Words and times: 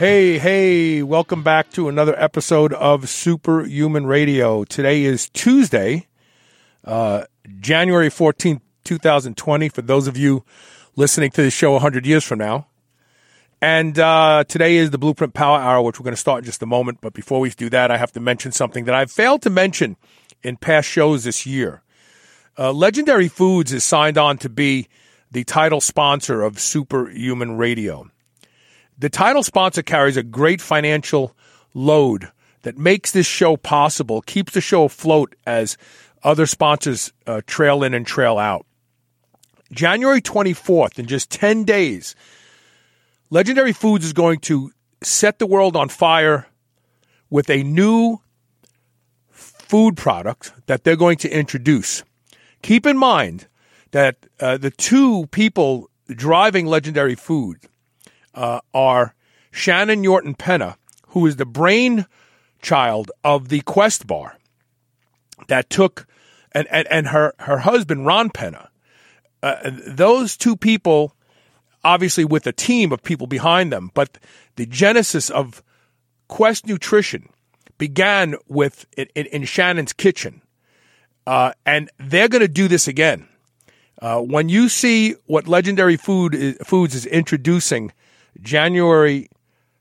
Hey, 0.00 0.38
hey, 0.38 1.02
welcome 1.02 1.42
back 1.42 1.72
to 1.72 1.90
another 1.90 2.18
episode 2.18 2.72
of 2.72 3.06
Superhuman 3.06 4.06
Radio. 4.06 4.64
Today 4.64 5.02
is 5.02 5.28
Tuesday, 5.28 6.06
uh, 6.86 7.24
January 7.58 8.08
14th, 8.08 8.62
2020, 8.84 9.68
for 9.68 9.82
those 9.82 10.06
of 10.06 10.16
you 10.16 10.42
listening 10.96 11.30
to 11.32 11.42
the 11.42 11.50
show 11.50 11.72
100 11.72 12.06
years 12.06 12.24
from 12.24 12.38
now. 12.38 12.68
And 13.60 13.98
uh, 13.98 14.44
today 14.48 14.76
is 14.76 14.88
the 14.90 14.96
Blueprint 14.96 15.34
Power 15.34 15.58
Hour, 15.58 15.82
which 15.82 16.00
we're 16.00 16.04
going 16.04 16.14
to 16.14 16.20
start 16.20 16.38
in 16.38 16.44
just 16.46 16.62
a 16.62 16.66
moment. 16.66 17.02
But 17.02 17.12
before 17.12 17.38
we 17.38 17.50
do 17.50 17.68
that, 17.68 17.90
I 17.90 17.98
have 17.98 18.12
to 18.12 18.20
mention 18.20 18.52
something 18.52 18.86
that 18.86 18.94
I've 18.94 19.12
failed 19.12 19.42
to 19.42 19.50
mention 19.50 19.98
in 20.42 20.56
past 20.56 20.88
shows 20.88 21.24
this 21.24 21.44
year. 21.44 21.82
Uh, 22.58 22.72
Legendary 22.72 23.28
Foods 23.28 23.70
is 23.70 23.84
signed 23.84 24.16
on 24.16 24.38
to 24.38 24.48
be 24.48 24.88
the 25.30 25.44
title 25.44 25.82
sponsor 25.82 26.40
of 26.40 26.58
Superhuman 26.58 27.58
Radio. 27.58 28.08
The 29.00 29.08
title 29.08 29.42
sponsor 29.42 29.82
carries 29.82 30.18
a 30.18 30.22
great 30.22 30.60
financial 30.60 31.34
load 31.72 32.30
that 32.62 32.76
makes 32.76 33.12
this 33.12 33.26
show 33.26 33.56
possible, 33.56 34.20
keeps 34.20 34.52
the 34.52 34.60
show 34.60 34.84
afloat 34.84 35.34
as 35.46 35.78
other 36.22 36.44
sponsors 36.44 37.10
uh, 37.26 37.40
trail 37.46 37.82
in 37.82 37.94
and 37.94 38.06
trail 38.06 38.36
out. 38.36 38.66
January 39.72 40.20
24th, 40.20 40.98
in 40.98 41.06
just 41.06 41.30
10 41.30 41.64
days, 41.64 42.14
Legendary 43.30 43.72
Foods 43.72 44.04
is 44.04 44.12
going 44.12 44.38
to 44.40 44.70
set 45.02 45.38
the 45.38 45.46
world 45.46 45.76
on 45.76 45.88
fire 45.88 46.46
with 47.30 47.48
a 47.48 47.62
new 47.62 48.18
food 49.30 49.96
product 49.96 50.52
that 50.66 50.84
they're 50.84 50.94
going 50.94 51.16
to 51.18 51.30
introduce. 51.30 52.04
Keep 52.60 52.84
in 52.84 52.98
mind 52.98 53.46
that 53.92 54.26
uh, 54.40 54.58
the 54.58 54.70
two 54.70 55.26
people 55.28 55.88
driving 56.08 56.66
Legendary 56.66 57.14
Foods 57.14 57.66
uh, 58.34 58.60
are 58.72 59.14
Shannon 59.50 60.02
Yorton 60.02 60.36
Penna, 60.36 60.76
who 61.08 61.26
is 61.26 61.36
the 61.36 61.46
brainchild 61.46 63.10
of 63.24 63.48
the 63.48 63.60
Quest 63.62 64.06
Bar 64.06 64.38
that 65.48 65.70
took, 65.70 66.06
and, 66.52 66.66
and, 66.70 66.86
and 66.88 67.08
her, 67.08 67.34
her 67.40 67.58
husband, 67.58 68.06
Ron 68.06 68.30
Penna. 68.30 68.70
Uh, 69.42 69.70
those 69.86 70.36
two 70.36 70.56
people, 70.56 71.14
obviously 71.82 72.24
with 72.24 72.46
a 72.46 72.52
team 72.52 72.92
of 72.92 73.02
people 73.02 73.26
behind 73.26 73.72
them, 73.72 73.90
but 73.94 74.18
the 74.56 74.66
genesis 74.66 75.30
of 75.30 75.62
Quest 76.28 76.66
Nutrition 76.66 77.28
began 77.78 78.36
with 78.46 78.86
in, 78.96 79.26
in 79.26 79.44
Shannon's 79.44 79.92
kitchen. 79.92 80.42
Uh, 81.26 81.52
and 81.64 81.90
they're 81.98 82.28
going 82.28 82.40
to 82.42 82.48
do 82.48 82.68
this 82.68 82.86
again. 82.86 83.26
Uh, 84.00 84.20
when 84.20 84.48
you 84.48 84.68
see 84.68 85.14
what 85.26 85.46
Legendary 85.46 85.96
Food 85.96 86.34
is, 86.34 86.56
Foods 86.64 86.94
is 86.94 87.06
introducing 87.06 87.92
January 88.42 89.28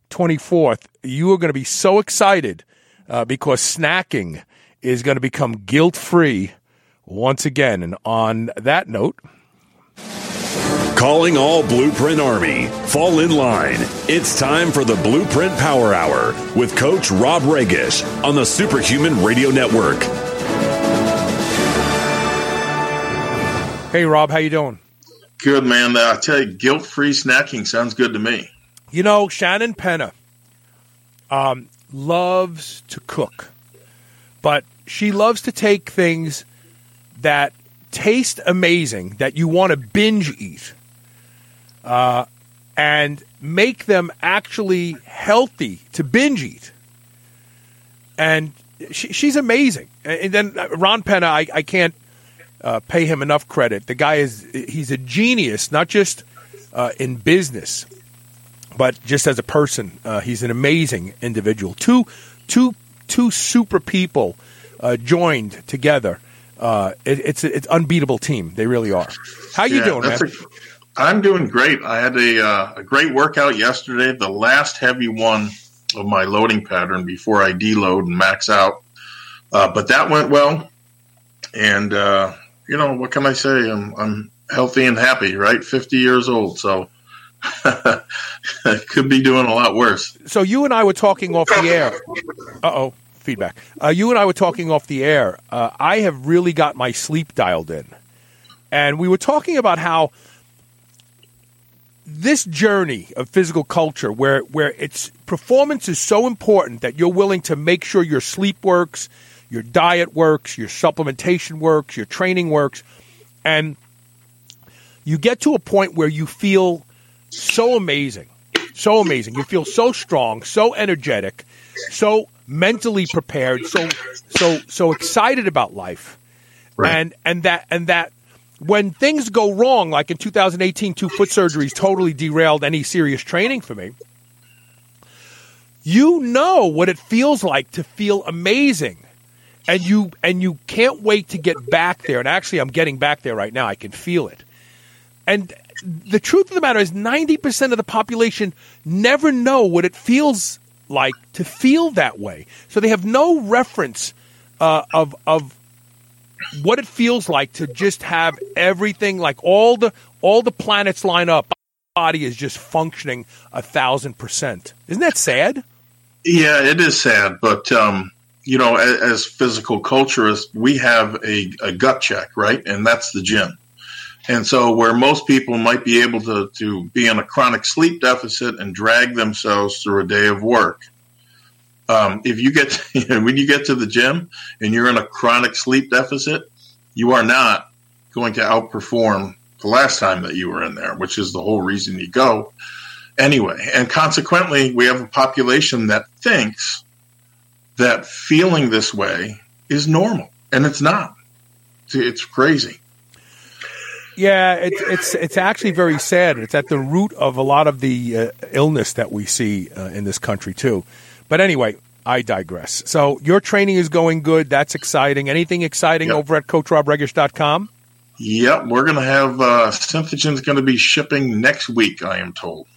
24th, 0.09 0.85
you 1.03 1.31
are 1.31 1.37
going 1.37 1.49
to 1.49 1.53
be 1.53 1.63
so 1.63 1.99
excited 1.99 2.63
uh, 3.07 3.25
because 3.25 3.61
snacking 3.61 4.43
is 4.81 5.03
going 5.03 5.15
to 5.15 5.21
become 5.21 5.53
guilt 5.65 5.95
free 5.95 6.51
once 7.05 7.45
again. 7.45 7.83
And 7.83 7.95
on 8.05 8.49
that 8.55 8.87
note, 8.87 9.17
Calling 10.99 11.37
all 11.37 11.65
Blueprint 11.65 12.19
Army. 12.19 12.67
Fall 12.87 13.19
in 13.21 13.31
line. 13.31 13.77
It's 14.09 14.37
time 14.37 14.69
for 14.69 14.83
the 14.83 14.95
Blueprint 14.95 15.57
Power 15.57 15.93
Hour 15.93 16.33
with 16.57 16.75
Coach 16.75 17.09
Rob 17.09 17.43
Regish 17.43 18.03
on 18.21 18.35
the 18.35 18.45
Superhuman 18.45 19.23
Radio 19.23 19.49
Network. 19.49 20.03
Hey 23.93 24.03
Rob, 24.03 24.29
how 24.29 24.39
you 24.39 24.49
doing? 24.49 24.77
Good 25.37 25.63
man. 25.63 25.95
Uh, 25.95 26.15
I 26.17 26.19
tell 26.19 26.41
you, 26.41 26.51
guilt-free 26.51 27.11
snacking 27.11 27.65
sounds 27.65 27.93
good 27.93 28.11
to 28.11 28.19
me. 28.19 28.49
You 28.91 29.03
know, 29.03 29.29
Shannon 29.29 29.73
Penna 29.75 30.11
um, 31.29 31.69
loves 31.93 32.81
to 32.89 32.99
cook, 33.01 33.51
but 34.41 34.63
she 34.87 35.11
loves 35.11 35.41
to 35.43 35.51
take 35.51 35.89
things 35.89 36.43
that 37.21 37.53
taste 37.91 38.39
amazing 38.45 39.09
that 39.19 39.37
you 39.37 39.47
want 39.47 39.71
to 39.71 39.77
binge 39.77 40.29
eat, 40.39 40.73
uh, 41.83 42.25
and 42.75 43.23
make 43.41 43.85
them 43.85 44.11
actually 44.21 44.95
healthy 45.05 45.79
to 45.93 46.03
binge 46.03 46.43
eat. 46.43 46.71
And 48.17 48.53
she, 48.91 49.13
she's 49.13 49.35
amazing. 49.35 49.87
And 50.03 50.31
then 50.31 50.57
Ron 50.77 51.03
Penna, 51.03 51.27
I, 51.27 51.45
I 51.53 51.61
can't 51.61 51.93
uh, 52.61 52.79
pay 52.87 53.05
him 53.05 53.21
enough 53.21 53.47
credit. 53.47 53.85
The 53.85 53.95
guy 53.95 54.15
is 54.15 54.47
he's 54.51 54.91
a 54.91 54.97
genius, 54.97 55.71
not 55.71 55.87
just 55.87 56.23
uh, 56.73 56.91
in 56.99 57.15
business, 57.17 57.85
but 58.77 59.01
just 59.03 59.27
as 59.27 59.39
a 59.39 59.43
person. 59.43 59.99
Uh, 60.03 60.19
he's 60.19 60.43
an 60.43 60.51
amazing 60.51 61.13
individual. 61.21 61.73
Two 61.73 62.05
two 62.47 62.73
two 63.07 63.31
super 63.31 63.79
people 63.79 64.35
uh, 64.79 64.97
joined 64.97 65.65
together. 65.67 66.19
Uh, 66.59 66.93
it, 67.05 67.19
it's 67.19 67.43
it's 67.43 67.67
unbeatable 67.67 68.17
team. 68.17 68.53
They 68.55 68.67
really 68.67 68.91
are. 68.91 69.07
How 69.53 69.65
you 69.65 69.77
yeah, 69.77 69.85
doing, 69.85 70.01
man? 70.01 70.19
A, 70.21 70.31
I'm 70.97 71.21
doing 71.21 71.47
great. 71.47 71.81
I 71.83 71.99
had 71.99 72.17
a 72.17 72.45
uh, 72.45 72.73
a 72.77 72.83
great 72.83 73.13
workout 73.13 73.57
yesterday. 73.57 74.17
The 74.17 74.29
last 74.29 74.77
heavy 74.77 75.07
one 75.07 75.49
of 75.95 76.05
my 76.05 76.23
loading 76.23 76.65
pattern 76.65 77.05
before 77.05 77.41
I 77.41 77.53
deload 77.53 78.07
and 78.07 78.17
max 78.17 78.49
out. 78.49 78.83
but 79.51 79.87
that 79.87 80.09
went 80.09 80.29
well, 80.29 80.69
and 81.53 81.91
you 81.91 82.77
know, 82.77 82.93
what 82.93 83.11
can 83.11 83.25
I 83.25 83.33
say? 83.33 83.69
I'm 83.69 83.95
I'm 83.95 84.31
healthy 84.49 84.85
and 84.85 84.97
happy, 84.97 85.35
right? 85.35 85.63
50 85.63 85.97
years 85.97 86.29
old, 86.29 86.59
so 86.59 86.89
could 88.87 89.09
be 89.09 89.21
doing 89.21 89.45
a 89.45 89.53
lot 89.53 89.75
worse. 89.75 90.17
So 90.25 90.41
you 90.41 90.65
and 90.65 90.73
I 90.73 90.83
were 90.83 90.93
talking 90.93 91.35
off 91.35 91.47
the 91.47 91.69
air. 91.69 91.93
Uh 92.63 92.71
oh, 92.73 92.93
feedback. 93.13 93.57
Uh, 93.81 93.87
you 93.87 94.09
and 94.09 94.19
I 94.19 94.25
were 94.25 94.33
talking 94.33 94.71
off 94.71 94.87
the 94.87 95.03
air. 95.03 95.39
Uh, 95.49 95.69
I 95.79 95.99
have 95.99 96.25
really 96.27 96.53
got 96.53 96.75
my 96.75 96.91
sleep 96.91 97.35
dialed 97.35 97.71
in, 97.71 97.85
and 98.71 98.99
we 98.99 99.07
were 99.07 99.17
talking 99.17 99.57
about 99.57 99.79
how 99.79 100.11
this 102.05 102.43
journey 102.43 103.07
of 103.15 103.29
physical 103.29 103.63
culture, 103.63 104.11
where 104.11 104.41
where 104.41 104.71
its 104.71 105.09
performance 105.25 105.87
is 105.87 105.99
so 105.99 106.27
important 106.27 106.81
that 106.81 106.97
you're 106.99 107.13
willing 107.13 107.41
to 107.41 107.55
make 107.55 107.83
sure 107.83 108.03
your 108.03 108.21
sleep 108.21 108.63
works 108.63 109.09
your 109.49 109.63
diet 109.63 110.13
works, 110.13 110.57
your 110.57 110.67
supplementation 110.67 111.59
works, 111.59 111.97
your 111.97 112.05
training 112.05 112.49
works, 112.49 112.83
and 113.43 113.75
you 115.03 115.17
get 115.17 115.41
to 115.41 115.55
a 115.55 115.59
point 115.59 115.95
where 115.95 116.07
you 116.07 116.25
feel 116.25 116.85
so 117.29 117.75
amazing, 117.75 118.29
so 118.73 118.99
amazing. 118.99 119.35
You 119.35 119.43
feel 119.43 119.65
so 119.65 119.91
strong, 119.91 120.43
so 120.43 120.73
energetic, 120.73 121.45
so 121.89 122.27
mentally 122.47 123.05
prepared, 123.05 123.65
so 123.65 123.89
so 124.29 124.59
so 124.67 124.91
excited 124.91 125.47
about 125.47 125.75
life, 125.75 126.17
right. 126.77 126.95
and 126.95 127.13
and 127.25 127.43
that 127.43 127.65
and 127.69 127.87
that 127.87 128.11
when 128.59 128.91
things 128.91 129.29
go 129.29 129.53
wrong, 129.53 129.89
like 129.89 130.11
in 130.11 130.17
2018, 130.17 130.93
two 130.93 131.09
foot 131.09 131.29
surgeries 131.29 131.73
totally 131.73 132.13
derailed 132.13 132.63
any 132.63 132.83
serious 132.83 133.21
training 133.21 133.61
for 133.61 133.73
me. 133.75 133.91
You 135.83 136.19
know 136.19 136.65
what 136.65 136.89
it 136.89 136.99
feels 136.99 137.43
like 137.43 137.71
to 137.71 137.83
feel 137.83 138.23
amazing 138.25 138.97
and 139.69 139.85
you 139.85 140.11
and 140.23 140.41
you 140.41 140.57
can't 140.67 141.01
wait 141.01 141.29
to 141.29 141.37
get 141.37 141.55
back 141.69 142.03
there. 142.03 142.19
And 142.19 142.27
actually, 142.27 142.59
I'm 142.59 142.69
getting 142.69 142.97
back 142.97 143.21
there 143.21 143.35
right 143.35 143.53
now. 143.53 143.67
I 143.67 143.75
can 143.75 143.91
feel 143.91 144.27
it. 144.27 144.43
And 145.27 145.53
the 145.83 146.19
truth 146.19 146.49
of 146.49 146.55
the 146.55 146.61
matter 146.61 146.79
is, 146.79 146.91
90% 146.91 147.71
of 147.71 147.77
the 147.77 147.83
population 147.83 148.53
never 148.85 149.31
know 149.31 149.63
what 149.63 149.85
it 149.85 149.95
feels 149.95 150.59
like 150.87 151.13
to 151.33 151.43
feel 151.43 151.91
that 151.91 152.19
way. 152.19 152.45
So 152.67 152.79
they 152.79 152.89
have 152.89 153.05
no 153.05 153.41
reference 153.41 154.13
uh, 154.59 154.83
of 154.93 155.15
of 155.25 155.55
what 156.63 156.79
it 156.79 156.87
feels 156.87 157.29
like 157.29 157.53
to 157.53 157.67
just 157.67 158.03
have 158.03 158.37
everything 158.55 159.17
like 159.17 159.43
all 159.43 159.77
the 159.77 159.93
all 160.21 160.41
the 160.41 160.51
planets 160.51 161.05
line 161.05 161.29
up. 161.29 161.53
Body 161.95 162.25
is 162.25 162.35
just 162.35 162.57
functioning 162.57 163.25
a 163.51 163.61
thousand 163.61 164.17
percent. 164.17 164.73
Isn't 164.87 165.01
that 165.01 165.17
sad? 165.17 165.63
Yeah, 166.25 166.63
it 166.63 166.79
is 166.79 166.99
sad, 167.01 167.39
but 167.41 167.71
um, 167.71 168.11
you 168.43 168.57
know, 168.57 168.75
as, 168.75 169.01
as 169.01 169.25
physical 169.25 169.81
culturists, 169.81 170.53
we 170.53 170.77
have 170.77 171.15
a, 171.23 171.51
a, 171.61 171.71
gut 171.71 172.01
check, 172.01 172.35
right? 172.35 172.61
And 172.65 172.85
that's 172.85 173.11
the 173.11 173.21
gym. 173.21 173.57
And 174.29 174.45
so, 174.45 174.75
where 174.75 174.93
most 174.93 175.25
people 175.25 175.57
might 175.57 175.83
be 175.83 176.03
able 176.03 176.21
to, 176.21 176.51
to 176.53 176.83
be 176.89 177.07
in 177.07 177.17
a 177.17 177.23
chronic 177.23 177.65
sleep 177.65 177.99
deficit 177.99 178.59
and 178.59 178.75
drag 178.75 179.15
themselves 179.15 179.81
through 179.81 180.01
a 180.01 180.07
day 180.07 180.27
of 180.27 180.43
work, 180.43 180.83
um, 181.89 182.21
if 182.23 182.39
you 182.39 182.53
get 182.53 182.69
to, 182.69 183.21
when 183.21 183.37
you 183.37 183.47
get 183.47 183.65
to 183.65 183.75
the 183.75 183.87
gym 183.87 184.29
and 184.61 184.71
you're 184.71 184.87
in 184.87 184.97
a 184.97 185.05
chronic 185.05 185.55
sleep 185.55 185.89
deficit, 185.89 186.43
you 186.93 187.13
are 187.13 187.23
not 187.23 187.71
going 188.11 188.33
to 188.33 188.41
outperform 188.41 189.35
the 189.61 189.67
last 189.67 189.99
time 189.99 190.21
that 190.21 190.35
you 190.35 190.49
were 190.49 190.63
in 190.63 190.75
there, 190.75 190.95
which 190.95 191.17
is 191.17 191.33
the 191.33 191.41
whole 191.41 191.63
reason 191.63 191.99
you 191.99 192.07
go 192.07 192.53
anyway. 193.17 193.67
And 193.73 193.89
consequently, 193.89 194.75
we 194.75 194.85
have 194.85 195.01
a 195.01 195.07
population 195.07 195.87
that 195.87 196.07
thinks 196.21 196.83
that 197.77 198.05
feeling 198.05 198.69
this 198.69 198.93
way 198.93 199.41
is 199.69 199.87
normal, 199.87 200.29
and 200.51 200.67
it's 200.67 200.81
not. 200.81 201.15
It's 201.91 202.25
crazy. 202.25 202.79
Yeah, 204.19 204.55
it's 204.55 204.81
it's 204.81 205.15
it's 205.15 205.37
actually 205.37 205.71
very 205.71 205.97
sad. 205.97 206.39
It's 206.39 206.53
at 206.53 206.67
the 206.67 206.77
root 206.77 207.13
of 207.13 207.37
a 207.37 207.41
lot 207.41 207.67
of 207.67 207.79
the 207.79 208.17
uh, 208.17 208.31
illness 208.51 208.91
that 208.93 209.13
we 209.13 209.25
see 209.25 209.69
uh, 209.69 209.85
in 209.85 210.03
this 210.03 210.19
country 210.19 210.53
too. 210.53 210.83
But 211.29 211.39
anyway, 211.39 211.77
I 212.05 212.21
digress. 212.21 212.83
So 212.85 213.21
your 213.23 213.39
training 213.39 213.77
is 213.77 213.87
going 213.87 214.21
good. 214.21 214.49
That's 214.49 214.75
exciting. 214.75 215.29
Anything 215.29 215.61
exciting 215.61 216.09
yep. 216.09 216.17
over 216.17 216.35
at 216.35 216.47
CoachRobRegish.com? 216.47 217.69
Yep, 218.17 218.65
we're 218.65 218.83
going 218.83 218.97
to 218.97 219.01
have 219.01 219.39
uh, 219.39 219.71
Synthogen's 219.71 220.41
going 220.41 220.57
to 220.57 220.63
be 220.63 220.75
shipping 220.75 221.39
next 221.39 221.69
week. 221.69 222.03
I 222.03 222.17
am 222.17 222.33
told. 222.33 222.67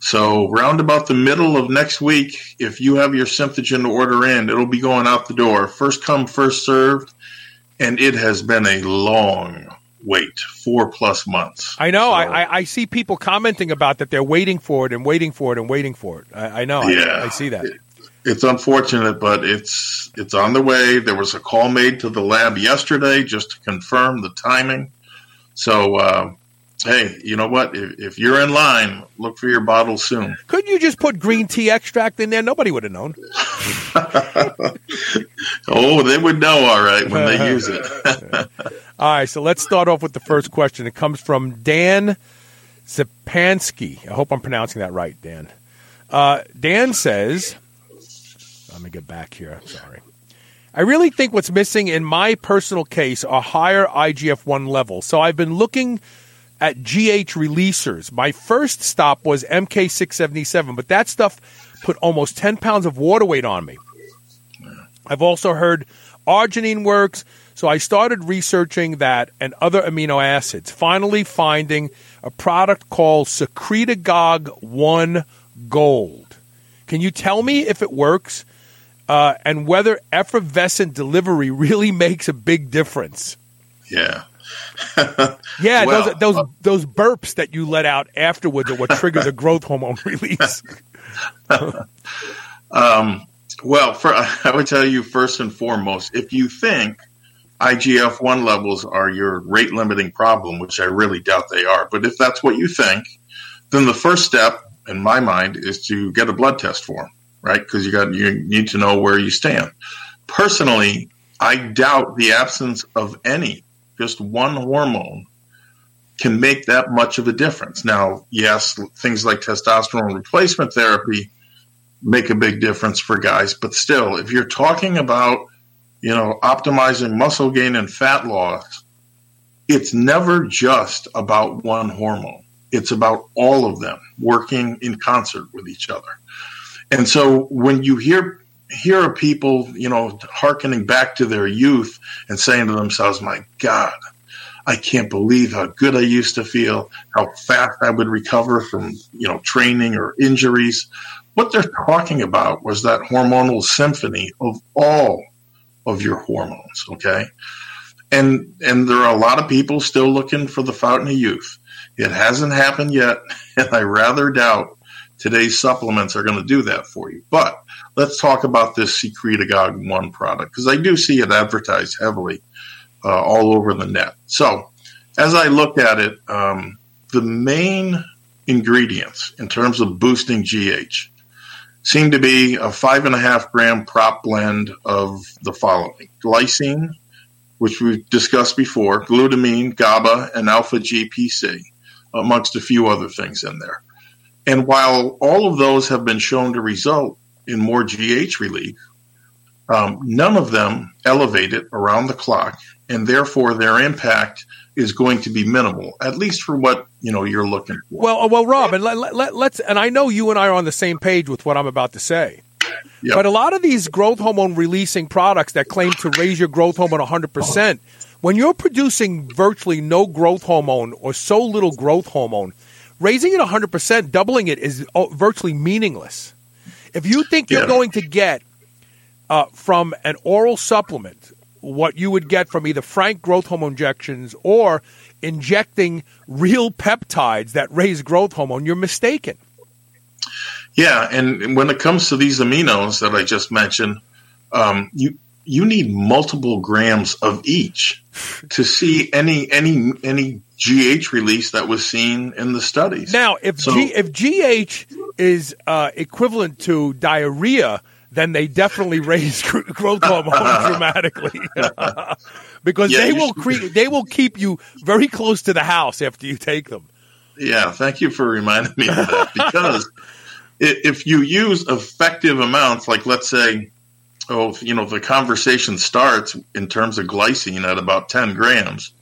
So 0.00 0.48
round 0.48 0.80
about 0.80 1.06
the 1.06 1.14
middle 1.14 1.56
of 1.56 1.70
next 1.70 2.00
week, 2.00 2.56
if 2.58 2.80
you 2.80 2.96
have 2.96 3.14
your 3.14 3.26
Synthogen 3.26 3.88
order 3.88 4.26
in, 4.26 4.50
it'll 4.50 4.66
be 4.66 4.80
going 4.80 5.06
out 5.06 5.28
the 5.28 5.34
door. 5.34 5.68
First 5.68 6.02
come, 6.02 6.26
first 6.26 6.64
served, 6.64 7.14
and 7.78 8.00
it 8.00 8.14
has 8.14 8.42
been 8.42 8.66
a 8.66 8.82
long 8.82 9.75
wait, 10.06 10.38
four 10.38 10.88
plus 10.88 11.26
months. 11.26 11.76
I 11.78 11.90
know. 11.90 12.10
So, 12.10 12.12
I, 12.12 12.56
I 12.58 12.64
see 12.64 12.86
people 12.86 13.16
commenting 13.16 13.70
about 13.70 13.98
that. 13.98 14.10
They're 14.10 14.22
waiting 14.22 14.58
for 14.58 14.86
it 14.86 14.92
and 14.92 15.04
waiting 15.04 15.32
for 15.32 15.52
it 15.52 15.58
and 15.58 15.68
waiting 15.68 15.92
for 15.92 16.22
it. 16.22 16.28
I, 16.32 16.62
I 16.62 16.64
know. 16.64 16.82
Yeah, 16.84 17.04
I, 17.04 17.24
I 17.24 17.28
see 17.28 17.50
that. 17.50 17.64
It, 17.64 17.80
it's 18.24 18.42
unfortunate, 18.42 19.20
but 19.20 19.44
it's 19.44 20.10
it's 20.16 20.34
on 20.34 20.52
the 20.52 20.62
way. 20.62 20.98
There 20.98 21.14
was 21.16 21.34
a 21.34 21.40
call 21.40 21.68
made 21.68 22.00
to 22.00 22.08
the 22.08 22.22
lab 22.22 22.56
yesterday 22.56 23.22
just 23.22 23.50
to 23.50 23.60
confirm 23.60 24.22
the 24.22 24.30
timing. 24.30 24.90
So, 25.54 25.96
uh, 25.96 26.32
hey, 26.86 27.20
you 27.22 27.36
know 27.36 27.48
what? 27.48 27.76
If, 27.76 27.98
if, 27.98 28.18
you're 28.18 28.40
in 28.40 28.50
line, 28.50 29.04
look 29.18 29.38
for 29.38 29.48
your 29.48 29.60
bottle 29.60 29.98
soon. 29.98 30.36
Couldn't 30.46 30.70
you 30.70 30.78
just 30.78 30.98
put 30.98 31.18
green 31.18 31.46
tea 31.46 31.70
extract 31.70 32.20
in 32.20 32.30
there? 32.30 32.42
Nobody 32.42 32.70
would 32.70 32.84
have 32.84 32.92
known. 32.92 33.14
oh, 35.68 36.02
they 36.02 36.18
would 36.18 36.40
know, 36.40 36.58
all 36.58 36.82
right, 36.82 37.08
when 37.10 37.26
they 37.26 37.50
use 37.52 37.68
it. 37.68 37.84
all 38.98 39.12
right, 39.12 39.28
so 39.28 39.42
let's 39.42 39.62
start 39.62 39.88
off 39.88 40.02
with 40.02 40.12
the 40.12 40.20
first 40.20 40.50
question. 40.50 40.86
It 40.86 40.94
comes 40.94 41.20
from 41.20 41.62
Dan 41.62 42.16
Zipansky. 42.86 44.08
I 44.08 44.14
hope 44.14 44.32
I'm 44.32 44.40
pronouncing 44.40 44.80
that 44.80 44.92
right, 44.92 45.20
Dan. 45.20 45.48
Uh, 46.08 46.42
Dan 46.58 46.92
says, 46.94 47.56
let 48.72 48.80
me 48.80 48.90
get 48.90 49.06
back 49.06 49.34
here. 49.34 49.58
I'm 49.60 49.66
Sorry. 49.66 50.00
I 50.76 50.82
really 50.82 51.08
think 51.08 51.32
what's 51.32 51.50
missing 51.50 51.88
in 51.88 52.04
my 52.04 52.34
personal 52.34 52.84
case 52.84 53.24
are 53.24 53.40
higher 53.40 53.86
IGF 53.86 54.44
1 54.44 54.66
levels. 54.66 55.06
So 55.06 55.22
I've 55.22 55.34
been 55.34 55.54
looking 55.54 56.00
at 56.60 56.82
GH 56.82 57.34
releasers. 57.34 58.10
My 58.10 58.32
first 58.32 58.82
stop 58.82 59.24
was 59.24 59.44
MK677, 59.44 60.76
but 60.76 60.88
that 60.88 61.08
stuff 61.08 61.40
put 61.82 61.96
almost 61.98 62.36
10 62.36 62.56
pounds 62.56 62.86
of 62.86 62.98
water 62.98 63.24
weight 63.24 63.44
on 63.44 63.64
me. 63.64 63.76
I've 65.06 65.22
also 65.22 65.54
heard 65.54 65.86
arginine 66.26 66.84
works, 66.84 67.24
so 67.54 67.68
I 67.68 67.78
started 67.78 68.24
researching 68.24 68.96
that 68.96 69.30
and 69.40 69.54
other 69.60 69.82
amino 69.82 70.22
acids, 70.22 70.70
finally 70.70 71.24
finding 71.24 71.90
a 72.22 72.30
product 72.30 72.88
called 72.90 73.28
Secretagogue 73.28 74.62
1 74.62 75.24
Gold. 75.68 76.36
Can 76.86 77.00
you 77.00 77.10
tell 77.10 77.42
me 77.42 77.60
if 77.60 77.82
it 77.82 77.92
works? 77.92 78.44
uh, 79.08 79.34
and 79.44 79.66
whether 79.66 80.00
effervescent 80.12 80.94
delivery 80.94 81.50
really 81.64 81.92
makes 81.92 82.28
a 82.28 82.32
big 82.32 82.70
difference. 82.70 83.36
Yeah. 83.90 84.24
yeah, 85.62 85.84
well, 85.84 86.04
those 86.04 86.14
those 86.18 86.36
uh, 86.36 86.44
those 86.62 86.86
burps 86.86 87.34
that 87.36 87.54
you 87.54 87.68
let 87.68 87.86
out 87.86 88.08
afterwards 88.16 88.70
are 88.70 88.76
what 88.76 88.90
trigger 88.90 89.22
the 89.22 89.32
growth 89.32 89.64
hormone 89.64 89.96
release. 90.04 90.62
um, 92.70 93.26
well, 93.64 93.94
for, 93.94 94.12
I 94.14 94.52
would 94.54 94.66
tell 94.66 94.84
you 94.84 95.02
first 95.02 95.40
and 95.40 95.52
foremost, 95.52 96.14
if 96.14 96.32
you 96.32 96.48
think 96.48 96.98
IGF 97.60 98.20
one 98.20 98.44
levels 98.44 98.84
are 98.84 99.08
your 99.08 99.40
rate 99.40 99.72
limiting 99.72 100.12
problem, 100.12 100.58
which 100.58 100.78
I 100.80 100.84
really 100.84 101.20
doubt 101.20 101.44
they 101.50 101.64
are, 101.64 101.88
but 101.90 102.04
if 102.04 102.16
that's 102.18 102.42
what 102.42 102.56
you 102.56 102.68
think, 102.68 103.04
then 103.70 103.86
the 103.86 103.94
first 103.94 104.26
step, 104.26 104.60
in 104.88 105.00
my 105.00 105.20
mind, 105.20 105.56
is 105.56 105.86
to 105.86 106.12
get 106.12 106.28
a 106.28 106.32
blood 106.32 106.58
test 106.58 106.84
for 106.84 107.08
right? 107.46 107.60
Because 107.60 107.86
you 107.86 107.92
got 107.92 108.12
you 108.12 108.42
need 108.42 108.68
to 108.68 108.78
know 108.78 108.98
where 108.98 109.18
you 109.18 109.30
stand. 109.30 109.70
Personally, 110.26 111.08
I 111.38 111.56
doubt 111.56 112.16
the 112.16 112.32
absence 112.32 112.84
of 112.96 113.18
any, 113.24 113.62
just 113.98 114.20
one 114.20 114.56
hormone, 114.56 115.26
can 116.18 116.40
make 116.40 116.66
that 116.66 116.90
much 116.90 117.18
of 117.18 117.28
a 117.28 117.32
difference. 117.32 117.84
Now, 117.84 118.26
yes, 118.30 118.78
things 118.96 119.24
like 119.24 119.40
testosterone 119.40 120.14
replacement 120.14 120.72
therapy 120.72 121.30
make 122.02 122.30
a 122.30 122.34
big 122.34 122.60
difference 122.60 123.00
for 123.00 123.18
guys, 123.18 123.54
but 123.54 123.74
still, 123.74 124.16
if 124.16 124.30
you're 124.30 124.46
talking 124.46 124.98
about 124.98 125.46
you 126.00 126.14
know 126.14 126.38
optimizing 126.42 127.16
muscle 127.16 127.50
gain 127.50 127.76
and 127.76 127.90
fat 127.90 128.26
loss, 128.26 128.84
it's 129.68 129.92
never 129.92 130.44
just 130.44 131.08
about 131.14 131.64
one 131.64 131.88
hormone. 131.88 132.44
It's 132.72 132.90
about 132.90 133.28
all 133.34 133.66
of 133.66 133.80
them 133.80 133.98
working 134.18 134.78
in 134.80 134.98
concert 134.98 135.46
with 135.52 135.68
each 135.68 135.88
other. 135.90 136.08
And 136.90 137.08
so 137.08 137.44
when 137.44 137.82
you 137.82 137.96
hear 137.96 138.40
hear 138.70 139.12
people, 139.12 139.68
you 139.74 139.88
know, 139.88 140.18
hearkening 140.30 140.86
back 140.86 141.16
to 141.16 141.26
their 141.26 141.46
youth 141.46 141.98
and 142.28 142.38
saying 142.38 142.66
to 142.66 142.74
themselves, 142.74 143.20
"My 143.20 143.44
God, 143.58 143.92
I 144.66 144.76
can't 144.76 145.10
believe 145.10 145.52
how 145.52 145.66
good 145.66 145.94
I 145.94 146.00
used 146.00 146.34
to 146.36 146.44
feel, 146.44 146.90
how 147.16 147.28
fast 147.46 147.78
I 147.82 147.90
would 147.90 148.08
recover 148.08 148.60
from, 148.60 148.92
you 149.12 149.28
know, 149.28 149.40
training 149.44 149.96
or 149.96 150.14
injuries." 150.20 150.88
What 151.34 151.52
they're 151.52 151.70
talking 151.86 152.22
about 152.22 152.64
was 152.64 152.82
that 152.82 153.02
hormonal 153.02 153.62
symphony 153.62 154.30
of 154.40 154.60
all 154.74 155.22
of 155.86 156.02
your 156.02 156.16
hormones, 156.16 156.84
okay? 156.92 157.26
And 158.10 158.54
and 158.64 158.88
there 158.88 158.98
are 158.98 159.14
a 159.14 159.18
lot 159.18 159.38
of 159.38 159.48
people 159.48 159.80
still 159.80 160.10
looking 160.12 160.46
for 160.48 160.62
the 160.62 160.72
fountain 160.72 161.08
of 161.08 161.14
youth. 161.14 161.58
It 161.96 162.10
hasn't 162.10 162.52
happened 162.52 162.92
yet, 162.92 163.18
and 163.56 163.68
I 163.72 163.82
rather 163.82 164.30
doubt 164.30 164.76
today's 165.18 165.58
supplements 165.58 166.16
are 166.16 166.22
going 166.22 166.38
to 166.38 166.44
do 166.44 166.62
that 166.62 166.86
for 166.86 167.10
you. 167.10 167.22
But 167.30 167.62
let's 167.96 168.20
talk 168.20 168.44
about 168.44 168.74
this 168.74 169.02
Secretagogue 169.02 169.88
1 169.88 170.12
product 170.12 170.52
because 170.52 170.68
I 170.68 170.76
do 170.76 170.96
see 170.96 171.20
it 171.20 171.32
advertised 171.32 171.96
heavily 172.00 172.42
uh, 173.04 173.22
all 173.22 173.54
over 173.54 173.74
the 173.74 173.86
net. 173.86 174.14
So, 174.26 174.70
as 175.18 175.34
I 175.34 175.48
look 175.48 175.78
at 175.78 175.98
it, 175.98 176.18
um, 176.28 176.78
the 177.12 177.22
main 177.22 178.04
ingredients 178.46 179.32
in 179.38 179.48
terms 179.48 179.80
of 179.80 179.98
boosting 179.98 180.42
GH 180.44 181.10
seem 181.82 182.10
to 182.10 182.18
be 182.18 182.56
a 182.56 182.70
five 182.70 183.06
and 183.06 183.14
a 183.14 183.18
half 183.18 183.50
gram 183.50 183.86
prop 183.86 184.22
blend 184.22 184.70
of 184.84 185.20
the 185.42 185.52
following 185.52 186.08
glycine, 186.22 186.90
which 187.58 187.80
we've 187.80 188.08
discussed 188.10 188.56
before, 188.56 189.04
glutamine, 189.06 189.74
GABA, 189.74 190.32
and 190.34 190.48
alpha 190.48 190.78
GPC, 190.78 191.60
amongst 192.12 192.56
a 192.56 192.60
few 192.60 192.88
other 192.88 193.08
things 193.08 193.42
in 193.42 193.58
there. 193.58 193.82
And 194.46 194.66
while 194.66 195.16
all 195.20 195.50
of 195.50 195.58
those 195.58 195.88
have 195.88 196.04
been 196.04 196.18
shown 196.18 196.52
to 196.52 196.60
result 196.60 197.18
in 197.46 197.58
more 197.58 197.84
GH 197.84 198.40
relief, 198.40 198.76
um, 199.68 200.00
none 200.04 200.36
of 200.36 200.50
them 200.50 200.92
elevate 201.04 201.52
it 201.52 201.66
around 201.72 202.06
the 202.06 202.14
clock, 202.14 202.58
and 202.88 203.06
therefore 203.06 203.54
their 203.54 203.80
impact 203.80 204.46
is 204.76 204.92
going 204.92 205.20
to 205.22 205.30
be 205.30 205.44
minimal, 205.44 205.96
at 206.02 206.18
least 206.18 206.42
for 206.42 206.56
what 206.56 206.86
you 207.00 207.10
know 207.10 207.24
you're 207.24 207.48
looking 207.48 207.80
for. 207.88 208.02
Well, 208.02 208.20
uh, 208.22 208.28
well, 208.28 208.46
Rob, 208.46 208.74
and 208.74 208.84
let, 208.84 209.14
let, 209.14 209.34
let's 209.34 209.58
and 209.60 209.78
I 209.78 209.88
know 209.88 210.08
you 210.08 210.30
and 210.30 210.38
I 210.38 210.48
are 210.48 210.54
on 210.54 210.64
the 210.64 210.72
same 210.72 210.98
page 210.98 211.28
with 211.28 211.44
what 211.44 211.56
I'm 211.56 211.66
about 211.66 211.92
to 211.94 211.98
say. 211.98 212.42
Yep. 213.02 213.14
But 213.14 213.26
a 213.26 213.30
lot 213.30 213.52
of 213.52 213.62
these 213.62 213.88
growth 213.88 214.18
hormone 214.18 214.54
releasing 214.54 215.06
products 215.06 215.52
that 215.52 215.68
claim 215.68 215.92
to 215.92 216.10
raise 216.18 216.38
your 216.38 216.48
growth 216.48 216.76
hormone 216.76 217.00
100%, 217.00 217.78
when 218.20 218.36
you're 218.36 218.54
producing 218.54 219.28
virtually 219.28 219.80
no 219.80 220.06
growth 220.06 220.42
hormone 220.42 220.92
or 220.94 221.12
so 221.12 221.42
little 221.44 221.72
growth 221.72 222.06
hormone, 222.06 222.52
raising 222.98 223.32
it 223.32 223.40
100%, 223.40 224.10
doubling 224.10 224.48
it 224.48 224.58
is 224.58 224.86
uh, 224.94 225.06
virtually 225.06 225.52
meaningless. 225.52 226.34
If 226.96 227.04
you 227.04 227.24
think 227.24 227.50
you're 227.50 227.60
yeah. 227.60 227.66
going 227.66 227.90
to 227.90 228.00
get 228.00 228.42
uh, 229.28 229.44
from 229.52 229.94
an 230.02 230.16
oral 230.24 230.56
supplement 230.56 231.30
what 231.60 231.98
you 231.98 232.10
would 232.10 232.28
get 232.28 232.48
from 232.48 232.66
either 232.66 232.80
frank 232.80 233.20
growth 233.20 233.46
hormone 233.46 233.72
injections 233.72 234.34
or 234.42 234.82
injecting 235.20 236.04
real 236.26 236.70
peptides 236.70 237.52
that 237.52 237.70
raise 237.70 238.00
growth 238.00 238.32
hormone, 238.32 238.64
you're 238.64 238.76
mistaken. 238.76 239.36
Yeah, 240.74 241.06
and 241.10 241.54
when 241.54 241.68
it 241.68 241.78
comes 241.78 242.08
to 242.08 242.16
these 242.16 242.40
aminos 242.40 243.00
that 243.00 243.14
I 243.14 243.24
just 243.24 243.52
mentioned, 243.52 243.98
um, 244.52 244.90
you 244.94 245.18
you 245.44 245.66
need 245.66 245.92
multiple 245.92 246.60
grams 246.60 247.14
of 247.16 247.44
each 247.44 248.02
to 248.50 248.64
see 248.64 249.12
any 249.12 249.50
any 249.52 249.92
any 250.02 250.40
GH 250.58 251.12
release 251.12 251.50
that 251.50 251.68
was 251.68 251.84
seen 251.84 252.32
in 252.36 252.52
the 252.52 252.60
studies. 252.60 253.12
Now, 253.12 253.36
if 253.42 253.60
So- 253.60 253.72
G, 253.74 253.92
if 253.94 254.12
GH 254.12 254.86
is 255.18 255.54
uh, 255.66 255.90
equivalent 255.94 256.58
to 256.60 256.94
diarrhea, 256.94 257.82
then 258.10 258.32
they 258.32 258.46
definitely 258.46 259.00
raise 259.12 259.42
growth 259.42 260.02
hormone 260.04 260.70
dramatically, 260.70 261.40
because 262.64 262.90
Yeah, 262.90 263.00
they 263.00 263.12
will 263.12 263.34
cre- 263.34 263.66
they 263.72 263.88
will 263.88 264.04
keep 264.04 264.38
you 264.38 264.58
very 264.84 265.08
close 265.08 265.42
to 265.42 265.52
the 265.52 265.62
house 265.64 266.00
after 266.00 266.26
you 266.26 266.36
take 266.36 266.68
them. 266.70 266.88
Yeah, 267.38 267.70
thank 267.72 268.00
you 268.00 268.08
for 268.10 268.26
reminding 268.26 268.72
me 268.78 268.88
of 268.88 268.96
that 268.96 269.30
because 269.34 269.90
if 270.58 271.06
you 271.06 271.20
use 271.20 271.68
effective 271.68 272.40
amounts, 272.40 272.88
like 272.88 273.04
let's 273.04 273.28
say, 273.28 273.70
oh, 274.30 274.56
you 274.62 274.74
know, 274.74 274.86
the 274.86 275.00
conversation 275.00 275.76
starts 275.76 276.34
in 276.54 276.66
terms 276.66 276.96
of 276.96 277.06
glycine 277.06 277.64
at 277.64 277.76
about 277.76 278.08
10 278.08 278.32
grams, 278.32 278.92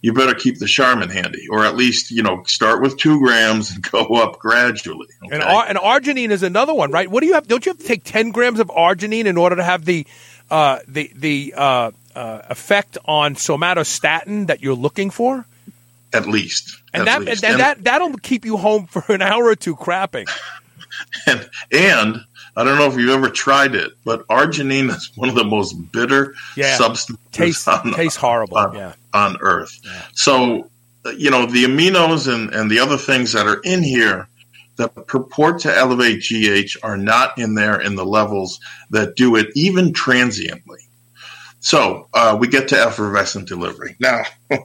you 0.00 0.12
better 0.12 0.34
keep 0.34 0.58
the 0.58 0.66
Charmin 0.66 1.08
handy, 1.08 1.48
or 1.48 1.64
at 1.64 1.76
least, 1.76 2.10
you 2.10 2.22
know, 2.22 2.42
start 2.44 2.82
with 2.82 2.96
two 2.96 3.18
grams 3.18 3.70
and 3.70 3.82
go 3.90 4.04
up 4.14 4.38
gradually. 4.38 5.08
Okay? 5.24 5.34
And, 5.34 5.42
ar- 5.42 5.66
and 5.68 5.78
arginine 5.78 6.30
is 6.30 6.42
another 6.42 6.74
one, 6.74 6.90
right? 6.90 7.10
What 7.10 7.20
do 7.20 7.26
you 7.26 7.34
have? 7.34 7.48
Don't 7.48 7.64
you 7.66 7.70
have 7.70 7.78
to 7.78 7.86
take 7.86 8.04
ten 8.04 8.30
grams 8.30 8.60
of 8.60 8.68
arginine 8.68 9.26
in 9.26 9.36
order 9.36 9.56
to 9.56 9.64
have 9.64 9.84
the 9.84 10.06
uh, 10.50 10.78
the 10.86 11.10
the 11.14 11.54
uh, 11.56 11.90
uh, 12.14 12.42
effect 12.48 12.98
on 13.04 13.34
somatostatin 13.34 14.46
that 14.46 14.62
you're 14.62 14.74
looking 14.74 15.10
for? 15.10 15.46
at 16.12 16.26
least. 16.26 16.80
And 16.92 17.02
at 17.02 17.04
that 17.06 17.20
least. 17.22 17.44
and, 17.44 17.60
that 17.60 17.84
that'll 17.84 18.16
keep 18.18 18.44
you 18.44 18.56
home 18.56 18.86
for 18.86 19.12
an 19.12 19.22
hour 19.30 19.44
or 19.44 19.56
two 19.56 19.76
crapping. 19.76 20.28
and, 21.26 21.48
and 21.72 22.24
I 22.58 22.64
don't 22.64 22.76
know 22.76 22.86
if 22.86 22.96
you've 22.98 23.10
ever 23.10 23.30
tried 23.30 23.76
it, 23.76 23.92
but 24.04 24.26
arginine 24.26 24.88
is 24.90 25.12
one 25.14 25.28
of 25.28 25.36
the 25.36 25.44
most 25.44 25.74
bitter 25.92 26.34
Yeah. 26.56 26.76
substances 26.76 27.24
Tastes 27.30 27.68
on, 27.68 27.92
tastes 27.94 28.16
horrible. 28.16 28.58
on, 28.58 28.74
yeah. 28.74 28.94
on 29.14 29.36
Earth. 29.40 29.78
So, 30.14 30.68
uh, 31.06 31.10
you 31.10 31.30
know, 31.30 31.46
the 31.46 31.62
aminos 31.64 32.26
and, 32.32 32.52
and 32.52 32.68
the 32.68 32.80
other 32.80 32.96
things 32.96 33.32
that 33.32 33.46
are 33.46 33.60
in 33.62 33.84
here 33.84 34.26
that 34.76 35.06
purport 35.06 35.60
to 35.60 35.76
elevate 35.76 36.20
GH 36.22 36.76
are 36.82 36.96
not 36.96 37.38
in 37.38 37.54
there 37.54 37.80
in 37.80 37.94
the 37.94 38.04
levels 38.04 38.58
that 38.90 39.14
do 39.14 39.36
it 39.36 39.48
even 39.54 39.92
transiently. 39.92 40.80
So 41.60 42.08
uh, 42.12 42.36
we 42.40 42.48
get 42.48 42.68
to 42.68 42.80
effervescent 42.80 43.46
delivery. 43.48 43.94
Now, 44.00 44.22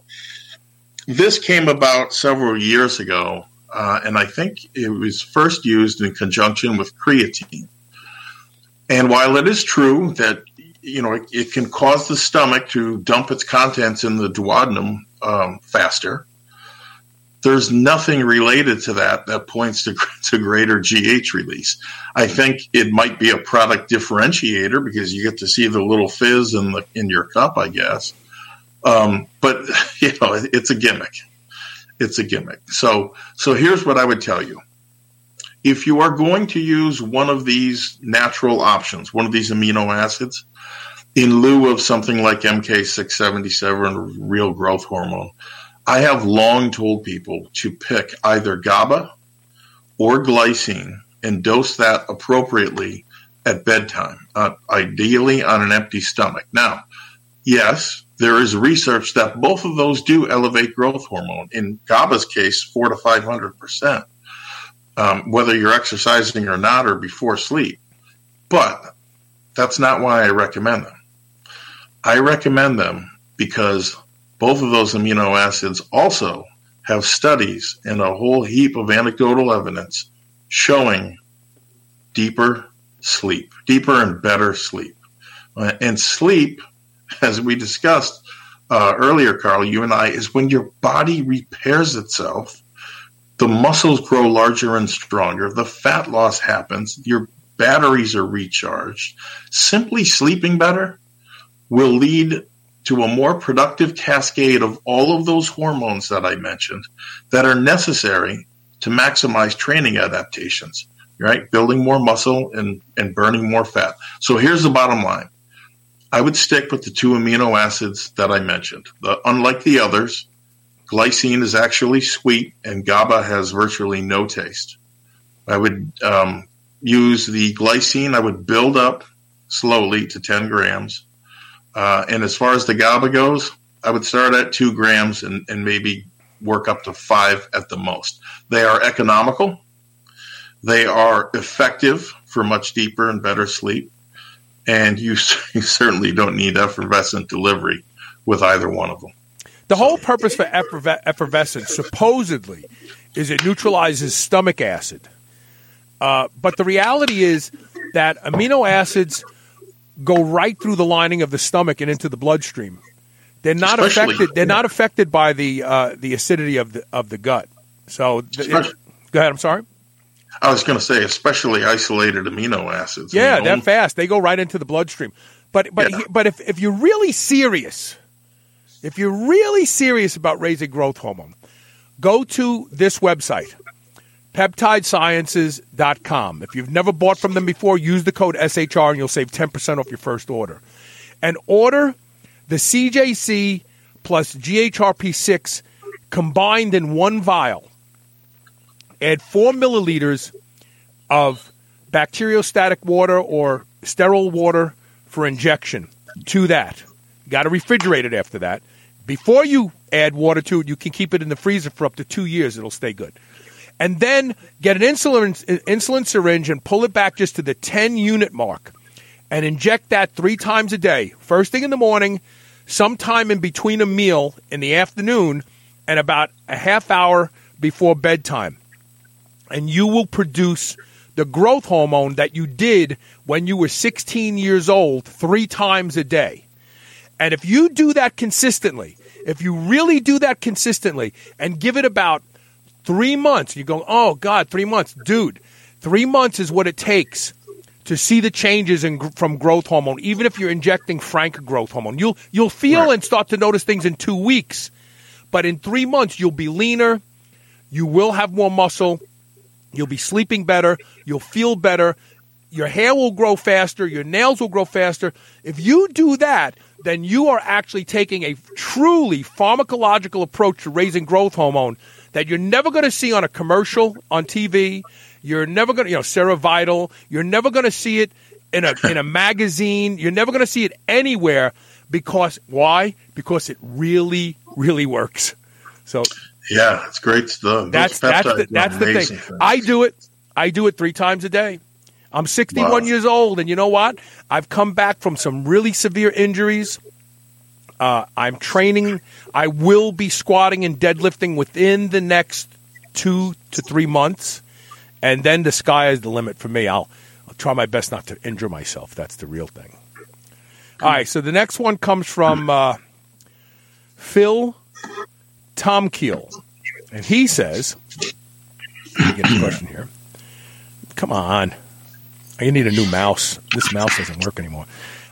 this 1.08 1.38
came 1.40 1.68
about 1.68 2.14
several 2.14 2.60
years 2.60 3.00
ago, 3.00 3.46
uh, 3.72 4.00
and 4.04 4.18
I 4.18 4.26
think 4.26 4.60
it 4.76 4.90
was 4.90 5.22
first 5.22 5.66
used 5.66 6.02
in 6.02 6.14
conjunction 6.16 6.78
with 6.78 6.94
creatine. 6.96 7.68
And 8.94 9.10
while 9.10 9.38
it 9.38 9.48
is 9.48 9.64
true 9.64 10.14
that 10.16 10.44
you 10.82 11.02
know 11.02 11.14
it, 11.14 11.24
it 11.32 11.52
can 11.52 11.70
cause 11.70 12.08
the 12.08 12.16
stomach 12.16 12.70
to 12.70 13.00
dump 13.00 13.32
its 13.32 13.44
contents 13.44 14.04
in 14.04 14.18
the 14.18 14.30
duodenum 14.30 15.00
um, 15.24 15.60
faster, 15.64 16.28
there's 17.42 17.72
nothing 17.72 18.22
related 18.22 18.82
to 18.84 18.94
that 18.94 19.26
that 19.26 19.48
points 19.48 19.84
to, 19.86 19.96
to 20.30 20.38
greater 20.38 20.80
GH 20.80 21.34
release. 21.34 21.82
I 22.16 22.28
think 22.28 22.62
it 22.72 22.92
might 22.92 23.20
be 23.20 23.32
a 23.32 23.38
product 23.40 23.90
differentiator 23.90 24.86
because 24.86 25.12
you 25.12 25.24
get 25.24 25.40
to 25.40 25.48
see 25.48 25.68
the 25.68 25.82
little 25.84 26.08
fizz 26.10 26.54
in 26.54 26.72
the 26.74 26.86
in 26.94 27.10
your 27.10 27.24
cup, 27.26 27.58
I 27.58 27.70
guess. 27.70 28.14
Um, 28.86 29.26
but 29.42 29.58
you 30.02 30.12
know, 30.22 30.34
it- 30.36 30.52
it's 30.54 30.70
a 30.70 30.76
gimmick. 30.76 31.16
It's 32.00 32.20
a 32.20 32.24
gimmick. 32.24 32.60
So 32.70 33.16
so 33.38 33.56
here's 33.56 33.86
what 33.88 33.98
I 33.98 34.06
would 34.06 34.22
tell 34.22 34.42
you. 34.44 34.62
If 35.64 35.88
you 35.88 36.02
are 36.02 36.12
going 36.12 36.48
to 36.48 36.60
use 36.60 37.02
one 37.02 37.30
of 37.30 37.46
these 37.46 37.98
natural 38.02 38.62
options, 38.62 39.14
one 39.14 39.26
of 39.26 39.32
these 39.32 39.52
amino 39.52 39.88
acids, 39.94 40.46
in 41.16 41.42
lieu 41.42 41.72
of 41.72 41.80
something 41.80 42.24
like 42.24 42.42
MK677 42.42 44.16
real 44.20 44.52
growth 44.52 44.84
hormone, 44.84 45.32
I 45.86 46.00
have 46.00 46.26
long 46.26 46.72
told 46.72 47.04
people 47.04 47.50
to 47.54 47.72
pick 47.72 48.14
either 48.24 48.58
GABA 48.58 49.14
or 49.98 50.24
glycine 50.24 50.98
and 51.24 51.44
dose 51.44 51.78
that 51.78 52.06
appropriately 52.10 53.06
at 53.46 53.66
bedtime, 53.66 54.18
uh, 54.36 54.52
ideally 54.70 55.44
on 55.44 55.62
an 55.62 55.72
empty 55.72 56.00
stomach. 56.00 56.46
Now, 56.54 56.84
yes, 57.44 58.04
there 58.18 58.40
is 58.42 58.56
research 58.56 59.14
that 59.16 59.42
both 59.42 59.66
of 59.66 59.76
those 59.76 60.02
do 60.02 60.30
elevate 60.30 60.76
growth 60.76 61.06
hormone. 61.06 61.50
In 61.52 61.80
GABA's 61.88 62.26
case, 62.26 62.64
four 62.64 62.90
to 62.90 62.96
five 62.96 63.24
hundred 63.24 63.58
percent, 63.58 64.06
um, 64.98 65.32
whether 65.32 65.56
you're 65.56 65.74
exercising 65.74 66.48
or 66.48 66.58
not, 66.58 66.86
or 66.86 66.96
before 66.96 67.38
sleep. 67.38 67.80
But 68.50 68.96
that's 69.56 69.80
not 69.80 70.02
why 70.02 70.24
I 70.24 70.30
recommend 70.30 70.86
them. 70.86 70.94
I 72.04 72.20
recommend 72.20 72.80
them 72.80 73.10
because 73.38 73.96
both 74.40 74.62
of 74.62 74.72
those 74.72 74.94
amino 74.94 75.38
acids 75.38 75.82
also 75.92 76.46
have 76.84 77.06
studies 77.06 77.80
and 77.86 78.02
a 78.02 78.16
whole 78.16 78.44
heap 78.44 78.76
of 78.76 78.92
anecdotal 78.92 79.54
evidence 79.54 80.10
showing 80.50 81.18
deeper 82.14 82.66
sleep, 83.02 83.54
deeper 83.66 84.02
and 84.02 84.22
better 84.22 84.54
sleep. 84.54 84.96
Uh, 85.56 85.74
And 85.82 86.00
sleep, 86.00 86.62
as 87.22 87.40
we 87.40 87.56
discussed 87.56 88.24
uh, 88.70 88.96
earlier, 88.98 89.36
Carl, 89.38 89.64
you 89.66 89.84
and 89.84 89.94
I, 89.94 90.08
is 90.08 90.34
when 90.34 90.50
your 90.50 90.72
body 90.82 91.22
repairs 91.22 91.96
itself. 91.96 92.63
The 93.38 93.48
muscles 93.48 94.08
grow 94.08 94.28
larger 94.28 94.78
and 94.78 94.90
stronger. 94.90 95.52
The 95.52 95.66
fat 95.66 96.10
loss 96.10 96.40
happens. 96.40 97.00
Your 97.06 97.28
batteries 97.58 98.16
are 98.16 98.26
recharged. 98.26 99.18
Simply 99.52 100.04
sleeping 100.04 100.58
better 100.58 101.00
will 101.70 101.94
lead 101.94 102.46
to 102.86 103.02
a 103.02 103.08
more 103.08 103.40
productive 103.40 103.96
cascade 103.96 104.62
of 104.62 104.80
all 104.86 105.18
of 105.18 105.26
those 105.26 105.48
hormones 105.48 106.10
that 106.10 106.26
I 106.26 106.36
mentioned 106.36 106.86
that 107.32 107.46
are 107.46 107.56
necessary 107.56 108.48
to 108.82 108.90
maximize 108.90 109.56
training 109.56 109.98
adaptations, 109.98 110.88
right? 111.20 111.50
Building 111.50 111.84
more 111.84 112.00
muscle 112.00 112.52
and, 112.54 112.82
and 112.98 113.16
burning 113.16 113.50
more 113.50 113.66
fat. 113.66 113.96
So 114.20 114.38
here's 114.38 114.64
the 114.64 114.70
bottom 114.70 115.04
line. 115.04 115.30
I 116.12 116.22
would 116.22 116.36
stick 116.36 116.72
with 116.72 116.84
the 116.84 116.92
two 116.92 117.14
amino 117.14 117.58
acids 117.58 118.12
that 118.18 118.32
I 118.32 118.40
mentioned. 118.40 118.88
The, 119.02 119.20
unlike 119.26 119.64
the 119.64 119.80
others, 119.80 120.28
glycine 120.94 121.42
is 121.42 121.56
actually 121.56 122.02
sweet 122.02 122.54
and 122.64 122.86
GABA 122.86 123.24
has 123.24 123.52
virtually 123.52 124.02
no 124.02 124.28
taste. 124.28 124.78
I 125.48 125.58
would 125.58 125.92
um, 126.04 126.48
use 126.82 127.26
the 127.26 127.54
glycine, 127.56 128.14
I 128.14 128.20
would 128.20 128.46
build 128.46 128.78
up 128.78 129.04
slowly 129.48 130.06
to 130.08 130.20
10 130.20 130.50
grams. 130.50 131.06
Uh, 131.74 132.06
and 132.08 132.24
as 132.24 132.38
far 132.38 132.54
as 132.54 132.66
the 132.66 132.76
GABA 132.76 133.10
goes, 133.10 133.52
I 133.84 133.90
would 133.90 134.06
start 134.06 134.36
at 134.36 134.54
two 134.54 134.74
grams 134.74 135.24
and, 135.24 135.44
and 135.50 135.66
maybe 135.66 136.06
work 136.42 136.68
up 136.68 136.84
to 136.84 136.94
five 136.94 137.50
at 137.56 137.70
the 137.70 137.78
most. 137.78 138.20
They 138.50 138.64
are 138.64 138.82
economical. 138.82 139.60
They 140.64 140.86
are 140.86 141.32
effective 141.34 142.14
for 142.26 142.44
much 142.44 142.74
deeper 142.74 143.10
and 143.10 143.24
better 143.24 143.48
sleep. 143.48 143.92
And 144.68 145.00
you, 145.00 145.12
you 145.54 145.62
certainly 145.62 146.14
don't 146.14 146.36
need 146.36 146.56
effervescent 146.56 147.30
delivery 147.30 147.84
with 148.26 148.44
either 148.44 148.70
one 148.70 148.92
of 148.92 149.02
them. 149.02 149.12
The 149.74 149.78
whole 149.78 149.98
purpose 149.98 150.36
for 150.36 150.46
efferve- 150.46 151.00
effervescence, 151.04 151.74
supposedly, 151.76 152.66
is 153.16 153.32
it 153.32 153.44
neutralizes 153.44 154.14
stomach 154.14 154.62
acid. 154.62 155.02
Uh, 156.00 156.28
but 156.40 156.58
the 156.58 156.64
reality 156.64 157.24
is 157.24 157.52
that 157.94 158.24
amino 158.24 158.70
acids 158.70 159.24
go 160.04 160.24
right 160.24 160.56
through 160.62 160.76
the 160.76 160.86
lining 160.86 161.24
of 161.24 161.32
the 161.32 161.40
stomach 161.40 161.82
and 161.82 161.90
into 161.90 162.08
the 162.08 162.18
bloodstream. 162.18 162.78
They're 163.42 163.56
not 163.56 163.80
Especially- 163.80 164.14
affected. 164.14 164.36
They're 164.36 164.46
not 164.46 164.66
affected 164.66 165.12
by 165.12 165.34
the 165.34 165.64
uh, 165.64 165.96
the 165.98 166.14
acidity 166.14 166.58
of 166.58 166.74
the 166.74 166.84
of 166.94 167.10
the 167.10 167.18
gut. 167.18 167.50
So, 167.88 168.22
th- 168.22 168.48
it- 168.50 168.76
go 169.12 169.20
ahead. 169.20 169.32
I'm 169.32 169.38
sorry. 169.40 169.64
I 170.40 170.52
was 170.52 170.64
going 170.64 170.78
to 170.78 170.86
say, 170.86 171.04
especially 171.04 171.64
isolated 171.66 172.26
amino 172.26 172.72
acids. 172.72 173.12
Yeah, 173.12 173.40
they're 173.40 173.60
fast. 173.62 173.96
They 173.96 174.06
go 174.06 174.20
right 174.20 174.38
into 174.38 174.60
the 174.60 174.66
bloodstream. 174.66 175.12
But 175.52 175.74
but 175.74 175.90
Yeah. 175.90 176.00
but 176.12 176.28
if 176.28 176.40
if 176.42 176.60
you're 176.60 176.72
really 176.90 177.12
serious, 177.12 177.96
if 178.84 178.98
you're 178.98 179.28
really 179.28 179.66
serious 179.66 180.16
about 180.16 180.40
raising 180.40 180.70
growth 180.70 180.98
hormone, 180.98 181.34
go 182.00 182.24
to 182.24 182.68
this 182.72 183.00
website, 183.00 183.56
peptidesciences.com. 184.34 186.44
If 186.44 186.54
you've 186.54 186.70
never 186.70 186.92
bought 186.92 187.18
from 187.18 187.34
them 187.34 187.46
before, 187.46 187.78
use 187.78 188.04
the 188.04 188.12
code 188.12 188.36
SHR 188.36 188.90
and 188.90 188.98
you'll 188.98 189.08
save 189.08 189.32
10% 189.32 189.80
off 189.80 189.90
your 189.90 189.98
first 189.98 190.30
order. 190.30 190.62
And 191.22 191.38
order 191.48 191.96
the 192.50 192.58
CJC 192.58 193.64
plus 194.04 194.36
GHRP6 194.36 195.62
combined 196.10 196.74
in 196.74 196.94
one 196.94 197.22
vial. 197.22 197.70
Add 199.02 199.22
4 199.22 199.54
milliliters 199.54 200.36
of 201.10 201.52
bacteriostatic 201.92 202.84
water 202.84 203.20
or 203.20 203.66
sterile 203.84 204.30
water 204.30 204.74
for 205.06 205.26
injection 205.26 205.88
to 206.26 206.48
that. 206.48 206.84
Got 207.30 207.44
to 207.44 207.50
refrigerate 207.50 208.04
it 208.04 208.14
after 208.14 208.40
that. 208.40 208.62
Before 209.06 209.46
you 209.46 209.72
add 209.92 210.16
water 210.16 210.42
to 210.44 210.62
it, 210.62 210.68
you 210.68 210.76
can 210.76 210.92
keep 210.92 211.14
it 211.14 211.22
in 211.22 211.30
the 211.30 211.36
freezer 211.36 211.70
for 211.70 211.86
up 211.86 211.96
to 211.98 212.06
two 212.06 212.26
years. 212.26 212.58
It'll 212.58 212.72
stay 212.72 212.94
good. 212.94 213.14
And 213.80 214.00
then 214.00 214.36
get 214.62 214.76
an 214.78 214.84
insulin 214.84 215.34
insulin 215.66 216.06
syringe 216.06 216.50
and 216.50 216.64
pull 216.64 216.84
it 216.84 216.94
back 216.94 217.18
just 217.18 217.36
to 217.38 217.42
the 217.42 217.54
10 217.54 217.98
unit 217.98 218.32
mark 218.32 218.74
and 219.30 219.46
inject 219.46 219.90
that 219.90 220.12
three 220.12 220.38
times 220.38 220.74
a 220.74 220.78
day. 220.78 221.14
First 221.20 221.52
thing 221.52 221.64
in 221.64 221.72
the 221.72 221.78
morning, 221.78 222.22
sometime 222.66 223.32
in 223.32 223.40
between 223.40 223.82
a 223.82 223.86
meal 223.86 224.36
in 224.52 224.60
the 224.60 224.76
afternoon, 224.76 225.44
and 225.88 226.00
about 226.00 226.30
a 226.48 226.56
half 226.56 226.92
hour 226.92 227.32
before 227.60 227.96
bedtime. 227.96 228.58
And 229.50 229.70
you 229.70 229.88
will 229.88 230.06
produce 230.06 230.78
the 231.16 231.26
growth 231.26 231.66
hormone 231.66 232.16
that 232.16 232.36
you 232.36 232.48
did 232.48 232.98
when 233.26 233.48
you 233.48 233.58
were 233.58 233.68
16 233.68 234.38
years 234.38 234.70
old 234.70 235.06
three 235.06 235.48
times 235.48 235.98
a 235.98 236.04
day. 236.04 236.43
And 237.20 237.34
if 237.34 237.46
you 237.46 237.70
do 237.70 237.94
that 237.94 238.16
consistently, 238.18 238.98
if 239.26 239.42
you 239.42 239.56
really 239.56 240.00
do 240.00 240.20
that 240.20 240.42
consistently 240.42 241.14
and 241.40 241.60
give 241.60 241.78
it 241.78 241.86
about 241.86 242.24
three 242.84 243.16
months, 243.16 243.56
you 243.56 243.64
go, 243.64 243.84
oh 243.88 244.16
God, 244.16 244.50
three 244.50 244.66
months. 244.66 244.94
Dude, 245.06 245.40
three 245.80 246.06
months 246.06 246.40
is 246.40 246.52
what 246.52 246.68
it 246.68 246.78
takes 246.78 247.34
to 247.86 247.98
see 247.98 248.20
the 248.20 248.32
changes 248.32 248.84
in, 248.84 249.00
from 249.12 249.38
growth 249.38 249.68
hormone, 249.68 250.00
even 250.00 250.26
if 250.26 250.40
you're 250.40 250.50
injecting 250.50 251.00
frank 251.00 251.44
growth 251.44 251.72
hormone. 251.72 252.00
You'll, 252.00 252.18
you'll 252.32 252.50
feel 252.50 252.86
right. 252.86 252.94
and 252.94 253.04
start 253.04 253.30
to 253.30 253.38
notice 253.38 253.64
things 253.64 253.86
in 253.86 253.96
two 253.96 254.16
weeks. 254.16 254.72
But 255.32 255.46
in 255.46 255.60
three 255.60 255.86
months, 255.86 256.20
you'll 256.20 256.32
be 256.32 256.48
leaner, 256.48 257.02
you 257.72 257.86
will 257.86 258.12
have 258.12 258.32
more 258.32 258.52
muscle, 258.52 259.00
you'll 259.72 259.88
be 259.88 259.98
sleeping 259.98 260.46
better, 260.46 260.78
you'll 261.06 261.20
feel 261.20 261.56
better, 261.56 261.96
your 262.52 262.68
hair 262.68 262.94
will 262.94 263.12
grow 263.12 263.36
faster, 263.36 263.88
your 263.88 264.04
nails 264.04 264.40
will 264.40 264.48
grow 264.48 264.64
faster. 264.64 265.12
If 265.44 265.60
you 265.60 265.88
do 265.90 266.18
that, 266.18 266.56
then 266.84 267.04
you 267.04 267.28
are 267.30 267.40
actually 267.42 267.86
taking 267.86 268.24
a 268.24 268.36
truly 268.56 269.24
pharmacological 269.24 270.22
approach 270.22 270.64
to 270.64 270.70
raising 270.70 271.06
growth 271.06 271.36
hormone 271.36 271.78
that 272.12 272.28
you're 272.28 272.38
never 272.38 272.72
going 272.72 272.84
to 272.84 272.92
see 272.92 273.14
on 273.14 273.24
a 273.24 273.28
commercial 273.28 273.96
on 274.12 274.26
TV. 274.26 274.84
You're 275.22 275.46
never 275.46 275.74
going 275.74 275.86
to, 275.86 275.92
you 275.92 275.98
know, 275.98 276.02
SeroVital. 276.02 276.92
You're 277.10 277.24
never 277.24 277.50
going 277.50 277.66
to 277.66 277.72
see 277.72 278.02
it 278.02 278.12
in 278.52 278.66
a 278.66 278.74
in 278.90 278.98
a 278.98 279.04
magazine. 279.04 279.98
You're 279.98 280.12
never 280.12 280.32
going 280.32 280.42
to 280.42 280.48
see 280.48 280.66
it 280.66 280.74
anywhere 280.88 281.54
because 281.90 282.40
why? 282.48 282.96
Because 283.16 283.50
it 283.50 283.58
really, 283.62 284.38
really 284.56 284.86
works. 284.86 285.36
So 285.86 286.04
yeah, 286.50 286.88
it's 286.88 287.00
great 287.00 287.30
stuff. 287.30 287.72
That's 287.72 288.00
that's 288.00 288.28
the, 288.28 288.48
that's 288.50 288.78
the 288.78 288.86
thing. 288.86 289.06
Things. 289.06 289.32
I 289.40 289.60
do 289.60 289.84
it. 289.84 289.96
I 290.36 290.50
do 290.50 290.68
it 290.68 290.78
three 290.78 290.94
times 290.94 291.24
a 291.24 291.30
day. 291.30 291.60
I'm 292.14 292.28
61 292.28 292.72
wow. 292.72 292.78
years 292.80 293.06
old, 293.06 293.40
and 293.40 293.50
you 293.50 293.56
know 293.56 293.68
what? 293.68 293.98
I've 294.30 294.48
come 294.48 294.74
back 294.74 295.00
from 295.00 295.18
some 295.18 295.46
really 295.46 295.74
severe 295.74 296.12
injuries. 296.12 296.80
Uh, 297.80 298.06
I'm 298.16 298.38
training. 298.38 299.02
I 299.34 299.48
will 299.48 299.92
be 299.92 300.10
squatting 300.10 300.64
and 300.64 300.80
deadlifting 300.80 301.36
within 301.36 301.90
the 301.90 302.02
next 302.02 302.48
two 302.94 303.34
to 303.52 303.62
three 303.64 303.88
months, 303.88 304.44
and 305.02 305.24
then 305.24 305.42
the 305.42 305.52
sky 305.52 305.90
is 305.90 306.02
the 306.02 306.10
limit 306.10 306.38
for 306.38 306.50
me. 306.50 306.68
I'll, 306.68 306.88
I'll 307.28 307.34
try 307.34 307.54
my 307.54 307.66
best 307.66 307.92
not 307.92 308.06
to 308.08 308.18
injure 308.24 308.50
myself. 308.50 308.94
That's 308.94 309.16
the 309.16 309.26
real 309.26 309.48
thing. 309.48 309.76
All 310.82 310.90
right, 310.90 311.08
so 311.08 311.20
the 311.20 311.32
next 311.32 311.60
one 311.60 311.78
comes 311.78 312.08
from 312.08 312.50
uh, 312.50 312.78
Phil 313.96 314.56
Tomkeel, 315.56 316.30
and 316.92 317.04
he 317.04 317.26
says, 317.26 317.76
"Let 319.00 319.18
me 319.18 319.24
get 319.24 319.32
a 319.32 319.40
question 319.40 319.68
here. 319.68 319.88
Come 320.96 321.12
on." 321.12 321.56
I 322.40 322.50
need 322.50 322.68
a 322.68 322.72
new 322.72 322.90
mouse. 322.90 323.40
This 323.54 323.74
mouse 323.74 323.98
doesn't 323.98 324.24
work 324.26 324.40
anymore. 324.40 324.66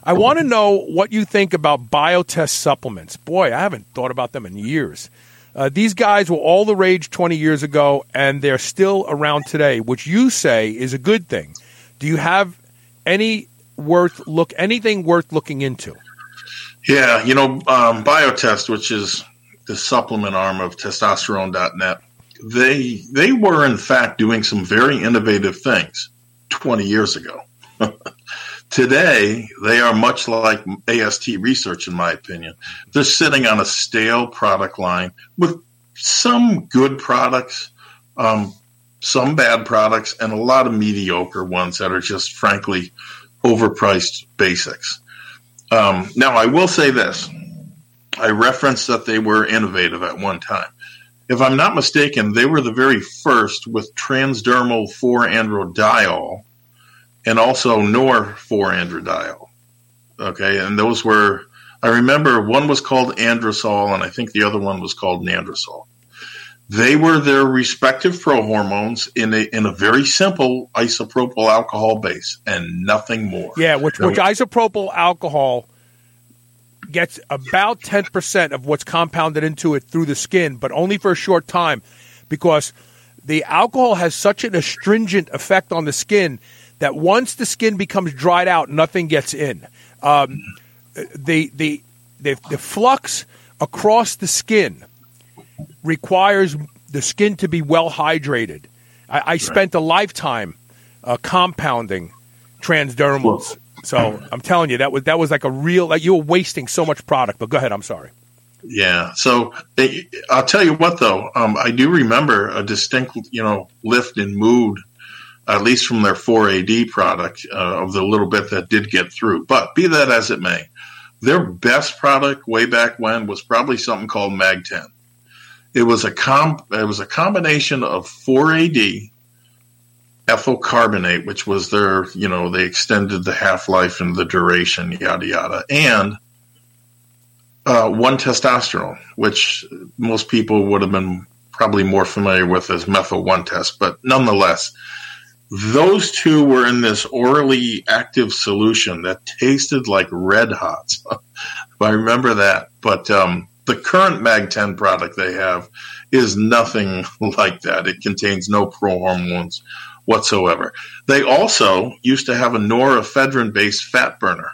I 0.03 0.13
want 0.13 0.39
to 0.39 0.43
know 0.43 0.79
what 0.79 1.11
you 1.11 1.25
think 1.25 1.53
about 1.53 1.91
biotest 1.91 2.49
supplements. 2.49 3.17
Boy, 3.17 3.47
I 3.47 3.59
haven't 3.59 3.85
thought 3.93 4.09
about 4.09 4.31
them 4.31 4.45
in 4.45 4.57
years. 4.57 5.09
Uh, 5.55 5.69
these 5.69 5.93
guys 5.93 6.29
were 6.29 6.37
all 6.37 6.65
the 6.65 6.75
rage 6.75 7.09
20 7.09 7.35
years 7.35 7.61
ago, 7.61 8.05
and 8.13 8.41
they're 8.41 8.57
still 8.57 9.05
around 9.07 9.45
today, 9.45 9.79
which 9.79 10.07
you 10.07 10.29
say 10.29 10.71
is 10.71 10.93
a 10.93 10.97
good 10.97 11.27
thing. 11.27 11.53
Do 11.99 12.07
you 12.07 12.17
have 12.17 12.57
any 13.05 13.47
worth 13.75 14.25
look 14.27 14.53
anything 14.57 15.03
worth 15.03 15.31
looking 15.31 15.61
into? 15.61 15.95
Yeah, 16.87 17.23
you 17.23 17.35
know, 17.35 17.61
um, 17.67 18.03
Biotest, 18.03 18.69
which 18.69 18.91
is 18.91 19.23
the 19.67 19.75
supplement 19.75 20.35
arm 20.35 20.59
of 20.59 20.77
testosterone.net, 20.77 21.97
they 22.43 23.03
they 23.11 23.31
were 23.33 23.65
in 23.65 23.77
fact 23.77 24.17
doing 24.17 24.41
some 24.41 24.65
very 24.65 24.97
innovative 25.03 25.59
things. 25.61 26.09
20 26.51 26.85
years 26.85 27.15
ago. 27.15 27.41
Today, 28.69 29.49
they 29.63 29.79
are 29.79 29.93
much 29.93 30.27
like 30.27 30.63
AST 30.87 31.27
research, 31.39 31.87
in 31.87 31.93
my 31.93 32.11
opinion. 32.11 32.53
They're 32.93 33.03
sitting 33.03 33.45
on 33.45 33.59
a 33.59 33.65
stale 33.65 34.27
product 34.27 34.79
line 34.79 35.11
with 35.37 35.61
some 35.95 36.67
good 36.67 36.97
products, 36.97 37.71
um, 38.15 38.53
some 39.01 39.35
bad 39.35 39.65
products, 39.65 40.15
and 40.21 40.31
a 40.31 40.37
lot 40.37 40.67
of 40.67 40.73
mediocre 40.73 41.43
ones 41.43 41.79
that 41.79 41.91
are 41.91 41.99
just, 41.99 42.33
frankly, 42.33 42.93
overpriced 43.43 44.25
basics. 44.37 45.01
Um, 45.71 46.09
now, 46.15 46.37
I 46.37 46.45
will 46.45 46.67
say 46.67 46.91
this 46.91 47.29
I 48.17 48.29
referenced 48.29 48.87
that 48.87 49.05
they 49.05 49.19
were 49.19 49.45
innovative 49.45 50.03
at 50.03 50.17
one 50.17 50.39
time. 50.39 50.69
If 51.29 51.41
I'm 51.41 51.55
not 51.55 51.75
mistaken, 51.75 52.33
they 52.33 52.45
were 52.45 52.61
the 52.61 52.73
very 52.73 52.99
first 52.99 53.67
with 53.67 53.93
transdermal 53.95 54.91
4-androdiol 54.91 56.43
and 57.25 57.39
also 57.39 57.81
Nor 57.81 58.25
4-androdiol. 58.25 59.47
Okay, 60.19 60.59
and 60.59 60.77
those 60.77 61.03
were 61.03 61.45
I 61.83 61.89
remember 61.89 62.41
one 62.41 62.67
was 62.67 62.79
called 62.79 63.15
Androsol, 63.17 63.93
and 63.93 64.03
I 64.03 64.09
think 64.09 64.31
the 64.31 64.43
other 64.43 64.59
one 64.59 64.81
was 64.81 64.93
called 64.93 65.25
Nandrosol. 65.25 65.87
They 66.69 66.95
were 66.95 67.19
their 67.19 67.43
respective 67.43 68.13
prohormones 68.13 69.09
in 69.15 69.33
a 69.33 69.41
in 69.51 69.65
a 69.65 69.73
very 69.73 70.05
simple 70.05 70.69
isopropyl 70.73 71.49
alcohol 71.49 71.99
base 71.99 72.37
and 72.45 72.83
nothing 72.83 73.25
more. 73.25 73.51
Yeah, 73.57 73.75
which 73.75 73.99
which 73.99 74.17
isopropyl 74.17 74.93
alcohol 74.93 75.67
gets 76.91 77.19
about 77.29 77.81
ten 77.81 78.03
percent 78.05 78.53
of 78.53 78.65
what's 78.65 78.83
compounded 78.83 79.43
into 79.43 79.75
it 79.75 79.83
through 79.83 80.05
the 80.05 80.15
skin, 80.15 80.57
but 80.57 80.71
only 80.71 80.97
for 80.97 81.11
a 81.11 81.15
short 81.15 81.47
time, 81.47 81.81
because 82.29 82.73
the 83.23 83.43
alcohol 83.43 83.95
has 83.95 84.15
such 84.15 84.43
an 84.43 84.55
astringent 84.55 85.29
effect 85.29 85.71
on 85.71 85.85
the 85.85 85.93
skin 85.93 86.39
that 86.79 86.95
once 86.95 87.35
the 87.35 87.45
skin 87.45 87.77
becomes 87.77 88.13
dried 88.13 88.47
out, 88.47 88.69
nothing 88.69 89.07
gets 89.07 89.33
in. 89.33 89.67
Um, 90.01 90.41
the, 90.93 91.51
the, 91.53 91.83
the, 92.19 92.35
the 92.49 92.57
flux 92.57 93.25
across 93.59 94.15
the 94.15 94.27
skin 94.27 94.83
requires 95.83 96.57
the 96.91 97.01
skin 97.01 97.37
to 97.37 97.47
be 97.47 97.61
well 97.61 97.91
hydrated. 97.91 98.65
I, 99.07 99.33
I 99.33 99.37
spent 99.37 99.75
a 99.75 99.79
lifetime 99.79 100.55
uh, 101.03 101.17
compounding 101.21 102.11
transdermals. 102.61 103.57
So 103.83 104.21
I'm 104.31 104.41
telling 104.41 104.69
you, 104.69 104.77
that 104.77 104.91
was 104.91 105.03
that 105.03 105.17
was 105.17 105.31
like 105.31 105.43
a 105.43 105.51
real 105.51 105.87
like 105.87 106.03
you 106.03 106.15
were 106.15 106.23
wasting 106.23 106.67
so 106.67 106.85
much 106.85 107.05
product. 107.05 107.39
But 107.39 107.49
go 107.49 107.57
ahead, 107.57 107.71
I'm 107.71 107.81
sorry. 107.81 108.11
Yeah. 108.63 109.13
So 109.15 109.53
it, 109.77 110.13
I'll 110.29 110.45
tell 110.45 110.63
you 110.63 110.73
what, 110.73 110.99
though, 110.99 111.31
um, 111.35 111.57
I 111.57 111.71
do 111.71 111.89
remember 111.89 112.49
a 112.49 112.63
distinct, 112.63 113.17
you 113.31 113.41
know, 113.41 113.69
lift 113.83 114.17
in 114.17 114.35
mood 114.35 114.79
at 115.47 115.63
least 115.63 115.87
from 115.87 116.01
their 116.01 116.13
4AD 116.13 116.89
product, 116.89 117.45
uh, 117.51 117.83
of 117.83 117.93
the 117.93 118.03
little 118.03 118.27
bit 118.27 118.49
that 118.51 118.69
did 118.69 118.91
get 118.91 119.11
through. 119.11 119.45
But 119.45 119.75
be 119.75 119.87
that 119.87 120.09
as 120.09 120.31
it 120.31 120.39
may, 120.39 120.69
their 121.21 121.43
best 121.43 121.99
product 121.99 122.47
way 122.47 122.65
back 122.65 122.97
when 122.99 123.27
was 123.27 123.41
probably 123.41 123.77
something 123.77 124.07
called 124.07 124.33
Mag 124.33 124.63
10. 124.65 124.81
It 125.73 125.83
was 125.83 126.03
a 126.03 126.11
com- 126.11 126.63
it 126.71 126.85
was 126.85 126.99
a 126.99 127.05
combination 127.05 127.83
of 127.83 128.07
4AD, 128.07 129.10
ethyl 130.31 130.57
carbonate, 130.57 131.25
which 131.25 131.45
was 131.45 131.69
their, 131.69 132.09
you 132.11 132.27
know, 132.27 132.49
they 132.49 132.63
extended 132.63 133.23
the 133.23 133.33
half 133.33 133.67
life 133.67 133.99
and 133.99 134.15
the 134.15 134.25
duration, 134.25 134.91
yada 134.93 135.25
yada, 135.25 135.63
and 135.69 136.15
uh, 137.65 137.89
one 137.89 138.17
testosterone, 138.17 138.99
which 139.15 139.65
most 139.97 140.29
people 140.29 140.65
would 140.65 140.81
have 140.81 140.91
been 140.91 141.25
probably 141.51 141.83
more 141.83 142.05
familiar 142.05 142.45
with 142.45 142.69
as 142.69 142.87
methyl 142.87 143.23
one 143.23 143.45
test, 143.45 143.77
but 143.77 143.99
nonetheless, 144.03 144.71
those 145.51 146.11
two 146.11 146.45
were 146.45 146.65
in 146.65 146.81
this 146.81 147.05
orally 147.05 147.83
active 147.87 148.31
solution 148.31 149.01
that 149.01 149.25
tasted 149.25 149.87
like 149.87 150.07
red 150.11 150.51
hot. 150.51 150.95
I 151.81 151.89
remember 151.89 152.33
that. 152.35 152.69
But 152.79 153.11
um, 153.11 153.49
the 153.65 153.75
current 153.75 154.21
Mag 154.21 154.49
10 154.49 154.75
product 154.75 155.17
they 155.17 155.33
have 155.33 155.69
is 156.11 156.37
nothing 156.37 157.05
like 157.37 157.61
that. 157.61 157.87
It 157.87 158.01
contains 158.01 158.47
no 158.47 158.67
prohormones 158.67 159.61
whatsoever. 160.05 160.73
They 161.07 161.23
also 161.23 161.93
used 162.01 162.27
to 162.27 162.35
have 162.35 162.55
a 162.55 162.59
norepinephrine 162.59 163.53
based 163.53 163.85
fat 163.85 164.19
burner, 164.19 164.51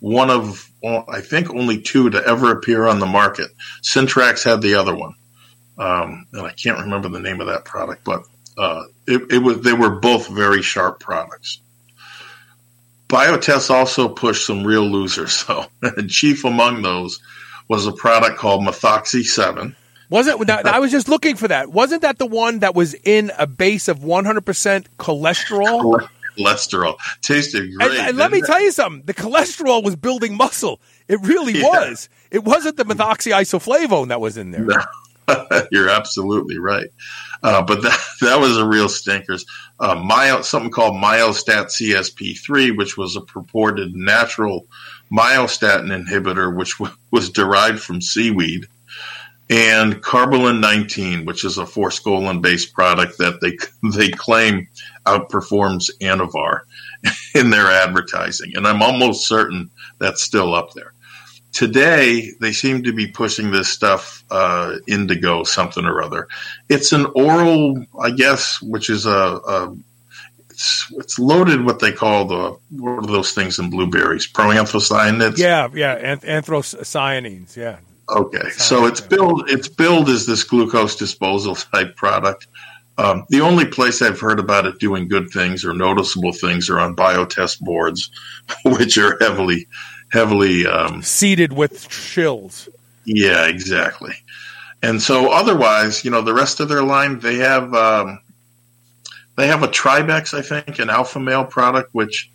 one 0.00 0.30
of, 0.30 0.70
I 0.84 1.20
think, 1.20 1.50
only 1.50 1.80
two 1.80 2.10
to 2.10 2.26
ever 2.26 2.52
appear 2.52 2.86
on 2.86 3.00
the 3.00 3.06
market. 3.06 3.50
Syntrax 3.82 4.44
had 4.44 4.60
the 4.62 4.74
other 4.74 4.94
one. 4.94 5.14
Um, 5.76 6.26
and 6.32 6.46
I 6.46 6.52
can't 6.52 6.80
remember 6.80 7.08
the 7.08 7.20
name 7.20 7.40
of 7.40 7.48
that 7.48 7.64
product, 7.64 8.04
but 8.04 8.22
uh, 8.56 8.84
it, 9.06 9.32
it 9.32 9.38
was 9.38 9.60
they 9.62 9.72
were 9.72 9.98
both 9.98 10.28
very 10.28 10.62
sharp 10.62 11.00
products. 11.00 11.60
Biotest 13.08 13.70
also 13.70 14.08
pushed 14.08 14.46
some 14.46 14.64
real 14.64 14.84
losers, 14.84 15.44
though, 15.48 15.66
and 15.82 16.08
chief 16.08 16.44
among 16.44 16.82
those 16.82 17.20
was 17.68 17.86
a 17.86 17.92
product 17.92 18.38
called 18.38 18.62
Methoxy 18.62 19.24
7 19.24 19.74
wasn't 20.10 20.46
that, 20.46 20.66
I 20.66 20.78
was 20.78 20.90
just 20.90 21.08
looking 21.08 21.36
for 21.36 21.48
that. 21.48 21.72
Wasn't 21.72 22.02
that 22.02 22.18
the 22.18 22.26
one 22.26 22.60
that 22.60 22.74
was 22.74 22.94
in 23.04 23.32
a 23.38 23.46
base 23.46 23.88
of 23.88 24.00
100% 24.00 24.86
cholesterol? 24.98 26.08
cholesterol 26.36 26.96
tasted 27.22 27.72
great. 27.74 27.92
And, 27.92 28.08
and 28.08 28.18
let 28.18 28.32
me 28.32 28.38
it? 28.38 28.44
tell 28.44 28.60
you 28.60 28.72
something: 28.72 29.02
the 29.06 29.14
cholesterol 29.14 29.84
was 29.84 29.96
building 29.96 30.36
muscle. 30.36 30.80
It 31.08 31.20
really 31.22 31.60
yeah. 31.60 31.68
was. 31.68 32.08
It 32.30 32.44
wasn't 32.44 32.76
the 32.76 32.84
methoxyisoflavone 32.84 34.08
that 34.08 34.20
was 34.20 34.36
in 34.36 34.50
there. 34.50 34.64
No. 34.64 34.82
You're 35.70 35.88
absolutely 35.88 36.58
right. 36.58 36.88
Uh, 37.42 37.62
but 37.62 37.82
that 37.82 37.98
that 38.20 38.40
was 38.40 38.56
a 38.56 38.66
real 38.66 38.88
stinkers. 38.88 39.44
Uh, 39.80 39.94
myo, 39.94 40.42
something 40.42 40.70
called 40.70 40.94
myostat 40.94 41.66
CSP3, 41.66 42.76
which 42.76 42.96
was 42.96 43.16
a 43.16 43.20
purported 43.20 43.94
natural 43.94 44.66
myostatin 45.12 46.04
inhibitor, 46.04 46.54
which 46.54 46.78
w- 46.78 46.96
was 47.10 47.30
derived 47.30 47.80
from 47.80 48.00
seaweed 48.00 48.66
and 49.50 50.02
Carbolin 50.02 50.60
19, 50.60 51.26
which 51.26 51.44
is 51.44 51.58
a 51.58 51.64
forskolin 51.64 52.40
based 52.40 52.72
product 52.72 53.18
that 53.18 53.40
they 53.40 53.56
they 53.96 54.10
claim 54.10 54.68
outperforms 55.04 55.90
Anavar 56.00 56.60
in 57.34 57.50
their 57.50 57.70
advertising, 57.70 58.52
and 58.56 58.66
I'm 58.66 58.82
almost 58.82 59.28
certain 59.28 59.70
that's 59.98 60.22
still 60.22 60.54
up 60.54 60.72
there. 60.72 60.92
Today 61.52 62.30
they 62.40 62.52
seem 62.52 62.82
to 62.84 62.92
be 62.92 63.06
pushing 63.06 63.50
this 63.50 63.68
stuff 63.68 64.24
uh, 64.30 64.76
indigo 64.88 65.44
something 65.44 65.84
or 65.84 66.02
other. 66.02 66.26
It's 66.68 66.92
an 66.92 67.06
oral 67.14 67.84
i 68.00 68.10
guess 68.10 68.60
which 68.62 68.90
is 68.90 69.06
a, 69.06 69.10
a 69.10 69.76
it's, 70.50 70.92
it's, 70.96 71.18
loaded 71.18 71.64
what 71.64 71.80
they 71.80 71.92
call 71.92 72.24
the 72.24 72.56
what 72.70 73.04
are 73.04 73.06
those 73.06 73.32
things 73.32 73.58
in 73.58 73.70
blueberries? 73.70 74.26
Proanthocyanins? 74.26 75.38
Yeah 75.38 75.68
yeah 75.72 76.16
anthocyanins 76.16 77.56
yeah 77.56 77.78
okay 78.08 78.50
so 78.50 78.86
it's 78.86 79.00
billed 79.00 79.48
it's 79.48 79.68
billed 79.68 80.08
as 80.08 80.26
this 80.26 80.44
glucose 80.44 80.96
disposal 80.96 81.54
type 81.54 81.96
product 81.96 82.46
um, 82.96 83.24
the 83.28 83.40
only 83.40 83.64
place 83.64 84.02
I've 84.02 84.20
heard 84.20 84.38
about 84.38 84.66
it 84.66 84.78
doing 84.78 85.08
good 85.08 85.30
things 85.30 85.64
or 85.64 85.74
noticeable 85.74 86.32
things 86.32 86.70
are 86.70 86.78
on 86.78 86.94
biotest 86.94 87.60
boards, 87.60 88.10
which 88.64 88.98
are 88.98 89.18
heavily 89.20 89.66
heavily 90.12 90.66
um, 90.66 91.02
seeded 91.02 91.52
with 91.52 91.88
shills. 91.88 92.68
Yeah, 93.04 93.46
exactly. 93.46 94.14
And 94.82 95.02
so, 95.02 95.32
otherwise, 95.32 96.04
you 96.04 96.10
know, 96.10 96.22
the 96.22 96.34
rest 96.34 96.60
of 96.60 96.68
their 96.68 96.82
line, 96.82 97.18
they 97.18 97.36
have 97.36 97.74
um, 97.74 98.20
they 99.36 99.48
have 99.48 99.62
a 99.62 99.68
Tribex, 99.68 100.32
I 100.32 100.42
think, 100.42 100.78
an 100.78 100.88
alpha 100.88 101.18
male 101.18 101.44
product, 101.44 101.90
which 101.92 102.30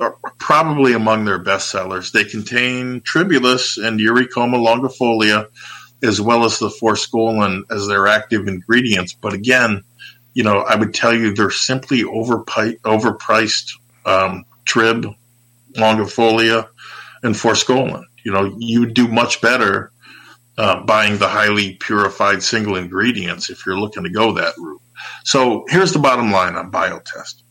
are 0.00 0.16
probably 0.38 0.92
among 0.92 1.24
their 1.24 1.38
best 1.38 1.70
sellers. 1.70 2.12
They 2.12 2.24
contain 2.24 3.00
tribulus 3.00 3.78
and 3.78 4.00
Eurycoma 4.00 4.56
longifolia, 4.56 5.48
as 6.02 6.20
well 6.20 6.44
as 6.44 6.58
the 6.58 6.68
forskolin 6.68 7.62
as 7.70 7.86
their 7.88 8.06
active 8.06 8.46
ingredients. 8.46 9.12
But 9.14 9.32
again, 9.32 9.82
you 10.34 10.44
know, 10.44 10.58
I 10.58 10.76
would 10.76 10.94
tell 10.94 11.14
you 11.14 11.34
they're 11.34 11.50
simply 11.50 12.02
overpi- 12.02 12.80
overpriced 12.80 13.72
um, 14.06 14.44
trib 14.64 15.06
longifolia 15.74 16.68
and 17.22 17.34
forskolin. 17.34 18.04
You 18.24 18.32
know, 18.32 18.56
you 18.58 18.92
do 18.92 19.08
much 19.08 19.40
better 19.40 19.90
uh, 20.56 20.82
buying 20.84 21.18
the 21.18 21.28
highly 21.28 21.74
purified 21.74 22.42
single 22.42 22.76
ingredients 22.76 23.50
if 23.50 23.64
you're 23.64 23.78
looking 23.78 24.04
to 24.04 24.10
go 24.10 24.32
that 24.32 24.54
route. 24.58 24.80
So 25.24 25.64
here's 25.68 25.92
the 25.92 25.98
bottom 25.98 26.32
line 26.32 26.56
on 26.56 26.70
Biotest. 26.70 27.42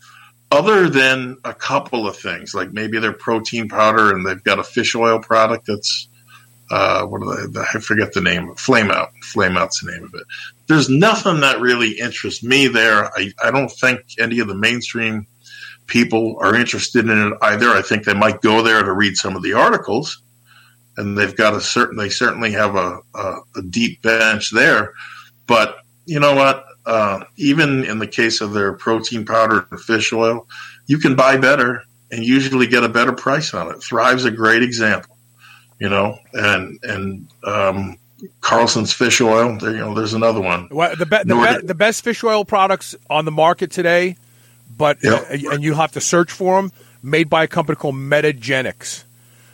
Other 0.50 0.90
than 0.90 1.38
a 1.44 1.54
couple 1.54 2.08
of 2.08 2.18
things, 2.18 2.54
like 2.54 2.72
maybe 2.72 3.00
their 3.00 3.14
protein 3.14 3.68
powder 3.68 4.16
and 4.16 4.26
they've 4.26 4.44
got 4.44 4.60
a 4.60 4.64
fish 4.64 4.96
oil 4.96 5.20
product 5.20 5.66
that's 5.68 6.08
uh, 6.70 7.06
what 7.06 7.22
are 7.22 7.48
they? 7.48 7.60
I 7.60 7.80
forget 7.80 8.14
the 8.14 8.22
name. 8.22 8.54
Flame 8.56 8.92
out. 8.92 9.12
Flame 9.24 9.58
out's 9.58 9.82
the 9.82 9.92
name 9.92 10.04
of 10.04 10.14
it. 10.14 10.24
There's 10.68 10.90
nothing 10.90 11.40
that 11.42 11.62
really 11.62 11.92
interests 11.92 12.44
me 12.44 12.68
there. 12.68 13.06
I, 13.18 13.32
I 13.42 13.52
don't 13.52 13.72
think 13.72 14.02
any 14.20 14.40
of 14.40 14.48
the 14.48 14.56
mainstream 14.56 15.28
people 15.86 16.38
are 16.42 16.56
interested 16.56 17.10
in 17.10 17.32
it 17.32 17.34
either. 17.42 17.70
I 17.70 17.82
think 17.82 18.04
they 18.04 18.14
might 18.14 18.42
go 18.42 18.62
there 18.62 18.84
to 18.84 18.92
read 18.92 19.16
some 19.16 19.38
of 19.38 19.44
the 19.44 19.54
articles, 19.54 20.22
and 20.98 21.18
they've 21.18 21.36
got 21.36 21.54
a 21.54 21.62
certain. 21.62 21.98
They 21.98 22.10
certainly 22.10 22.52
have 22.52 22.76
a, 22.76 23.00
a, 23.16 23.36
a 23.56 23.62
deep 23.62 24.02
bench 24.02 24.52
there. 24.52 24.94
But 25.46 25.78
you 26.06 26.20
know 26.20 26.36
what? 26.36 26.66
Uh, 26.88 27.24
even 27.36 27.84
in 27.84 28.00
the 28.00 28.08
case 28.08 28.42
of 28.42 28.54
their 28.54 28.74
protein 28.74 29.26
powder 29.26 29.68
and 29.70 29.80
fish 29.80 30.14
oil, 30.14 30.48
you 30.88 30.98
can 30.98 31.16
buy 31.16 31.38
better 31.38 31.84
and 32.12 32.24
usually 32.24 32.66
get 32.66 32.84
a 32.84 32.90
better 32.90 33.12
price 33.12 33.54
on 33.54 33.70
it. 33.70 33.84
Thrive's 33.84 34.26
a 34.26 34.32
great 34.32 34.64
example, 34.64 35.16
you 35.80 35.90
know, 35.90 36.18
and 36.34 36.80
and 36.84 37.28
um, 37.44 37.98
Carlson's 38.42 38.94
fish 38.94 39.22
oil. 39.22 39.58
There, 39.58 39.72
you 39.72 39.78
know, 39.78 39.94
there's 39.94 40.14
another 40.14 40.42
one. 40.42 40.70
Well, 40.72 40.96
the, 40.96 41.06
be- 41.06 41.24
the, 41.26 41.60
be- 41.62 41.68
the 41.68 41.76
best 41.76 42.04
fish 42.04 42.24
oil 42.24 42.46
products 42.46 42.96
on 43.10 43.26
the 43.26 43.32
market 43.32 43.70
today 43.70 44.16
but 44.76 44.98
yep. 45.04 45.22
uh, 45.30 45.54
and 45.54 45.64
you 45.64 45.74
have 45.74 45.94
to 45.94 46.02
search 46.02 46.32
for 46.32 46.62
them. 46.62 46.72
Made 47.04 47.30
by 47.30 47.44
a 47.44 47.48
company 47.48 47.76
called 47.76 47.96
Metagenics. 47.96 49.04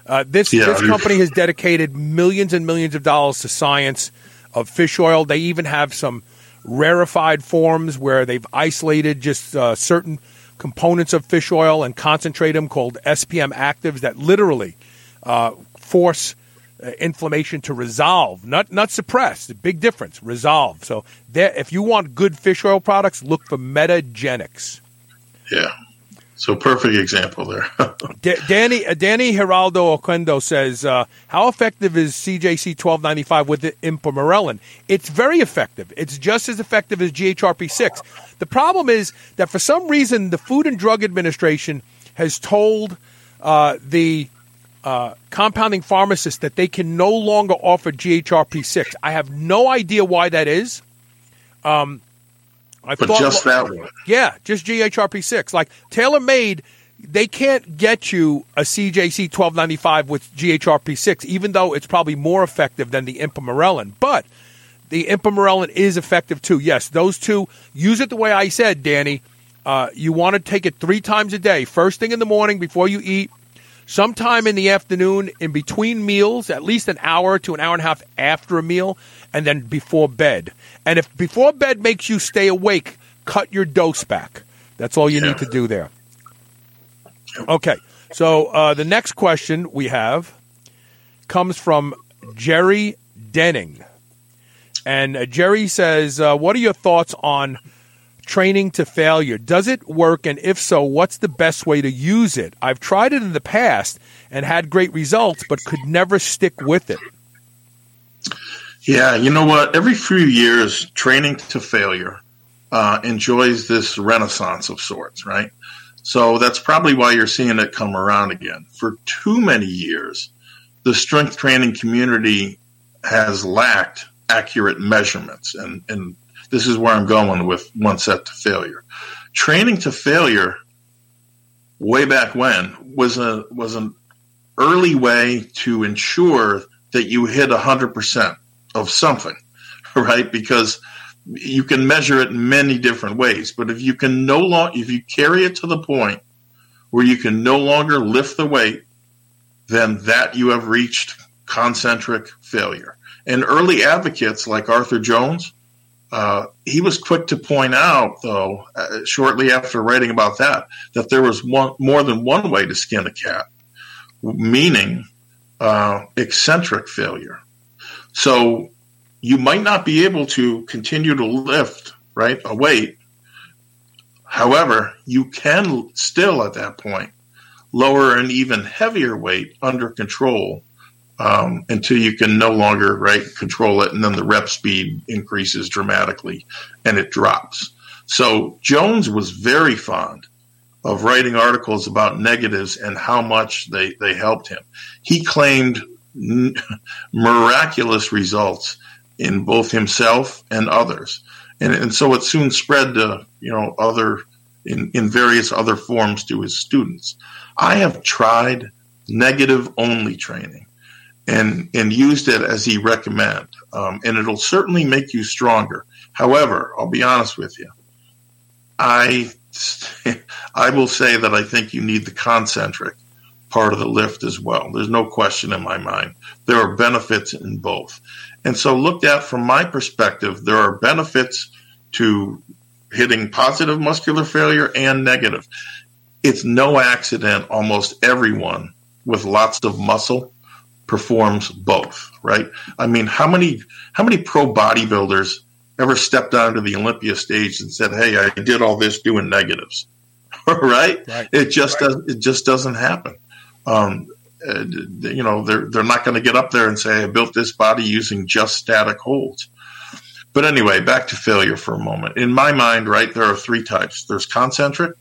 Uh, 0.05 0.23
this 0.25 0.53
yeah, 0.53 0.65
this 0.65 0.81
company 0.81 1.17
has 1.19 1.29
dedicated 1.29 1.95
millions 1.95 2.53
and 2.53 2.65
millions 2.65 2.95
of 2.95 3.03
dollars 3.03 3.39
to 3.41 3.49
science 3.49 4.11
of 4.53 4.69
fish 4.69 4.97
oil. 4.97 5.25
They 5.25 5.37
even 5.37 5.65
have 5.65 5.93
some 5.93 6.23
rarefied 6.63 7.43
forms 7.43 7.97
where 7.97 8.25
they've 8.25 8.45
isolated 8.53 9.21
just 9.21 9.55
uh, 9.55 9.75
certain 9.75 10.19
components 10.57 11.13
of 11.13 11.25
fish 11.25 11.51
oil 11.51 11.83
and 11.83 11.95
concentrate 11.95 12.53
them 12.53 12.69
called 12.69 12.97
SPM 13.05 13.51
actives 13.51 13.99
that 14.01 14.17
literally 14.17 14.75
uh, 15.23 15.51
force 15.77 16.35
uh, 16.81 16.91
inflammation 16.99 17.61
to 17.61 17.73
resolve, 17.73 18.45
not 18.45 18.71
not 18.71 18.91
suppress. 18.91 19.47
Big 19.47 19.79
difference, 19.79 20.21
resolve. 20.23 20.83
So, 20.83 21.05
if 21.33 21.71
you 21.71 21.81
want 21.81 22.15
good 22.15 22.37
fish 22.37 22.65
oil 22.65 22.79
products, 22.79 23.23
look 23.23 23.45
for 23.45 23.57
Metagenics. 23.57 24.81
Yeah. 25.51 25.71
So 26.35 26.55
perfect 26.55 26.95
example 26.95 27.45
there. 27.45 27.69
D- 28.21 28.35
Danny 28.47 28.85
uh, 28.85 28.95
Danny 28.95 29.33
Geraldo 29.33 29.97
Oquendo 29.97 30.41
says, 30.41 30.83
uh, 30.83 31.05
"How 31.27 31.47
effective 31.47 31.95
is 31.95 32.13
CJC 32.13 32.75
twelve 32.77 33.03
ninety 33.03 33.23
five 33.23 33.47
with 33.47 33.61
the 33.61 33.71
ipamorelin? 33.83 34.59
It's 34.87 35.09
very 35.09 35.39
effective. 35.39 35.93
It's 35.95 36.17
just 36.17 36.49
as 36.49 36.59
effective 36.59 37.01
as 37.01 37.11
GHRP 37.11 37.69
six. 37.69 38.01
The 38.39 38.45
problem 38.45 38.89
is 38.89 39.13
that 39.35 39.49
for 39.49 39.59
some 39.59 39.87
reason 39.87 40.31
the 40.31 40.37
Food 40.37 40.65
and 40.65 40.77
Drug 40.77 41.03
Administration 41.03 41.83
has 42.15 42.39
told 42.39 42.97
uh, 43.41 43.77
the 43.85 44.27
uh, 44.83 45.13
compounding 45.29 45.81
pharmacists 45.81 46.39
that 46.39 46.55
they 46.55 46.67
can 46.67 46.97
no 46.97 47.11
longer 47.11 47.53
offer 47.53 47.91
GHRP 47.91 48.65
six. 48.65 48.95
I 49.03 49.11
have 49.11 49.29
no 49.29 49.67
idea 49.67 50.03
why 50.03 50.29
that 50.29 50.47
is." 50.47 50.81
Um, 51.63 52.01
I 52.83 52.95
but 52.95 53.07
thought, 53.07 53.19
just 53.19 53.43
that 53.45 53.63
one. 53.63 53.87
Yeah, 54.05 54.35
just 54.43 54.65
GHRP 54.65 55.23
six. 55.23 55.53
Like 55.53 55.69
TaylorMade, 55.89 56.61
they 56.99 57.27
can't 57.27 57.77
get 57.77 58.11
you 58.11 58.45
a 58.57 58.61
CJC 58.61 59.31
twelve 59.31 59.55
ninety 59.55 59.75
five 59.75 60.09
with 60.09 60.35
GHRP 60.35 60.97
six, 60.97 61.25
even 61.25 61.53
though 61.53 61.73
it's 61.73 61.87
probably 61.87 62.15
more 62.15 62.43
effective 62.43 62.91
than 62.91 63.05
the 63.05 63.19
ipamorelin. 63.19 63.93
But 63.99 64.25
the 64.89 65.05
ipamorelin 65.05 65.69
is 65.69 65.97
effective 65.97 66.41
too. 66.41 66.59
Yes, 66.59 66.89
those 66.89 67.17
two 67.17 67.47
use 67.73 67.99
it 67.99 68.09
the 68.09 68.15
way 68.15 68.31
I 68.31 68.49
said, 68.49 68.83
Danny. 68.83 69.21
Uh, 69.65 69.87
you 69.93 70.11
want 70.11 70.33
to 70.33 70.39
take 70.39 70.65
it 70.65 70.75
three 70.75 70.99
times 70.99 71.33
a 71.33 71.39
day. 71.39 71.65
First 71.65 71.99
thing 71.99 72.11
in 72.11 72.19
the 72.19 72.25
morning 72.25 72.59
before 72.59 72.87
you 72.87 72.99
eat, 73.01 73.31
sometime 73.85 74.45
in 74.45 74.55
the 74.55 74.71
afternoon 74.71 75.31
in 75.39 75.51
between 75.51 76.05
meals, 76.05 76.49
at 76.49 76.63
least 76.63 76.89
an 76.89 76.97
hour 77.01 77.39
to 77.39 77.53
an 77.53 77.59
hour 77.59 77.73
and 77.73 77.81
a 77.81 77.83
half 77.83 78.03
after 78.17 78.57
a 78.57 78.63
meal, 78.63 78.97
and 79.33 79.45
then 79.45 79.61
before 79.61 80.07
bed. 80.07 80.51
And 80.85 80.99
if 80.99 81.15
before 81.17 81.53
bed 81.53 81.81
makes 81.81 82.09
you 82.09 82.19
stay 82.19 82.47
awake, 82.47 82.97
cut 83.25 83.51
your 83.53 83.65
dose 83.65 84.03
back. 84.03 84.43
That's 84.77 84.97
all 84.97 85.09
you 85.09 85.19
yeah. 85.19 85.27
need 85.27 85.37
to 85.39 85.45
do 85.45 85.67
there. 85.67 85.89
Okay. 87.47 87.77
So 88.11 88.47
uh, 88.47 88.73
the 88.73 88.85
next 88.85 89.13
question 89.13 89.71
we 89.71 89.87
have 89.87 90.33
comes 91.27 91.57
from 91.57 91.95
Jerry 92.35 92.95
Denning. 93.31 93.83
And 94.85 95.17
uh, 95.17 95.25
Jerry 95.25 95.67
says, 95.67 96.19
uh, 96.19 96.37
What 96.37 96.55
are 96.55 96.59
your 96.59 96.73
thoughts 96.73 97.15
on 97.23 97.57
training 98.25 98.71
to 98.71 98.85
failure? 98.85 99.37
Does 99.37 99.67
it 99.67 99.87
work? 99.87 100.25
And 100.25 100.39
if 100.39 100.59
so, 100.59 100.83
what's 100.83 101.17
the 101.17 101.27
best 101.27 101.65
way 101.65 101.81
to 101.81 101.89
use 101.89 102.37
it? 102.37 102.53
I've 102.61 102.79
tried 102.79 103.13
it 103.13 103.23
in 103.23 103.33
the 103.33 103.41
past 103.41 103.99
and 104.29 104.45
had 104.45 104.69
great 104.69 104.93
results, 104.93 105.43
but 105.47 105.63
could 105.63 105.79
never 105.85 106.19
stick 106.19 106.61
with 106.61 106.89
it. 106.89 106.99
Yeah, 108.85 109.15
you 109.15 109.29
know 109.31 109.45
what? 109.45 109.77
Every 109.77 109.93
few 109.93 110.17
years, 110.17 110.89
training 110.91 111.37
to 111.37 111.61
failure 111.61 112.19
uh, 112.69 112.99
enjoys 113.03 113.67
this 113.69 113.97
renaissance 113.97 114.67
of 114.67 114.81
sorts, 114.81 115.25
right? 115.25 115.51
So 116.01 116.37
that's 116.37 116.59
probably 116.59 116.93
why 116.93 117.13
you're 117.13 117.27
seeing 117.27 117.59
it 117.59 117.71
come 117.71 117.95
around 117.95 118.31
again. 118.31 118.65
For 118.73 118.97
too 119.05 119.39
many 119.39 119.67
years, 119.67 120.29
the 120.83 120.93
strength 120.93 121.37
training 121.37 121.75
community 121.75 122.59
has 123.05 123.45
lacked 123.45 124.05
accurate 124.27 124.81
measurements, 124.81 125.55
and, 125.55 125.81
and 125.87 126.17
this 126.49 126.67
is 126.67 126.77
where 126.77 126.93
I'm 126.93 127.05
going 127.05 127.47
with 127.47 127.71
one 127.75 127.99
set 127.99 128.25
to 128.25 128.33
failure. 128.33 128.83
Training 129.31 129.77
to 129.77 129.93
failure, 129.93 130.57
way 131.79 132.03
back 132.03 132.35
when, 132.35 132.95
was 132.97 133.17
a 133.17 133.45
was 133.49 133.75
an 133.75 133.95
early 134.57 134.95
way 134.95 135.49
to 135.53 135.83
ensure 135.85 136.63
that 136.91 137.05
you 137.05 137.25
hit 137.25 137.49
100% 137.49 138.37
of 138.75 138.89
something, 138.89 139.35
right? 139.95 140.31
Because 140.31 140.81
you 141.25 141.63
can 141.63 141.87
measure 141.87 142.19
it 142.19 142.31
many 142.31 142.77
different 142.77 143.17
ways. 143.17 143.51
But 143.51 143.69
if 143.69 143.81
you 143.81 143.93
can 143.93 144.25
no 144.25 144.39
longer, 144.39 144.77
if 144.77 144.89
you 144.89 145.01
carry 145.03 145.45
it 145.45 145.57
to 145.57 145.67
the 145.67 145.79
point 145.79 146.21
where 146.91 147.05
you 147.05 147.17
can 147.17 147.43
no 147.43 147.57
longer 147.57 147.99
lift 147.99 148.37
the 148.37 148.45
weight, 148.45 148.83
then 149.67 149.99
that 150.03 150.35
you 150.35 150.49
have 150.49 150.67
reached 150.67 151.15
concentric 151.45 152.27
failure. 152.41 152.97
And 153.25 153.43
early 153.43 153.83
advocates 153.83 154.47
like 154.47 154.69
Arthur 154.69 154.99
Jones, 154.99 155.53
uh, 156.11 156.47
he 156.65 156.81
was 156.81 156.97
quick 156.97 157.27
to 157.27 157.37
point 157.37 157.73
out, 157.73 158.21
though, 158.21 158.65
uh, 158.75 158.99
shortly 159.05 159.51
after 159.51 159.81
writing 159.81 160.11
about 160.11 160.37
that, 160.37 160.67
that 160.93 161.09
there 161.09 161.21
was 161.21 161.43
one, 161.43 161.73
more 161.79 162.03
than 162.03 162.23
one 162.23 162.51
way 162.51 162.65
to 162.65 162.75
skin 162.75 163.07
a 163.07 163.11
cat, 163.11 163.45
meaning 164.21 165.05
uh, 165.59 166.05
eccentric 166.17 166.87
failure. 166.87 167.39
So 168.13 168.69
you 169.21 169.37
might 169.37 169.63
not 169.63 169.85
be 169.85 170.05
able 170.05 170.25
to 170.27 170.63
continue 170.63 171.15
to 171.15 171.25
lift 171.25 171.93
right 172.15 172.39
a 172.45 172.55
weight. 172.55 172.97
However, 174.23 174.93
you 175.05 175.25
can 175.25 175.91
still 175.95 176.43
at 176.43 176.53
that 176.53 176.77
point 176.77 177.11
lower 177.71 178.17
an 178.17 178.31
even 178.31 178.63
heavier 178.63 179.17
weight 179.17 179.55
under 179.61 179.89
control 179.89 180.63
um, 181.19 181.63
until 181.69 181.97
you 181.97 182.15
can 182.17 182.37
no 182.37 182.51
longer 182.51 182.95
right 182.97 183.23
control 183.37 183.81
it, 183.81 183.93
and 183.93 184.03
then 184.03 184.13
the 184.13 184.23
rep 184.23 184.49
speed 184.49 185.01
increases 185.07 185.69
dramatically 185.69 186.45
and 186.85 186.97
it 186.97 187.11
drops. 187.11 187.71
So 188.05 188.59
Jones 188.61 189.09
was 189.09 189.31
very 189.31 189.75
fond 189.75 190.27
of 190.83 191.03
writing 191.03 191.35
articles 191.35 191.87
about 191.87 192.19
negatives 192.19 192.77
and 192.77 192.97
how 192.97 193.21
much 193.21 193.69
they, 193.69 193.93
they 193.99 194.13
helped 194.13 194.49
him. 194.49 194.59
He 195.01 195.23
claimed 195.23 195.81
n- 196.15 196.55
miraculous 197.13 198.11
results 198.11 198.77
in 199.19 199.45
both 199.45 199.71
himself 199.71 200.43
and 200.51 200.69
others. 200.69 201.23
And, 201.59 201.73
and 201.73 201.93
so 201.93 202.13
it 202.13 202.23
soon 202.23 202.51
spread 202.51 202.95
to, 202.95 203.25
you 203.39 203.51
know, 203.51 203.75
other, 203.77 204.21
in, 204.65 204.91
in 204.93 205.09
various 205.09 205.51
other 205.51 205.75
forms 205.75 206.23
to 206.25 206.41
his 206.41 206.57
students. 206.57 207.15
I 207.57 207.75
have 207.75 208.03
tried 208.03 208.65
negative 209.07 209.71
only 209.77 210.15
training 210.15 210.65
and, 211.27 211.69
and 211.73 211.93
used 211.93 212.27
it 212.27 212.41
as 212.41 212.65
he 212.65 212.77
recommended. 212.77 213.47
Um, 213.71 213.99
and 214.03 214.17
it'll 214.17 214.37
certainly 214.37 214.83
make 214.83 215.13
you 215.13 215.23
stronger. 215.23 215.85
However, 216.13 216.73
I'll 216.77 216.89
be 216.89 217.03
honest 217.03 217.37
with 217.37 217.57
you. 217.57 217.69
I, 218.79 219.31
I 220.55 220.69
will 220.71 220.87
say 220.87 221.17
that 221.17 221.33
I 221.33 221.43
think 221.43 221.73
you 221.73 221.81
need 221.81 222.05
the 222.05 222.11
concentric 222.11 222.95
part 223.53 223.71
of 223.71 223.77
the 223.77 223.87
lift 223.87 224.23
as 224.23 224.39
well. 224.39 224.71
There's 224.71 224.89
no 224.89 225.05
question 225.05 225.53
in 225.53 225.61
my 225.61 225.77
mind. 225.77 226.15
There 226.47 226.57
are 226.57 226.75
benefits 226.75 227.33
in 227.35 227.57
both. 227.59 228.01
And 228.43 228.57
so, 228.57 228.75
looked 228.75 229.05
at 229.05 229.23
from 229.23 229.45
my 229.45 229.63
perspective, 229.63 230.43
there 230.43 230.57
are 230.57 230.79
benefits 230.79 231.51
to 231.93 232.41
hitting 232.91 233.29
positive 233.29 233.79
muscular 233.79 234.25
failure 234.25 234.71
and 234.75 235.05
negative. 235.05 235.47
It's 236.23 236.43
no 236.43 236.79
accident, 236.79 237.51
almost 237.51 238.03
everyone 238.03 238.73
with 239.05 239.23
lots 239.23 239.63
of 239.63 239.79
muscle 239.79 240.33
performs 240.87 241.49
both, 241.49 242.11
right? 242.23 242.47
I 242.79 242.87
mean, 242.87 243.05
how 243.05 243.27
many 243.27 243.61
how 243.91 244.03
many 244.03 244.17
pro 244.17 244.51
bodybuilders 244.51 245.35
ever 245.77 245.95
stepped 245.95 246.33
onto 246.33 246.61
the 246.61 246.75
Olympia 246.75 247.15
stage 247.15 247.61
and 247.61 247.71
said, 247.71 247.91
"Hey, 247.91 248.17
I 248.17 248.29
did 248.29 248.63
all 248.63 248.77
this 248.77 249.03
doing 249.03 249.29
negatives," 249.29 249.85
right? 250.47 251.07
right? 251.07 251.29
It 251.31 251.51
just 251.51 251.79
right. 251.79 251.91
does. 251.91 252.15
It 252.15 252.19
just 252.19 252.47
doesn't 252.47 252.75
happen 252.75 253.15
um, 253.65 254.07
uh, 254.47 254.65
you 254.65 255.23
know, 255.23 255.43
they're 255.43 255.69
they're 255.69 255.83
not 255.83 256.03
going 256.03 256.15
to 256.15 256.21
get 256.21 256.35
up 256.35 256.51
there 256.51 256.67
and 256.67 256.77
say 256.77 257.03
I 257.03 257.07
built 257.07 257.33
this 257.33 257.53
body 257.53 257.83
using 257.83 258.27
just 258.27 258.55
static 258.55 258.99
holds. 258.99 259.49
But 260.33 260.45
anyway, 260.45 260.81
back 260.81 261.07
to 261.09 261.15
failure 261.15 261.57
for 261.57 261.75
a 261.75 261.79
moment. 261.79 262.17
In 262.17 262.33
my 262.33 262.51
mind, 262.51 262.89
right, 262.89 263.13
there 263.13 263.23
are 263.23 263.35
three 263.35 263.63
types. 263.63 264.05
There's 264.05 264.25
concentric, 264.25 264.95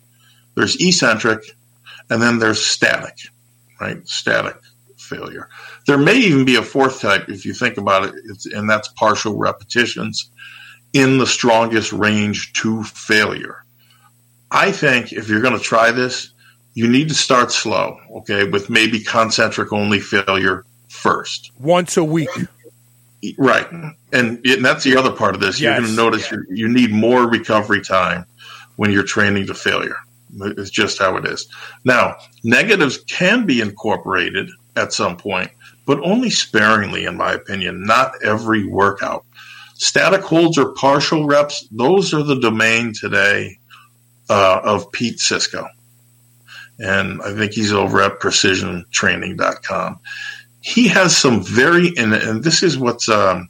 there's 0.55 0.77
eccentric, 0.81 1.43
and 2.11 2.21
then 2.21 2.39
there's 2.39 2.65
static, 2.65 3.17
right? 3.81 4.07
Static 4.07 4.57
failure. 4.99 5.49
There 5.87 5.99
may 5.99 6.17
even 6.17 6.45
be 6.45 6.57
a 6.57 6.63
fourth 6.63 7.01
type 7.01 7.29
if 7.29 7.45
you 7.47 7.55
think 7.55 7.79
about 7.79 8.05
it, 8.05 8.15
and 8.55 8.69
that's 8.69 8.89
partial 8.89 9.37
repetitions 9.37 10.31
in 10.93 11.19
the 11.19 11.27
strongest 11.27 11.93
range 11.93 12.53
to 12.55 12.85
failure. 12.85 13.65
I 14.51 14.71
think 14.71 15.13
if 15.13 15.29
you're 15.29 15.41
going 15.41 15.57
to 15.57 15.65
try 15.65 15.91
this, 15.91 16.32
you 16.75 16.89
need 16.89 17.09
to 17.09 17.15
start 17.15 17.53
slow, 17.53 17.99
okay, 18.17 18.45
with 18.45 18.71
maybe 18.71 19.01
concentric 19.01 19.73
only 19.73 20.01
failure 20.01 20.65
first. 20.89 21.51
Once 21.59 21.97
a 21.97 22.05
week. 22.05 22.31
Right. 23.39 23.71
And, 24.13 24.45
and 24.45 24.65
that's 24.65 24.85
the 24.85 24.97
other 24.97 25.13
part 25.13 25.35
of 25.35 25.41
this. 25.41 25.61
Yes. 25.61 25.63
You're 25.63 25.81
going 25.81 25.91
to 25.91 25.97
notice 25.97 26.33
yeah. 26.33 26.39
you 26.51 26.69
need 26.69 26.91
more 26.91 27.29
recovery 27.29 27.83
time 27.83 28.25
when 28.77 28.91
you're 28.91 29.05
training 29.05 29.47
to 29.47 29.55
failure. 29.55 29.97
It's 30.41 30.71
just 30.71 30.99
how 30.99 31.17
it 31.19 31.27
is. 31.27 31.47
Now, 31.85 32.17
negatives 32.43 32.99
can 33.05 33.45
be 33.45 33.61
incorporated 33.61 34.49
at 34.77 34.95
some 34.95 35.19
point, 35.19 35.51
but 35.87 36.01
only 36.03 36.31
sparingly, 36.31 37.05
in 37.05 37.19
my 37.19 37.33
opinion, 37.33 37.85
not 37.85 38.13
every 38.25 38.67
workout. 38.67 39.27
Static 39.75 40.23
holds 40.23 40.57
or 40.57 40.73
partial 40.73 41.27
reps, 41.27 41.69
those 41.71 42.15
are 42.15 42.23
the 42.23 42.41
domain 42.41 42.95
today 42.95 43.59
uh, 44.31 44.61
of 44.65 44.91
Pete 44.91 45.19
Sisco 45.19 45.69
and 46.83 47.23
I 47.23 47.33
think 47.33 47.53
he's 47.53 47.73
over 47.73 48.03
at 48.03 48.19
precisiontraining.com. 48.19 50.01
He 50.61 50.89
has 50.89 51.17
some 51.17 51.43
very, 51.43 51.93
and, 51.97 52.13
and 52.13 52.43
this 52.43 52.63
is 52.63 52.77
what's, 52.77 53.09
um, 53.09 53.49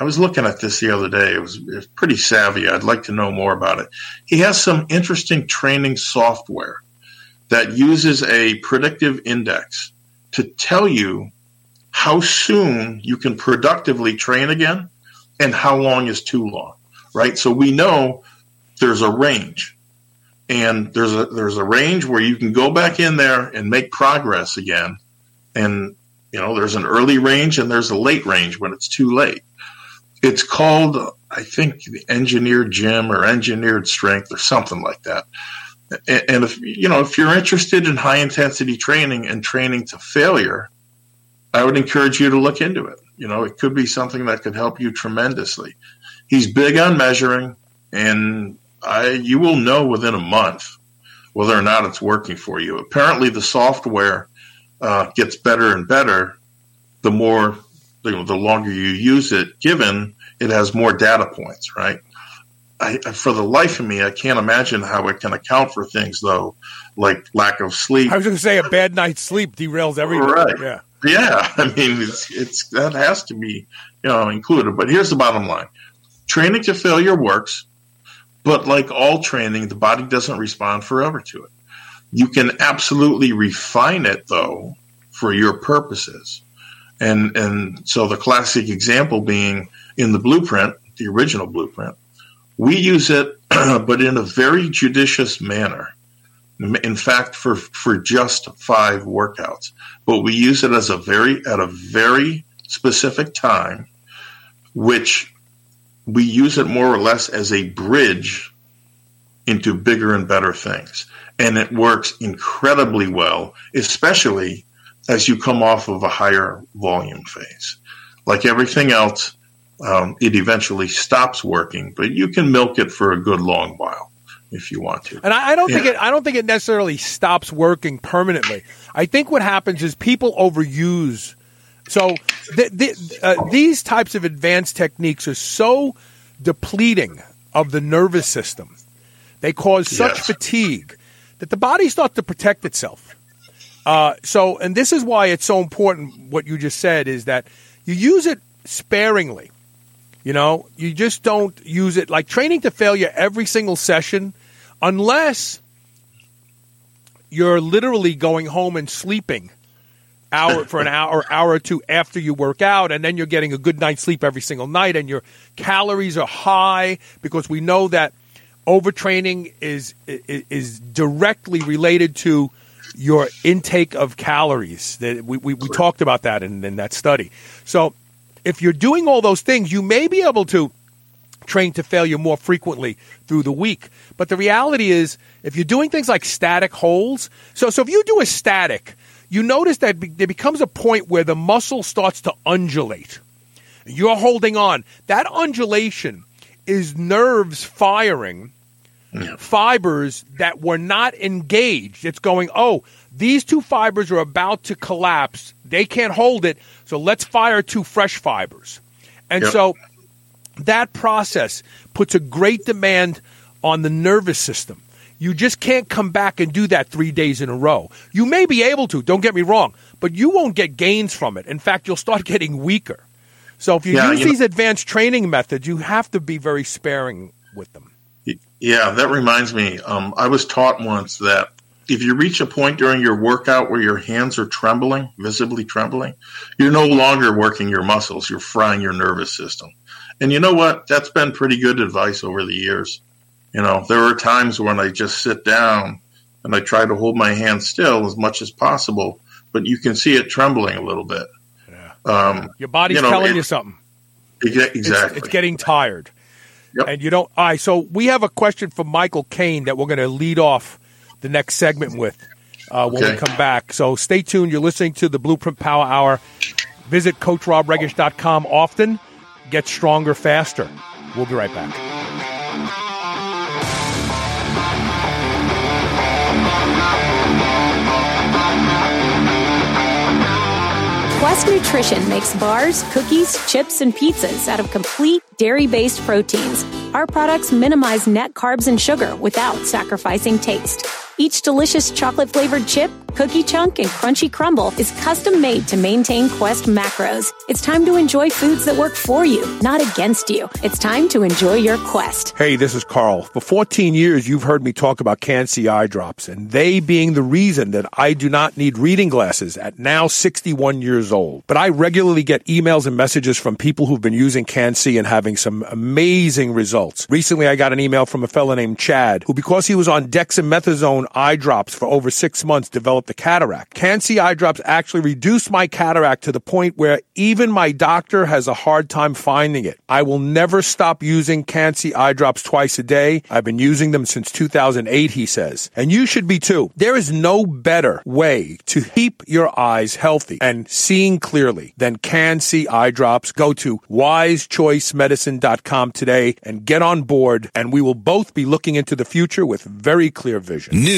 I 0.00 0.04
was 0.04 0.18
looking 0.18 0.44
at 0.44 0.60
this 0.60 0.78
the 0.78 0.90
other 0.90 1.08
day. 1.08 1.34
It 1.34 1.40
was, 1.40 1.56
it 1.56 1.74
was 1.74 1.86
pretty 1.88 2.16
savvy. 2.16 2.68
I'd 2.68 2.84
like 2.84 3.04
to 3.04 3.12
know 3.12 3.32
more 3.32 3.52
about 3.52 3.80
it. 3.80 3.88
He 4.24 4.38
has 4.38 4.60
some 4.60 4.86
interesting 4.88 5.48
training 5.48 5.96
software 5.96 6.76
that 7.48 7.72
uses 7.72 8.22
a 8.22 8.58
predictive 8.60 9.20
index 9.24 9.92
to 10.32 10.44
tell 10.44 10.86
you 10.86 11.30
how 11.90 12.20
soon 12.20 13.00
you 13.02 13.16
can 13.16 13.36
productively 13.36 14.14
train 14.14 14.50
again 14.50 14.88
and 15.40 15.52
how 15.52 15.76
long 15.76 16.06
is 16.06 16.22
too 16.22 16.46
long, 16.46 16.74
right? 17.14 17.36
So 17.36 17.50
we 17.50 17.72
know 17.72 18.22
there's 18.80 19.02
a 19.02 19.10
range 19.10 19.76
and 20.48 20.92
there's 20.94 21.14
a 21.14 21.26
there's 21.26 21.58
a 21.58 21.64
range 21.64 22.04
where 22.04 22.20
you 22.20 22.36
can 22.36 22.52
go 22.52 22.70
back 22.70 23.00
in 23.00 23.16
there 23.16 23.48
and 23.48 23.68
make 23.68 23.90
progress 23.90 24.56
again. 24.56 24.96
And 25.54 25.96
you 26.32 26.40
know 26.40 26.54
there's 26.54 26.74
an 26.74 26.86
early 26.86 27.18
range 27.18 27.58
and 27.58 27.70
there's 27.70 27.90
a 27.90 27.98
late 27.98 28.24
range 28.24 28.58
when 28.58 28.72
it's 28.72 28.88
too 28.88 29.14
late. 29.14 29.42
It's 30.22 30.42
called 30.42 30.96
i 31.30 31.42
think 31.42 31.84
the 31.84 32.02
engineered 32.08 32.70
gym 32.70 33.12
or 33.12 33.24
engineered 33.24 33.86
strength 33.86 34.32
or 34.32 34.38
something 34.38 34.82
like 34.82 35.02
that. 35.02 35.24
And 36.06 36.44
if 36.44 36.58
you 36.60 36.88
know 36.88 37.00
if 37.00 37.18
you're 37.18 37.36
interested 37.36 37.86
in 37.86 37.96
high 37.96 38.18
intensity 38.18 38.76
training 38.76 39.26
and 39.26 39.42
training 39.42 39.86
to 39.86 39.98
failure 39.98 40.70
i 41.52 41.64
would 41.64 41.76
encourage 41.76 42.20
you 42.20 42.30
to 42.30 42.40
look 42.40 42.60
into 42.60 42.86
it. 42.86 42.98
You 43.16 43.28
know 43.28 43.44
it 43.44 43.58
could 43.58 43.74
be 43.74 43.86
something 43.86 44.24
that 44.26 44.42
could 44.42 44.54
help 44.54 44.80
you 44.80 44.92
tremendously. 44.92 45.74
He's 46.26 46.50
big 46.52 46.78
on 46.78 46.96
measuring 46.96 47.56
and 47.92 48.58
I, 48.82 49.10
you 49.10 49.38
will 49.38 49.56
know 49.56 49.86
within 49.86 50.14
a 50.14 50.20
month 50.20 50.64
whether 51.32 51.56
or 51.56 51.62
not 51.62 51.84
it's 51.84 52.02
working 52.02 52.36
for 52.36 52.60
you. 52.60 52.78
Apparently, 52.78 53.28
the 53.28 53.42
software 53.42 54.28
uh, 54.80 55.10
gets 55.14 55.36
better 55.36 55.74
and 55.74 55.86
better 55.86 56.36
the 57.02 57.10
more, 57.10 57.56
you 58.04 58.10
know, 58.10 58.24
the 58.24 58.36
longer 58.36 58.72
you 58.72 58.88
use 58.88 59.32
it, 59.32 59.58
given 59.60 60.14
it 60.40 60.50
has 60.50 60.74
more 60.74 60.92
data 60.92 61.26
points, 61.26 61.76
right? 61.76 62.00
I, 62.80 62.98
for 62.98 63.32
the 63.32 63.42
life 63.42 63.80
of 63.80 63.86
me, 63.86 64.02
I 64.02 64.10
can't 64.10 64.38
imagine 64.38 64.82
how 64.82 65.08
it 65.08 65.20
can 65.20 65.32
account 65.32 65.72
for 65.72 65.84
things 65.84 66.20
though, 66.20 66.54
like 66.96 67.26
lack 67.34 67.60
of 67.60 67.74
sleep. 67.74 68.12
I 68.12 68.16
was 68.16 68.24
going 68.24 68.36
to 68.36 68.42
say 68.42 68.58
a 68.58 68.68
bad 68.68 68.94
night's 68.94 69.20
sleep 69.20 69.56
derails 69.56 69.98
everything. 69.98 70.28
Right. 70.28 70.58
Yeah. 70.60 70.80
Yeah. 71.04 71.52
I 71.56 71.64
mean, 71.66 72.00
it's, 72.00 72.30
it's 72.30 72.68
that 72.70 72.92
has 72.92 73.24
to 73.24 73.34
be 73.34 73.66
you 74.04 74.10
know 74.10 74.28
included. 74.28 74.76
But 74.76 74.88
here's 74.90 75.10
the 75.10 75.16
bottom 75.16 75.48
line: 75.48 75.66
training 76.26 76.62
to 76.64 76.74
failure 76.74 77.20
works. 77.20 77.66
But 78.48 78.66
like 78.66 78.90
all 78.90 79.22
training, 79.22 79.68
the 79.68 79.74
body 79.74 80.04
doesn't 80.04 80.38
respond 80.38 80.82
forever 80.82 81.20
to 81.20 81.44
it. 81.44 81.50
You 82.12 82.28
can 82.28 82.52
absolutely 82.60 83.34
refine 83.34 84.06
it 84.06 84.26
though 84.26 84.74
for 85.10 85.34
your 85.34 85.58
purposes. 85.58 86.40
And 86.98 87.36
and 87.36 87.86
so 87.86 88.08
the 88.08 88.16
classic 88.16 88.70
example 88.70 89.20
being 89.20 89.68
in 89.98 90.12
the 90.12 90.18
blueprint, 90.18 90.76
the 90.96 91.08
original 91.08 91.46
blueprint, 91.46 91.94
we 92.56 92.78
use 92.78 93.10
it 93.10 93.38
but 93.50 94.00
in 94.00 94.16
a 94.16 94.22
very 94.22 94.70
judicious 94.70 95.42
manner. 95.42 95.90
In 96.58 96.96
fact, 96.96 97.34
for 97.34 97.54
for 97.54 97.98
just 97.98 98.48
five 98.56 99.02
workouts, 99.02 99.72
but 100.06 100.20
we 100.20 100.32
use 100.32 100.64
it 100.64 100.72
as 100.72 100.88
a 100.88 100.96
very 100.96 101.42
at 101.46 101.60
a 101.60 101.66
very 101.66 102.46
specific 102.66 103.34
time, 103.34 103.88
which 104.72 105.34
we 106.08 106.24
use 106.24 106.56
it 106.56 106.66
more 106.66 106.86
or 106.86 106.98
less 106.98 107.28
as 107.28 107.52
a 107.52 107.68
bridge 107.68 108.50
into 109.46 109.74
bigger 109.74 110.14
and 110.14 110.26
better 110.26 110.54
things. 110.54 111.06
And 111.38 111.58
it 111.58 111.70
works 111.70 112.14
incredibly 112.18 113.08
well, 113.08 113.54
especially 113.74 114.64
as 115.08 115.28
you 115.28 115.38
come 115.38 115.62
off 115.62 115.88
of 115.88 116.02
a 116.02 116.08
higher 116.08 116.62
volume 116.74 117.24
phase. 117.24 117.76
Like 118.26 118.46
everything 118.46 118.90
else, 118.90 119.36
um, 119.86 120.16
it 120.20 120.34
eventually 120.34 120.88
stops 120.88 121.44
working, 121.44 121.92
but 121.94 122.10
you 122.10 122.28
can 122.28 122.50
milk 122.52 122.78
it 122.78 122.90
for 122.90 123.12
a 123.12 123.22
good 123.22 123.40
long 123.40 123.76
while 123.76 124.10
if 124.50 124.72
you 124.72 124.80
want 124.80 125.04
to. 125.04 125.20
And 125.22 125.32
I, 125.32 125.50
I 125.50 125.56
don't 125.56 125.68
yeah. 125.70 125.76
think 125.76 125.86
it. 125.88 125.96
I 126.00 126.10
don't 126.10 126.24
think 126.24 126.36
it 126.36 126.46
necessarily 126.46 126.96
stops 126.96 127.52
working 127.52 127.98
permanently. 127.98 128.64
I 128.94 129.04
think 129.04 129.30
what 129.30 129.42
happens 129.42 129.82
is 129.82 129.94
people 129.94 130.34
overuse 130.38 131.34
So 131.88 132.14
th- 132.54 132.76
th- 132.76 132.96
uh, 133.22 133.48
these 133.50 133.82
types 133.82 134.14
of 134.14 134.24
advanced 134.24 134.76
techniques 134.76 135.26
are 135.26 135.34
so 135.34 135.94
depleting 136.40 137.22
of 137.54 137.70
the 137.70 137.80
nervous 137.80 138.26
system. 138.26 138.76
They 139.40 139.52
cause 139.52 139.88
such 139.88 140.16
Yes. 140.18 140.26
fatigue 140.26 140.96
that 141.38 141.50
the 141.50 141.56
body 141.56 141.88
starts 141.88 142.14
to 142.16 142.22
protect 142.22 142.64
itself. 142.64 143.14
Uh, 143.86 144.14
so, 144.22 144.58
and 144.58 144.74
this 144.74 144.92
is 144.92 145.02
why 145.04 145.26
it's 145.26 145.44
so 145.44 145.60
important. 145.60 146.30
What 146.30 146.46
you 146.46 146.58
just 146.58 146.78
said 146.78 147.08
is 147.08 147.24
that 147.24 147.46
you 147.86 147.94
use 147.94 148.26
it 148.26 148.40
sparingly. 148.64 149.50
You 150.24 150.34
know, 150.34 150.66
you 150.76 150.92
just 150.92 151.22
don't 151.22 151.58
use 151.64 151.96
it 151.96 152.10
like 152.10 152.28
training 152.28 152.60
to 152.62 152.70
failure 152.70 153.10
every 153.14 153.46
single 153.46 153.76
session, 153.76 154.34
unless 154.82 155.60
you're 157.30 157.60
literally 157.60 158.14
going 158.14 158.46
home 158.46 158.76
and 158.76 158.90
sleeping 158.90 159.50
hour 160.32 160.64
for 160.64 160.80
an 160.80 160.88
hour 160.88 161.24
hour 161.30 161.50
or 161.50 161.58
two 161.58 161.82
after 161.88 162.20
you 162.20 162.34
work 162.34 162.60
out 162.60 162.92
and 162.92 163.02
then 163.02 163.16
you're 163.16 163.26
getting 163.26 163.52
a 163.52 163.58
good 163.58 163.80
night's 163.80 164.02
sleep 164.02 164.22
every 164.22 164.42
single 164.42 164.66
night 164.66 164.96
and 164.96 165.08
your 165.08 165.22
calories 165.56 166.18
are 166.18 166.26
high 166.26 166.98
because 167.22 167.48
we 167.48 167.60
know 167.60 167.88
that 167.88 168.12
overtraining 168.66 169.52
is 169.60 169.94
is, 170.06 170.44
is 170.50 170.80
directly 170.80 171.60
related 171.60 172.14
to 172.14 172.50
your 172.94 173.28
intake 173.44 173.94
of 173.94 174.16
calories 174.16 174.96
that 174.98 175.24
we, 175.24 175.38
we, 175.38 175.54
we 175.54 175.68
talked 175.68 176.02
about 176.02 176.22
that 176.22 176.42
in, 176.42 176.62
in 176.62 176.76
that 176.76 176.92
study 176.92 177.30
so 177.64 177.94
if 178.44 178.60
you're 178.60 178.72
doing 178.72 179.08
all 179.08 179.22
those 179.22 179.40
things 179.40 179.72
you 179.72 179.80
may 179.80 180.08
be 180.08 180.22
able 180.22 180.44
to 180.44 180.70
train 181.46 181.72
to 181.72 181.82
failure 181.82 182.18
more 182.18 182.36
frequently 182.36 182.98
through 183.26 183.42
the 183.42 183.52
week. 183.52 183.88
But 184.16 184.28
the 184.28 184.36
reality 184.36 184.90
is, 184.90 185.16
if 185.42 185.56
you're 185.56 185.64
doing 185.64 185.88
things 185.88 186.08
like 186.08 186.24
static 186.24 186.72
holds, 186.72 187.30
so 187.54 187.70
so 187.70 187.82
if 187.82 187.88
you 187.88 188.04
do 188.04 188.20
a 188.20 188.26
static, 188.26 188.94
you 189.28 189.42
notice 189.42 189.78
that 189.78 190.00
be, 190.00 190.08
there 190.08 190.26
becomes 190.26 190.60
a 190.60 190.66
point 190.66 191.08
where 191.08 191.24
the 191.24 191.36
muscle 191.36 191.82
starts 191.82 192.22
to 192.22 192.34
undulate. 192.46 193.20
You're 193.86 194.16
holding 194.16 194.56
on. 194.56 194.84
That 195.06 195.26
undulation 195.26 196.24
is 196.66 196.96
nerves 196.96 197.64
firing 197.64 198.52
fibers 199.38 200.24
that 200.38 200.60
were 200.60 200.78
not 200.78 201.14
engaged. 201.14 202.04
It's 202.04 202.18
going, 202.18 202.50
oh, 202.54 202.84
these 203.16 203.44
two 203.44 203.60
fibers 203.60 204.10
are 204.10 204.18
about 204.18 204.64
to 204.64 204.74
collapse. 204.74 205.54
They 205.64 205.86
can't 205.86 206.12
hold 206.12 206.44
it, 206.44 206.58
so 206.84 206.98
let's 206.98 207.24
fire 207.24 207.62
two 207.62 207.84
fresh 207.84 208.18
fibers. 208.18 208.80
And 209.30 209.44
so 209.46 209.76
that 210.58 210.92
process 210.92 211.62
puts 211.94 212.14
a 212.14 212.20
great 212.20 212.64
demand 212.64 213.20
on 213.62 213.82
the 213.82 213.90
nervous 213.90 214.38
system. 214.38 214.82
You 215.18 215.34
just 215.34 215.58
can't 215.60 215.88
come 215.88 216.10
back 216.10 216.38
and 216.40 216.52
do 216.52 216.66
that 216.68 216.88
three 216.88 217.10
days 217.10 217.40
in 217.40 217.48
a 217.48 217.56
row. 217.56 217.90
You 218.12 218.24
may 218.24 218.46
be 218.46 218.62
able 218.62 218.86
to, 218.88 219.02
don't 219.02 219.20
get 219.20 219.34
me 219.34 219.42
wrong, 219.42 219.74
but 220.00 220.12
you 220.14 220.30
won't 220.30 220.54
get 220.54 220.76
gains 220.76 221.12
from 221.14 221.36
it. 221.36 221.46
In 221.46 221.58
fact, 221.58 221.86
you'll 221.88 221.96
start 221.96 222.24
getting 222.32 222.58
weaker. 222.58 223.04
So 223.58 223.74
if 223.76 223.84
you 223.86 223.94
Yeah, 223.94 224.10
use 224.10 224.20
you 224.20 224.26
know- 224.26 224.32
these 224.32 224.40
advanced 224.40 224.86
training 224.86 225.28
methods, 225.30 225.66
you 225.66 225.78
have 225.78 226.10
to 226.12 226.20
be 226.20 226.38
very 226.38 226.64
sparing 226.64 227.32
with 227.54 227.72
them. 227.72 227.90
Yeah, 228.60 228.90
that 228.90 229.08
reminds 229.08 229.54
me. 229.54 229.78
Um, 229.78 230.14
I 230.16 230.26
was 230.26 230.44
taught 230.44 230.80
once 230.80 231.18
that 231.18 231.50
if 231.88 232.02
you 232.02 232.16
reach 232.16 232.40
a 232.40 232.46
point 232.46 232.76
during 232.78 233.00
your 233.00 233.14
workout 233.14 233.70
where 233.70 233.80
your 233.80 233.96
hands 233.98 234.36
are 234.38 234.46
trembling, 234.46 235.12
visibly 235.16 235.64
trembling, 235.64 236.14
you're 236.58 236.72
no 236.72 236.84
longer 236.86 237.36
working 237.38 237.68
your 237.68 237.84
muscles, 237.84 238.28
you're 238.28 238.40
frying 238.40 238.80
your 238.80 238.92
nervous 238.92 239.36
system. 239.36 239.70
And 240.20 240.32
you 240.32 240.40
know 240.40 240.54
what? 240.54 240.88
That's 240.88 241.08
been 241.10 241.30
pretty 241.30 241.60
good 241.60 241.78
advice 241.78 242.24
over 242.24 242.44
the 242.44 242.52
years. 242.54 243.00
You 243.58 243.64
know, 243.64 243.84
there 243.88 243.98
are 243.98 244.14
times 244.14 244.60
when 244.60 244.78
I 244.78 244.88
just 244.88 245.20
sit 245.20 245.44
down 245.44 245.98
and 246.44 246.54
I 246.54 246.60
try 246.60 246.86
to 246.86 246.94
hold 246.94 247.16
my 247.16 247.34
hand 247.34 247.60
still 247.60 248.06
as 248.06 248.16
much 248.16 248.40
as 248.40 248.52
possible, 248.52 249.18
but 249.50 249.66
you 249.66 249.78
can 249.78 249.96
see 249.96 250.14
it 250.14 250.28
trembling 250.30 250.76
a 250.76 250.80
little 250.80 251.02
bit. 251.02 251.26
Um, 252.04 252.50
Your 252.58 252.68
body's 252.68 252.98
You 252.98 253.02
know, 253.02 253.10
telling 253.10 253.32
it- 253.32 253.34
you 253.36 253.42
something. 253.42 253.76
It's, 254.42 254.56
exactly. 254.76 255.18
it's 255.18 255.26
getting 255.26 255.56
tired. 255.56 256.08
Yep. 256.78 256.86
And 256.86 257.02
you 257.02 257.10
don't. 257.10 257.28
All 257.36 257.46
right. 257.46 257.58
So 257.60 257.80
we 257.80 258.06
have 258.06 258.22
a 258.22 258.28
question 258.28 258.70
from 258.70 258.86
Michael 258.86 259.24
Kane 259.24 259.64
that 259.64 259.76
we're 259.76 259.86
going 259.86 259.98
to 259.98 260.06
lead 260.06 260.38
off 260.38 260.78
the 261.22 261.28
next 261.28 261.56
segment 261.56 261.98
with 261.98 262.16
uh, 262.70 262.88
when 262.88 263.02
we 263.02 263.16
come 263.16 263.36
back. 263.36 263.72
So 263.72 263.96
stay 263.96 264.22
tuned. 264.22 264.52
You're 264.52 264.60
listening 264.60 264.92
to 264.94 265.08
the 265.08 265.18
Blueprint 265.18 265.58
Power 265.58 265.84
Hour. 265.84 266.20
Visit 266.90 267.18
CoachRobRegish.com 267.18 268.46
often. 268.46 269.00
Get 269.50 269.66
stronger 269.66 270.14
faster. 270.14 270.68
We'll 271.16 271.26
be 271.26 271.34
right 271.34 271.52
back. 271.52 271.97
Quest 281.38 281.54
Nutrition 281.54 282.08
makes 282.08 282.34
bars, 282.34 282.82
cookies, 282.92 283.38
chips, 283.46 283.80
and 283.80 283.94
pizzas 283.94 284.48
out 284.48 284.58
of 284.58 284.68
complete 284.72 285.22
dairy 285.36 285.68
based 285.68 286.00
proteins. 286.00 286.64
Our 286.94 287.06
products 287.06 287.52
minimize 287.52 288.08
net 288.08 288.34
carbs 288.34 288.66
and 288.66 288.80
sugar 288.80 289.14
without 289.14 289.56
sacrificing 289.64 290.40
taste. 290.40 290.84
Each 291.20 291.42
delicious 291.42 291.90
chocolate 291.90 292.30
flavored 292.30 292.68
chip, 292.68 292.92
cookie 293.16 293.42
chunk, 293.42 293.80
and 293.80 293.88
crunchy 293.88 294.30
crumble 294.30 294.72
is 294.78 294.92
custom 295.00 295.40
made 295.40 295.66
to 295.66 295.76
maintain 295.76 296.28
Quest 296.28 296.66
macros. 296.66 297.32
It's 297.48 297.60
time 297.60 297.84
to 297.86 297.96
enjoy 297.96 298.30
foods 298.30 298.64
that 298.66 298.76
work 298.76 298.94
for 298.94 299.26
you, 299.26 299.44
not 299.60 299.80
against 299.80 300.30
you. 300.30 300.48
It's 300.62 300.78
time 300.78 301.08
to 301.08 301.24
enjoy 301.24 301.54
your 301.54 301.76
Quest. 301.78 302.38
Hey, 302.38 302.54
this 302.54 302.72
is 302.72 302.84
Carl. 302.84 303.22
For 303.22 303.40
14 303.40 303.94
years, 303.94 304.28
you've 304.28 304.44
heard 304.44 304.62
me 304.62 304.72
talk 304.72 305.00
about 305.00 305.18
Can-C 305.18 305.66
eye 305.66 305.88
drops, 305.88 306.28
and 306.28 306.52
they 306.52 306.78
being 306.78 307.14
the 307.14 307.22
reason 307.22 307.72
that 307.72 307.86
I 307.94 308.14
do 308.14 308.28
not 308.28 308.56
need 308.56 308.78
reading 308.78 309.08
glasses 309.08 309.56
at 309.56 309.76
now 309.76 310.06
61 310.06 310.82
years 310.82 311.10
old. 311.10 311.42
But 311.48 311.56
I 311.56 311.70
regularly 311.70 312.22
get 312.22 312.44
emails 312.44 312.86
and 312.86 312.96
messages 312.96 313.36
from 313.36 313.56
people 313.56 313.86
who've 313.86 314.00
been 314.00 314.12
using 314.12 314.44
Can-C 314.44 314.96
and 314.96 315.06
having 315.06 315.36
some 315.36 315.64
amazing 315.64 316.52
results. 316.52 317.08
Recently, 317.10 317.48
I 317.48 317.56
got 317.56 317.72
an 317.72 317.80
email 317.80 318.06
from 318.06 318.22
a 318.22 318.28
fellow 318.28 318.54
named 318.54 318.78
Chad, 318.78 319.24
who 319.26 319.34
because 319.34 319.66
he 319.66 319.74
was 319.74 319.88
on 319.88 320.06
dexamethasone 320.06 321.06
eye 321.14 321.36
drops 321.36 321.74
for 321.74 321.86
over 321.86 322.10
six 322.10 322.44
months, 322.44 322.68
developed 322.68 323.08
a 323.10 323.14
cataract. 323.14 323.74
Can-C 323.74 324.18
eye 324.18 324.34
drops 324.34 324.60
actually 324.64 325.00
reduced 325.00 325.50
my 325.50 325.66
cataract 325.66 326.24
to 326.24 326.32
the 326.32 326.40
point 326.40 326.76
where 326.76 327.00
even 327.14 327.50
my 327.50 327.72
doctor 327.72 328.26
has 328.26 328.48
a 328.48 328.54
hard 328.54 328.90
time 328.90 329.14
finding 329.14 329.64
it. 329.64 329.80
I 329.88 330.02
will 330.02 330.18
never 330.18 330.62
stop 330.62 331.02
using 331.02 331.44
Can-C 331.44 331.94
eye 331.94 332.12
drops 332.12 332.42
twice 332.42 332.78
a 332.78 332.82
day. 332.82 333.22
I've 333.30 333.44
been 333.44 333.58
using 333.58 333.90
them 333.90 334.06
since 334.06 334.32
2008, 334.32 335.10
he 335.12 335.26
says. 335.26 335.70
And 335.76 335.92
you 335.92 336.06
should 336.06 336.26
be 336.26 336.38
too. 336.38 336.70
There 336.76 336.96
is 336.96 337.12
no 337.12 337.46
better 337.46 338.02
way 338.04 338.58
to 338.66 338.82
keep 338.82 339.22
your 339.26 339.58
eyes 339.58 339.96
healthy 339.96 340.38
and 340.40 340.68
seeing 340.68 341.18
clearly 341.18 341.74
than 341.76 341.96
Can-C 341.96 342.68
eye 342.68 342.90
drops. 342.90 343.32
Go 343.32 343.52
to 343.54 343.78
wisechoicemedicine.com 343.90 345.92
today 345.92 346.36
and 346.42 346.64
get 346.64 346.82
on 346.82 347.02
board 347.02 347.50
and 347.54 347.72
we 347.72 347.80
will 347.80 347.94
both 347.94 348.34
be 348.34 348.44
looking 348.44 348.74
into 348.74 348.96
the 348.96 349.04
future 349.04 349.44
with 349.44 349.62
very 349.62 350.10
clear 350.10 350.40
vision. 350.40 350.74
New 350.74 350.97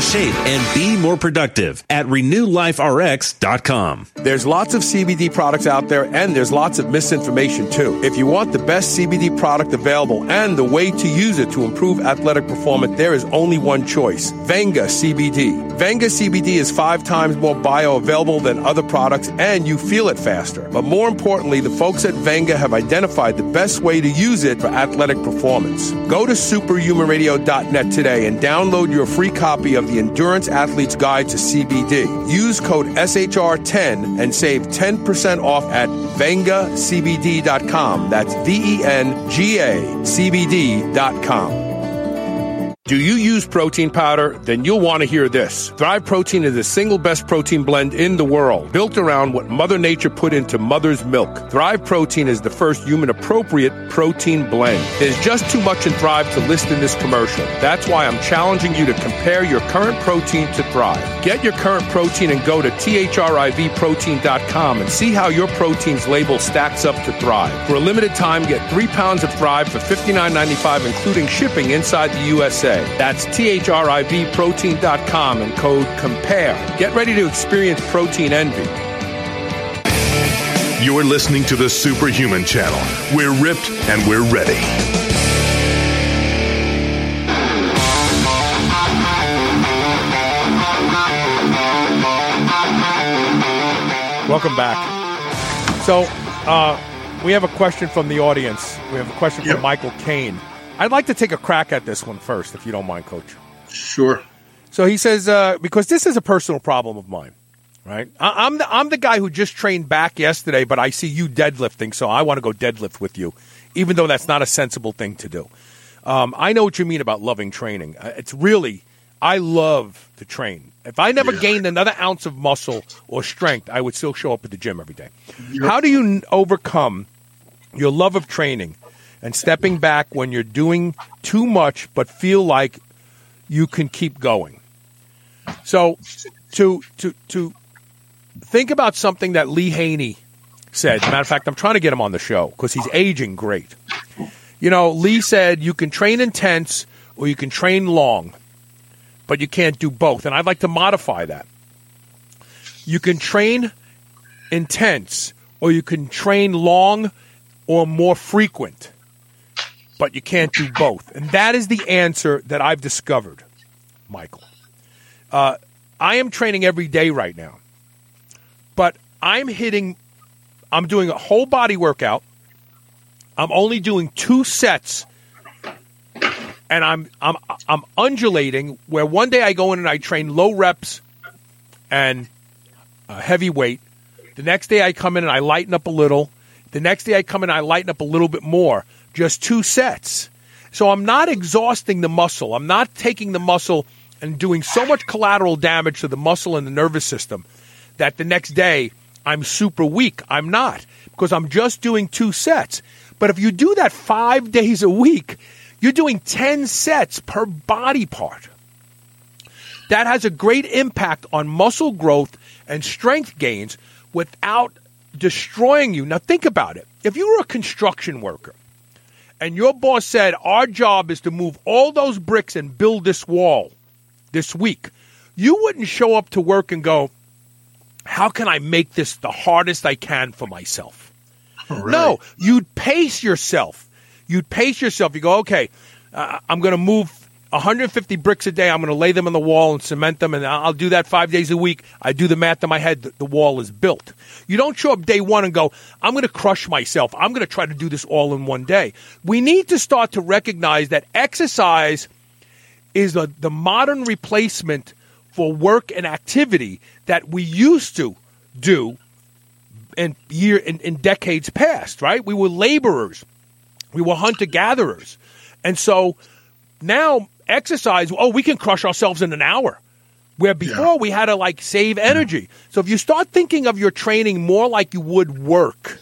shape, 0.00 0.34
and 0.34 0.74
be 0.74 0.96
more 0.96 1.16
productive 1.16 1.84
at 1.90 2.06
RenewLifeRx.com. 2.06 4.06
There's 4.14 4.46
lots 4.46 4.74
of 4.74 4.82
CBD 4.82 5.32
products 5.32 5.66
out 5.66 5.88
there 5.88 6.04
and 6.04 6.34
there's 6.34 6.52
lots 6.52 6.78
of 6.78 6.90
misinformation 6.90 7.70
too. 7.70 8.02
If 8.02 8.16
you 8.16 8.26
want 8.26 8.52
the 8.52 8.58
best 8.58 8.98
CBD 8.98 9.36
product 9.38 9.72
available 9.72 10.28
and 10.30 10.56
the 10.56 10.64
way 10.64 10.90
to 10.90 11.08
use 11.08 11.38
it 11.38 11.50
to 11.52 11.64
improve 11.64 12.00
athletic 12.00 12.48
performance, 12.48 12.96
there 12.96 13.14
is 13.14 13.24
only 13.26 13.58
one 13.58 13.86
choice 13.86 14.30
Venga 14.46 14.86
CBD. 14.86 15.68
Venga 15.78 16.06
CBD 16.06 16.56
is 16.56 16.72
five 16.72 17.04
times 17.04 17.36
more 17.36 17.54
bioavailable 17.54 18.42
than 18.42 18.58
other 18.66 18.82
products, 18.82 19.28
and 19.38 19.68
you 19.68 19.78
feel 19.78 20.08
it 20.08 20.18
faster. 20.18 20.68
But 20.72 20.82
more 20.82 21.08
importantly, 21.08 21.60
the 21.60 21.70
folks 21.70 22.04
at 22.04 22.14
Venga 22.14 22.56
have 22.56 22.74
identified 22.74 23.36
the 23.36 23.44
best 23.44 23.80
way 23.80 24.00
to 24.00 24.08
use 24.08 24.42
it 24.42 24.60
for 24.60 24.66
athletic 24.66 25.22
performance. 25.22 25.92
Go 26.08 26.26
to 26.26 26.32
superhumanradio.net 26.32 27.92
today 27.92 28.26
and 28.26 28.40
download 28.40 28.92
your 28.92 29.06
free 29.06 29.30
copy 29.30 29.76
of 29.76 29.87
the 29.88 29.98
Endurance 29.98 30.48
Athlete's 30.48 30.96
Guide 30.96 31.28
to 31.30 31.36
CBD. 31.36 32.30
Use 32.30 32.60
code 32.60 32.86
SHR10 32.86 34.20
and 34.20 34.34
save 34.34 34.62
10% 34.68 35.42
off 35.42 35.64
at 35.64 35.88
vengacbd.com. 35.88 38.10
That's 38.10 38.34
V 38.46 38.76
E 38.76 38.84
N 38.84 39.30
G 39.30 39.58
A 39.58 40.04
C 40.06 40.30
B 40.30 40.46
D.com. 40.46 41.67
Do 42.88 42.98
you 42.98 43.14
use 43.16 43.46
protein 43.46 43.90
powder? 43.90 44.38
Then 44.44 44.64
you'll 44.64 44.80
want 44.80 45.02
to 45.02 45.06
hear 45.06 45.28
this. 45.28 45.68
Thrive 45.76 46.06
Protein 46.06 46.42
is 46.42 46.54
the 46.54 46.64
single 46.64 46.96
best 46.96 47.26
protein 47.26 47.62
blend 47.62 47.92
in 47.92 48.16
the 48.16 48.24
world, 48.24 48.72
built 48.72 48.96
around 48.96 49.34
what 49.34 49.50
Mother 49.50 49.76
Nature 49.76 50.08
put 50.08 50.32
into 50.32 50.56
mother's 50.56 51.04
milk. 51.04 51.50
Thrive 51.50 51.84
Protein 51.84 52.28
is 52.28 52.40
the 52.40 52.48
first 52.48 52.84
human 52.84 53.10
appropriate 53.10 53.90
protein 53.90 54.48
blend. 54.48 54.82
There's 54.98 55.22
just 55.22 55.50
too 55.50 55.60
much 55.60 55.86
in 55.86 55.92
Thrive 55.92 56.32
to 56.32 56.40
list 56.48 56.68
in 56.68 56.80
this 56.80 56.94
commercial. 56.94 57.44
That's 57.60 57.86
why 57.86 58.06
I'm 58.06 58.18
challenging 58.22 58.74
you 58.74 58.86
to 58.86 58.94
compare 58.94 59.44
your 59.44 59.60
current 59.68 60.00
protein 60.00 60.50
to 60.54 60.62
Thrive. 60.72 61.22
Get 61.22 61.44
your 61.44 61.52
current 61.52 61.84
protein 61.90 62.30
and 62.30 62.42
go 62.46 62.62
to 62.62 62.70
thrivprotein.com 62.70 64.80
and 64.80 64.88
see 64.88 65.12
how 65.12 65.28
your 65.28 65.48
protein's 65.48 66.08
label 66.08 66.38
stacks 66.38 66.86
up 66.86 66.96
to 67.04 67.12
Thrive. 67.20 67.68
For 67.68 67.74
a 67.74 67.80
limited 67.80 68.14
time, 68.14 68.44
get 68.44 68.66
three 68.70 68.86
pounds 68.86 69.24
of 69.24 69.34
Thrive 69.34 69.68
for 69.68 69.78
$59.95, 69.78 70.86
including 70.86 71.26
shipping 71.26 71.72
inside 71.72 72.12
the 72.12 72.22
USA. 72.28 72.77
That's 72.98 73.26
thrivprotein.com 73.26 75.42
and 75.42 75.52
code 75.56 75.86
COMPARE. 75.98 76.76
Get 76.78 76.94
ready 76.94 77.14
to 77.14 77.26
experience 77.26 77.80
protein 77.90 78.32
envy. 78.32 78.64
You're 80.84 81.04
listening 81.04 81.44
to 81.46 81.56
the 81.56 81.68
Superhuman 81.68 82.44
Channel. 82.44 82.78
We're 83.16 83.34
ripped 83.42 83.68
and 83.88 84.06
we're 84.08 84.22
ready. 84.32 84.58
Welcome 94.28 94.54
back. 94.56 94.76
So, 95.84 96.02
uh, 96.46 96.78
we 97.24 97.32
have 97.32 97.44
a 97.44 97.48
question 97.48 97.88
from 97.88 98.08
the 98.08 98.20
audience. 98.20 98.78
We 98.92 98.98
have 98.98 99.08
a 99.08 99.12
question 99.18 99.42
from 99.42 99.52
Yep. 99.54 99.62
Michael 99.62 99.90
Kane. 99.98 100.38
I'd 100.78 100.90
like 100.90 101.06
to 101.06 101.14
take 101.14 101.32
a 101.32 101.36
crack 101.36 101.72
at 101.72 101.84
this 101.84 102.06
one 102.06 102.18
first, 102.18 102.54
if 102.54 102.64
you 102.64 102.72
don't 102.72 102.86
mind, 102.86 103.06
Coach. 103.06 103.34
Sure. 103.68 104.22
So 104.70 104.84
he 104.84 104.96
says, 104.96 105.28
uh, 105.28 105.58
because 105.60 105.88
this 105.88 106.06
is 106.06 106.16
a 106.16 106.22
personal 106.22 106.60
problem 106.60 106.96
of 106.96 107.08
mine, 107.08 107.32
right? 107.84 108.08
I- 108.20 108.46
I'm 108.46 108.58
the, 108.58 108.72
I'm 108.74 108.88
the 108.90 108.96
guy 108.96 109.18
who 109.18 109.28
just 109.30 109.56
trained 109.56 109.88
back 109.88 110.18
yesterday, 110.18 110.64
but 110.64 110.78
I 110.78 110.90
see 110.90 111.08
you 111.08 111.28
deadlifting, 111.28 111.92
so 111.94 112.08
I 112.08 112.22
want 112.22 112.38
to 112.38 112.42
go 112.42 112.52
deadlift 112.52 113.00
with 113.00 113.18
you, 113.18 113.34
even 113.74 113.96
though 113.96 114.06
that's 114.06 114.28
not 114.28 114.40
a 114.42 114.46
sensible 114.46 114.92
thing 114.92 115.16
to 115.16 115.28
do. 115.28 115.48
Um, 116.04 116.34
I 116.38 116.52
know 116.52 116.64
what 116.64 116.78
you 116.78 116.84
mean 116.84 117.00
about 117.00 117.20
loving 117.20 117.50
training. 117.50 117.96
Uh, 117.98 118.12
It's 118.16 118.32
really, 118.32 118.82
I 119.20 119.38
love 119.38 120.08
to 120.18 120.24
train. 120.24 120.70
If 120.84 120.98
I 120.98 121.12
never 121.12 121.32
Yeah. 121.32 121.40
gained 121.40 121.66
another 121.66 121.94
ounce 121.98 122.24
of 122.24 122.36
muscle 122.36 122.84
or 123.08 123.22
strength, 123.22 123.68
I 123.68 123.80
would 123.80 123.94
still 123.94 124.14
show 124.14 124.32
up 124.32 124.44
at 124.44 124.50
the 124.52 124.56
gym 124.56 124.80
every 124.80 124.94
day. 124.94 125.08
How 125.60 125.80
do 125.80 125.88
you 125.88 126.00
n- 126.00 126.22
overcome 126.30 127.06
your 127.74 127.90
love 127.90 128.14
of 128.16 128.26
training 128.28 128.76
and 129.22 129.34
stepping 129.34 129.78
back 129.78 130.14
when 130.14 130.32
you're 130.32 130.42
doing 130.42 130.94
too 131.22 131.46
much 131.46 131.88
but 131.94 132.08
feel 132.08 132.44
like 132.44 132.78
you 133.48 133.66
can 133.66 133.88
keep 133.88 134.18
going? 134.18 134.60
So 135.64 135.98
to 136.52 136.82
to 136.98 137.14
to 137.28 137.54
think 138.40 138.70
about 138.70 138.94
something 138.94 139.32
that 139.32 139.48
Lee 139.48 139.70
Haney 139.70 140.16
said. 140.72 141.00
Matter 141.02 141.18
of 141.18 141.26
fact, 141.26 141.48
I'm 141.48 141.54
trying 141.54 141.74
to 141.74 141.80
get 141.80 141.92
him 141.92 142.00
on 142.00 142.12
the 142.12 142.18
show 142.18 142.48
because 142.48 142.72
he's 142.72 142.88
aging 142.92 143.36
great. 143.36 143.74
You 144.60 144.70
know, 144.70 144.90
Lee 144.90 145.20
said 145.20 145.60
you 145.60 145.74
can 145.74 145.90
train 145.90 146.20
intense 146.20 146.86
or 147.16 147.26
you 147.28 147.36
can 147.36 147.50
train 147.50 147.86
long, 147.86 148.34
but 149.26 149.40
you 149.40 149.48
can't 149.48 149.78
do 149.78 149.90
both. 149.90 150.26
And 150.26 150.34
I'd 150.34 150.46
like 150.46 150.60
to 150.60 150.68
modify 150.68 151.26
that. 151.26 151.46
You 152.84 153.00
can 153.00 153.18
train 153.18 153.70
intense 154.50 155.32
or 155.60 155.72
you 155.72 155.82
can 155.82 156.08
train 156.08 156.52
long 156.52 157.10
or 157.66 157.86
more 157.86 158.16
frequent, 158.16 158.90
but 159.98 160.14
you 160.14 160.22
can't 160.22 160.52
do 160.52 160.70
both. 160.72 161.14
And 161.14 161.30
that 161.30 161.54
is 161.54 161.68
the 161.68 161.88
answer 161.88 162.42
that 162.46 162.60
I've 162.60 162.80
discovered, 162.80 163.42
Michael. 164.08 164.44
Uh, 165.30 165.56
I 166.00 166.16
am 166.16 166.30
training 166.30 166.64
every 166.64 166.88
day 166.88 167.10
right 167.10 167.36
now, 167.36 167.58
but 168.76 168.96
I'm 169.20 169.48
hitting, 169.48 169.96
I'm 170.72 170.86
doing 170.86 171.10
a 171.10 171.18
whole 171.18 171.46
body 171.46 171.76
workout. 171.76 172.22
I'm 173.36 173.52
only 173.52 173.80
doing 173.80 174.10
two 174.14 174.44
sets 174.44 175.06
and 176.70 176.84
I'm 176.84 177.08
I'm 177.20 177.36
I'm 177.68 177.82
undulating 177.96 178.78
where 178.86 179.06
one 179.06 179.30
day 179.30 179.42
I 179.42 179.52
go 179.52 179.72
in 179.72 179.78
and 179.78 179.88
I 179.88 179.98
train 179.98 180.34
low 180.34 180.52
reps 180.52 181.00
and 181.90 182.28
uh, 183.08 183.20
heavy 183.20 183.50
weight. 183.50 183.80
The 184.36 184.42
next 184.42 184.68
day 184.68 184.82
I 184.82 184.92
come 184.92 185.16
in 185.16 185.24
and 185.24 185.30
I 185.30 185.38
lighten 185.40 185.74
up 185.74 185.86
a 185.86 185.90
little. 185.90 186.30
The 186.70 186.80
next 186.80 187.04
day 187.04 187.16
I 187.16 187.22
come 187.22 187.42
in 187.42 187.50
and 187.50 187.56
I 187.56 187.60
lighten 187.60 187.90
up 187.90 188.00
a 188.00 188.04
little 188.04 188.28
bit 188.28 188.42
more. 188.42 188.84
Just 189.18 189.42
two 189.42 189.64
sets. 189.64 190.30
So 190.70 190.90
I'm 190.90 191.04
not 191.04 191.28
exhausting 191.28 192.02
the 192.02 192.08
muscle. 192.08 192.54
I'm 192.54 192.68
not 192.68 192.94
taking 192.94 193.32
the 193.32 193.40
muscle 193.40 193.84
and 194.22 194.38
doing 194.38 194.62
so 194.62 194.86
much 194.86 195.08
collateral 195.08 195.56
damage 195.56 196.02
to 196.02 196.08
the 196.08 196.16
muscle 196.16 196.56
and 196.56 196.64
the 196.64 196.70
nervous 196.70 197.04
system 197.04 197.44
that 197.96 198.16
the 198.16 198.22
next 198.22 198.50
day 198.50 198.92
I'm 199.26 199.42
super 199.42 199.84
weak. 199.84 200.22
I'm 200.28 200.50
not 200.50 200.86
because 201.06 201.32
I'm 201.32 201.48
just 201.48 201.80
doing 201.80 202.06
two 202.06 202.30
sets. 202.30 202.80
But 203.18 203.30
if 203.30 203.40
you 203.40 203.50
do 203.50 203.74
that 203.74 203.90
five 203.90 204.52
days 204.60 204.84
a 204.84 204.88
week, 204.88 205.38
you're 205.80 205.90
doing 205.90 206.20
10 206.20 206.68
sets 206.68 207.18
per 207.18 207.44
body 207.44 208.06
part. 208.06 208.48
That 209.90 210.06
has 210.06 210.26
a 210.26 210.30
great 210.30 210.64
impact 210.64 211.26
on 211.32 211.48
muscle 211.48 211.90
growth 211.90 212.38
and 212.68 212.84
strength 212.84 213.36
gains 213.36 213.78
without 214.12 214.72
destroying 215.16 215.92
you. 215.92 216.06
Now, 216.06 216.18
think 216.18 216.44
about 216.44 216.76
it. 216.76 216.86
If 217.02 217.16
you 217.16 217.26
were 217.26 217.40
a 217.40 217.44
construction 217.44 218.20
worker 218.20 218.54
and 219.40 219.56
your 219.56 219.74
boss 219.74 220.04
said, 220.04 220.34
Our 220.42 220.66
job 220.66 221.10
is 221.10 221.20
to 221.22 221.30
move 221.30 221.58
all 221.64 221.92
those 221.92 222.18
bricks 222.18 222.56
and 222.56 222.76
build 222.76 223.04
this 223.04 223.26
wall 223.26 223.72
this 224.32 224.54
week, 224.54 224.90
you 225.36 225.56
wouldn't 225.62 225.88
show 225.88 226.14
up 226.14 226.30
to 226.30 226.40
work 226.40 226.72
and 226.72 226.82
go, 226.82 227.10
How 228.04 228.28
can 228.28 228.48
I 228.48 228.58
make 228.58 228.94
this 228.94 229.16
the 229.16 229.30
hardest 229.30 229.86
I 229.86 229.94
can 229.94 230.32
for 230.32 230.46
myself? 230.46 231.12
No, 231.70 232.18
you'd 232.36 232.74
pace 232.74 233.22
yourself. 233.22 233.88
You'd 234.26 234.48
pace 234.48 234.80
yourself. 234.80 235.14
You 235.14 235.20
go, 235.20 235.38
okay, 235.38 235.68
uh, 236.12 236.38
I'm 236.48 236.60
going 236.60 236.72
to 236.72 236.78
move 236.78 237.27
150 237.50 238.16
bricks 238.16 238.46
a 238.46 238.52
day. 238.52 238.68
I'm 238.68 238.80
going 238.80 238.88
to 238.88 238.94
lay 238.94 239.12
them 239.12 239.26
on 239.26 239.32
the 239.32 239.40
wall 239.40 239.72
and 239.72 239.82
cement 239.82 240.18
them, 240.18 240.34
and 240.34 240.46
I'll 240.46 240.72
do 240.72 240.90
that 240.90 241.06
five 241.06 241.30
days 241.30 241.50
a 241.50 241.56
week. 241.56 241.82
I 242.00 242.12
do 242.12 242.28
the 242.28 242.36
math 242.36 242.62
in 242.62 242.68
my 242.68 242.78
head. 242.78 243.02
The, 243.02 243.24
wall 243.24 243.60
is 243.60 243.70
built. 243.70 244.12
You 244.46 244.56
don't 244.56 244.76
show 244.76 244.92
up 244.92 245.04
day 245.04 245.20
one 245.20 245.44
and 245.44 245.54
go, 245.54 245.72
I'm 246.02 246.12
going 246.12 246.22
to 246.22 246.28
crush 246.28 246.68
myself. 246.68 247.14
I'm 247.14 247.32
going 247.32 247.46
to 247.46 247.50
try 247.50 247.66
to 247.66 247.74
do 247.74 247.88
this 247.88 248.04
all 248.04 248.34
in 248.34 248.46
one 248.46 248.64
day. 248.64 248.92
We 249.24 249.40
need 249.40 249.68
to 249.68 249.78
start 249.78 250.12
to 250.12 250.20
recognize 250.20 250.90
that 250.90 251.04
exercise 251.14 252.08
is 252.94 253.16
a, 253.16 253.28
the 253.40 253.50
modern 253.50 254.04
replacement 254.04 254.94
for 255.32 255.52
work 255.52 255.92
and 255.94 256.06
activity 256.06 256.80
that 257.06 257.28
we 257.28 257.42
used 257.42 257.96
to 257.96 258.16
do 258.58 258.98
in 259.96 260.16
year 260.28 260.56
in, 260.56 260.80
in 260.80 260.96
decades 260.96 261.50
past, 261.50 262.02
right? 262.02 262.24
We 262.24 262.34
were 262.34 262.48
laborers. 262.48 263.24
We 263.92 264.02
were 264.02 264.14
hunter 264.14 264.46
gatherers. 264.46 265.16
And 265.64 265.78
so 265.78 266.16
now 266.80 267.28
exercise, 267.48 268.12
oh, 268.16 268.28
we 268.28 268.42
can 268.42 268.56
crush 268.56 268.84
ourselves 268.84 269.22
in 269.22 269.32
an 269.32 269.42
hour. 269.42 269.78
Where 270.36 270.54
before 270.54 270.98
we 270.98 271.10
had 271.10 271.26
to 271.26 271.34
like 271.34 271.60
save 271.60 271.98
energy. 271.98 272.48
So 272.70 272.78
if 272.78 272.88
you 272.88 272.96
start 272.96 273.28
thinking 273.28 273.66
of 273.66 273.76
your 273.76 273.90
training 273.90 274.46
more 274.46 274.68
like 274.68 274.94
you 274.94 275.00
would 275.00 275.36
work, 275.36 275.98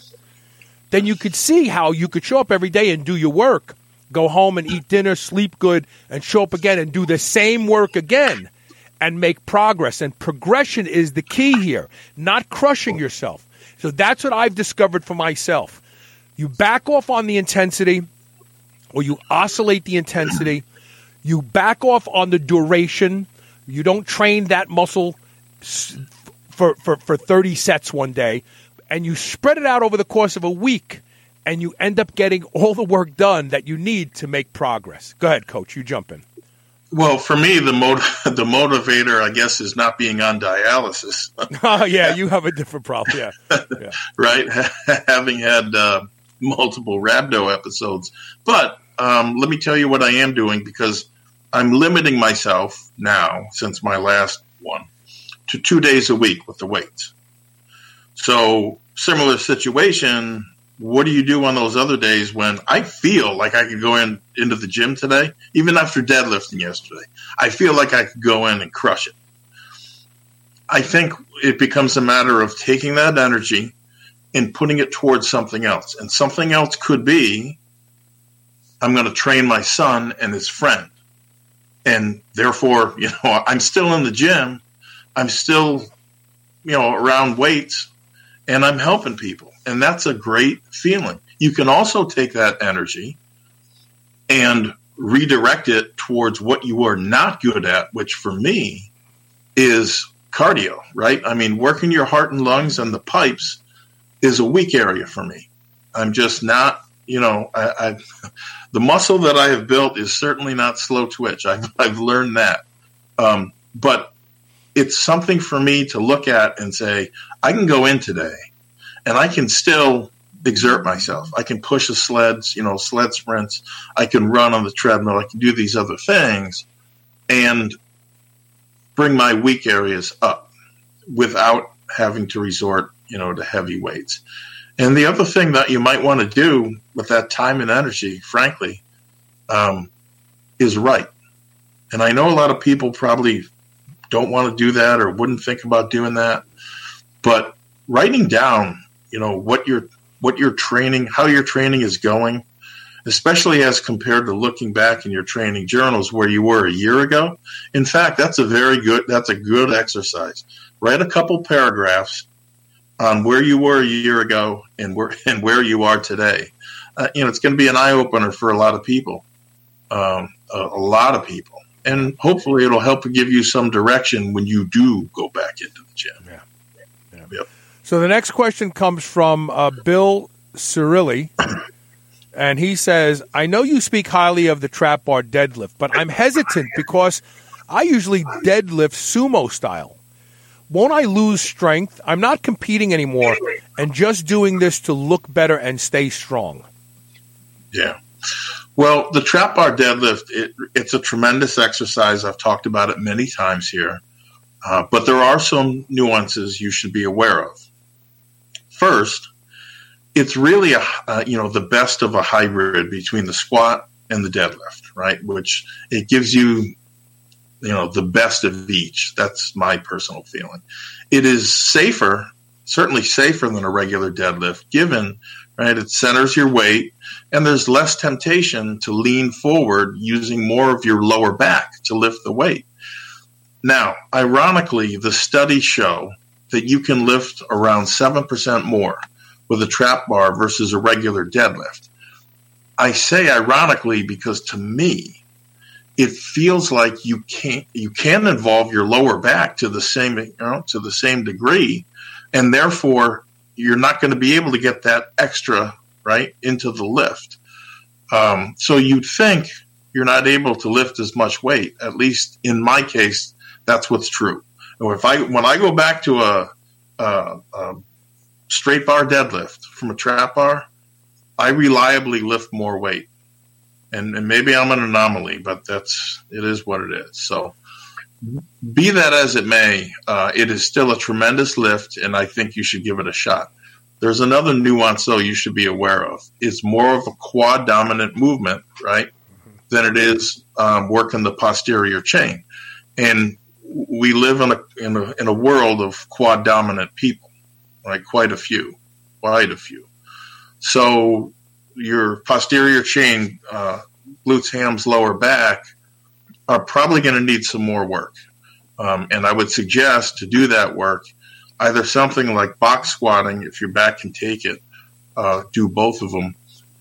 then 0.90 1.06
you 1.06 1.14
could 1.16 1.34
see 1.34 1.68
how 1.68 1.92
you 1.92 2.06
could 2.06 2.22
show 2.22 2.38
up 2.38 2.52
every 2.52 2.68
day 2.68 2.90
and 2.90 3.02
do 3.02 3.16
your 3.16 3.32
work, 3.32 3.74
go 4.12 4.28
home 4.28 4.58
and 4.58 4.66
eat 4.66 4.88
dinner, 4.88 5.14
sleep 5.14 5.58
good, 5.58 5.86
and 6.10 6.22
show 6.22 6.42
up 6.42 6.52
again 6.52 6.78
and 6.78 6.92
do 6.92 7.06
the 7.06 7.16
same 7.16 7.66
work 7.66 7.96
again 7.96 8.50
and 9.00 9.20
make 9.20 9.44
progress. 9.46 10.02
And 10.02 10.16
progression 10.18 10.86
is 10.86 11.14
the 11.14 11.22
key 11.22 11.62
here, 11.62 11.88
not 12.16 12.50
crushing 12.50 12.98
yourself. 12.98 13.42
So 13.78 13.90
that's 13.90 14.22
what 14.22 14.32
I've 14.34 14.54
discovered 14.54 15.04
for 15.04 15.14
myself. 15.14 15.80
You 16.36 16.48
back 16.48 16.88
off 16.88 17.08
on 17.08 17.26
the 17.26 17.38
intensity 17.38 18.02
or 18.92 19.02
you 19.02 19.18
oscillate 19.30 19.84
the 19.84 19.96
intensity. 19.96 20.62
You 21.26 21.42
back 21.42 21.84
off 21.84 22.06
on 22.06 22.30
the 22.30 22.38
duration. 22.38 23.26
You 23.66 23.82
don't 23.82 24.06
train 24.06 24.44
that 24.44 24.68
muscle 24.68 25.16
for, 25.60 26.76
for, 26.76 26.96
for 26.98 27.16
30 27.16 27.56
sets 27.56 27.92
one 27.92 28.12
day. 28.12 28.44
and 28.88 29.04
you 29.04 29.16
spread 29.16 29.58
it 29.58 29.66
out 29.66 29.82
over 29.82 29.96
the 29.96 30.04
course 30.04 30.36
of 30.36 30.44
a 30.44 30.50
week, 30.50 31.00
and 31.44 31.60
you 31.60 31.74
end 31.80 31.98
up 31.98 32.14
getting 32.14 32.44
all 32.52 32.74
the 32.74 32.84
work 32.84 33.16
done 33.16 33.48
that 33.48 33.66
you 33.66 33.76
need 33.76 34.14
to 34.14 34.26
make 34.26 34.52
progress. 34.52 35.14
Go 35.18 35.26
ahead, 35.26 35.46
coach. 35.46 35.76
You 35.76 35.82
jump 35.82 36.12
in. 36.12 36.22
Well, 36.92 37.18
for 37.18 37.36
me, 37.36 37.58
the 37.58 37.72
mot- 37.72 37.98
the 38.24 38.44
motivator, 38.44 39.20
I 39.20 39.30
guess, 39.32 39.60
is 39.60 39.74
not 39.74 39.98
being 39.98 40.20
on 40.20 40.40
dialysis. 40.40 41.30
oh 41.62 41.84
yeah, 41.84 42.14
you 42.14 42.28
have 42.28 42.44
a 42.44 42.52
different 42.52 42.86
problem. 42.86 43.18
Yeah, 43.18 43.30
yeah. 43.80 43.90
right. 44.16 44.46
Having 45.08 45.40
had 45.40 45.74
uh, 45.74 46.02
multiple 46.40 47.00
rhabdo 47.00 47.52
episodes, 47.52 48.12
but 48.44 48.78
um, 48.98 49.36
let 49.36 49.50
me 49.50 49.58
tell 49.58 49.76
you 49.76 49.88
what 49.88 50.02
I 50.02 50.10
am 50.12 50.32
doing 50.34 50.62
because 50.64 51.06
I'm 51.56 51.72
limiting 51.72 52.18
myself 52.18 52.90
now 52.98 53.46
since 53.52 53.82
my 53.82 53.96
last 53.96 54.42
one 54.60 54.84
to 55.46 55.58
two 55.58 55.80
days 55.80 56.10
a 56.10 56.14
week 56.14 56.46
with 56.46 56.58
the 56.58 56.66
weights. 56.66 57.14
So 58.14 58.78
similar 58.94 59.38
situation. 59.38 60.44
What 60.78 61.06
do 61.06 61.12
you 61.12 61.24
do 61.24 61.46
on 61.46 61.54
those 61.54 61.74
other 61.74 61.96
days 61.96 62.34
when 62.34 62.58
I 62.68 62.82
feel 62.82 63.34
like 63.34 63.54
I 63.54 63.66
could 63.66 63.80
go 63.80 63.96
in 63.96 64.20
into 64.36 64.54
the 64.56 64.66
gym 64.66 64.96
today, 64.96 65.32
even 65.54 65.78
after 65.78 66.02
deadlifting 66.02 66.60
yesterday? 66.60 67.06
I 67.38 67.48
feel 67.48 67.74
like 67.74 67.94
I 67.94 68.04
could 68.04 68.22
go 68.22 68.46
in 68.48 68.60
and 68.60 68.70
crush 68.70 69.06
it. 69.06 69.14
I 70.68 70.82
think 70.82 71.14
it 71.42 71.58
becomes 71.58 71.96
a 71.96 72.02
matter 72.02 72.42
of 72.42 72.58
taking 72.58 72.96
that 72.96 73.16
energy 73.16 73.72
and 74.34 74.52
putting 74.52 74.78
it 74.78 74.92
towards 74.92 75.26
something 75.26 75.64
else. 75.64 75.96
And 75.98 76.12
something 76.12 76.52
else 76.52 76.76
could 76.76 77.06
be 77.06 77.58
I'm 78.82 78.92
going 78.92 79.06
to 79.06 79.14
train 79.14 79.46
my 79.46 79.62
son 79.62 80.12
and 80.20 80.34
his 80.34 80.50
friend. 80.50 80.90
And 81.86 82.20
therefore, 82.34 82.94
you 82.98 83.08
know, 83.08 83.42
I'm 83.46 83.60
still 83.60 83.94
in 83.94 84.02
the 84.02 84.10
gym. 84.10 84.60
I'm 85.14 85.30
still, 85.30 85.82
you 86.64 86.72
know, 86.72 86.94
around 86.94 87.38
weights 87.38 87.88
and 88.46 88.64
I'm 88.64 88.78
helping 88.78 89.16
people. 89.16 89.52
And 89.64 89.82
that's 89.82 90.04
a 90.04 90.12
great 90.12 90.60
feeling. 90.70 91.18
You 91.38 91.52
can 91.52 91.68
also 91.68 92.04
take 92.04 92.34
that 92.34 92.62
energy 92.62 93.16
and 94.28 94.74
redirect 94.96 95.68
it 95.68 95.96
towards 95.96 96.40
what 96.40 96.64
you 96.64 96.84
are 96.84 96.96
not 96.96 97.40
good 97.40 97.64
at, 97.64 97.92
which 97.92 98.14
for 98.14 98.32
me 98.32 98.90
is 99.56 100.06
cardio, 100.32 100.80
right? 100.94 101.20
I 101.24 101.34
mean, 101.34 101.56
working 101.56 101.90
your 101.90 102.04
heart 102.04 102.32
and 102.32 102.42
lungs 102.42 102.78
and 102.78 102.92
the 102.92 102.98
pipes 102.98 103.58
is 104.22 104.38
a 104.38 104.44
weak 104.44 104.74
area 104.74 105.06
for 105.06 105.24
me. 105.24 105.48
I'm 105.94 106.12
just 106.12 106.42
not, 106.42 106.82
you 107.06 107.20
know, 107.20 107.50
I, 107.54 107.72
I 107.78 108.30
the 108.72 108.80
muscle 108.80 109.18
that 109.18 109.36
I 109.36 109.48
have 109.48 109.66
built 109.66 109.98
is 109.98 110.12
certainly 110.12 110.54
not 110.54 110.78
slow 110.78 111.06
twitch. 111.06 111.46
I've, 111.46 111.66
I've 111.78 111.98
learned 111.98 112.36
that. 112.36 112.64
Um, 113.18 113.52
but 113.74 114.12
it's 114.74 114.98
something 114.98 115.40
for 115.40 115.58
me 115.58 115.86
to 115.86 116.00
look 116.00 116.28
at 116.28 116.60
and 116.60 116.74
say, 116.74 117.10
I 117.42 117.52
can 117.52 117.66
go 117.66 117.86
in 117.86 117.98
today 117.98 118.36
and 119.06 119.16
I 119.16 119.28
can 119.28 119.48
still 119.48 120.10
exert 120.44 120.84
myself. 120.84 121.30
I 121.36 121.42
can 121.42 121.60
push 121.60 121.88
the 121.88 121.94
sleds, 121.94 122.56
you 122.56 122.62
know, 122.62 122.76
sled 122.76 123.14
sprints. 123.14 123.62
I 123.96 124.06
can 124.06 124.28
run 124.28 124.54
on 124.54 124.64
the 124.64 124.70
treadmill. 124.70 125.18
I 125.18 125.24
can 125.24 125.40
do 125.40 125.52
these 125.52 125.76
other 125.76 125.96
things 125.96 126.66
and 127.28 127.74
bring 128.94 129.14
my 129.14 129.34
weak 129.34 129.66
areas 129.66 130.16
up 130.22 130.50
without 131.12 131.72
having 131.94 132.26
to 132.28 132.40
resort, 132.40 132.90
you 133.08 133.18
know, 133.18 133.32
to 133.32 133.44
heavy 133.44 133.80
weights. 133.80 134.20
And 134.78 134.96
the 134.96 135.06
other 135.06 135.24
thing 135.24 135.52
that 135.52 135.70
you 135.70 135.80
might 135.80 136.02
want 136.02 136.20
to 136.20 136.26
do 136.26 136.76
with 136.94 137.08
that 137.08 137.30
time 137.30 137.60
and 137.60 137.70
energy, 137.70 138.20
frankly, 138.20 138.82
um, 139.48 139.90
is 140.58 140.76
write. 140.76 141.08
And 141.92 142.02
I 142.02 142.12
know 142.12 142.28
a 142.28 142.34
lot 142.34 142.50
of 142.50 142.60
people 142.60 142.92
probably 142.92 143.44
don't 144.10 144.30
want 144.30 144.50
to 144.50 144.64
do 144.64 144.72
that 144.72 145.00
or 145.00 145.10
wouldn't 145.10 145.40
think 145.40 145.64
about 145.64 145.90
doing 145.90 146.14
that, 146.14 146.44
but 147.22 147.56
writing 147.88 148.28
down, 148.28 148.82
you 149.10 149.18
know, 149.18 149.36
what 149.36 149.66
your 149.66 149.88
what 150.20 150.38
your 150.38 150.52
training, 150.52 151.06
how 151.06 151.26
your 151.26 151.42
training 151.42 151.82
is 151.82 151.98
going, 151.98 152.42
especially 153.06 153.62
as 153.62 153.80
compared 153.80 154.26
to 154.26 154.34
looking 154.34 154.72
back 154.72 155.06
in 155.06 155.12
your 155.12 155.22
training 155.22 155.66
journals 155.66 156.12
where 156.12 156.28
you 156.28 156.42
were 156.42 156.66
a 156.66 156.72
year 156.72 157.00
ago. 157.00 157.38
In 157.74 157.84
fact, 157.84 158.16
that's 158.16 158.38
a 158.38 158.44
very 158.44 158.80
good 158.80 159.04
that's 159.08 159.28
a 159.28 159.34
good 159.34 159.72
exercise. 159.72 160.44
Write 160.80 161.00
a 161.00 161.06
couple 161.06 161.42
paragraphs 161.42 162.26
on 162.98 163.24
where 163.24 163.42
you 163.42 163.58
were 163.58 163.82
a 163.82 163.86
year 163.86 164.20
ago 164.20 164.64
and 164.78 164.94
where 164.94 165.12
and 165.26 165.42
where 165.42 165.62
you 165.62 165.82
are 165.82 166.00
today. 166.00 166.48
Uh, 166.96 167.08
you 167.14 167.22
know, 167.22 167.28
it's 167.28 167.38
going 167.38 167.52
to 167.52 167.58
be 167.58 167.68
an 167.68 167.76
eye 167.76 167.92
opener 167.92 168.32
for 168.32 168.50
a 168.50 168.56
lot 168.56 168.74
of 168.74 168.82
people, 168.82 169.22
um, 169.90 170.32
a, 170.54 170.58
a, 170.58 170.80
lot 170.80 171.14
of 171.14 171.26
people, 171.26 171.60
and 171.84 172.16
hopefully 172.18 172.64
it'll 172.64 172.80
help 172.80 173.04
give 173.12 173.30
you 173.30 173.42
some 173.42 173.70
direction 173.70 174.32
when 174.32 174.46
you 174.46 174.66
do 174.68 175.02
go 175.12 175.28
back 175.28 175.60
into 175.60 175.82
the 175.82 175.94
gym. 175.94 176.14
Yeah. 176.26 176.40
yeah. 177.14 177.24
Yep. 177.30 177.48
So 177.82 178.00
the 178.00 178.08
next 178.08 178.30
question 178.30 178.70
comes 178.70 179.04
from 179.04 179.50
uh, 179.50 179.70
Bill 179.84 180.30
Cirilli. 180.54 181.30
And 182.36 182.58
he 182.58 182.76
says, 182.76 183.22
I 183.32 183.46
know 183.46 183.62
you 183.62 183.80
speak 183.80 184.08
highly 184.08 184.48
of 184.48 184.60
the 184.60 184.68
trap 184.68 185.06
bar 185.06 185.22
deadlift, 185.22 185.72
but 185.78 185.96
I'm 185.96 186.10
hesitant 186.10 186.68
because 186.76 187.22
I 187.66 187.82
usually 187.82 188.24
deadlift 188.44 188.92
sumo 188.92 189.50
style 189.50 189.96
won't 190.70 190.92
I 190.92 191.04
lose 191.04 191.40
strength? 191.40 192.00
I'm 192.04 192.20
not 192.20 192.42
competing 192.42 192.92
anymore 192.92 193.36
and 193.78 193.92
just 193.92 194.26
doing 194.26 194.58
this 194.58 194.80
to 194.80 194.92
look 194.92 195.32
better 195.32 195.56
and 195.56 195.80
stay 195.80 196.08
strong. 196.10 196.64
Yeah. 197.72 197.98
Well, 198.74 199.10
the 199.12 199.20
trap 199.20 199.54
bar 199.54 199.74
deadlift, 199.74 200.24
it, 200.30 200.54
it's 200.74 200.92
a 200.92 200.98
tremendous 200.98 201.58
exercise. 201.58 202.24
I've 202.24 202.38
talked 202.38 202.66
about 202.66 202.90
it 202.90 202.98
many 202.98 203.26
times 203.26 203.68
here. 203.68 204.00
Uh, 204.64 204.84
but 204.90 205.06
there 205.06 205.16
are 205.16 205.38
some 205.38 205.86
nuances 205.88 206.60
you 206.60 206.70
should 206.70 206.92
be 206.92 207.04
aware 207.04 207.44
of. 207.44 207.60
First, 208.70 209.28
it's 210.14 210.36
really 210.36 210.72
a 210.72 210.82
uh, 211.06 211.24
you 211.26 211.36
know 211.36 211.48
the 211.48 211.60
best 211.60 212.02
of 212.02 212.14
a 212.14 212.22
hybrid 212.22 212.90
between 212.90 213.26
the 213.26 213.32
squat 213.32 213.88
and 214.10 214.24
the 214.24 214.28
deadlift, 214.28 214.82
right? 214.94 215.22
Which 215.22 215.64
it 215.90 216.08
gives 216.08 216.34
you 216.34 216.74
you 217.60 217.72
know 217.72 217.88
the 217.88 218.02
best 218.02 218.44
of 218.44 218.70
each. 218.70 219.14
That's 219.16 219.54
my 219.56 219.76
personal 219.76 220.22
feeling. 220.22 220.62
It 221.10 221.24
is 221.24 221.54
safer, 221.54 222.30
certainly 222.64 223.02
safer 223.02 223.48
than 223.48 223.64
a 223.64 223.70
regular 223.70 224.10
deadlift, 224.10 224.70
given 224.70 225.18
right 225.56 225.78
it 225.78 225.90
centers 225.90 226.36
your 226.36 226.48
weight 226.48 226.92
and 227.32 227.44
there's 227.44 227.68
less 227.68 227.96
temptation 227.96 228.78
to 228.80 228.92
lean 228.92 229.32
forward 229.32 229.96
using 229.98 230.46
more 230.46 230.74
of 230.74 230.84
your 230.84 231.02
lower 231.02 231.32
back 231.32 231.82
to 231.84 231.94
lift 231.94 232.18
the 232.24 232.32
weight. 232.32 232.66
Now, 233.62 233.96
ironically, 234.14 234.96
the 234.96 235.12
studies 235.12 235.64
show 235.64 236.12
that 236.50 236.68
you 236.68 236.80
can 236.80 237.06
lift 237.06 237.42
around 237.50 237.84
7% 237.84 238.64
more 238.64 238.98
with 239.48 239.62
a 239.62 239.66
trap 239.66 240.06
bar 240.08 240.36
versus 240.36 240.72
a 240.72 240.78
regular 240.78 241.24
deadlift. 241.24 241.88
I 242.78 242.92
say 242.92 243.30
ironically 243.30 244.02
because 244.02 244.40
to 244.42 244.56
me, 244.56 245.24
it 245.96 246.10
feels 246.10 246.70
like 246.70 247.04
you 247.04 247.20
can't 247.22 247.66
you 247.72 247.90
can 247.90 248.26
involve 248.26 248.72
your 248.72 248.86
lower 248.86 249.18
back 249.18 249.56
to 249.58 249.68
the 249.68 249.80
same 249.80 250.18
you 250.18 250.34
know, 250.38 250.62
to 250.68 250.78
the 250.78 250.92
same 250.92 251.24
degree, 251.24 251.84
and 252.32 252.52
therefore 252.52 253.24
you're 253.54 253.76
not 253.76 254.00
going 254.00 254.12
to 254.12 254.18
be 254.18 254.34
able 254.34 254.52
to 254.52 254.58
get 254.58 254.82
that 254.82 255.12
extra 255.16 255.74
right 256.04 256.34
into 256.42 256.70
the 256.70 256.84
lift. 256.84 257.38
Um, 258.12 258.54
so 258.58 258.76
you'd 258.76 259.06
think 259.06 259.48
you're 259.94 260.04
not 260.04 260.26
able 260.26 260.54
to 260.56 260.68
lift 260.68 261.00
as 261.00 261.16
much 261.16 261.42
weight. 261.42 261.74
At 261.80 261.96
least 261.96 262.38
in 262.44 262.62
my 262.62 262.82
case, 262.82 263.32
that's 263.64 263.90
what's 263.90 264.10
true. 264.10 264.44
And 264.78 264.92
if 264.92 265.04
I 265.04 265.22
when 265.22 265.46
I 265.46 265.56
go 265.56 265.72
back 265.72 266.02
to 266.02 266.20
a, 266.20 266.50
a, 266.98 267.38
a 267.54 267.74
straight 268.48 268.84
bar 268.84 269.06
deadlift 269.06 269.64
from 269.64 269.90
a 269.90 269.94
trap 269.94 270.34
bar, 270.34 270.66
I 271.38 271.48
reliably 271.48 272.20
lift 272.20 272.52
more 272.52 272.78
weight 272.78 273.08
and, 273.92 274.16
and 274.16 274.26
maybe 274.26 274.54
I'm 274.54 274.70
an 274.70 274.82
anomaly, 274.82 275.38
but 275.38 275.64
that's 275.64 276.22
it 276.30 276.44
is 276.44 276.66
what 276.66 276.80
it 276.82 276.92
is. 276.92 277.18
So, 277.18 277.54
be 278.72 278.90
that 278.90 279.12
as 279.12 279.36
it 279.36 279.46
may, 279.46 279.90
uh, 280.06 280.32
it 280.34 280.50
is 280.50 280.66
still 280.66 280.90
a 280.90 280.98
tremendous 280.98 281.58
lift, 281.58 281.96
and 281.96 282.16
I 282.16 282.26
think 282.26 282.56
you 282.56 282.62
should 282.62 282.84
give 282.84 282.98
it 282.98 283.06
a 283.06 283.12
shot. 283.12 283.52
There's 284.00 284.20
another 284.20 284.52
nuance, 284.52 285.04
though, 285.04 285.18
you 285.18 285.34
should 285.34 285.54
be 285.54 285.66
aware 285.66 286.04
of. 286.04 286.22
It's 286.40 286.62
more 286.62 286.94
of 286.94 287.06
a 287.06 287.12
quad 287.18 287.66
dominant 287.66 288.16
movement, 288.16 288.62
right, 288.82 289.10
than 289.70 289.84
it 289.84 289.96
is 289.96 290.44
um, 290.58 290.88
working 290.88 291.22
the 291.22 291.32
posterior 291.32 292.00
chain. 292.00 292.44
And 292.98 293.36
we 293.62 294.12
live 294.12 294.40
in 294.40 294.52
a, 294.52 294.60
in 294.78 294.96
a, 294.96 295.14
in 295.18 295.28
a 295.28 295.32
world 295.32 295.80
of 295.80 296.08
quad 296.08 296.44
dominant 296.44 296.94
people, 296.94 297.30
right? 297.86 298.04
Quite 298.04 298.32
a 298.32 298.36
few, 298.36 298.76
quite 299.20 299.50
a 299.50 299.56
few. 299.56 299.86
So 300.58 301.32
your 301.76 302.22
posterior 302.22 302.82
chain, 302.82 303.38
uh, 303.50 303.80
glutes, 304.26 304.52
hams, 304.52 304.86
lower 304.86 305.14
back, 305.14 305.64
are 306.48 306.64
probably 306.64 307.00
going 307.00 307.14
to 307.14 307.20
need 307.20 307.44
some 307.44 307.62
more 307.62 307.86
work. 307.86 308.14
Um, 308.78 309.08
and 309.10 309.26
I 309.26 309.32
would 309.32 309.50
suggest 309.50 310.18
to 310.18 310.26
do 310.26 310.48
that 310.48 310.76
work, 310.76 311.04
either 311.60 311.84
something 311.84 312.34
like 312.34 312.58
box 312.58 312.90
squatting, 312.90 313.42
if 313.42 313.60
your 313.60 313.70
back 313.70 313.98
can 313.98 314.12
take 314.12 314.44
it, 314.44 314.60
uh, 315.16 315.44
do 315.52 315.68
both 315.68 316.02
of 316.02 316.12
them. 316.12 316.34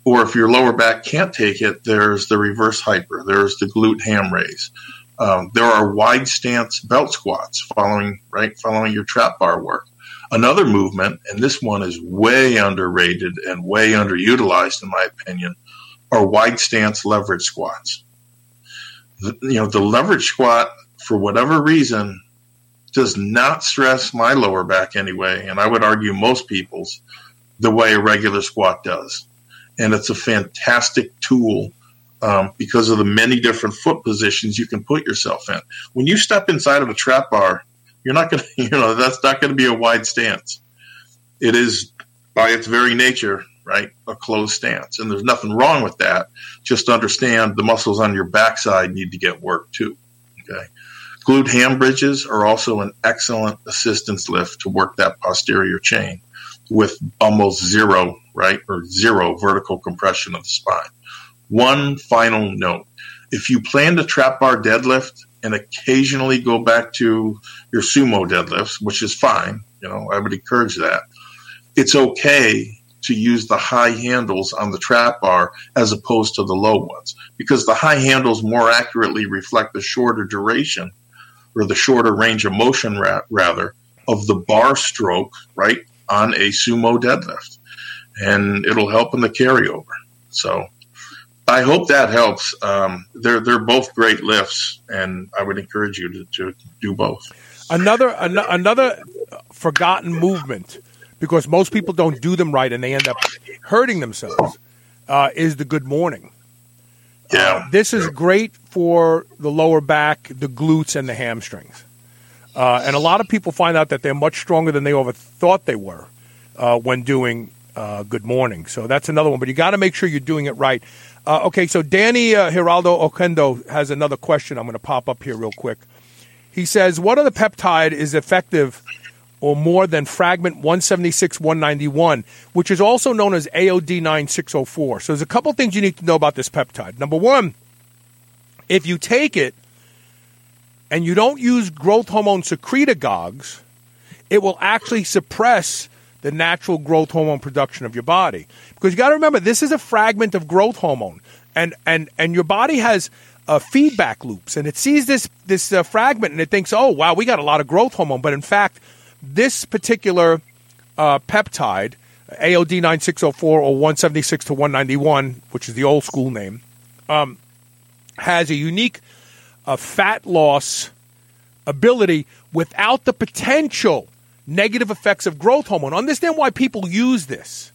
Or 0.03 0.21
if 0.21 0.35
your 0.35 0.51
lower 0.51 0.73
back 0.73 1.03
can't 1.03 1.33
take 1.33 1.61
it, 1.61 1.83
there's 1.83 2.27
the 2.27 2.37
reverse 2.37 2.79
hyper, 2.79 3.23
there's 3.25 3.57
the 3.57 3.65
glute 3.65 4.01
ham 4.01 4.31
raise. 4.31 4.71
Um, 5.17 5.49
there 5.53 5.63
are 5.63 5.93
wide 5.93 6.27
stance 6.27 6.81
belt 6.81 7.13
squats 7.13 7.61
following 7.73 8.19
right 8.31 8.57
following 8.59 8.91
your 8.91 9.05
trap 9.05 9.39
bar 9.39 9.63
work. 9.63 9.87
Another 10.31 10.65
movement, 10.65 11.19
and 11.29 11.39
this 11.39 11.61
one 11.61 11.83
is 11.83 12.01
way 12.01 12.57
underrated 12.57 13.33
and 13.47 13.63
way 13.63 13.91
underutilized, 13.91 14.81
in 14.83 14.89
my 14.89 15.07
opinion, 15.11 15.55
are 16.11 16.25
wide 16.25 16.59
stance 16.59 17.05
leverage 17.05 17.43
squats. 17.43 18.03
The, 19.21 19.37
you 19.41 19.55
know, 19.55 19.67
the 19.67 19.79
leverage 19.79 20.25
squat, 20.25 20.69
for 21.05 21.17
whatever 21.17 21.61
reason, 21.61 22.21
does 22.91 23.17
not 23.17 23.63
stress 23.63 24.13
my 24.13 24.33
lower 24.33 24.63
back 24.63 24.95
anyway, 24.95 25.47
and 25.47 25.59
I 25.59 25.67
would 25.67 25.83
argue 25.83 26.13
most 26.13 26.47
people's 26.47 27.01
the 27.59 27.71
way 27.71 27.93
a 27.93 27.99
regular 27.99 28.41
squat 28.41 28.83
does. 28.83 29.27
And 29.77 29.93
it's 29.93 30.09
a 30.09 30.15
fantastic 30.15 31.17
tool 31.19 31.71
um, 32.21 32.51
because 32.57 32.89
of 32.89 32.97
the 32.97 33.05
many 33.05 33.39
different 33.39 33.75
foot 33.75 34.03
positions 34.03 34.57
you 34.57 34.67
can 34.67 34.83
put 34.83 35.05
yourself 35.05 35.49
in. 35.49 35.59
When 35.93 36.07
you 36.07 36.17
step 36.17 36.49
inside 36.49 36.81
of 36.81 36.89
a 36.89 36.93
trap 36.93 37.29
bar, 37.29 37.63
you're 38.05 38.13
not 38.13 38.29
going 38.31 38.43
to, 38.55 38.63
you 38.63 38.69
know, 38.69 38.93
that's 38.93 39.21
not 39.23 39.41
going 39.41 39.49
to 39.49 39.55
be 39.55 39.65
a 39.65 39.73
wide 39.73 40.07
stance. 40.07 40.61
It 41.41 41.55
is 41.55 41.91
by 42.33 42.49
its 42.51 42.67
very 42.67 42.93
nature, 42.95 43.43
right, 43.65 43.89
a 44.07 44.15
closed 44.15 44.53
stance. 44.53 44.99
And 44.99 45.11
there's 45.11 45.23
nothing 45.23 45.51
wrong 45.51 45.83
with 45.83 45.97
that. 45.97 46.27
Just 46.63 46.87
understand 46.87 47.57
the 47.57 47.63
muscles 47.63 47.99
on 47.99 48.13
your 48.13 48.25
backside 48.25 48.93
need 48.93 49.11
to 49.11 49.17
get 49.17 49.41
worked 49.41 49.73
too. 49.73 49.97
Okay. 50.41 50.65
Glute 51.25 51.47
ham 51.49 51.79
bridges 51.79 52.25
are 52.25 52.45
also 52.45 52.81
an 52.81 52.93
excellent 53.03 53.59
assistance 53.65 54.29
lift 54.29 54.61
to 54.61 54.69
work 54.69 54.95
that 54.97 55.19
posterior 55.19 55.79
chain 55.79 56.21
with 56.69 56.97
almost 57.19 57.63
zero, 57.63 58.19
right, 58.35 58.59
or 58.69 58.85
zero 58.85 59.35
vertical 59.37 59.79
compression 59.79 60.35
of 60.35 60.43
the 60.43 60.49
spine. 60.49 60.89
One 61.49 61.97
final 61.97 62.51
note. 62.51 62.85
If 63.31 63.49
you 63.49 63.61
plan 63.61 63.95
to 63.95 64.03
trap 64.03 64.39
bar 64.39 64.61
deadlift 64.61 65.21
and 65.45 65.53
occasionally 65.53 66.39
go 66.39 66.57
back 66.57 66.91
to 66.93 67.39
your 67.71 67.83
sumo 67.83 68.27
deadlifts, 68.27 68.81
which 68.81 69.03
is 69.03 69.13
fine, 69.13 69.61
you 69.79 69.87
know, 69.87 70.09
I 70.11 70.17
would 70.17 70.33
encourage 70.33 70.75
that. 70.77 71.03
It's 71.75 71.95
okay 71.95 72.71
to 73.03 73.13
use 73.13 73.47
the 73.47 73.57
high 73.57 73.91
handles 73.91 74.53
on 74.53 74.71
the 74.71 74.79
trap 74.79 75.21
bar 75.21 75.53
as 75.75 75.91
opposed 75.91 76.33
to 76.35 76.43
the 76.43 76.55
low 76.55 76.77
ones 76.77 77.15
because 77.37 77.65
the 77.67 77.75
high 77.75 77.97
handles 77.97 78.41
more 78.41 78.71
accurately 78.71 79.27
reflect 79.27 79.73
the 79.73 79.81
shorter 79.81 80.23
duration 80.23 80.89
or 81.55 81.65
the 81.65 81.75
shorter 81.75 82.15
range 82.15 82.43
of 82.45 82.53
motion 82.53 82.97
ra- 82.97 83.21
rather 83.29 83.75
of 84.07 84.25
the 84.25 84.35
bar 84.35 84.75
stroke, 84.75 85.33
right, 85.55 85.79
on 86.09 86.33
a 86.33 86.49
sumo 86.49 86.99
deadlift. 86.99 87.59
And 88.17 88.65
it'll 88.65 88.89
help 88.89 89.13
in 89.13 89.21
the 89.21 89.29
carryover. 89.29 89.85
So 90.31 90.65
I 91.47 91.61
hope 91.61 91.87
that 91.89 92.09
helps. 92.09 92.55
Um, 92.63 93.05
they're 93.13 93.39
they're 93.39 93.59
both 93.59 93.93
great 93.93 94.23
lifts, 94.23 94.79
and 94.89 95.29
I 95.39 95.43
would 95.43 95.57
encourage 95.57 95.99
you 95.99 96.11
to, 96.11 96.25
to 96.25 96.55
do 96.81 96.95
both. 96.95 97.31
Another 97.69 98.09
an- 98.09 98.37
another 98.37 99.01
forgotten 99.51 100.13
movement 100.13 100.79
because 101.19 101.47
most 101.47 101.71
people 101.71 101.93
don't 101.93 102.19
do 102.21 102.35
them 102.35 102.51
right, 102.51 102.71
and 102.71 102.83
they 102.83 102.93
end 102.93 103.07
up 103.07 103.17
hurting 103.61 103.99
themselves. 103.99 104.57
Uh, 105.07 105.29
is 105.35 105.57
the 105.57 105.65
good 105.65 105.83
morning. 105.83 106.31
Yeah, 107.31 107.63
uh, 107.65 107.69
this 107.69 107.93
is 107.93 108.09
great 108.09 108.55
for 108.55 109.27
the 109.39 109.51
lower 109.51 109.81
back, 109.81 110.27
the 110.29 110.47
glutes, 110.47 110.95
and 110.95 111.07
the 111.07 111.13
hamstrings. 111.13 111.83
Uh, 112.55 112.81
and 112.83 112.95
a 112.95 112.99
lot 112.99 113.21
of 113.21 113.27
people 113.27 113.51
find 113.51 113.77
out 113.77 113.89
that 113.89 114.01
they're 114.01 114.15
much 114.15 114.39
stronger 114.39 114.71
than 114.71 114.83
they 114.83 114.93
ever 114.93 115.11
thought 115.11 115.65
they 115.65 115.75
were 115.75 116.07
uh, 116.55 116.79
when 116.79 117.03
doing 117.03 117.51
uh, 117.75 118.03
good 118.03 118.25
morning. 118.25 118.65
So 118.65 118.87
that's 118.87 119.09
another 119.09 119.29
one. 119.29 119.39
But 119.39 119.47
you 119.47 119.53
got 119.53 119.71
to 119.71 119.77
make 119.77 119.93
sure 119.93 120.07
you're 120.07 120.19
doing 120.19 120.45
it 120.45 120.53
right. 120.53 120.81
Uh, 121.27 121.39
okay, 121.45 121.65
so 121.65 121.81
Danny 121.81 122.35
uh, 122.35 122.51
Hiraldo 122.51 123.09
Okendo 123.09 123.67
has 123.67 123.89
another 123.89 124.15
question. 124.15 124.59
I'm 124.59 124.65
going 124.65 124.73
to 124.73 124.79
pop 124.79 125.09
up 125.09 125.23
here 125.23 125.35
real 125.35 125.51
quick. 125.51 125.79
He 126.51 126.65
says, 126.65 126.99
"What 126.99 127.17
other 127.17 127.31
peptide 127.31 127.93
is 127.93 128.13
effective 128.13 128.83
or 129.41 129.55
more 129.55 129.87
than 129.87 130.05
fragment 130.05 130.57
176 130.57 131.39
191, 131.39 132.25
which 132.53 132.69
is 132.69 132.79
also 132.79 133.11
known 133.11 133.33
as 133.33 133.47
AOD 133.55 134.01
9604?" 134.01 134.99
So 134.99 135.13
there's 135.13 135.23
a 135.23 135.25
couple 135.25 135.51
things 135.53 135.73
you 135.73 135.81
need 135.81 135.97
to 135.97 136.05
know 136.05 136.15
about 136.15 136.35
this 136.35 136.47
peptide. 136.47 136.99
Number 136.99 137.17
one, 137.17 137.55
if 138.69 138.85
you 138.85 138.99
take 138.99 139.35
it 139.35 139.55
and 140.91 141.03
you 141.03 141.15
don't 141.15 141.39
use 141.39 141.71
growth 141.71 142.09
hormone 142.09 142.43
secretagogues, 142.43 143.61
it 144.29 144.43
will 144.43 144.59
actually 144.61 145.03
suppress 145.03 145.89
the 146.25 146.31
natural 146.31 146.79
growth 146.79 147.11
hormone 147.11 147.37
production 147.37 147.85
of 147.85 147.93
your 147.93 148.01
body. 148.01 148.47
Because 148.73 148.91
you 148.91 148.97
got 148.97 149.09
to 149.09 149.13
remember, 149.13 149.39
this 149.39 149.61
is 149.61 149.71
a 149.71 149.77
fragment 149.77 150.33
of 150.33 150.47
growth 150.47 150.77
hormone, 150.77 151.21
and 151.53 151.75
and 151.85 152.09
and 152.17 152.33
your 152.33 152.43
body 152.43 152.77
has 152.79 153.11
uh, 153.47 153.59
feedback 153.59 154.25
loops, 154.25 154.57
and 154.57 154.67
it 154.67 154.75
sees 154.75 155.05
this 155.05 155.29
this 155.45 155.71
uh, 155.71 155.83
fragment 155.83 156.31
and 156.31 156.41
it 156.41 156.49
thinks, 156.49 156.73
oh 156.73 156.89
wow, 156.89 157.13
we 157.13 157.25
got 157.25 157.37
a 157.37 157.43
lot 157.43 157.61
of 157.61 157.67
growth 157.67 157.93
hormone, 157.93 158.21
but 158.21 158.33
in 158.33 158.41
fact, 158.41 158.79
this 159.21 159.65
particular 159.65 160.41
uh, 160.97 161.19
peptide, 161.19 161.93
AOD 162.41 162.81
nine 162.81 163.01
six 163.01 163.19
zero 163.19 163.31
four 163.31 163.61
or 163.61 163.75
one 163.75 163.95
seventy 163.95 164.23
six 164.23 164.45
to 164.45 164.55
one 164.55 164.71
ninety 164.71 164.97
one, 164.97 165.43
which 165.51 165.69
is 165.69 165.75
the 165.75 165.83
old 165.83 166.03
school 166.03 166.31
name, 166.31 166.59
um, 167.07 167.37
has 168.17 168.49
a 168.49 168.55
unique 168.55 168.99
uh, 169.67 169.75
fat 169.75 170.25
loss 170.25 170.89
ability 171.67 172.25
without 172.51 173.05
the 173.05 173.13
potential 173.13 174.07
negative 174.47 174.91
effects 174.91 175.25
of 175.25 175.39
growth 175.39 175.67
hormone. 175.67 175.93
Understand 175.93 176.37
why 176.37 176.49
people 176.49 176.87
use 176.87 177.25
this, 177.25 177.71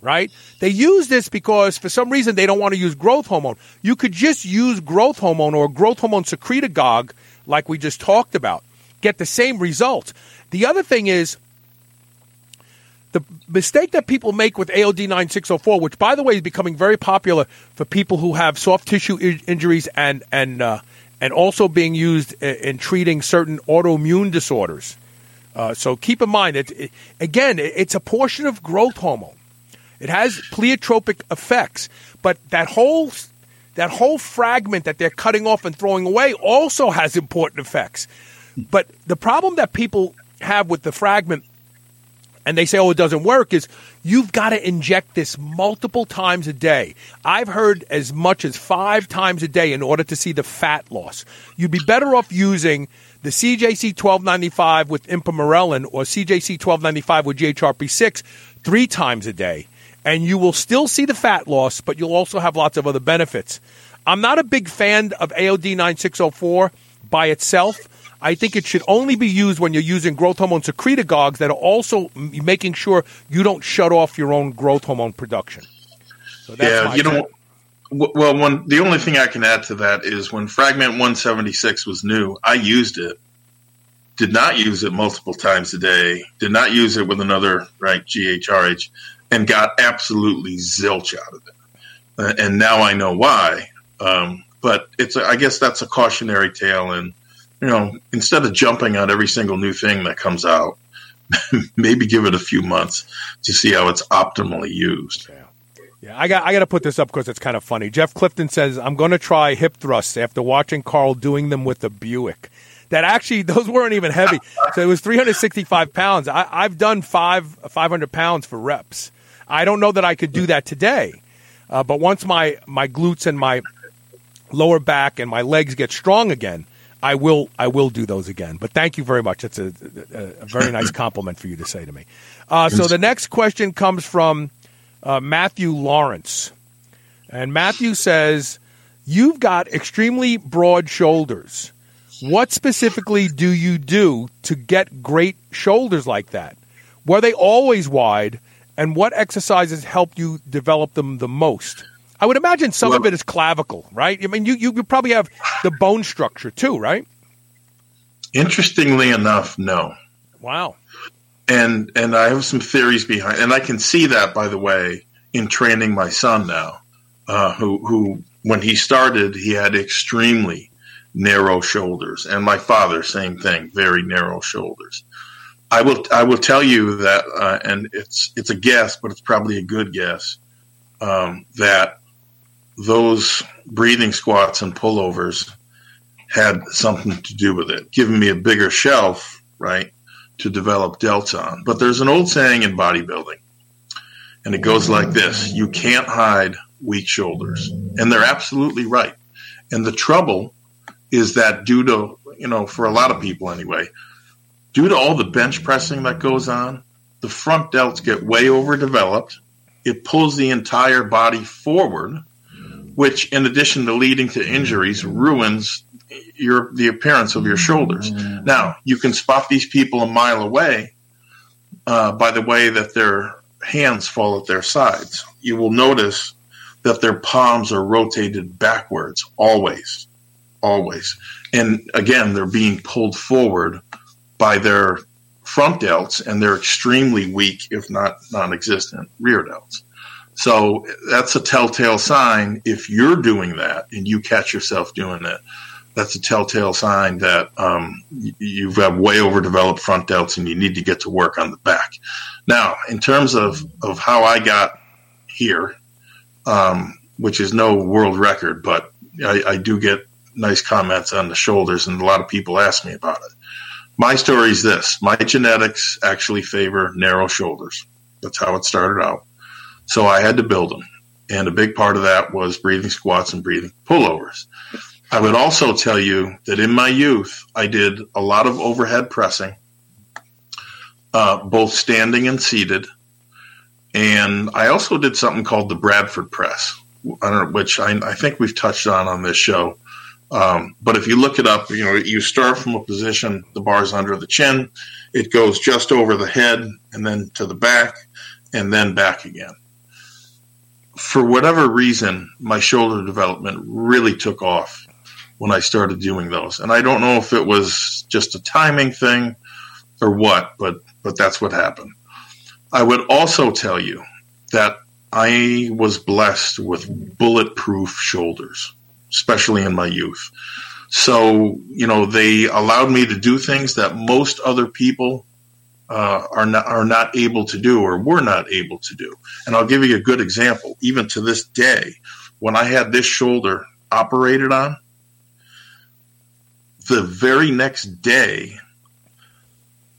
right? 0.00 0.30
They 0.60 0.68
use 0.68 1.08
this 1.08 1.28
because 1.28 1.78
for 1.78 1.88
some 1.88 2.10
reason 2.10 2.34
they 2.34 2.46
don't 2.46 2.58
want 2.58 2.74
to 2.74 2.80
use 2.80 2.94
growth 2.94 3.26
hormone. 3.26 3.56
You 3.82 3.96
could 3.96 4.12
just 4.12 4.44
use 4.44 4.80
growth 4.80 5.18
hormone 5.18 5.54
or 5.54 5.68
growth 5.68 6.00
hormone 6.00 6.24
secretagogue, 6.24 7.12
like 7.46 7.68
we 7.68 7.78
just 7.78 8.00
talked 8.00 8.34
about, 8.34 8.64
get 9.00 9.18
the 9.18 9.26
same 9.26 9.58
result. 9.58 10.12
The 10.50 10.66
other 10.66 10.82
thing 10.82 11.08
is, 11.08 11.36
the 13.12 13.22
mistake 13.48 13.92
that 13.92 14.08
people 14.08 14.32
make 14.32 14.58
with 14.58 14.68
AOD 14.70 15.08
9604, 15.08 15.80
which 15.80 15.98
by 15.98 16.16
the 16.16 16.22
way 16.22 16.34
is 16.34 16.40
becoming 16.40 16.74
very 16.74 16.96
popular 16.96 17.44
for 17.74 17.84
people 17.84 18.18
who 18.18 18.34
have 18.34 18.58
soft 18.58 18.88
tissue 18.88 19.18
I- 19.20 19.40
injuries 19.46 19.86
and 19.94 20.24
and 20.32 20.60
uh, 20.60 20.80
and 21.20 21.32
also 21.32 21.68
being 21.68 21.94
used 21.94 22.34
in, 22.42 22.56
in 22.56 22.78
treating 22.78 23.22
certain 23.22 23.58
autoimmune 23.68 24.32
disorders. 24.32 24.96
Uh, 25.54 25.74
so 25.74 25.96
keep 25.96 26.20
in 26.20 26.28
mind, 26.28 26.56
it, 26.56 26.70
it, 26.72 26.90
again, 27.20 27.58
it, 27.58 27.72
it's 27.76 27.94
a 27.94 28.00
portion 28.00 28.46
of 28.46 28.62
growth 28.62 28.96
hormone. 28.96 29.36
It 30.00 30.08
has 30.08 30.40
pleiotropic 30.50 31.20
effects, 31.30 31.88
but 32.22 32.38
that 32.50 32.68
whole 32.68 33.12
that 33.76 33.90
whole 33.90 34.18
fragment 34.18 34.84
that 34.84 34.98
they're 34.98 35.10
cutting 35.10 35.46
off 35.46 35.64
and 35.64 35.74
throwing 35.74 36.06
away 36.06 36.32
also 36.34 36.90
has 36.90 37.16
important 37.16 37.66
effects. 37.66 38.06
But 38.56 38.86
the 39.06 39.16
problem 39.16 39.56
that 39.56 39.72
people 39.72 40.14
have 40.40 40.68
with 40.68 40.82
the 40.82 40.92
fragment, 40.92 41.44
and 42.46 42.58
they 42.58 42.66
say, 42.66 42.78
"Oh, 42.78 42.90
it 42.90 42.96
doesn't 42.96 43.22
work," 43.22 43.52
is 43.52 43.68
you've 44.02 44.32
got 44.32 44.50
to 44.50 44.68
inject 44.68 45.14
this 45.14 45.38
multiple 45.38 46.04
times 46.04 46.46
a 46.48 46.52
day. 46.52 46.94
I've 47.24 47.48
heard 47.48 47.84
as 47.88 48.12
much 48.12 48.44
as 48.44 48.56
five 48.56 49.08
times 49.08 49.42
a 49.42 49.48
day 49.48 49.72
in 49.72 49.82
order 49.82 50.04
to 50.04 50.16
see 50.16 50.32
the 50.32 50.42
fat 50.42 50.84
loss. 50.90 51.24
You'd 51.56 51.70
be 51.70 51.80
better 51.86 52.14
off 52.14 52.30
using 52.30 52.88
the 53.24 53.30
CJC 53.30 53.96
1295 53.98 54.90
with 54.90 55.06
ipamorelin 55.06 55.86
or 55.90 56.02
CJC 56.02 56.62
1295 56.62 57.24
with 57.26 57.38
GHRP6 57.38 58.22
three 58.62 58.86
times 58.86 59.26
a 59.26 59.32
day, 59.32 59.66
and 60.04 60.22
you 60.22 60.36
will 60.36 60.52
still 60.52 60.86
see 60.86 61.06
the 61.06 61.14
fat 61.14 61.48
loss, 61.48 61.80
but 61.80 61.98
you'll 61.98 62.12
also 62.12 62.38
have 62.38 62.54
lots 62.54 62.76
of 62.76 62.86
other 62.86 63.00
benefits. 63.00 63.62
I'm 64.06 64.20
not 64.20 64.38
a 64.38 64.44
big 64.44 64.68
fan 64.68 65.14
of 65.18 65.30
AOD 65.30 65.74
9604 65.74 66.70
by 67.08 67.28
itself. 67.28 67.88
I 68.20 68.34
think 68.34 68.56
it 68.56 68.66
should 68.66 68.82
only 68.86 69.16
be 69.16 69.28
used 69.28 69.58
when 69.58 69.72
you're 69.72 69.82
using 69.82 70.14
growth 70.14 70.36
hormone 70.36 70.60
secretagogues 70.60 71.38
that 71.38 71.50
are 71.50 71.56
also 71.56 72.10
making 72.14 72.74
sure 72.74 73.06
you 73.30 73.42
don't 73.42 73.64
shut 73.64 73.90
off 73.90 74.18
your 74.18 74.34
own 74.34 74.50
growth 74.50 74.84
hormone 74.84 75.14
production. 75.14 75.64
So 76.42 76.56
yeah, 76.60 76.94
you 76.94 77.02
know, 77.02 77.28
well, 77.90 78.36
one 78.36 78.66
the 78.68 78.80
only 78.80 78.98
thing 78.98 79.16
I 79.16 79.26
can 79.26 79.44
add 79.44 79.62
to 79.64 79.74
that 79.76 80.04
is 80.04 80.32
when 80.32 80.48
Fragment 80.48 80.92
176 80.92 81.86
was 81.86 82.04
new, 82.04 82.36
I 82.42 82.54
used 82.54 82.98
it. 82.98 83.18
Did 84.16 84.32
not 84.32 84.58
use 84.58 84.84
it 84.84 84.92
multiple 84.92 85.34
times 85.34 85.74
a 85.74 85.78
day. 85.78 86.22
Did 86.38 86.52
not 86.52 86.72
use 86.72 86.96
it 86.96 87.06
with 87.08 87.20
another 87.20 87.66
right 87.80 88.04
GHRH, 88.04 88.90
and 89.30 89.46
got 89.46 89.80
absolutely 89.80 90.56
zilch 90.56 91.14
out 91.18 91.34
of 91.34 91.42
it. 91.46 91.54
Uh, 92.16 92.34
and 92.38 92.58
now 92.58 92.80
I 92.80 92.94
know 92.94 93.16
why. 93.16 93.68
Um, 94.00 94.44
but 94.60 94.88
it's 94.98 95.16
a, 95.16 95.24
I 95.24 95.36
guess 95.36 95.58
that's 95.58 95.82
a 95.82 95.86
cautionary 95.86 96.52
tale, 96.52 96.92
and 96.92 97.12
you 97.60 97.68
know 97.68 97.98
instead 98.12 98.44
of 98.44 98.52
jumping 98.52 98.96
on 98.96 99.10
every 99.10 99.28
single 99.28 99.56
new 99.56 99.72
thing 99.72 100.04
that 100.04 100.16
comes 100.16 100.44
out, 100.44 100.78
maybe 101.76 102.06
give 102.06 102.24
it 102.24 102.34
a 102.34 102.38
few 102.38 102.62
months 102.62 103.04
to 103.42 103.52
see 103.52 103.72
how 103.72 103.88
it's 103.88 104.06
optimally 104.08 104.72
used. 104.72 105.28
Yeah, 106.04 106.20
I 106.20 106.28
got 106.28 106.44
I 106.44 106.52
got 106.52 106.58
to 106.58 106.66
put 106.66 106.82
this 106.82 106.98
up 106.98 107.08
because 107.08 107.28
it's 107.28 107.38
kind 107.38 107.56
of 107.56 107.64
funny. 107.64 107.88
Jeff 107.88 108.12
Clifton 108.12 108.50
says 108.50 108.76
I'm 108.78 108.94
going 108.94 109.12
to 109.12 109.18
try 109.18 109.54
hip 109.54 109.78
thrusts 109.78 110.18
after 110.18 110.42
watching 110.42 110.82
Carl 110.82 111.14
doing 111.14 111.48
them 111.48 111.64
with 111.64 111.78
the 111.78 111.88
Buick. 111.88 112.50
That 112.90 113.04
actually 113.04 113.40
those 113.54 113.70
weren't 113.70 113.94
even 113.94 114.12
heavy, 114.12 114.38
so 114.74 114.82
it 114.82 114.86
was 114.86 115.00
365 115.00 115.94
pounds. 115.94 116.28
I, 116.28 116.46
I've 116.50 116.76
done 116.76 117.00
five 117.00 117.46
500 117.46 118.12
pounds 118.12 118.44
for 118.44 118.58
reps. 118.58 119.12
I 119.48 119.64
don't 119.64 119.80
know 119.80 119.92
that 119.92 120.04
I 120.04 120.14
could 120.14 120.32
do 120.32 120.44
that 120.44 120.66
today, 120.66 121.22
uh, 121.70 121.82
but 121.82 122.00
once 122.00 122.26
my 122.26 122.58
my 122.66 122.86
glutes 122.86 123.26
and 123.26 123.38
my 123.38 123.62
lower 124.52 124.80
back 124.80 125.18
and 125.18 125.30
my 125.30 125.40
legs 125.40 125.74
get 125.74 125.90
strong 125.90 126.30
again, 126.30 126.66
I 127.02 127.14
will 127.14 127.48
I 127.58 127.68
will 127.68 127.88
do 127.88 128.04
those 128.04 128.28
again. 128.28 128.58
But 128.58 128.72
thank 128.72 128.98
you 128.98 129.04
very 129.04 129.22
much. 129.22 129.40
That's 129.40 129.58
a, 129.58 129.72
a, 130.12 130.42
a 130.42 130.44
very 130.44 130.70
nice 130.70 130.90
compliment 131.02 131.38
for 131.38 131.48
you 131.48 131.56
to 131.56 131.64
say 131.64 131.86
to 131.86 131.92
me. 131.92 132.04
Uh, 132.50 132.68
so 132.68 132.88
the 132.88 132.98
next 132.98 133.28
question 133.28 133.72
comes 133.72 134.04
from 134.04 134.50
uh, 135.04 135.20
Matthew 135.20 135.72
Lawrence, 135.72 136.50
and 137.30 137.52
Matthew 137.52 137.94
says, 137.94 138.58
"You've 139.06 139.38
got 139.38 139.68
extremely 139.68 140.36
broad 140.38 140.88
shoulders. 140.88 141.70
What 142.20 142.52
specifically 142.52 143.28
do 143.28 143.50
you 143.50 143.78
do 143.78 144.28
to 144.42 144.54
get 144.54 145.02
great 145.02 145.36
shoulders 145.50 146.06
like 146.06 146.30
that? 146.30 146.56
Were 147.06 147.20
they 147.20 147.34
always 147.34 147.88
wide, 147.88 148.40
and 148.76 148.96
what 148.96 149.12
exercises 149.14 149.84
helped 149.84 150.18
you 150.18 150.40
develop 150.48 150.94
them 150.94 151.18
the 151.18 151.28
most?" 151.28 151.84
I 152.20 152.26
would 152.26 152.36
imagine 152.36 152.72
some 152.72 152.90
well, 152.90 153.00
of 153.00 153.06
it 153.06 153.12
is 153.12 153.22
clavicle, 153.22 153.86
right? 153.92 154.18
I 154.22 154.28
mean, 154.28 154.46
you, 154.46 154.54
you 154.54 154.82
probably 154.84 155.10
have 155.10 155.28
the 155.62 155.70
bone 155.70 156.04
structure 156.04 156.50
too, 156.50 156.78
right? 156.78 157.06
Interestingly 158.32 159.10
enough, 159.10 159.58
no. 159.58 159.94
Wow. 160.40 160.76
And 161.48 161.92
and 161.94 162.16
I 162.16 162.30
have 162.30 162.44
some 162.44 162.60
theories 162.60 163.04
behind, 163.04 163.38
and 163.38 163.52
I 163.52 163.60
can 163.60 163.78
see 163.78 164.06
that, 164.06 164.32
by 164.32 164.48
the 164.48 164.58
way, 164.58 165.04
in 165.32 165.46
training 165.48 165.94
my 165.94 166.08
son 166.08 166.46
now, 166.46 166.80
uh, 167.28 167.54
who 167.54 167.86
who 167.86 168.22
when 168.42 168.62
he 168.62 168.74
started, 168.74 169.34
he 169.34 169.52
had 169.52 169.74
extremely 169.74 170.70
narrow 171.14 171.60
shoulders, 171.60 172.26
and 172.26 172.44
my 172.44 172.58
father, 172.58 173.02
same 173.02 173.38
thing, 173.38 173.70
very 173.74 174.02
narrow 174.02 174.40
shoulders. 174.40 175.04
I 175.70 175.82
will 175.82 176.04
I 176.10 176.22
will 176.22 176.38
tell 176.38 176.62
you 176.62 176.96
that, 176.98 177.24
uh, 177.36 177.58
and 177.64 177.88
it's 177.92 178.32
it's 178.36 178.50
a 178.50 178.54
guess, 178.54 178.96
but 178.96 179.10
it's 179.10 179.20
probably 179.20 179.58
a 179.58 179.62
good 179.62 179.92
guess 179.92 180.38
um, 181.00 181.46
that 181.56 181.98
those 182.76 183.42
breathing 183.66 184.12
squats 184.12 184.62
and 184.62 184.74
pullovers 184.74 185.50
had 186.28 186.62
something 186.68 187.20
to 187.22 187.34
do 187.34 187.54
with 187.54 187.70
it, 187.70 187.90
giving 187.92 188.18
me 188.18 188.28
a 188.28 188.34
bigger 188.34 188.70
shelf, 188.70 189.42
right, 189.58 189.92
to 190.38 190.50
develop 190.50 191.00
delts 191.00 191.38
on. 191.38 191.64
But 191.64 191.78
there's 191.78 192.00
an 192.00 192.08
old 192.08 192.28
saying 192.28 192.62
in 192.62 192.76
bodybuilding, 192.76 193.40
and 194.44 194.54
it 194.54 194.60
goes 194.60 194.88
like 194.88 195.10
this 195.10 195.52
you 195.52 195.68
can't 195.68 196.06
hide 196.06 196.56
weak 196.82 197.08
shoulders. 197.08 197.68
And 197.68 198.10
they're 198.10 198.24
absolutely 198.24 198.86
right. 198.86 199.14
And 199.70 199.86
the 199.86 199.92
trouble 199.92 200.54
is 201.10 201.34
that 201.34 201.64
due 201.64 201.84
to, 201.84 202.18
you 202.38 202.48
know, 202.48 202.66
for 202.66 202.84
a 202.84 202.90
lot 202.90 203.10
of 203.10 203.22
people 203.22 203.50
anyway, 203.50 203.86
due 204.72 204.88
to 204.88 204.96
all 204.96 205.16
the 205.16 205.24
bench 205.24 205.62
pressing 205.62 206.02
that 206.02 206.18
goes 206.18 206.48
on, 206.48 206.82
the 207.20 207.28
front 207.28 207.72
delts 207.72 208.04
get 208.04 208.22
way 208.22 208.50
overdeveloped. 208.50 209.38
It 209.84 210.04
pulls 210.04 210.36
the 210.36 210.50
entire 210.50 211.04
body 211.04 211.44
forward 211.44 212.18
which, 212.94 213.32
in 213.32 213.46
addition 213.46 213.86
to 213.86 213.94
leading 213.94 214.28
to 214.30 214.46
injuries, 214.46 215.04
ruins 215.04 215.84
your 216.34 216.72
the 216.74 216.88
appearance 216.88 217.34
of 217.34 217.46
your 217.46 217.56
shoulders. 217.56 218.10
Mm. 218.10 218.44
Now, 218.44 218.76
you 218.84 218.96
can 218.96 219.12
spot 219.12 219.48
these 219.48 219.66
people 219.66 220.02
a 220.02 220.06
mile 220.06 220.42
away 220.42 220.94
uh, 221.86 222.12
by 222.12 222.30
the 222.30 222.42
way 222.42 222.68
that 222.70 222.94
their 222.94 223.36
hands 223.62 224.08
fall 224.08 224.38
at 224.38 224.46
their 224.46 224.62
sides. 224.62 225.24
You 225.40 225.56
will 225.56 225.70
notice 225.70 226.34
that 226.82 227.00
their 227.00 227.18
palms 227.18 227.72
are 227.72 227.84
rotated 227.84 228.58
backwards 228.58 229.24
always, 229.36 230.06
always. 230.62 231.16
And 231.52 231.90
again, 231.94 232.34
they're 232.34 232.46
being 232.46 232.80
pulled 232.80 233.16
forward 233.16 233.80
by 234.38 234.58
their 234.58 234.98
front 235.44 235.80
delts, 235.80 236.26
and 236.26 236.42
they're 236.42 236.56
extremely 236.56 237.32
weak, 237.32 237.68
if 237.70 237.88
not 237.88 238.16
non-existent, 238.32 239.08
rear 239.20 239.44
delts. 239.44 239.82
So 240.34 240.84
that's 241.08 241.36
a 241.36 241.40
telltale 241.40 241.98
sign 241.98 242.60
if 242.64 242.90
you're 242.90 243.22
doing 243.22 243.56
that 243.56 243.86
and 243.92 244.06
you 244.06 244.20
catch 244.20 244.52
yourself 244.52 244.92
doing 244.94 245.24
it. 245.24 245.40
That's 245.94 246.14
a 246.14 246.20
telltale 246.20 246.74
sign 246.74 247.18
that 247.18 247.50
um, 247.58 248.02
you've 248.38 248.76
got 248.76 248.98
way 248.98 249.20
overdeveloped 249.20 249.80
front 249.80 250.08
delts 250.08 250.36
and 250.36 250.48
you 250.48 250.54
need 250.54 250.74
to 250.74 250.82
get 250.82 251.00
to 251.00 251.10
work 251.10 251.38
on 251.38 251.50
the 251.50 251.56
back. 251.58 251.92
Now, 252.48 252.76
in 252.88 252.98
terms 252.98 253.34
of, 253.34 253.64
of 253.82 253.98
how 253.98 254.24
I 254.24 254.40
got 254.40 254.78
here, 255.28 255.76
um, 256.46 256.98
which 257.18 257.40
is 257.40 257.54
no 257.54 257.76
world 257.76 258.18
record, 258.18 258.62
but 258.62 258.92
I, 259.24 259.42
I 259.46 259.56
do 259.56 259.78
get 259.78 260.06
nice 260.34 260.60
comments 260.60 261.12
on 261.12 261.28
the 261.28 261.34
shoulders, 261.34 261.86
and 261.86 262.00
a 262.00 262.04
lot 262.04 262.20
of 262.20 262.28
people 262.28 262.58
ask 262.58 262.84
me 262.84 262.92
about 262.92 263.18
it. 263.18 263.32
My 263.96 264.16
story 264.16 264.50
is 264.50 264.62
this 264.62 264.98
my 265.00 265.14
genetics 265.16 265.98
actually 266.02 266.42
favor 266.42 266.92
narrow 266.96 267.28
shoulders. 267.28 267.86
That's 268.22 268.38
how 268.38 268.56
it 268.56 268.64
started 268.64 269.02
out. 269.02 269.24
So 269.86 270.06
I 270.06 270.20
had 270.20 270.36
to 270.38 270.42
build 270.42 270.70
them. 270.70 270.82
And 271.30 271.46
a 271.48 271.52
big 271.52 271.74
part 271.74 271.96
of 271.96 272.02
that 272.02 272.34
was 272.34 272.58
breathing 272.58 272.90
squats 272.90 273.32
and 273.32 273.42
breathing 273.42 273.72
pullovers. 273.84 274.46
I 275.14 275.20
would 275.20 275.36
also 275.36 275.76
tell 275.76 276.00
you 276.00 276.36
that 276.46 276.58
in 276.58 276.72
my 276.72 276.88
youth, 276.88 277.44
I 277.54 277.68
did 277.68 278.00
a 278.16 278.20
lot 278.20 278.48
of 278.48 278.58
overhead 278.58 279.10
pressing, 279.10 279.54
uh, 281.12 281.44
both 281.44 281.72
standing 281.72 282.26
and 282.26 282.42
seated. 282.42 282.88
And 283.94 284.50
I 284.54 284.66
also 284.66 284.98
did 284.98 285.16
something 285.16 285.44
called 285.44 285.68
the 285.68 285.76
Bradford 285.76 286.32
press, 286.32 286.76
which 287.04 287.78
I, 287.78 287.96
I, 287.98 288.14
think 288.14 288.40
we've 288.40 288.56
touched 288.56 288.88
on 288.88 289.06
on 289.06 289.22
this 289.22 289.36
show. 289.36 289.78
Um, 290.32 290.74
but 290.82 290.96
if 290.96 291.06
you 291.06 291.14
look 291.14 291.38
it 291.38 291.46
up, 291.46 291.70
you 291.70 291.84
know, 291.84 291.94
you 291.94 292.20
start 292.20 292.58
from 292.58 292.74
a 292.74 292.82
position, 292.82 293.44
the 293.54 293.60
bar's 293.60 293.92
under 293.92 294.16
the 294.16 294.26
chin, 294.26 294.68
it 295.12 295.30
goes 295.30 295.60
just 295.60 295.92
over 295.92 296.16
the 296.16 296.26
head 296.26 296.68
and 296.92 297.06
then 297.06 297.30
to 297.34 297.46
the 297.46 297.54
back 297.54 297.94
and 298.52 298.72
then 298.72 298.96
back 298.96 299.26
again 299.26 299.54
for 300.96 301.24
whatever 301.24 301.68
reason, 301.68 302.30
my 302.38 302.60
shoulder 302.60 303.04
development 303.04 303.64
really 303.66 304.16
took 304.16 304.42
off 304.42 304.83
when 305.38 305.50
I 305.50 305.60
started 305.60 306.00
doing 306.00 306.30
those. 306.30 306.60
And 306.60 306.72
I 306.72 306.82
don't 306.82 307.00
know 307.00 307.16
if 307.16 307.32
it 307.32 307.46
was 307.46 308.04
just 308.08 308.34
a 308.34 308.42
timing 308.42 308.92
thing 308.92 309.36
or 310.00 310.16
what, 310.16 310.52
but 310.58 310.76
but 311.02 311.18
that's 311.18 311.40
what 311.40 311.52
happened. 311.52 311.92
I 312.72 312.82
would 312.82 313.08
also 313.10 313.50
tell 313.50 313.78
you 313.78 314.02
that 314.52 314.78
I 315.12 315.68
was 315.72 315.98
blessed 315.98 316.58
with 316.58 317.18
bulletproof 317.18 317.90
shoulders, 317.90 318.74
especially 319.10 319.62
in 319.62 319.74
my 319.74 319.86
youth. 319.86 320.30
So, 320.88 321.58
you 321.68 321.86
know, 321.86 322.06
they 322.06 322.44
allowed 322.44 322.90
me 322.90 323.06
to 323.06 323.18
do 323.18 323.38
things 323.38 323.74
that 323.74 323.96
most 323.96 324.40
other 324.40 324.66
people 324.66 325.24
uh, 325.88 326.26
are 326.32 326.46
not 326.46 326.66
are 326.66 326.84
not 326.84 327.16
able 327.16 327.44
to 327.44 327.58
do 327.58 327.82
or 327.82 327.98
were 327.98 328.20
not 328.20 328.50
able 328.50 328.78
to 328.78 328.94
do. 328.94 329.14
And 329.46 329.54
I'll 329.54 329.66
give 329.66 329.84
you 329.84 329.96
a 329.96 330.00
good 330.00 330.20
example. 330.20 330.76
Even 330.80 331.06
to 331.08 331.20
this 331.20 331.44
day, 331.44 331.94
when 332.38 332.56
I 332.56 332.64
had 332.64 332.90
this 332.90 333.06
shoulder 333.06 333.66
operated 333.92 334.52
on, 334.52 334.76
the 336.88 337.02
very 337.02 337.50
next 337.50 338.02
day, 338.02 338.56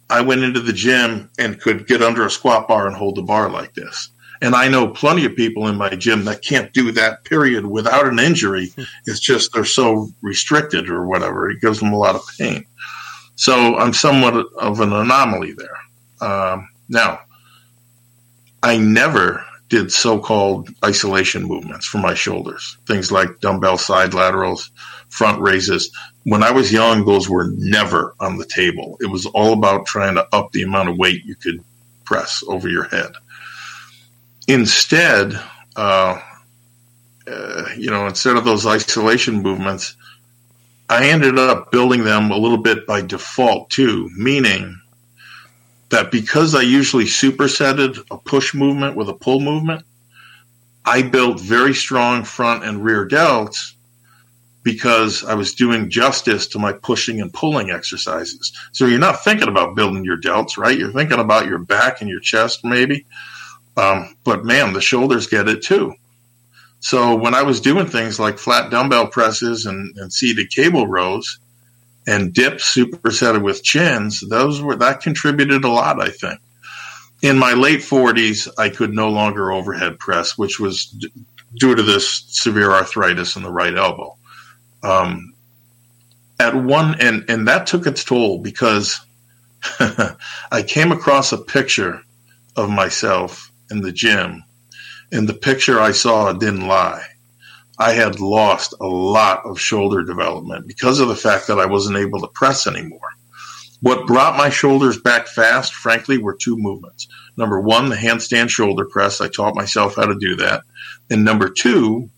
I 0.10 0.22
went 0.22 0.44
into 0.44 0.60
the 0.60 0.74
gym 0.74 1.30
and 1.40 1.60
could 1.60 1.88
get 1.88 2.04
under 2.04 2.26
a 2.26 2.32
squat 2.32 2.68
bar 2.68 2.88
and 2.88 2.96
hold 2.96 3.16
the 3.16 3.24
bar 3.24 3.50
like 3.50 3.74
this. 3.74 4.10
And 4.42 4.54
I 4.54 4.68
know 4.68 4.90
plenty 4.90 5.26
of 5.26 5.36
people 5.36 5.68
in 5.68 5.78
my 5.78 5.90
gym 5.90 6.26
that 6.26 6.42
can't 6.42 6.74
do 6.74 6.92
that 6.92 7.24
period 7.24 7.66
without 7.66 8.08
an 8.08 8.20
injury. 8.20 8.74
It's 9.06 9.20
just 9.20 9.54
they're 9.54 9.66
so 9.66 10.10
restricted 10.22 10.90
or 10.90 11.08
whatever. 11.08 11.50
It 11.50 11.62
gives 11.62 11.80
them 11.80 11.94
a 11.94 11.98
lot 11.98 12.16
of 12.16 12.22
pain. 12.38 12.66
So 13.36 13.78
I'm 13.78 13.94
somewhat 13.94 14.46
of 14.58 14.82
an 14.82 14.94
anomaly 14.94 15.54
there. 15.54 16.28
Um, 16.30 16.68
now, 16.90 17.22
I 18.62 18.78
never 18.78 19.44
did 19.70 19.92
so-called 19.92 20.70
isolation 20.84 21.44
movements 21.44 21.86
for 21.86 21.98
my 21.98 22.14
shoulders, 22.14 22.78
things 22.88 23.12
like 23.12 23.40
dumbbell 23.40 23.78
side 23.78 24.14
laterals, 24.14 24.70
front 25.10 25.42
raises. 25.42 25.92
When 26.26 26.42
I 26.42 26.52
was 26.52 26.74
young, 26.74 27.06
those 27.06 27.30
were 27.30 27.52
never 27.56 28.16
on 28.20 28.38
the 28.38 28.46
table. 28.46 28.98
It 29.00 29.06
was 29.06 29.28
all 29.28 29.54
about 29.54 29.86
trying 29.86 30.16
to 30.16 30.28
up 30.36 30.52
the 30.52 30.64
amount 30.64 30.90
of 30.90 30.98
weight 30.98 31.24
you 31.24 31.36
could 31.36 31.64
press 32.04 32.44
over 32.48 32.68
your 32.68 32.86
head. 32.86 33.12
Instead, 34.48 35.40
uh, 35.76 36.20
uh, 37.28 37.66
you 37.78 37.92
know, 37.92 38.08
instead 38.08 38.38
of 38.38 38.44
those 38.44 38.66
isolation 38.66 39.44
movements, 39.44 39.96
I 40.90 41.10
ended 41.10 41.38
up 41.38 41.72
building 41.72 42.04
them 42.04 42.32
a 42.32 42.38
little 42.38 42.58
bit 42.58 42.88
by 42.88 43.02
default 43.02 43.70
too, 43.70 44.10
meaning 44.18 44.82
that 45.90 46.12
because 46.12 46.56
I 46.56 46.62
usually 46.62 47.06
supersetted 47.06 48.04
a 48.10 48.18
push 48.18 48.56
movement 48.56 48.96
with 48.96 49.10
a 49.10 49.14
pull 49.14 49.42
movement, 49.42 49.84
I 50.86 51.04
built 51.04 51.40
very 51.40 51.76
strong 51.76 52.24
front 52.24 52.64
and 52.64 52.84
rear 52.84 53.08
delts 53.08 53.75
because 54.66 55.24
I 55.24 55.36
was 55.36 55.54
doing 55.54 55.92
justice 55.92 56.48
to 56.48 56.60
my 56.60 56.74
pushing 56.74 57.22
and 57.22 57.32
pulling 57.32 57.70
exercises. 57.70 58.52
So 58.72 58.88
you're 58.88 58.98
not 58.98 59.24
thinking 59.24 59.48
about 59.48 59.76
building 59.76 60.04
your 60.04 60.20
delts, 60.20 60.58
right? 60.58 60.78
You're 60.78 60.92
thinking 60.92 61.20
about 61.20 61.46
your 61.46 61.60
back 61.60 62.02
and 62.02 62.10
your 62.10 62.20
chest, 62.20 62.66
maybe. 62.66 63.06
Um, 63.78 64.18
but 64.24 64.44
man, 64.44 64.74
the 64.74 64.82
shoulders 64.82 65.28
get 65.28 65.48
it 65.48 65.62
too. 65.62 65.94
So 66.80 67.16
when 67.16 67.36
I 67.36 67.44
was 67.44 67.62
doing 67.62 67.86
things 67.86 68.20
like 68.20 68.40
flat 68.40 68.72
dumbbell 68.72 69.08
presses 69.08 69.68
and, 69.68 69.96
and 69.98 70.12
seated 70.12 70.50
cable 70.50 70.88
rows 70.88 71.40
and 72.08 72.34
dips 72.34 72.76
supersetted 72.76 73.44
with 73.44 73.64
chins, 73.64 74.24
those 74.28 74.64
were 74.64 74.78
that 74.78 75.02
contributed 75.02 75.64
a 75.64 75.70
lot, 75.70 76.02
I 76.02 76.10
think. 76.10 76.40
In 77.22 77.38
my 77.38 77.54
late 77.54 77.82
40s, 77.82 78.50
I 78.58 78.70
could 78.70 78.94
no 78.94 79.10
longer 79.10 79.52
overhead 79.52 80.00
press, 80.00 80.40
which 80.40 80.60
was 80.60 80.86
d- 80.86 81.12
due 81.56 81.76
to 81.76 81.84
this 81.84 82.26
severe 82.30 82.72
arthritis 82.72 83.36
in 83.36 83.44
the 83.44 83.52
right 83.52 83.76
elbow. 83.78 84.18
Um, 84.86 85.34
at 86.40 86.56
one 86.56 86.96
and 87.00 87.26
and 87.30 87.48
that 87.48 87.66
took 87.66 87.88
its 87.88 88.04
toll 88.04 88.40
because 88.40 89.00
I 89.80 90.64
came 90.68 90.92
across 90.92 91.32
a 91.32 91.38
picture 91.38 92.02
of 92.56 92.70
myself 92.70 93.52
in 93.72 93.82
the 93.82 93.92
gym, 93.92 94.44
and 95.12 95.28
the 95.28 95.34
picture 95.34 95.80
I 95.80 95.92
saw 95.92 96.32
didn't 96.34 96.68
lie. 96.68 97.04
I 97.80 97.94
had 97.94 98.20
lost 98.20 98.74
a 98.80 98.86
lot 98.86 99.42
of 99.46 99.60
shoulder 99.60 100.04
development 100.04 100.68
because 100.68 101.00
of 101.00 101.08
the 101.10 101.16
fact 101.16 101.48
that 101.48 101.60
I 101.60 101.66
wasn't 101.66 101.98
able 101.98 102.22
to 102.22 102.28
press 102.28 102.68
anymore. 102.68 103.00
What 103.82 104.08
brought 104.08 104.38
my 104.38 104.50
shoulders 104.50 105.00
back 105.00 105.28
fast, 105.28 105.74
frankly, 105.74 106.18
were 106.18 106.38
two 106.40 106.56
movements. 106.58 107.08
Number 107.38 107.60
one, 107.60 107.90
the 107.90 107.96
handstand 107.96 108.50
shoulder 108.50 108.86
press. 108.86 109.20
I 109.20 109.28
taught 109.28 109.56
myself 109.56 109.96
how 109.96 110.06
to 110.06 110.16
do 110.16 110.36
that. 110.38 110.64
And 111.10 111.26
number 111.26 111.50
two, 111.50 112.10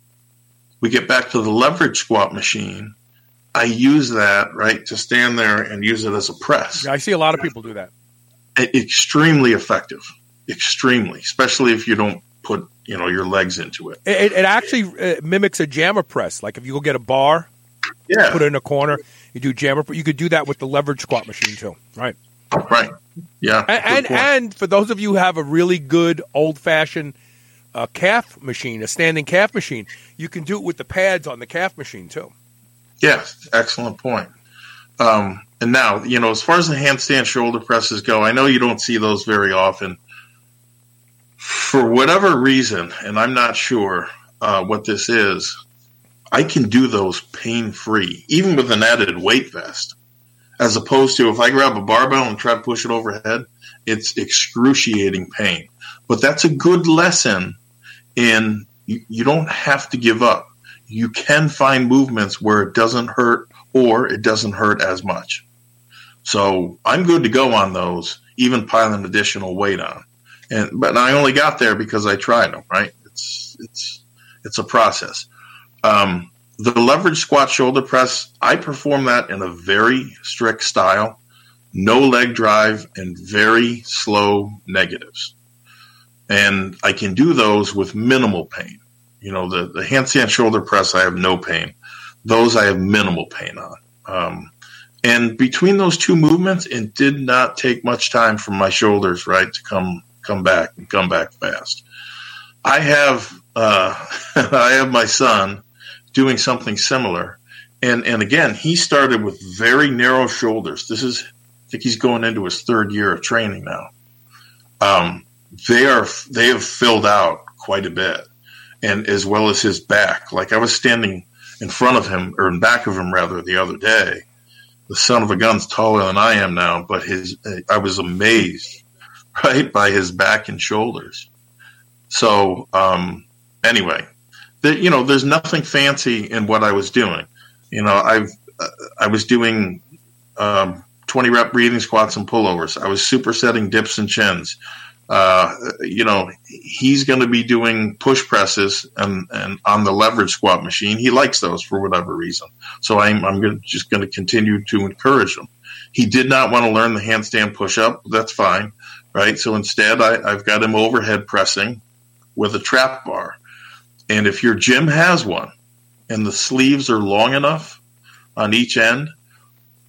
we 0.81 0.89
get 0.89 1.07
back 1.07 1.31
to 1.31 1.41
the 1.41 1.51
leverage 1.51 1.97
squat 1.97 2.33
machine. 2.33 2.93
I 3.55 3.63
use 3.63 4.09
that, 4.11 4.53
right, 4.53 4.85
to 4.85 4.97
stand 4.97 5.39
there 5.39 5.61
and 5.61 5.83
use 5.83 6.05
it 6.05 6.13
as 6.13 6.29
a 6.29 6.33
press. 6.33 6.85
I 6.85 6.97
see 6.97 7.11
a 7.11 7.17
lot 7.17 7.33
of 7.33 7.41
people 7.41 7.61
do 7.61 7.73
that. 7.73 7.89
Extremely 8.57 9.53
effective. 9.53 10.01
Extremely, 10.49 11.19
especially 11.19 11.73
if 11.73 11.87
you 11.87 11.95
don't 11.95 12.21
put 12.43 12.67
you 12.85 12.97
know 12.97 13.07
your 13.07 13.25
legs 13.25 13.59
into 13.59 13.89
it. 13.89 13.99
It, 14.05 14.31
it 14.31 14.45
actually 14.45 14.83
uh, 14.83 15.15
mimics 15.21 15.59
a 15.59 15.67
jammer 15.67 16.03
press. 16.03 16.41
Like 16.41 16.57
if 16.57 16.65
you 16.65 16.73
go 16.73 16.79
get 16.79 16.95
a 16.95 16.99
bar, 16.99 17.49
yeah, 18.07 18.31
put 18.31 18.41
it 18.41 18.45
in 18.45 18.55
a 18.55 18.61
corner, 18.61 18.97
you 19.33 19.41
do 19.41 19.53
jammer. 19.53 19.83
You 19.89 20.03
could 20.03 20.17
do 20.17 20.29
that 20.29 20.47
with 20.47 20.59
the 20.59 20.67
leverage 20.67 21.01
squat 21.01 21.27
machine 21.27 21.55
too, 21.55 21.75
right? 21.95 22.15
Right. 22.71 22.91
Yeah. 23.41 23.65
And 23.67 24.05
and, 24.05 24.11
and, 24.11 24.55
for 24.55 24.67
those 24.67 24.89
of 24.89 24.99
you 24.99 25.09
who 25.09 25.15
have 25.15 25.37
a 25.37 25.43
really 25.43 25.79
good 25.79 26.21
old 26.33 26.57
fashioned 26.57 27.13
uh, 27.77 27.87
calf 27.93 28.41
machine, 28.41 28.81
a 28.81 28.87
standing 28.87 29.23
calf 29.23 29.53
machine, 29.53 29.85
you 30.17 30.27
can 30.27 30.43
do 30.43 30.57
it 30.57 30.63
with 30.63 30.77
the 30.77 30.85
pads 30.85 31.27
on 31.27 31.39
the 31.39 31.45
calf 31.45 31.77
machine 31.77 32.09
too. 32.09 32.31
Yes, 32.99 33.47
excellent 33.53 33.99
point. 33.99 34.29
Um, 34.99 35.43
and 35.61 35.71
now, 35.71 36.03
you 36.03 36.19
know, 36.19 36.31
as 36.31 36.41
far 36.41 36.57
as 36.57 36.67
the 36.67 36.75
handstand 36.75 37.25
shoulder 37.25 37.59
presses 37.59 38.01
go, 38.01 38.23
I 38.23 38.31
know 38.31 38.47
you 38.47 38.57
don't 38.57 38.81
see 38.81 38.97
those 38.97 39.25
very 39.25 39.53
often 39.53 39.97
for 41.37 41.87
whatever 41.87 42.39
reason, 42.39 42.91
and 43.03 43.19
I'm 43.19 43.35
not 43.35 43.55
sure 43.55 44.09
uh, 44.41 44.63
what 44.65 44.85
this 44.85 45.07
is, 45.07 45.55
I 46.31 46.43
can 46.43 46.69
do 46.69 46.87
those 46.87 47.21
pain 47.21 47.71
free, 47.71 48.25
even 48.27 48.55
with 48.55 48.71
an 48.71 48.81
added 48.81 49.21
weight 49.21 49.51
vest. 49.53 49.93
As 50.59 50.75
opposed 50.75 51.17
to 51.17 51.29
if 51.29 51.39
I 51.39 51.51
grab 51.51 51.77
a 51.77 51.81
barbell 51.81 52.23
and 52.23 52.39
try 52.39 52.55
to 52.55 52.61
push 52.61 52.83
it 52.83 52.89
overhead, 52.89 53.45
it's 53.85 54.17
excruciating 54.17 55.29
pain. 55.29 55.69
But 56.07 56.21
that's 56.21 56.43
a 56.43 56.49
good 56.49 56.87
lesson 56.87 57.55
in 58.17 58.65
you, 58.85 58.99
you 59.07 59.23
don't 59.23 59.49
have 59.49 59.89
to 59.91 59.97
give 59.97 60.21
up. 60.21 60.49
You 60.87 61.09
can 61.09 61.47
find 61.47 61.87
movements 61.87 62.41
where 62.41 62.61
it 62.63 62.73
doesn't 62.73 63.07
hurt 63.07 63.49
or 63.71 64.07
it 64.07 64.21
doesn't 64.21 64.53
hurt 64.53 64.81
as 64.81 65.05
much. 65.05 65.45
So 66.23 66.77
I'm 66.83 67.03
good 67.05 67.23
to 67.23 67.29
go 67.29 67.53
on 67.53 67.71
those, 67.71 68.19
even 68.35 68.67
piling 68.67 69.05
additional 69.05 69.55
weight 69.55 69.79
on 69.79 70.03
and 70.49 70.69
but 70.79 70.97
I 70.97 71.13
only 71.13 71.33
got 71.33 71.59
there 71.59 71.75
because 71.75 72.05
I 72.05 72.15
tried 72.15 72.53
them. 72.53 72.63
Right? 72.71 72.91
It's 73.05 73.57
it's 73.59 74.03
it's 74.45 74.57
a 74.57 74.63
process. 74.63 75.25
Um, 75.83 76.31
the 76.57 76.79
leverage 76.79 77.19
squat 77.19 77.49
shoulder 77.49 77.81
press, 77.81 78.29
I 78.41 78.55
perform 78.55 79.05
that 79.05 79.29
in 79.29 79.41
a 79.41 79.49
very 79.49 80.15
strict 80.23 80.63
style, 80.63 81.19
no 81.73 81.99
leg 81.99 82.33
drive, 82.33 82.87
and 82.95 83.17
very 83.17 83.81
slow 83.81 84.51
negatives. 84.67 85.35
And 86.29 86.77
I 86.83 86.93
can 86.93 87.13
do 87.13 87.33
those 87.33 87.73
with 87.75 87.95
minimal 87.95 88.45
pain. 88.45 88.79
You 89.21 89.31
know, 89.31 89.49
the, 89.49 89.67
the 89.67 89.81
handstand 89.81 90.29
shoulder 90.29 90.61
press, 90.61 90.95
I 90.95 91.01
have 91.01 91.15
no 91.15 91.37
pain. 91.37 91.73
Those 92.25 92.55
I 92.55 92.65
have 92.65 92.79
minimal 92.79 93.27
pain 93.27 93.57
on. 93.57 93.75
Um, 94.05 94.51
and 95.03 95.37
between 95.37 95.77
those 95.77 95.97
two 95.97 96.15
movements, 96.15 96.65
it 96.65 96.93
did 96.93 97.19
not 97.19 97.57
take 97.57 97.83
much 97.85 98.11
time 98.11 98.37
for 98.37 98.51
my 98.51 98.69
shoulders, 98.69 99.27
right, 99.27 99.51
to 99.51 99.63
come 99.63 100.03
come 100.21 100.43
back 100.43 100.71
and 100.77 100.89
come 100.89 101.07
back 101.09 101.31
fast. 101.33 101.83
I 102.65 102.79
have 102.79 103.31
uh, 103.55 103.95
I 104.35 104.73
have 104.73 104.91
my 104.91 105.05
son 105.05 105.63
doing 106.13 106.37
something 106.37 106.77
similar, 106.77 107.39
and 107.81 108.05
and 108.05 108.21
again 108.21 108.55
he 108.55 108.75
started 108.75 109.23
with 109.23 109.41
very 109.57 109.89
narrow 109.89 110.27
shoulders. 110.27 110.87
This 110.87 111.03
is 111.03 111.23
I 111.23 111.69
think 111.69 111.83
he's 111.83 111.97
going 111.97 112.23
into 112.23 112.45
his 112.45 112.63
third 112.63 112.91
year 112.91 113.13
of 113.13 113.21
training 113.21 113.63
now. 113.65 113.89
Um, 114.81 115.25
they 115.67 115.85
are 115.85 116.07
they 116.29 116.47
have 116.47 116.63
filled 116.63 117.05
out 117.05 117.45
quite 117.57 117.85
a 117.85 117.91
bit, 117.91 118.21
and 118.83 119.07
as 119.07 119.25
well 119.25 119.49
as 119.49 119.61
his 119.61 119.79
back. 119.79 120.31
Like 120.31 120.53
I 120.53 120.57
was 120.57 120.75
standing 120.75 121.25
in 121.61 121.69
front 121.69 121.97
of 121.97 122.07
him 122.07 122.35
or 122.37 122.47
in 122.47 122.59
back 122.59 122.87
of 122.87 122.95
him 122.95 123.13
rather 123.13 123.41
the 123.41 123.57
other 123.57 123.77
day. 123.77 124.21
The 124.89 124.95
son 124.95 125.23
of 125.23 125.31
a 125.31 125.35
gun's 125.35 125.67
taller 125.67 126.05
than 126.05 126.17
I 126.17 126.35
am 126.35 126.53
now, 126.53 126.83
but 126.87 127.03
his 127.03 127.37
I 127.69 127.77
was 127.77 127.99
amazed 127.99 128.83
right 129.43 129.71
by 129.71 129.91
his 129.91 130.11
back 130.11 130.49
and 130.49 130.61
shoulders. 130.61 131.29
So 132.09 132.67
um, 132.73 133.25
anyway, 133.63 134.05
the, 134.61 134.77
you 134.77 134.89
know, 134.89 135.03
there's 135.03 135.23
nothing 135.25 135.61
fancy 135.63 136.25
in 136.25 136.47
what 136.47 136.63
I 136.63 136.71
was 136.71 136.91
doing. 136.91 137.25
You 137.69 137.83
know, 137.83 137.95
I've 137.95 138.29
uh, 138.59 138.67
I 138.99 139.07
was 139.07 139.25
doing 139.25 139.81
um, 140.37 140.83
20 141.07 141.29
rep 141.29 141.51
breathing 141.51 141.79
squats 141.79 142.15
and 142.15 142.27
pullovers. 142.27 142.81
I 142.81 142.87
was 142.87 143.01
supersetting 143.01 143.69
dips 143.69 143.97
and 143.97 144.07
chins. 144.07 144.57
Uh, 145.09 145.55
you 145.81 146.03
know, 146.03 146.29
he's 146.45 147.05
going 147.05 147.21
to 147.21 147.27
be 147.27 147.43
doing 147.43 147.95
push 147.97 148.27
presses 148.27 148.85
and, 148.97 149.27
and 149.31 149.59
on 149.65 149.85
the 149.85 149.91
leverage 149.91 150.31
squat 150.31 150.63
machine. 150.63 150.97
He 150.97 151.11
likes 151.11 151.39
those 151.39 151.63
for 151.63 151.79
whatever 151.79 152.13
reason. 152.13 152.49
So 152.81 152.99
I'm, 152.99 153.23
I'm 153.23 153.39
gonna, 153.39 153.59
just 153.63 153.89
going 153.89 154.01
to 154.01 154.07
continue 154.07 154.63
to 154.65 154.81
encourage 154.81 155.37
him. 155.37 155.47
He 155.93 156.05
did 156.05 156.27
not 156.27 156.51
want 156.51 156.65
to 156.65 156.71
learn 156.71 156.93
the 156.93 156.99
handstand 156.99 157.53
push 157.53 157.77
up. 157.77 158.03
That's 158.09 158.31
fine 158.31 158.73
right? 159.17 159.39
So 159.39 159.55
instead, 159.55 159.99
I, 159.99 160.21
I've 160.21 160.45
got 160.45 160.61
him 160.61 160.75
overhead 160.75 161.25
pressing 161.25 161.81
with 162.35 162.53
a 162.53 162.59
trap 162.59 163.03
bar. 163.03 163.35
And 164.07 164.27
if 164.27 164.43
your 164.43 164.53
gym 164.53 164.87
has 164.87 165.25
one 165.25 165.51
and 166.07 166.23
the 166.23 166.31
sleeves 166.31 166.91
are 166.91 166.99
long 166.99 167.33
enough 167.33 167.81
on 168.37 168.53
each 168.53 168.77
end, 168.77 169.09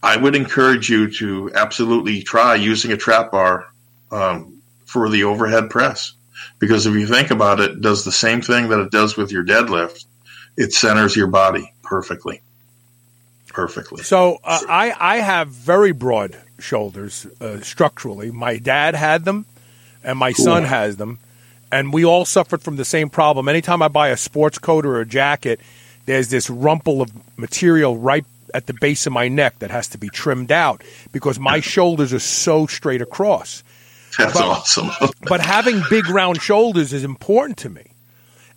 I 0.03 0.16
would 0.16 0.35
encourage 0.35 0.89
you 0.89 1.11
to 1.16 1.51
absolutely 1.55 2.23
try 2.23 2.55
using 2.55 2.91
a 2.91 2.97
trap 2.97 3.31
bar 3.31 3.66
um, 4.11 4.58
for 4.89 5.09
the 5.11 5.24
overhead 5.24 5.68
press. 5.68 6.14
Because 6.59 6.86
if 6.86 6.95
you 6.95 7.07
think 7.07 7.30
about 7.30 7.61
it, 7.61 7.72
it 7.72 7.80
does 7.80 8.05
the 8.05 8.12
same 8.12 8.41
thing 8.41 8.70
that 8.70 8.80
it 8.80 8.91
does 8.91 9.16
with 9.16 9.30
your 9.30 9.45
deadlift. 9.45 10.07
It 10.57 10.72
centers 10.72 11.14
your 11.14 11.26
body 11.26 11.72
perfectly. 11.82 12.41
Perfectly. 13.49 14.03
So 14.03 14.39
uh, 14.43 14.61
I, 14.68 14.95
I 14.99 15.16
have 15.18 15.49
very 15.49 15.93
broad 15.93 16.36
shoulders 16.59 17.26
uh, 17.41 17.61
structurally. 17.61 18.30
My 18.30 18.57
dad 18.57 18.95
had 18.95 19.24
them, 19.24 19.47
and 20.03 20.18
my 20.18 20.32
cool. 20.32 20.45
son 20.45 20.64
has 20.64 20.97
them, 20.97 21.18
and 21.70 21.93
we 21.93 22.05
all 22.05 22.24
suffered 22.24 22.62
from 22.62 22.76
the 22.76 22.84
same 22.84 23.11
problem. 23.11 23.49
Anytime 23.49 23.82
I 23.82 23.89
buy 23.89 24.09
a 24.09 24.16
sports 24.16 24.59
coat 24.59 24.86
or 24.86 25.01
a 25.01 25.07
jacket, 25.07 25.61
there's 26.07 26.30
this 26.30 26.49
rumple 26.49 27.03
of 27.03 27.12
material 27.36 27.99
right 27.99 28.24
at 28.55 28.66
the 28.66 28.74
base 28.74 29.07
of 29.07 29.12
my 29.12 29.28
neck 29.28 29.59
that 29.59 29.70
has 29.70 29.89
to 29.89 29.99
be 29.99 30.09
trimmed 30.09 30.51
out 30.51 30.82
because 31.12 31.39
my 31.39 31.61
shoulders 31.61 32.14
are 32.14 32.18
so 32.18 32.66
straight 32.66 33.03
across. 33.03 33.62
That's 34.17 34.33
but, 34.33 34.43
awesome. 34.43 34.91
but 35.29 35.41
having 35.41 35.83
big 35.91 36.09
round 36.09 36.41
shoulders 36.41 36.93
is 36.93 37.05
important 37.05 37.59
to 37.59 37.71
me. 37.71 37.93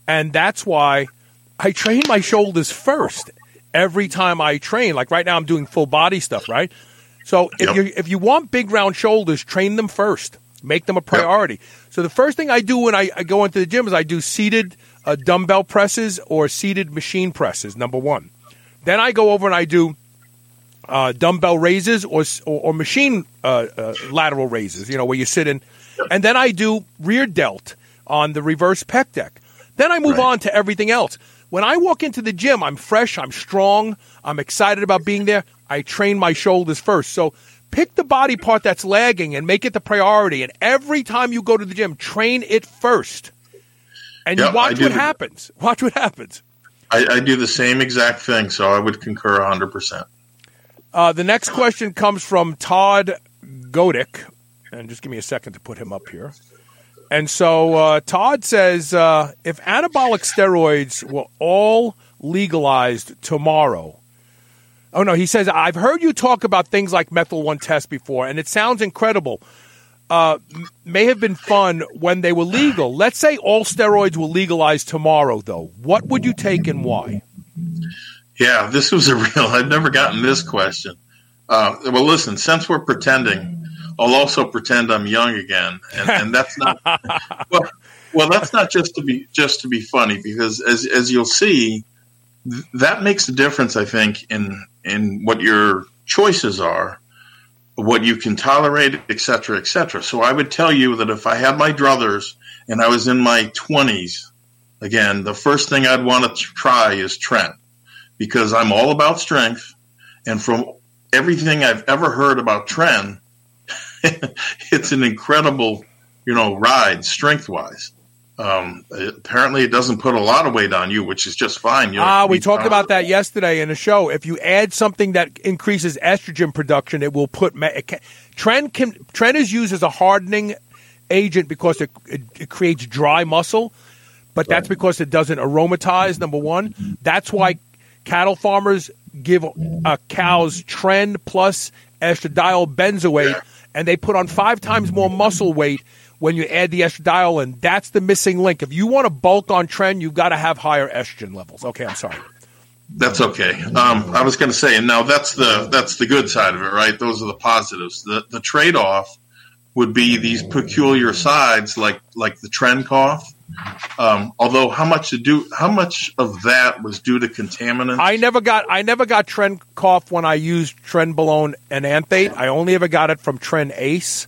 And 0.07 0.33
that's 0.33 0.65
why 0.65 1.07
I 1.59 1.71
train 1.71 2.01
my 2.07 2.21
shoulders 2.21 2.71
first 2.71 3.29
every 3.73 4.07
time 4.07 4.41
I 4.41 4.57
train. 4.57 4.95
Like 4.95 5.11
right 5.11 5.25
now 5.25 5.37
I'm 5.37 5.45
doing 5.45 5.65
full 5.65 5.85
body 5.85 6.19
stuff, 6.19 6.49
right? 6.49 6.71
So 7.23 7.49
if 7.59 7.67
yep. 7.67 7.75
you 7.75 7.93
if 7.95 8.07
you 8.07 8.17
want 8.17 8.51
big 8.51 8.71
round 8.71 8.95
shoulders, 8.95 9.43
train 9.43 9.75
them 9.75 9.87
first. 9.87 10.37
Make 10.63 10.85
them 10.85 10.97
a 10.97 11.01
priority. 11.01 11.55
Yep. 11.55 11.63
So 11.89 12.03
the 12.03 12.09
first 12.09 12.37
thing 12.37 12.49
I 12.49 12.61
do 12.61 12.77
when 12.77 12.95
I, 12.95 13.09
I, 13.15 13.23
go 13.23 13.45
into 13.45 13.59
the 13.59 13.65
gym 13.65 13.87
is 13.87 13.93
I 13.93 14.03
do 14.03 14.21
seated 14.21 14.75
uh, 15.05 15.15
dumbbell 15.15 15.63
presses 15.63 16.19
or 16.27 16.47
seated 16.47 16.91
machine 16.91 17.31
presses. 17.31 17.75
Number 17.75 17.97
one. 17.97 18.29
Then 18.83 18.99
I 18.99 19.11
go 19.11 19.31
over 19.31 19.45
and 19.47 19.55
I 19.55 19.65
do 19.65 19.95
uh, 20.87 21.11
dumbbell 21.11 21.57
raises 21.57 22.05
or 22.05 22.23
or, 22.45 22.61
or 22.61 22.73
machine 22.73 23.25
uh, 23.43 23.67
uh 23.77 23.93
lateral 24.11 24.47
raises. 24.47 24.89
You 24.89 24.97
know 24.97 25.05
where 25.05 25.17
you 25.17 25.25
sit 25.25 25.47
in, 25.47 25.61
and 26.09 26.23
then 26.23 26.37
I 26.37 26.51
do 26.51 26.85
rear 26.99 27.25
delt 27.25 27.75
on 28.07 28.33
the 28.33 28.41
reverse 28.41 28.83
pec 28.83 29.11
deck. 29.13 29.41
Then 29.77 29.91
I 29.91 29.99
move 29.99 30.17
right. 30.17 30.33
on 30.33 30.39
to 30.39 30.53
everything 30.53 30.91
else. 30.91 31.17
When 31.49 31.63
I 31.63 31.77
walk 31.77 32.03
into 32.03 32.21
the 32.21 32.31
gym, 32.31 32.63
I'm 32.63 32.75
fresh, 32.77 33.17
I'm 33.17 33.31
strong, 33.31 33.97
I'm 34.23 34.39
excited 34.39 34.83
about 34.83 35.03
being 35.03 35.25
there. 35.25 35.43
I 35.69 35.81
train 35.81 36.17
my 36.17 36.33
shoulders 36.33 36.79
first. 36.79 37.13
So 37.13 37.33
pick 37.71 37.95
the 37.95 38.03
body 38.03 38.37
part 38.37 38.63
that's 38.63 38.85
lagging 38.85 39.35
and 39.35 39.47
make 39.47 39.65
it 39.65 39.73
the 39.73 39.81
priority. 39.81 40.43
And 40.43 40.51
every 40.61 41.03
time 41.03 41.33
you 41.33 41.41
go 41.41 41.57
to 41.57 41.65
the 41.65 41.73
gym, 41.73 41.95
train 41.95 42.43
it 42.47 42.65
first. 42.65 43.31
And 44.25 44.39
yep, 44.39 44.49
you 44.49 44.55
watch 44.55 44.79
what 44.79 44.91
happens. 44.91 45.51
Watch 45.59 45.81
what 45.81 45.93
happens. 45.93 46.41
I, 46.91 47.05
I, 47.09 47.19
do 47.21 47.35
the 47.37 47.47
same 47.47 47.79
exact 47.79 48.19
thing, 48.19 48.49
so 48.49 48.69
I 48.71 48.79
would 48.79 48.99
concur 48.99 49.39
100%. 49.39 50.03
Uh, 50.93 51.13
the 51.13 51.23
next 51.23 51.49
question 51.49 51.93
comes 51.93 52.23
from 52.23 52.55
Todd 52.55 53.15
Godick. 53.43 54.29
And 54.71 54.89
just 54.89 55.01
give 55.01 55.11
me 55.11 55.17
a 55.17 55.21
second 55.21 55.53
to 55.53 55.59
put 55.59 55.77
him 55.77 55.91
up 55.93 56.07
here. 56.09 56.33
And 57.09 57.29
so 57.29 57.73
uh, 57.73 57.99
Todd 58.01 58.43
says 58.43 58.93
uh, 58.93 59.33
if 59.43 59.59
anabolic 59.61 60.23
steroids 60.23 61.03
were 61.03 61.25
all 61.39 61.95
legalized 62.19 63.21
tomorrow, 63.21 64.01
Oh 64.93 65.03
no, 65.03 65.13
he 65.13 65.25
says 65.25 65.47
I've 65.47 65.75
heard 65.75 66.01
you 66.01 66.13
talk 66.13 66.43
about 66.43 66.67
things 66.67 66.91
like 66.91 67.11
methyl 67.11 67.43
one 67.43 67.59
test 67.59 67.89
before, 67.89 68.27
and 68.27 68.37
it 68.37 68.47
sounds 68.47 68.81
incredible. 68.81 69.41
Uh, 70.09 70.39
may 70.83 71.05
have 71.05 71.21
been 71.21 71.35
fun 71.35 71.83
when 71.93 72.19
they 72.19 72.33
were 72.33 72.43
legal. 72.43 72.93
Let's 72.93 73.17
say 73.17 73.37
all 73.37 73.63
steroids 73.63 74.17
were 74.17 74.25
legalized 74.25 74.89
tomorrow, 74.89 75.39
though. 75.39 75.71
What 75.81 76.05
would 76.07 76.25
you 76.25 76.33
take 76.33 76.67
and 76.67 76.83
why? 76.83 77.21
Yeah, 78.41 78.69
this 78.71 78.91
was 78.91 79.07
a 79.07 79.15
real. 79.17 79.47
I've 79.47 79.67
never 79.67 79.91
gotten 79.91 80.23
this 80.23 80.41
question. 80.43 80.95
Uh, 81.47 81.75
well, 81.85 82.05
listen, 82.05 82.37
since 82.37 82.67
we're 82.67 82.79
pretending, 82.85 83.65
I'll 83.99 84.15
also 84.15 84.45
pretend 84.45 84.91
I'm 84.91 85.05
young 85.05 85.35
again, 85.35 85.79
and, 85.95 86.09
and 86.09 86.35
that's 86.35 86.57
not 86.57 86.79
well. 87.51 87.69
Well, 88.13 88.29
that's 88.29 88.51
not 88.53 88.71
just 88.71 88.95
to 88.95 89.03
be 89.03 89.27
just 89.31 89.61
to 89.61 89.69
be 89.69 89.81
funny, 89.81 90.21
because 90.23 90.59
as 90.61 90.87
as 90.87 91.11
you'll 91.11 91.25
see, 91.25 91.85
th- 92.49 92.65
that 92.75 93.03
makes 93.03 93.29
a 93.29 93.33
difference. 93.33 93.77
I 93.77 93.85
think 93.85 94.25
in 94.31 94.65
in 94.85 95.23
what 95.25 95.41
your 95.41 95.85
choices 96.07 96.59
are, 96.59 96.99
what 97.75 98.03
you 98.03 98.17
can 98.17 98.35
tolerate, 98.37 98.99
et 99.09 99.21
cetera, 99.21 99.59
et 99.59 99.67
cetera. 99.67 100.03
So 100.03 100.23
I 100.23 100.33
would 100.33 100.51
tell 100.51 100.71
you 100.73 100.97
that 100.97 101.11
if 101.11 101.27
I 101.27 101.35
had 101.35 101.57
my 101.59 101.73
druthers 101.73 102.35
and 102.67 102.81
I 102.81 102.89
was 102.89 103.07
in 103.07 103.19
my 103.19 103.51
twenties, 103.55 104.31
again, 104.81 105.23
the 105.23 105.35
first 105.35 105.69
thing 105.69 105.85
I'd 105.85 106.05
want 106.05 106.25
to 106.25 106.43
try 106.43 106.93
is 106.93 107.19
Tren 107.19 107.53
because 108.21 108.53
I'm 108.53 108.71
all 108.71 108.91
about 108.91 109.19
strength. 109.19 109.73
And 110.27 110.39
from 110.39 110.63
everything 111.11 111.63
I've 111.63 111.83
ever 111.87 112.11
heard 112.11 112.37
about 112.37 112.67
Tren, 112.67 113.19
it's 114.03 114.91
an 114.91 115.01
incredible, 115.01 115.83
you 116.27 116.35
know, 116.35 116.55
ride 116.55 117.03
strength 117.03 117.49
wise. 117.49 117.91
Um, 118.37 118.85
apparently, 118.91 119.63
it 119.63 119.71
doesn't 119.71 119.97
put 119.97 120.13
a 120.13 120.19
lot 120.19 120.45
of 120.45 120.53
weight 120.53 120.71
on 120.71 120.91
you, 120.91 121.03
which 121.03 121.25
is 121.25 121.35
just 121.35 121.57
fine. 121.57 121.93
You 121.93 121.99
know, 121.99 122.05
Ah, 122.05 122.27
we 122.27 122.39
talked 122.39 122.67
about 122.67 122.89
that 122.89 123.07
yesterday 123.07 123.59
in 123.59 123.69
the 123.69 123.75
show. 123.75 124.09
If 124.11 124.23
you 124.27 124.37
add 124.37 124.71
something 124.71 125.13
that 125.13 125.39
increases 125.39 125.97
estrogen 126.03 126.53
production, 126.53 127.01
it 127.01 127.13
will 127.13 127.27
put 127.27 127.55
ma- 127.55 127.73
it 127.75 127.87
can, 127.87 128.01
Tren 128.35 128.71
can 128.71 128.93
Tren 129.13 129.33
is 129.33 129.51
used 129.51 129.73
as 129.73 129.81
a 129.81 129.89
hardening 129.89 130.53
agent 131.09 131.49
because 131.49 131.81
it, 131.81 131.89
it, 132.05 132.21
it 132.39 132.49
creates 132.49 132.85
dry 132.85 133.23
muscle, 133.23 133.73
but 134.35 134.47
that's 134.47 134.67
because 134.67 135.01
it 135.01 135.09
doesn't 135.09 135.39
aromatize. 135.39 136.19
Number 136.19 136.37
one, 136.37 136.75
that's 137.01 137.33
why 137.33 137.57
cattle 138.03 138.35
farmers 138.35 138.91
give 139.21 139.43
uh, 139.43 139.97
cows 140.07 140.63
Tren 140.63 141.17
plus 141.25 141.71
estradiol 142.01 142.73
benzoate, 142.73 143.41
and 143.73 143.87
they 143.87 143.97
put 143.97 144.15
on 144.15 144.27
five 144.27 144.61
times 144.61 144.91
more 144.91 145.09
muscle 145.09 145.53
weight 145.53 145.81
when 146.19 146.35
you 146.35 146.43
add 146.43 146.71
the 146.71 146.81
estradiol 146.81 147.43
in. 147.43 147.57
That's 147.59 147.89
the 147.89 148.01
missing 148.01 148.39
link. 148.39 148.63
If 148.63 148.71
you 148.71 148.87
want 148.87 149.05
to 149.05 149.09
bulk 149.09 149.51
on 149.51 149.67
Tren, 149.67 150.01
you've 150.01 150.13
got 150.13 150.29
to 150.29 150.37
have 150.37 150.57
higher 150.57 150.87
estrogen 150.87 151.33
levels. 151.33 151.65
Okay, 151.65 151.85
I'm 151.85 151.95
sorry. 151.95 152.17
That's 152.95 153.21
okay. 153.21 153.53
Um, 153.63 154.13
I 154.13 154.21
was 154.23 154.35
going 154.35 154.51
to 154.51 154.57
say, 154.57 154.75
and 154.75 154.85
now 154.85 155.03
that's 155.03 155.35
the 155.35 155.67
that's 155.71 155.95
the 155.95 156.05
good 156.05 156.29
side 156.29 156.55
of 156.55 156.61
it, 156.61 156.73
right? 156.73 156.97
Those 156.97 157.23
are 157.23 157.27
the 157.27 157.35
positives. 157.35 158.03
The 158.03 158.25
the 158.29 158.41
trade 158.41 158.75
off 158.75 159.17
would 159.75 159.93
be 159.93 160.17
these 160.17 160.43
peculiar 160.43 161.13
sides, 161.13 161.77
like 161.77 162.01
like 162.15 162.39
the 162.41 162.49
Tren 162.49 162.85
cough. 162.85 163.33
Um, 163.99 164.31
although, 164.39 164.69
how 164.69 164.85
much 164.85 165.09
to 165.11 165.17
do? 165.17 165.45
How 165.57 165.69
much 165.69 166.13
of 166.17 166.41
that 166.43 166.81
was 166.83 166.99
due 166.99 167.19
to 167.19 167.27
contaminants? 167.27 167.99
I 167.99 168.15
never 168.15 168.41
got 168.41 168.65
I 168.69 168.81
never 168.81 169.05
got 169.05 169.27
Tren 169.27 169.59
cough 169.75 170.11
when 170.11 170.25
I 170.25 170.35
used 170.35 170.77
Trenbolone 170.83 171.53
Enanthate. 171.69 172.35
I 172.35 172.47
only 172.47 172.75
ever 172.75 172.87
got 172.87 173.09
it 173.09 173.19
from 173.19 173.37
Tren 173.37 173.71
Ace. 173.75 174.27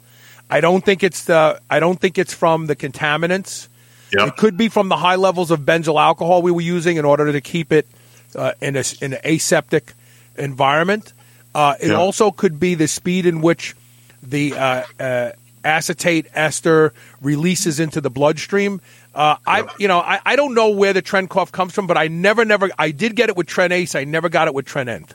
I 0.50 0.62
don't 0.62 0.84
think 0.86 1.04
it's 1.04 1.26
the 1.26 1.60
I 1.70 1.80
don't 1.80 2.00
think 2.00 2.18
it's 2.18 2.34
from 2.34 2.68
the 2.68 2.76
contaminants. 2.76 3.68
yeah. 4.12 4.28
It 4.28 4.36
could 4.38 4.58
be 4.58 4.70
from 4.70 4.90
the 4.90 4.98
high 4.98 5.16
levels 5.16 5.50
of 5.52 5.62
benzyl 5.62 6.00
alcohol 6.00 6.42
we 6.42 6.52
were 6.52 6.62
using 6.62 6.98
in 6.98 7.06
order 7.06 7.32
to 7.32 7.42
keep 7.42 7.72
it 7.72 7.88
uh, 8.36 8.52
in 8.62 8.76
a 8.76 8.84
in 9.02 9.14
an 9.14 9.20
aseptic 9.24 9.94
environment. 10.38 11.14
Uh, 11.56 11.76
it 11.80 11.90
Yeah. 11.90 11.96
also 11.98 12.32
could 12.32 12.60
be 12.60 12.76
the 12.76 12.88
speed 12.88 13.26
in 13.26 13.42
which 13.42 13.76
the 14.22 14.54
uh, 14.54 14.84
uh, 15.00 15.32
acetate 15.64 16.28
ester 16.34 16.94
releases 17.22 17.80
into 17.80 18.02
the 18.02 18.10
bloodstream. 18.10 18.82
Uh, 19.14 19.38
I, 19.46 19.68
you 19.78 19.88
know, 19.88 20.00
I, 20.00 20.20
I 20.26 20.36
don't 20.36 20.56
know 20.56 20.70
where 20.70 20.94
the 20.94 21.02
Tren 21.02 21.30
cough 21.30 21.52
comes 21.52 21.74
from, 21.74 21.86
but 21.86 21.98
I 21.98 22.08
never, 22.08 22.46
never, 22.46 22.70
I 22.80 22.92
did 22.92 23.16
get 23.16 23.30
it 23.30 23.38
with 23.38 23.48
Tren 23.48 23.72
Ace. 23.72 23.94
I 23.94 24.06
never 24.06 24.28
got 24.28 24.48
it 24.48 24.54
with 24.54 24.66
Tren 24.66 24.88
End. 24.88 25.14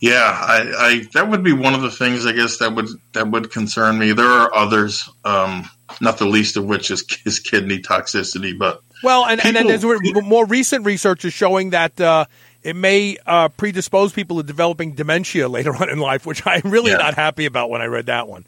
Yeah, 0.00 0.16
I, 0.18 0.72
I 0.78 1.06
that 1.14 1.28
would 1.28 1.42
be 1.42 1.52
one 1.52 1.74
of 1.74 1.80
the 1.82 1.90
things 1.90 2.26
I 2.26 2.32
guess 2.32 2.58
that 2.58 2.74
would 2.74 2.88
that 3.12 3.28
would 3.30 3.50
concern 3.52 3.98
me. 3.98 4.12
There 4.12 4.26
are 4.26 4.52
others, 4.54 5.08
um, 5.24 5.70
not 6.00 6.18
the 6.18 6.26
least 6.26 6.56
of 6.56 6.64
which 6.64 6.90
is, 6.90 7.04
is 7.24 7.38
kidney 7.38 7.80
toxicity. 7.80 8.56
But 8.58 8.82
Well, 9.02 9.24
and, 9.24 9.44
and 9.44 9.54
then 9.54 9.68
there's 9.68 9.84
more 10.24 10.44
recent 10.44 10.84
research 10.84 11.24
is 11.24 11.32
showing 11.32 11.70
that 11.70 12.00
uh, 12.00 12.26
it 12.66 12.74
may 12.74 13.16
uh, 13.26 13.48
predispose 13.50 14.12
people 14.12 14.38
to 14.38 14.42
developing 14.42 14.92
dementia 14.92 15.48
later 15.56 15.74
on 15.76 15.88
in 15.88 15.98
life, 16.00 16.26
which 16.26 16.42
I'm 16.44 16.62
really 16.64 16.90
Yeah. 16.90 16.96
not 16.98 17.14
happy 17.14 17.46
about 17.46 17.70
when 17.70 17.80
I 17.80 17.84
read 17.86 18.06
that 18.06 18.26
one. 18.28 18.44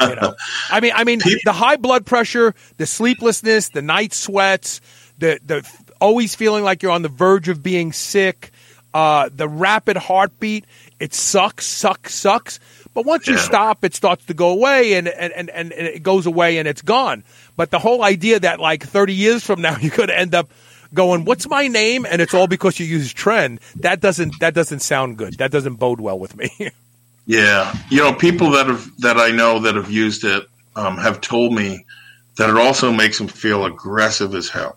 You 0.00 0.14
know, 0.16 0.34
I 0.70 0.80
mean, 0.80 0.92
I 0.94 1.04
mean, 1.04 1.20
the 1.44 1.52
high 1.52 1.76
blood 1.76 2.04
pressure, 2.04 2.54
the 2.76 2.86
sleeplessness, 2.86 3.70
the 3.70 3.80
night 3.82 4.12
sweats, 4.12 4.80
the 5.18 5.40
the 5.44 5.68
always 6.00 6.34
feeling 6.34 6.62
like 6.62 6.82
you're 6.82 6.92
on 6.92 7.02
the 7.02 7.08
verge 7.08 7.48
of 7.48 7.62
being 7.62 7.92
sick, 7.92 8.50
uh, 8.92 9.30
the 9.34 9.48
rapid 9.48 9.96
heartbeat. 9.96 10.66
It 11.00 11.14
sucks, 11.14 11.66
sucks, 11.66 12.14
sucks. 12.14 12.60
But 12.92 13.06
once 13.06 13.26
you 13.26 13.38
stop, 13.38 13.82
it 13.84 13.94
starts 13.94 14.24
to 14.26 14.34
go 14.34 14.50
away, 14.50 14.94
and, 14.94 15.08
and, 15.08 15.32
and, 15.32 15.50
and 15.50 15.72
it 15.72 16.02
goes 16.04 16.26
away, 16.26 16.58
and 16.58 16.68
it's 16.68 16.82
gone. 16.82 17.24
But 17.56 17.70
the 17.72 17.80
whole 17.80 18.04
idea 18.04 18.38
that 18.40 18.60
like 18.60 18.84
30 18.84 19.14
years 19.14 19.44
from 19.44 19.62
now 19.62 19.78
you 19.80 19.90
could 19.90 20.10
end 20.10 20.34
up 20.34 20.48
going, 20.94 21.24
"What's 21.24 21.48
my 21.48 21.68
name?" 21.68 22.06
and 22.08 22.22
it's 22.22 22.32
all 22.34 22.46
because 22.46 22.78
you 22.80 22.86
use 22.86 23.12
Tren. 23.12 23.60
That 23.76 24.00
doesn't 24.00 24.38
that 24.40 24.54
doesn't 24.54 24.80
sound 24.80 25.18
good. 25.18 25.34
That 25.38 25.50
doesn't 25.50 25.74
bode 25.76 26.00
well 26.00 26.18
with 26.18 26.36
me. 26.36 26.50
Yeah, 27.26 27.74
you 27.88 28.02
know, 28.02 28.12
people 28.12 28.50
that 28.50 28.66
have 28.66 28.86
that 28.98 29.16
I 29.16 29.30
know 29.30 29.60
that 29.60 29.76
have 29.76 29.90
used 29.90 30.24
it 30.24 30.46
um, 30.76 30.98
have 30.98 31.22
told 31.22 31.54
me 31.54 31.86
that 32.36 32.50
it 32.50 32.56
also 32.56 32.92
makes 32.92 33.16
them 33.16 33.28
feel 33.28 33.64
aggressive 33.64 34.34
as 34.34 34.50
hell. 34.50 34.76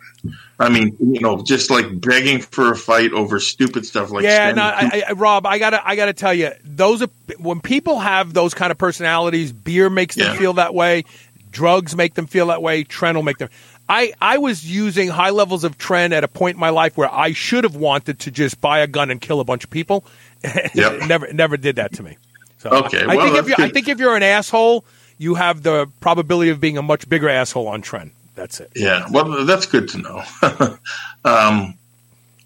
I 0.57 0.70
mean, 0.70 0.95
you 0.99 1.20
know, 1.20 1.43
just 1.43 1.70
like 1.70 1.99
begging 1.99 2.39
for 2.39 2.72
a 2.72 2.76
fight 2.78 3.11
over 3.11 3.41
stupid 3.41 3.86
stuff 3.86 4.11
like 4.11 4.24
yeah, 4.24 4.51
no, 4.53 4.61
I, 4.63 5.03
I, 5.09 5.11
Rob, 5.11 5.45
I 5.45 5.59
gotta, 5.59 5.86
I 5.86 5.97
gotta 5.97 6.13
tell 6.13 6.34
you, 6.34 6.51
those 6.63 7.01
are 7.01 7.09
when 7.38 7.59
people 7.59 7.99
have 7.99 8.34
those 8.34 8.53
kind 8.53 8.72
of 8.72 8.78
personalities. 8.78 9.51
Beer 9.51 9.89
makes 9.89 10.15
them 10.15 10.28
Yeah. 10.34 10.39
feel 10.39 10.53
that 10.53 10.74
way. 10.74 11.03
Drugs 11.51 11.97
make 11.97 12.13
them 12.13 12.28
feel 12.28 12.47
that 12.47 12.61
way. 12.61 12.86
Tren 12.86 13.15
will 13.15 13.24
make 13.24 13.39
them. 13.39 13.49
I, 13.89 14.13
I 14.21 14.38
was 14.38 14.69
using 14.69 15.07
high 15.07 15.29
levels 15.29 15.63
of 15.63 15.77
Tren 15.77 16.11
at 16.11 16.23
a 16.23 16.27
point 16.27 16.55
in 16.55 16.59
my 16.59 16.69
life 16.69 16.97
where 16.97 17.11
I 17.11 17.31
should 17.31 17.63
have 17.63 17.75
wanted 17.75 18.19
to 18.19 18.31
just 18.31 18.59
buy 18.59 18.79
a 18.79 18.88
gun 18.88 19.09
and 19.11 19.21
kill 19.21 19.39
a 19.39 19.43
bunch 19.43 19.63
of 19.63 19.69
people. 19.69 20.03
Yep. 20.75 21.07
never, 21.07 21.33
never 21.33 21.57
did 21.57 21.77
that 21.77 21.93
to 21.93 22.03
me. 22.03 22.15
So 22.59 22.69
Okay, 22.69 23.03
I 23.03 23.15
well, 23.15 23.33
think 23.33 23.38
if 23.38 23.49
you, 23.49 23.65
I 23.65 23.69
think 23.69 23.88
if 23.88 23.99
you're 23.99 24.15
an 24.15 24.21
asshole, 24.23 24.85
you 25.17 25.33
have 25.35 25.63
the 25.63 25.88
probability 25.99 26.51
of 26.51 26.59
being 26.59 26.77
a 26.77 26.83
much 26.83 27.09
bigger 27.09 27.27
asshole 27.27 27.67
on 27.67 27.81
Tren. 27.81 28.11
That's 28.35 28.59
it. 28.59 28.71
Yeah, 28.75 29.07
well, 29.09 29.45
that's 29.45 29.65
good 29.65 29.89
to 29.89 29.97
know. 29.97 30.23
um, 31.25 31.73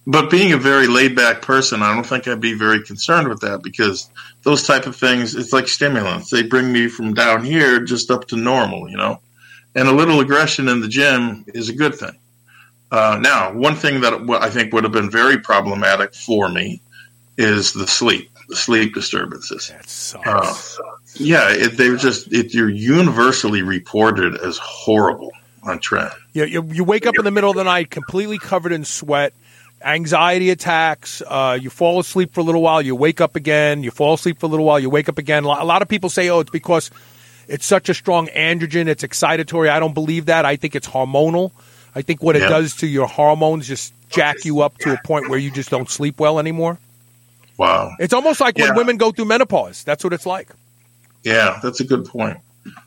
but 0.08 0.30
being 0.32 0.54
a 0.54 0.58
very 0.58 0.88
laid 0.88 1.16
back 1.16 1.42
person, 1.42 1.82
I 1.84 1.94
don't 1.94 2.06
think 2.06 2.28
I'd 2.28 2.40
be 2.40 2.54
very 2.54 2.82
concerned 2.82 3.28
with 3.28 3.42
that 3.42 3.62
because 3.62 4.10
those 4.44 4.66
type 4.66 4.86
of 4.88 4.96
things, 4.96 5.36
it's 5.36 5.52
like 5.54 5.68
stimulants. 5.68 6.30
They 6.30 6.44
bring 6.44 6.72
me 6.72 6.88
from 6.88 7.14
down 7.14 7.44
here 7.44 7.82
just 7.82 8.10
up 8.10 8.28
to 8.30 8.38
normal, 8.38 8.90
you 8.90 8.98
know. 8.98 9.20
And 9.76 9.88
a 9.88 9.92
little 9.92 10.20
aggression 10.20 10.68
in 10.68 10.82
the 10.82 10.88
gym 10.88 11.46
is 11.48 11.70
a 11.70 11.74
good 11.74 11.96
thing. 11.96 12.18
Uh, 12.92 13.18
now, 13.22 13.54
one 13.54 13.76
thing 13.76 14.02
that 14.02 14.14
I 14.42 14.50
think 14.50 14.74
would 14.74 14.84
have 14.84 14.92
been 14.92 15.10
very 15.10 15.40
problematic 15.40 16.14
for 16.14 16.50
me 16.50 16.82
is 17.38 17.72
the 17.72 17.88
sleep, 17.88 18.30
the 18.50 18.56
sleep 18.56 18.94
disturbances. 18.94 19.70
That 19.70 19.88
sucks. 19.90 20.78
Uh, 20.78 20.84
yeah, 21.16 21.50
it, 21.50 21.78
they 21.78 21.90
were 21.90 21.98
just 21.98 22.32
it, 22.34 22.54
you're 22.54 22.70
universally 22.70 23.62
reported 23.62 24.36
as 24.36 24.58
horrible 24.58 25.32
on 25.64 25.80
Tren. 25.80 26.14
You, 26.34 26.46
you, 26.46 26.64
you 26.72 26.84
wake 26.84 27.06
up 27.06 27.18
in 27.18 27.24
the 27.24 27.32
middle 27.32 27.50
of 27.50 27.56
the 27.56 27.64
night 27.64 27.90
completely 27.90 28.38
covered 28.38 28.74
in 28.74 28.84
sweat, 28.84 29.34
anxiety 29.82 30.50
attacks. 30.50 31.22
Uh, 31.26 31.58
you 31.60 31.70
fall 31.70 32.00
asleep 32.00 32.34
for 32.34 32.42
a 32.42 32.44
little 32.44 32.62
while, 32.62 32.82
you 32.82 32.96
wake 32.96 33.22
up 33.22 33.38
again. 33.38 33.84
You 33.84 33.92
fall 33.92 34.16
asleep 34.16 34.40
for 34.40 34.48
a 34.48 34.50
little 34.50 34.66
while, 34.66 34.80
you 34.80 34.90
wake 34.90 35.08
up 35.08 35.18
again. 35.18 35.46
A 35.46 35.64
lot 35.64 35.82
of 35.82 35.88
people 35.88 36.10
say, 36.10 36.30
"Oh, 36.30 36.42
it's 36.42 36.52
because 36.52 36.92
it's 37.52 37.66
such 37.66 37.90
a 37.90 37.94
strong 37.94 38.28
androgen, 38.30 38.88
it's 38.88 39.04
excitatory." 39.04 39.70
I 39.70 39.80
don't 39.80 39.94
believe 39.94 40.26
that. 40.26 40.46
I 40.46 40.56
think 40.56 40.76
it's 40.76 40.88
hormonal. 40.88 41.52
I 41.94 42.02
think 42.02 42.24
what 42.24 42.36
it 42.36 42.44
Yeah. 42.44 42.50
does 42.50 42.76
to 42.78 42.88
your 42.88 43.08
hormones 43.08 43.68
just 43.68 43.94
jack 44.10 44.44
you 44.46 44.62
up 44.62 44.78
to 44.80 44.94
a 44.94 44.98
point 45.04 45.30
where 45.30 45.40
you 45.40 45.52
just 45.52 45.70
don't 45.70 45.90
sleep 45.90 46.20
well 46.20 46.40
anymore. 46.40 46.80
Wow. 47.58 47.92
It's 48.00 48.14
almost 48.14 48.40
like 48.42 48.58
when 48.58 48.76
women 48.76 48.98
go 48.98 49.12
through 49.12 49.26
menopause. 49.26 49.84
That's 49.84 50.04
what 50.04 50.14
it's 50.14 50.26
like. 50.26 50.50
Yeah, 51.24 51.60
that's 51.62 51.80
a 51.80 51.84
good 51.84 52.06
point. 52.06 52.38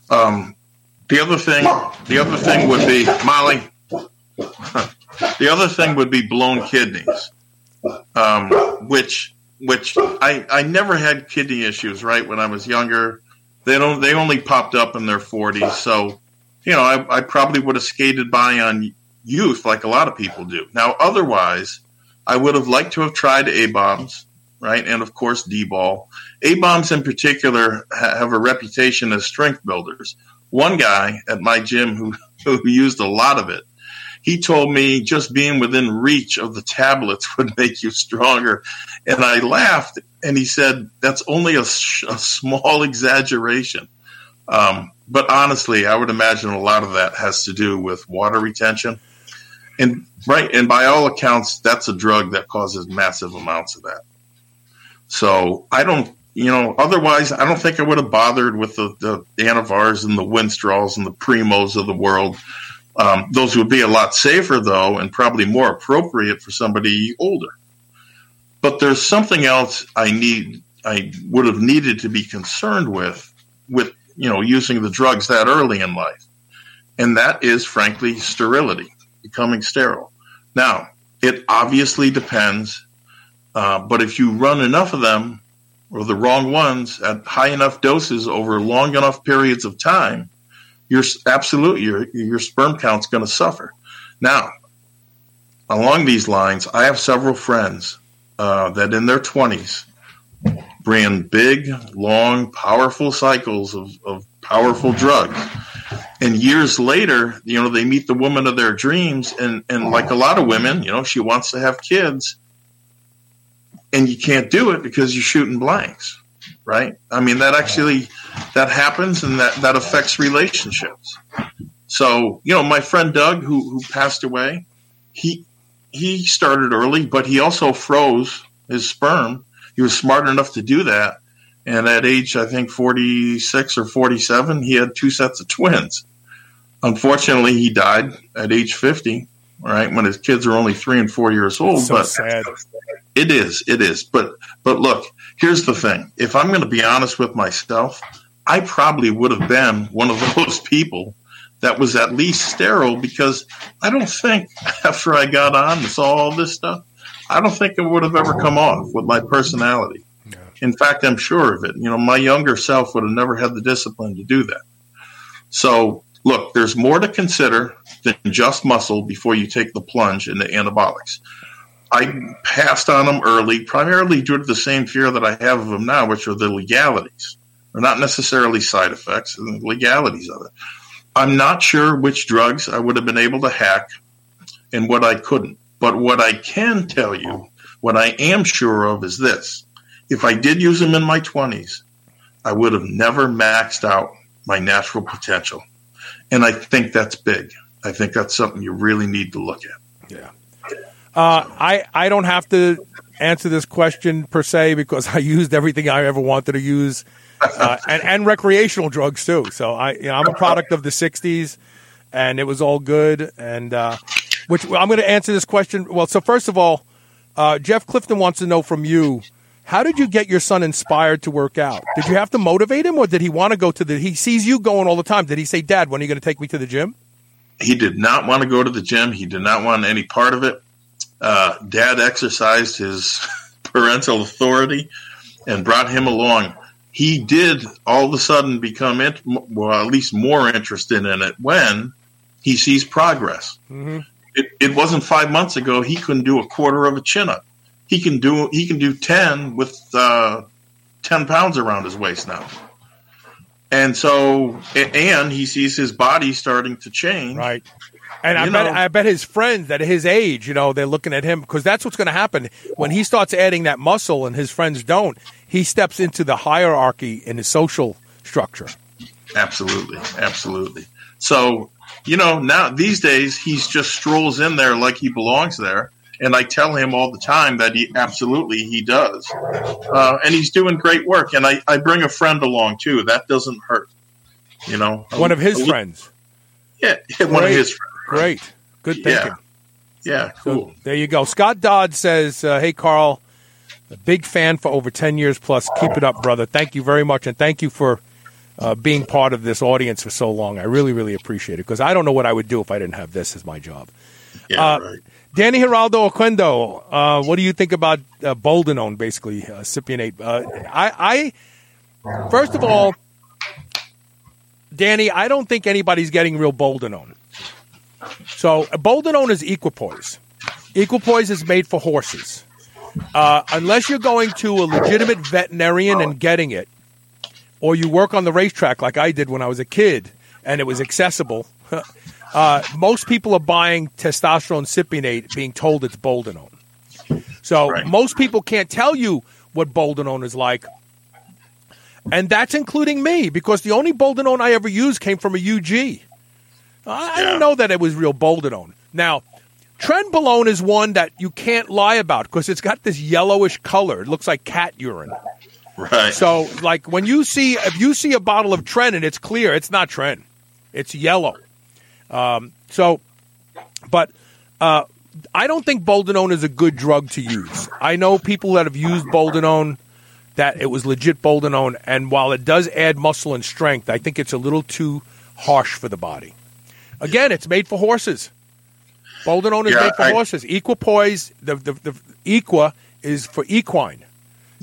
Um, 0.09 0.55
the 1.07 1.19
other 1.21 1.37
thing, 1.37 1.63
the 2.07 2.17
other 2.19 2.35
thing 2.37 2.67
would 2.67 2.85
be 2.87 3.05
Molly. 3.25 3.61
the 5.39 5.49
other 5.49 5.67
thing 5.67 5.95
would 5.95 6.09
be 6.09 6.27
blown 6.27 6.65
kidneys, 6.67 7.31
um, 8.15 8.49
which 8.87 9.33
which 9.61 9.95
I 9.97 10.45
I 10.51 10.63
never 10.63 10.97
had 10.97 11.29
kidney 11.29 11.63
issues. 11.63 12.03
Right 12.03 12.27
when 12.27 12.39
I 12.39 12.47
was 12.47 12.67
younger, 12.67 13.21
they 13.65 13.77
don't 13.77 14.01
they 14.01 14.13
only 14.13 14.39
popped 14.39 14.75
up 14.75 14.95
in 14.95 15.05
their 15.05 15.19
forties. 15.19 15.73
So 15.73 16.19
you 16.65 16.71
know, 16.71 16.81
I, 16.81 17.17
I 17.17 17.21
probably 17.21 17.59
would 17.61 17.75
have 17.75 17.83
skated 17.83 18.31
by 18.31 18.59
on 18.59 18.93
youth 19.23 19.65
like 19.65 19.83
a 19.83 19.87
lot 19.87 20.07
of 20.07 20.17
people 20.17 20.45
do. 20.45 20.65
Now, 20.73 20.95
otherwise, 20.99 21.79
I 22.25 22.37
would 22.37 22.55
have 22.55 22.67
liked 22.67 22.93
to 22.93 23.01
have 23.01 23.13
tried 23.13 23.49
A 23.49 23.67
bombs. 23.67 24.25
right? 24.59 24.87
And 24.87 25.01
of 25.01 25.13
course, 25.13 25.43
D 25.43 25.63
ball. 25.63 26.09
A-bombs 26.41 26.91
in 26.91 27.03
particular 27.03 27.85
have 27.97 28.33
a 28.33 28.39
reputation 28.39 29.13
as 29.13 29.25
strength 29.25 29.65
builders. 29.65 30.15
One 30.49 30.77
guy 30.77 31.19
at 31.27 31.41
my 31.41 31.59
gym 31.59 31.95
who, 31.95 32.13
who 32.45 32.67
used 32.67 32.99
a 32.99 33.07
lot 33.07 33.39
of 33.39 33.49
it, 33.49 33.63
he 34.21 34.41
told 34.41 34.71
me 34.73 35.01
just 35.01 35.33
being 35.33 35.59
within 35.59 35.89
reach 35.91 36.37
of 36.39 36.55
the 36.55 36.61
tablets 36.61 37.37
would 37.37 37.55
make 37.57 37.83
you 37.83 37.91
stronger. 37.91 38.63
And 39.05 39.23
I 39.23 39.39
laughed 39.39 39.99
and 40.25 40.37
he 40.37 40.45
said, 40.45 40.89
that's 41.01 41.23
only 41.27 41.55
a, 41.55 41.63
sh- 41.63 42.03
a 42.09 42.17
small 42.17 42.83
exaggeration. 42.89 43.87
Um, 44.47 44.91
but 45.07 45.29
honestly, 45.29 45.85
I 45.85 45.95
would 45.95 46.09
imagine 46.09 46.49
a 46.49 46.59
lot 46.59 46.83
of 46.83 46.93
that 46.93 47.15
has 47.15 47.45
to 47.45 47.53
do 47.53 47.77
with 47.79 48.09
water 48.09 48.39
retention. 48.39 48.99
And 49.77 50.05
right, 50.27 50.53
and 50.53 50.67
by 50.67 50.85
all 50.85 51.05
accounts, 51.07 51.59
that's 51.59 51.87
a 51.87 51.93
drug 51.93 52.31
that 52.31 52.47
causes 52.47 52.87
massive 52.87 53.33
amounts 53.33 53.75
of 53.75 53.83
that. 53.83 54.01
So 55.07 55.67
I 55.71 55.83
don't, 55.83 56.15
you 56.33 56.45
know, 56.45 56.75
otherwise, 56.77 57.31
I 57.31 57.45
don't 57.45 57.59
think 57.59 57.79
I 57.79 57.83
would 57.83 57.97
have 57.97 58.11
bothered 58.11 58.55
with 58.55 58.75
the, 58.75 58.95
the 58.99 59.25
Anavars 59.43 60.05
and 60.05 60.17
the 60.17 60.23
Winstrols 60.23 60.97
and 60.97 61.05
the 61.05 61.11
Primos 61.11 61.75
of 61.75 61.85
the 61.85 61.93
world. 61.93 62.37
Um, 62.95 63.27
those 63.31 63.55
would 63.57 63.69
be 63.69 63.81
a 63.81 63.87
lot 63.87 64.15
safer, 64.15 64.59
though, 64.59 64.97
and 64.97 65.11
probably 65.11 65.45
more 65.45 65.69
appropriate 65.69 66.41
for 66.41 66.51
somebody 66.51 67.13
older. 67.19 67.49
But 68.65 68.79
there's 68.79 69.05
something 69.05 69.45
else 69.45 69.85
I 69.95 70.09
need, 70.09 70.63
I 70.83 71.11
would 71.29 71.45
have 71.45 71.61
needed 71.61 71.99
to 71.99 72.09
be 72.09 72.23
concerned 72.23 72.91
with, 72.91 73.31
with 73.69 73.93
you 74.15 74.27
know, 74.27 74.41
using 74.41 74.81
the 74.81 74.89
drugs 74.89 75.27
that 75.27 75.45
early 75.45 75.81
in 75.81 75.93
life, 75.93 76.25
and 76.97 77.15
that 77.15 77.43
is, 77.43 77.63
frankly, 77.63 78.17
sterility, 78.17 78.87
becoming 79.21 79.61
sterile. 79.61 80.11
Now, 80.55 80.89
it 81.21 81.45
obviously 81.47 82.09
depends, 82.09 82.83
uh, 83.53 83.77
but 83.77 84.01
if 84.01 84.17
you 84.17 84.31
run 84.31 84.61
enough 84.61 84.93
of 84.93 85.01
them 85.01 85.41
or 85.91 86.03
the 86.03 86.15
wrong 86.15 86.51
ones 86.51 86.99
at 87.03 87.23
high 87.23 87.49
enough 87.49 87.81
doses 87.81 88.27
over 88.27 88.59
long 88.59 88.95
enough 88.95 89.23
periods 89.23 89.63
of 89.63 89.77
time, 89.77 90.27
you're 90.89 91.03
absolutely 91.27 91.83
your 91.83 92.07
your 92.15 92.39
sperm 92.39 92.79
count's 92.79 93.05
going 93.05 93.23
to 93.23 93.31
suffer. 93.31 93.73
Now, 94.21 94.49
along 95.69 96.05
these 96.05 96.27
lines, 96.27 96.65
I 96.73 96.85
have 96.85 96.97
several 96.97 97.35
friends 97.35 97.99
uh, 98.37 98.69
that 98.71 98.93
in 98.93 99.05
their 99.05 99.19
twenties 99.19 99.85
ran 100.85 101.23
big, 101.23 101.69
long, 101.95 102.51
powerful 102.51 103.11
cycles 103.11 103.73
of, 103.75 103.89
of 104.05 104.25
powerful 104.41 104.93
drugs. 104.93 105.37
And 106.21 106.35
years 106.35 106.79
later, 106.79 107.35
you 107.43 107.61
know, 107.61 107.69
they 107.69 107.83
meet 107.83 108.07
the 108.07 108.13
woman 108.13 108.47
of 108.47 108.55
their 108.55 108.73
dreams, 108.73 109.33
and 109.39 109.63
and 109.69 109.91
like 109.91 110.09
a 110.09 110.15
lot 110.15 110.37
of 110.39 110.47
women, 110.47 110.83
you 110.83 110.91
know, 110.91 111.03
she 111.03 111.19
wants 111.19 111.51
to 111.51 111.59
have 111.59 111.81
kids, 111.81 112.37
and 113.91 114.07
you 114.07 114.17
can't 114.17 114.49
do 114.49 114.71
it 114.71 114.81
because 114.81 115.13
you're 115.13 115.23
shooting 115.23 115.59
blanks, 115.59 116.19
right? 116.63 116.95
I 117.11 117.19
mean, 117.19 117.39
that 117.39 117.53
actually 117.53 118.07
that 118.53 118.69
happens, 118.69 119.23
and 119.23 119.39
that 119.39 119.55
that 119.55 119.75
affects 119.75 120.17
relationships. 120.17 121.17
So, 121.87 122.41
you 122.43 122.53
know, 122.53 122.63
my 122.63 122.79
friend 122.79 123.13
Doug, 123.13 123.43
who 123.43 123.69
who 123.69 123.81
passed 123.91 124.23
away, 124.23 124.65
he 125.11 125.45
he 125.95 126.25
started 126.25 126.73
early, 126.73 127.05
but 127.05 127.25
he 127.25 127.39
also 127.39 127.73
froze 127.73 128.43
his 128.67 128.89
sperm. 128.89 129.45
He 129.75 129.81
was 129.81 129.97
smart 129.97 130.27
enough 130.27 130.53
to 130.53 130.61
do 130.61 130.83
that, 130.83 131.19
and 131.65 131.87
at 131.87 132.05
age, 132.05 132.35
I 132.35 132.45
think, 132.45 132.69
46 132.69 133.77
or 133.77 133.85
47, 133.85 134.63
he 134.63 134.75
had 134.75 134.95
two 134.95 135.09
sets 135.09 135.39
of 135.41 135.47
twins. 135.47 136.05
Unfortunately, 136.83 137.53
he 137.53 137.71
died 137.71 138.13
at 138.35 138.51
age 138.51 138.75
50, 138.75 139.27
right, 139.61 139.91
when 139.91 140.05
his 140.05 140.17
kids 140.17 140.45
are 140.45 140.53
only 140.53 140.73
three 140.73 140.99
and 140.99 141.11
four 141.11 141.31
years 141.31 141.59
old. 141.59 141.81
So 141.81 141.95
but 141.95 142.05
sad. 142.05 142.43
It 143.15 143.31
is, 143.31 143.63
it 143.67 143.81
is. 143.81 144.03
But 144.03 144.35
but 144.63 144.79
look, 144.79 145.05
here's 145.37 145.65
the 145.65 145.73
thing. 145.73 146.11
If 146.17 146.35
I'm 146.35 146.49
going 146.49 146.61
to 146.61 146.67
be 146.67 146.83
honest 146.83 147.17
with 147.17 147.33
myself, 147.33 148.01
I 148.45 148.59
probably 148.59 149.09
would 149.09 149.31
have 149.31 149.49
been 149.49 149.85
one 149.85 150.11
of 150.11 150.19
those 150.35 150.59
people 150.59 151.15
that 151.65 151.79
was 151.79 151.95
at 151.95 152.13
least 152.13 152.53
sterile 152.53 152.95
because 152.95 153.45
I 153.81 153.89
don't 153.89 154.07
think 154.07 154.49
after 154.85 155.15
I 155.15 155.25
got 155.25 155.55
on 155.55 155.79
and 155.79 155.87
saw 155.87 156.13
all 156.13 156.31
this 156.31 156.53
stuff, 156.53 156.85
I 157.29 157.41
don't 157.41 157.51
think 157.51 157.73
it 157.77 157.81
would 157.81 158.03
have 158.03 158.15
ever 158.15 158.39
come 158.39 158.57
off 158.57 158.87
with 158.93 159.05
my 159.05 159.19
personality. 159.19 160.03
In 160.61 160.73
fact, 160.73 161.03
I'm 161.03 161.17
sure 161.17 161.55
of 161.55 161.63
it. 161.63 161.75
You 161.75 161.89
know, 161.89 161.97
my 161.97 162.17
younger 162.17 162.55
self 162.55 162.93
would 162.93 163.03
have 163.03 163.11
never 163.11 163.35
had 163.35 163.55
the 163.55 163.61
discipline 163.61 164.15
to 164.15 164.23
do 164.23 164.43
that. 164.43 164.61
So, 165.49 166.03
look, 166.23 166.53
there's 166.53 166.75
more 166.75 166.99
to 166.99 167.07
consider 167.07 167.75
than 168.03 168.15
just 168.25 168.63
muscle 168.63 169.01
before 169.01 169.35
you 169.35 169.47
take 169.47 169.73
the 169.73 169.81
plunge 169.81 170.27
into 170.27 170.45
anabolics. 170.45 171.19
I 171.91 172.33
passed 172.43 172.89
on 172.89 173.05
them 173.05 173.21
early, 173.25 173.63
primarily 173.63 174.21
due 174.21 174.37
to 174.37 174.43
the 174.43 174.55
same 174.55 174.85
fear 174.85 175.11
that 175.11 175.25
I 175.25 175.35
have 175.43 175.61
of 175.61 175.67
them 175.67 175.85
now, 175.85 176.07
which 176.07 176.27
are 176.27 176.35
the 176.35 176.49
legalities. 176.49 177.37
They're 177.73 177.81
not 177.81 177.99
necessarily 177.99 178.61
side 178.61 178.91
effects, 178.91 179.37
and 179.37 179.61
the 179.61 179.67
legalities 179.67 180.29
of 180.29 180.41
it. 180.45 180.51
I'm 181.15 181.37
not 181.37 181.61
sure 181.61 181.95
which 181.95 182.27
drugs 182.27 182.67
I 182.67 182.79
would 182.79 182.95
have 182.95 183.05
been 183.05 183.17
able 183.17 183.41
to 183.41 183.49
hack 183.49 183.89
and 184.73 184.89
what 184.89 185.03
I 185.03 185.15
couldn't. 185.15 185.57
But 185.79 185.97
what 185.97 186.19
I 186.19 186.33
can 186.33 186.87
tell 186.87 187.15
you, 187.15 187.47
what 187.81 187.97
I 187.97 188.15
am 188.19 188.43
sure 188.43 188.85
of 188.85 189.03
is 189.03 189.17
this 189.17 189.65
if 190.09 190.23
I 190.23 190.33
did 190.33 190.61
use 190.61 190.79
them 190.79 190.93
in 190.93 191.03
my 191.03 191.19
20s, 191.19 191.81
I 192.43 192.51
would 192.51 192.73
have 192.73 192.83
never 192.83 193.27
maxed 193.27 193.83
out 193.83 194.11
my 194.45 194.59
natural 194.59 195.03
potential. 195.03 195.63
And 196.31 196.43
I 196.43 196.51
think 196.51 196.93
that's 196.93 197.15
big. 197.15 197.51
I 197.83 197.91
think 197.91 198.13
that's 198.13 198.35
something 198.35 198.61
you 198.61 198.71
really 198.71 199.07
need 199.07 199.33
to 199.33 199.43
look 199.43 199.61
at. 199.65 200.11
Yeah. 200.11 200.29
Uh, 201.15 201.47
I 201.59 201.85
I 201.93 202.09
don't 202.09 202.25
have 202.25 202.47
to 202.49 202.85
answer 203.19 203.47
this 203.47 203.65
question 203.65 204.25
per 204.25 204.43
se 204.43 204.73
because 204.73 205.07
I 205.15 205.19
used 205.19 205.53
everything 205.53 205.89
I 205.89 206.05
ever 206.05 206.19
wanted 206.19 206.53
to 206.53 206.59
use, 206.59 207.05
uh, 207.41 207.77
and 207.87 208.03
and 208.03 208.25
recreational 208.25 208.89
drugs 208.89 209.25
too. 209.25 209.45
So 209.51 209.73
I 209.73 209.93
you 209.93 210.03
know, 210.03 210.13
I'm 210.13 210.27
a 210.27 210.33
product 210.33 210.71
of 210.71 210.83
the 210.83 210.89
'60s, 210.89 211.57
and 212.13 212.39
it 212.39 212.43
was 212.43 212.61
all 212.61 212.79
good. 212.79 213.31
And 213.37 213.73
uh, 213.73 213.97
which 214.47 214.65
I'm 214.65 214.87
going 214.87 214.97
to 214.97 215.09
answer 215.09 215.33
this 215.33 215.45
question. 215.45 215.91
Well, 215.91 216.07
so 216.07 216.21
first 216.21 216.47
of 216.47 216.57
all, 216.57 216.85
uh, 217.35 217.59
Jeff 217.59 217.85
Clifton 217.85 218.17
wants 218.17 218.39
to 218.39 218.47
know 218.47 218.61
from 218.61 218.85
you. 218.85 219.21
How 219.63 219.81
did 219.81 219.97
you 219.97 220.07
get 220.07 220.29
your 220.29 220.39
son 220.39 220.61
inspired 220.61 221.23
to 221.23 221.31
work 221.31 221.57
out? 221.57 221.83
Did 221.95 222.05
you 222.05 222.15
have 222.15 222.29
to 222.31 222.37
motivate 222.37 222.85
him, 222.85 222.99
or 222.99 223.07
did 223.07 223.21
he 223.21 223.29
want 223.29 223.51
to 223.51 223.57
go 223.57 223.71
to 223.71 223.83
the? 223.83 223.97
He 223.97 224.13
sees 224.13 224.45
you 224.45 224.59
going 224.59 224.87
all 224.87 224.95
the 224.95 225.03
time. 225.03 225.25
Did 225.25 225.39
he 225.39 225.45
say, 225.45 225.61
"Dad, 225.61 225.89
when 225.89 226.01
are 226.01 226.03
you 226.03 226.07
going 226.07 226.19
to 226.19 226.23
take 226.25 226.39
me 226.39 226.47
to 226.49 226.57
the 226.57 226.67
gym?" 226.67 226.93
He 227.59 227.73
did 227.73 227.97
not 227.97 228.27
want 228.27 228.43
to 228.43 228.49
go 228.49 228.63
to 228.63 228.69
the 228.69 228.81
gym. 228.81 229.11
He 229.11 229.25
did 229.25 229.41
not 229.41 229.63
want 229.63 229.85
any 229.85 230.03
part 230.03 230.33
of 230.33 230.43
it. 230.43 230.61
Uh, 231.21 231.57
Dad 231.67 231.99
exercised 231.99 232.77
his 232.77 233.25
parental 233.63 234.21
authority 234.21 234.89
and 235.47 235.65
brought 235.65 235.89
him 235.89 236.05
along. 236.05 236.53
He 236.95 237.19
did 237.19 237.65
all 237.85 238.05
of 238.05 238.13
a 238.13 238.17
sudden 238.17 238.61
become, 238.61 239.01
int- 239.01 239.19
well, 239.25 239.81
at 239.85 239.87
least 239.87 240.13
more 240.13 240.47
interested 240.47 241.05
in 241.05 241.21
it 241.21 241.35
when 241.41 241.91
he 242.41 242.55
sees 242.55 242.85
progress. 242.85 243.59
Mm-hmm. 243.69 243.99
It, 244.33 244.51
it 244.61 244.75
wasn't 244.75 245.03
five 245.03 245.29
months 245.29 245.57
ago. 245.57 245.81
He 245.81 245.97
couldn't 245.97 246.23
do 246.23 246.39
a 246.39 246.47
quarter 246.47 246.85
of 246.85 246.95
a 246.95 247.01
chin 247.01 247.27
up. 247.27 247.45
He 247.87 247.99
can 247.99 248.21
do 248.21 248.47
he 248.53 248.65
can 248.65 248.79
do 248.79 248.93
ten 248.93 249.57
with 249.57 249.77
uh, 249.93 250.43
ten 251.03 251.25
pounds 251.25 251.57
around 251.57 251.83
his 251.83 251.97
waist 251.97 252.29
now. 252.29 252.47
And 253.71 253.97
so, 253.97 254.57
and 254.73 255.33
he 255.33 255.45
sees 255.45 255.75
his 255.75 255.91
body 255.91 256.31
starting 256.31 256.77
to 256.77 256.89
change. 256.89 257.35
Right. 257.35 257.61
And 258.23 258.37
I 258.37 258.45
bet 258.45 258.53
know- 258.53 258.71
I 258.71 258.87
bet 258.87 259.05
his 259.05 259.25
friends 259.25 259.69
at 259.69 259.81
his 259.81 260.05
age, 260.05 260.47
you 260.47 260.53
know, 260.53 260.71
they're 260.71 260.85
looking 260.85 261.11
at 261.13 261.25
him 261.25 261.41
because 261.41 261.63
that's 261.63 261.83
what's 261.83 261.97
going 261.97 262.05
to 262.05 262.13
happen 262.13 262.49
when 262.77 262.89
he 262.91 263.03
starts 263.03 263.33
adding 263.33 263.63
that 263.63 263.79
muscle 263.79 264.25
and 264.25 264.33
his 264.33 264.49
friends 264.49 264.81
don't. 264.81 265.17
He 265.47 265.63
steps 265.63 265.99
into 265.99 266.23
the 266.23 266.35
hierarchy 266.35 267.15
in 267.25 267.37
the 267.37 267.43
social 267.43 267.95
structure. 268.23 268.67
Absolutely, 269.35 269.97
absolutely. 270.17 270.85
So, 271.19 271.69
you 272.05 272.17
know, 272.17 272.39
now 272.39 272.69
these 272.69 272.99
days 272.99 273.37
he's 273.37 273.67
just 273.67 273.91
strolls 273.93 274.39
in 274.39 274.55
there 274.55 274.75
like 274.75 274.97
he 274.97 275.09
belongs 275.09 275.57
there, 275.57 275.91
and 276.19 276.35
I 276.35 276.43
tell 276.43 276.75
him 276.75 276.93
all 276.93 277.11
the 277.11 277.19
time 277.19 277.57
that 277.57 277.75
he 277.75 277.91
absolutely 277.95 278.57
he 278.59 278.81
does, 278.81 279.29
uh, 279.33 280.17
and 280.23 280.33
he's 280.33 280.51
doing 280.51 280.77
great 280.77 281.05
work. 281.07 281.33
And 281.33 281.45
I, 281.45 281.61
I 281.67 281.77
bring 281.77 282.03
a 282.03 282.09
friend 282.09 282.41
along 282.43 282.77
too. 282.81 283.03
That 283.03 283.27
doesn't 283.27 283.59
hurt, 283.67 283.89
you 284.67 284.77
know. 284.77 285.05
One 285.15 285.31
of 285.31 285.39
his 285.39 285.59
A- 285.61 285.65
friends. 285.65 286.09
yeah, 286.81 286.95
one 287.19 287.29
of 287.43 287.49
Great. 287.49 287.51
his 287.57 287.71
friends. 287.73 287.93
Great. 288.07 288.53
Good 288.83 289.03
thinking. 289.03 289.33
Yeah, 290.03 290.31
cool. 290.43 290.73
There 290.83 290.93
you 290.95 291.07
go. 291.07 291.25
Scott 291.25 291.59
Dodd 291.59 291.95
says, 291.95 292.43
uh, 292.43 292.59
"Hey 292.59 292.73
Carl, 292.73 293.19
a 293.91 293.97
big 293.97 294.25
fan 294.25 294.57
for 294.57 294.69
over 294.71 294.89
ten 294.91 295.17
years 295.17 295.37
plus. 295.39 295.69
Keep 295.79 295.97
it 295.97 296.03
up, 296.03 296.21
brother. 296.21 296.45
Thank 296.45 296.75
you 296.75 296.83
very 296.83 297.03
much, 297.03 297.27
and 297.27 297.37
thank 297.37 297.61
you 297.61 297.69
for 297.69 297.99
uh, 298.57 298.75
being 298.75 299.05
part 299.05 299.33
of 299.33 299.43
this 299.43 299.61
audience 299.61 300.03
for 300.03 300.09
so 300.09 300.31
long. 300.31 300.57
I 300.59 300.63
really, 300.63 300.93
really 300.93 301.13
appreciate 301.13 301.55
it 301.55 301.63
because 301.65 301.79
I 301.79 301.93
don't 301.93 302.05
know 302.05 302.11
what 302.13 302.25
I 302.25 302.33
would 302.33 302.47
do 302.47 302.61
if 302.61 302.71
I 302.71 302.79
didn't 302.79 302.95
have 302.95 303.13
this 303.13 303.35
as 303.35 303.45
my 303.45 303.59
job." 303.59 303.89
Yeah, 304.49 304.63
Uh, 304.75 304.79
right. 304.79 304.99
Danny 305.35 305.59
Geraldo 305.59 306.09
Oquendo, 306.09 306.83
uh, 306.89 307.21
what 307.23 307.35
do 307.35 307.41
you 307.41 307.51
think 307.51 307.73
about 307.73 307.99
uh, 308.23 308.33
Boldenone, 308.35 308.97
basically, 308.97 309.43
uh, 309.43 309.63
Cypionate? 309.63 310.13
Uh, 310.21 310.43
I, 310.71 311.33
I, 312.05 312.29
first 312.29 312.55
of 312.55 312.63
all, 312.63 312.95
Danny, 314.73 315.11
I 315.11 315.27
don't 315.27 315.47
think 315.49 315.67
anybody's 315.67 316.09
getting 316.09 316.37
real 316.37 316.53
Boldenone. 316.53 317.15
So, 318.27 318.63
Boldenone 318.71 319.29
is 319.29 319.43
equipoise. 319.43 320.19
Equipoise 320.73 321.29
is 321.29 321.45
made 321.45 321.67
for 321.67 321.81
horses. 321.81 322.44
Uh, 323.13 323.43
unless 323.51 323.89
you're 323.89 323.99
going 323.99 324.33
to 324.33 324.63
a 324.63 324.65
legitimate 324.65 325.19
veterinarian 325.19 326.01
and 326.01 326.19
getting 326.19 326.51
it, 326.51 326.67
or 327.61 327.75
you 327.75 327.87
work 327.89 328.13
on 328.13 328.23
the 328.25 328.33
racetrack 328.33 328.81
like 328.81 328.97
I 328.97 329.11
did 329.11 329.29
when 329.29 329.41
I 329.41 329.47
was 329.47 329.59
a 329.59 329.65
kid 329.65 330.11
and 330.43 330.59
it 330.61 330.65
was 330.65 330.81
accessible, 330.81 331.47
uh, 332.33 332.63
most 332.71 333.07
people 333.07 333.33
are 333.33 333.39
buying 333.39 333.87
testosterone 333.97 334.65
cypionate 334.65 335.33
being 335.33 335.53
told 335.53 335.83
it's 335.83 335.95
boldenone. 335.95 336.51
So 337.41 337.71
Right. 337.71 337.85
most 337.85 338.17
people 338.17 338.41
can't 338.41 338.69
tell 338.69 338.95
you 338.95 339.23
what 339.53 339.73
boldenone 339.73 340.23
is 340.23 340.35
like. 340.35 340.65
And 342.11 342.29
that's 342.29 342.53
including 342.53 343.01
me 343.01 343.29
because 343.29 343.61
the 343.61 343.71
only 343.71 343.93
boldenone 343.93 344.41
I 344.41 344.53
ever 344.53 344.67
used 344.67 344.99
came 344.99 345.17
from 345.17 345.35
a 345.35 345.39
UG. 345.39 346.01
I, 346.85 347.19
I 347.19 347.21
Yeah. 347.21 347.23
don't 347.23 347.39
know 347.39 347.55
that 347.55 347.71
it 347.71 347.79
was 347.79 347.95
real 347.95 348.13
boldenone. 348.13 348.73
Now, 348.93 349.23
trenbolone 349.79 350.47
is 350.47 350.61
one 350.61 350.93
that 350.93 351.11
you 351.19 351.29
can't 351.29 351.69
lie 351.69 351.95
about 351.95 352.25
because 352.25 352.49
it's 352.49 352.61
got 352.61 352.83
this 352.83 352.99
yellowish 352.99 353.57
color. 353.59 354.01
It 354.01 354.07
looks 354.07 354.27
like 354.27 354.43
cat 354.43 354.73
urine. 354.77 355.13
Right. 355.77 356.13
So, 356.13 356.47
like 356.61 356.87
when 356.87 357.05
you 357.05 357.23
see 357.23 357.53
if 357.53 357.77
you 357.79 357.93
see 357.93 358.13
a 358.13 358.19
bottle 358.19 358.53
of 358.53 358.61
Tren 358.63 358.93
and 358.93 359.03
it's 359.03 359.17
clear, 359.17 359.53
it's 359.53 359.71
not 359.71 359.89
Tren, 359.89 360.23
it's 360.71 360.95
yellow. 360.95 361.35
Um, 362.09 362.53
so, 362.69 363.01
but 363.91 364.11
uh, 364.61 364.83
I 365.33 365.47
don't 365.47 365.65
think 365.65 365.83
Boldenone 365.83 366.31
is 366.31 366.43
a 366.43 366.49
good 366.49 366.75
drug 366.75 367.09
to 367.11 367.21
use. 367.21 367.69
I 367.81 367.95
know 367.95 368.17
people 368.17 368.53
that 368.53 368.65
have 368.65 368.75
used 368.75 369.05
Boldenone 369.07 369.77
that 370.35 370.61
it 370.61 370.67
was 370.67 370.85
legit 370.85 371.21
Boldenone, 371.21 371.75
and 371.85 372.11
while 372.11 372.31
it 372.31 372.43
does 372.45 372.67
add 372.69 372.97
muscle 372.97 373.33
and 373.33 373.43
strength, 373.43 373.89
I 373.89 373.97
think 373.97 374.19
it's 374.19 374.33
a 374.33 374.37
little 374.37 374.63
too 374.63 375.01
harsh 375.37 375.75
for 375.75 375.89
the 375.89 375.97
body. 375.97 376.33
Again, 376.99 377.31
it's 377.31 377.47
made 377.47 377.67
for 377.67 377.77
horses. 377.77 378.31
Boldenone 379.25 379.65
is 379.67 379.73
Yeah, 379.73 379.81
made 379.81 379.95
for 379.95 380.01
I- 380.03 380.11
horses. 380.11 380.43
Equipoise, 380.43 381.31
the, 381.41 381.55
the 381.55 381.73
the 381.73 381.95
Equa 382.25 382.73
is 383.03 383.25
for 383.27 383.43
equine. 383.47 384.03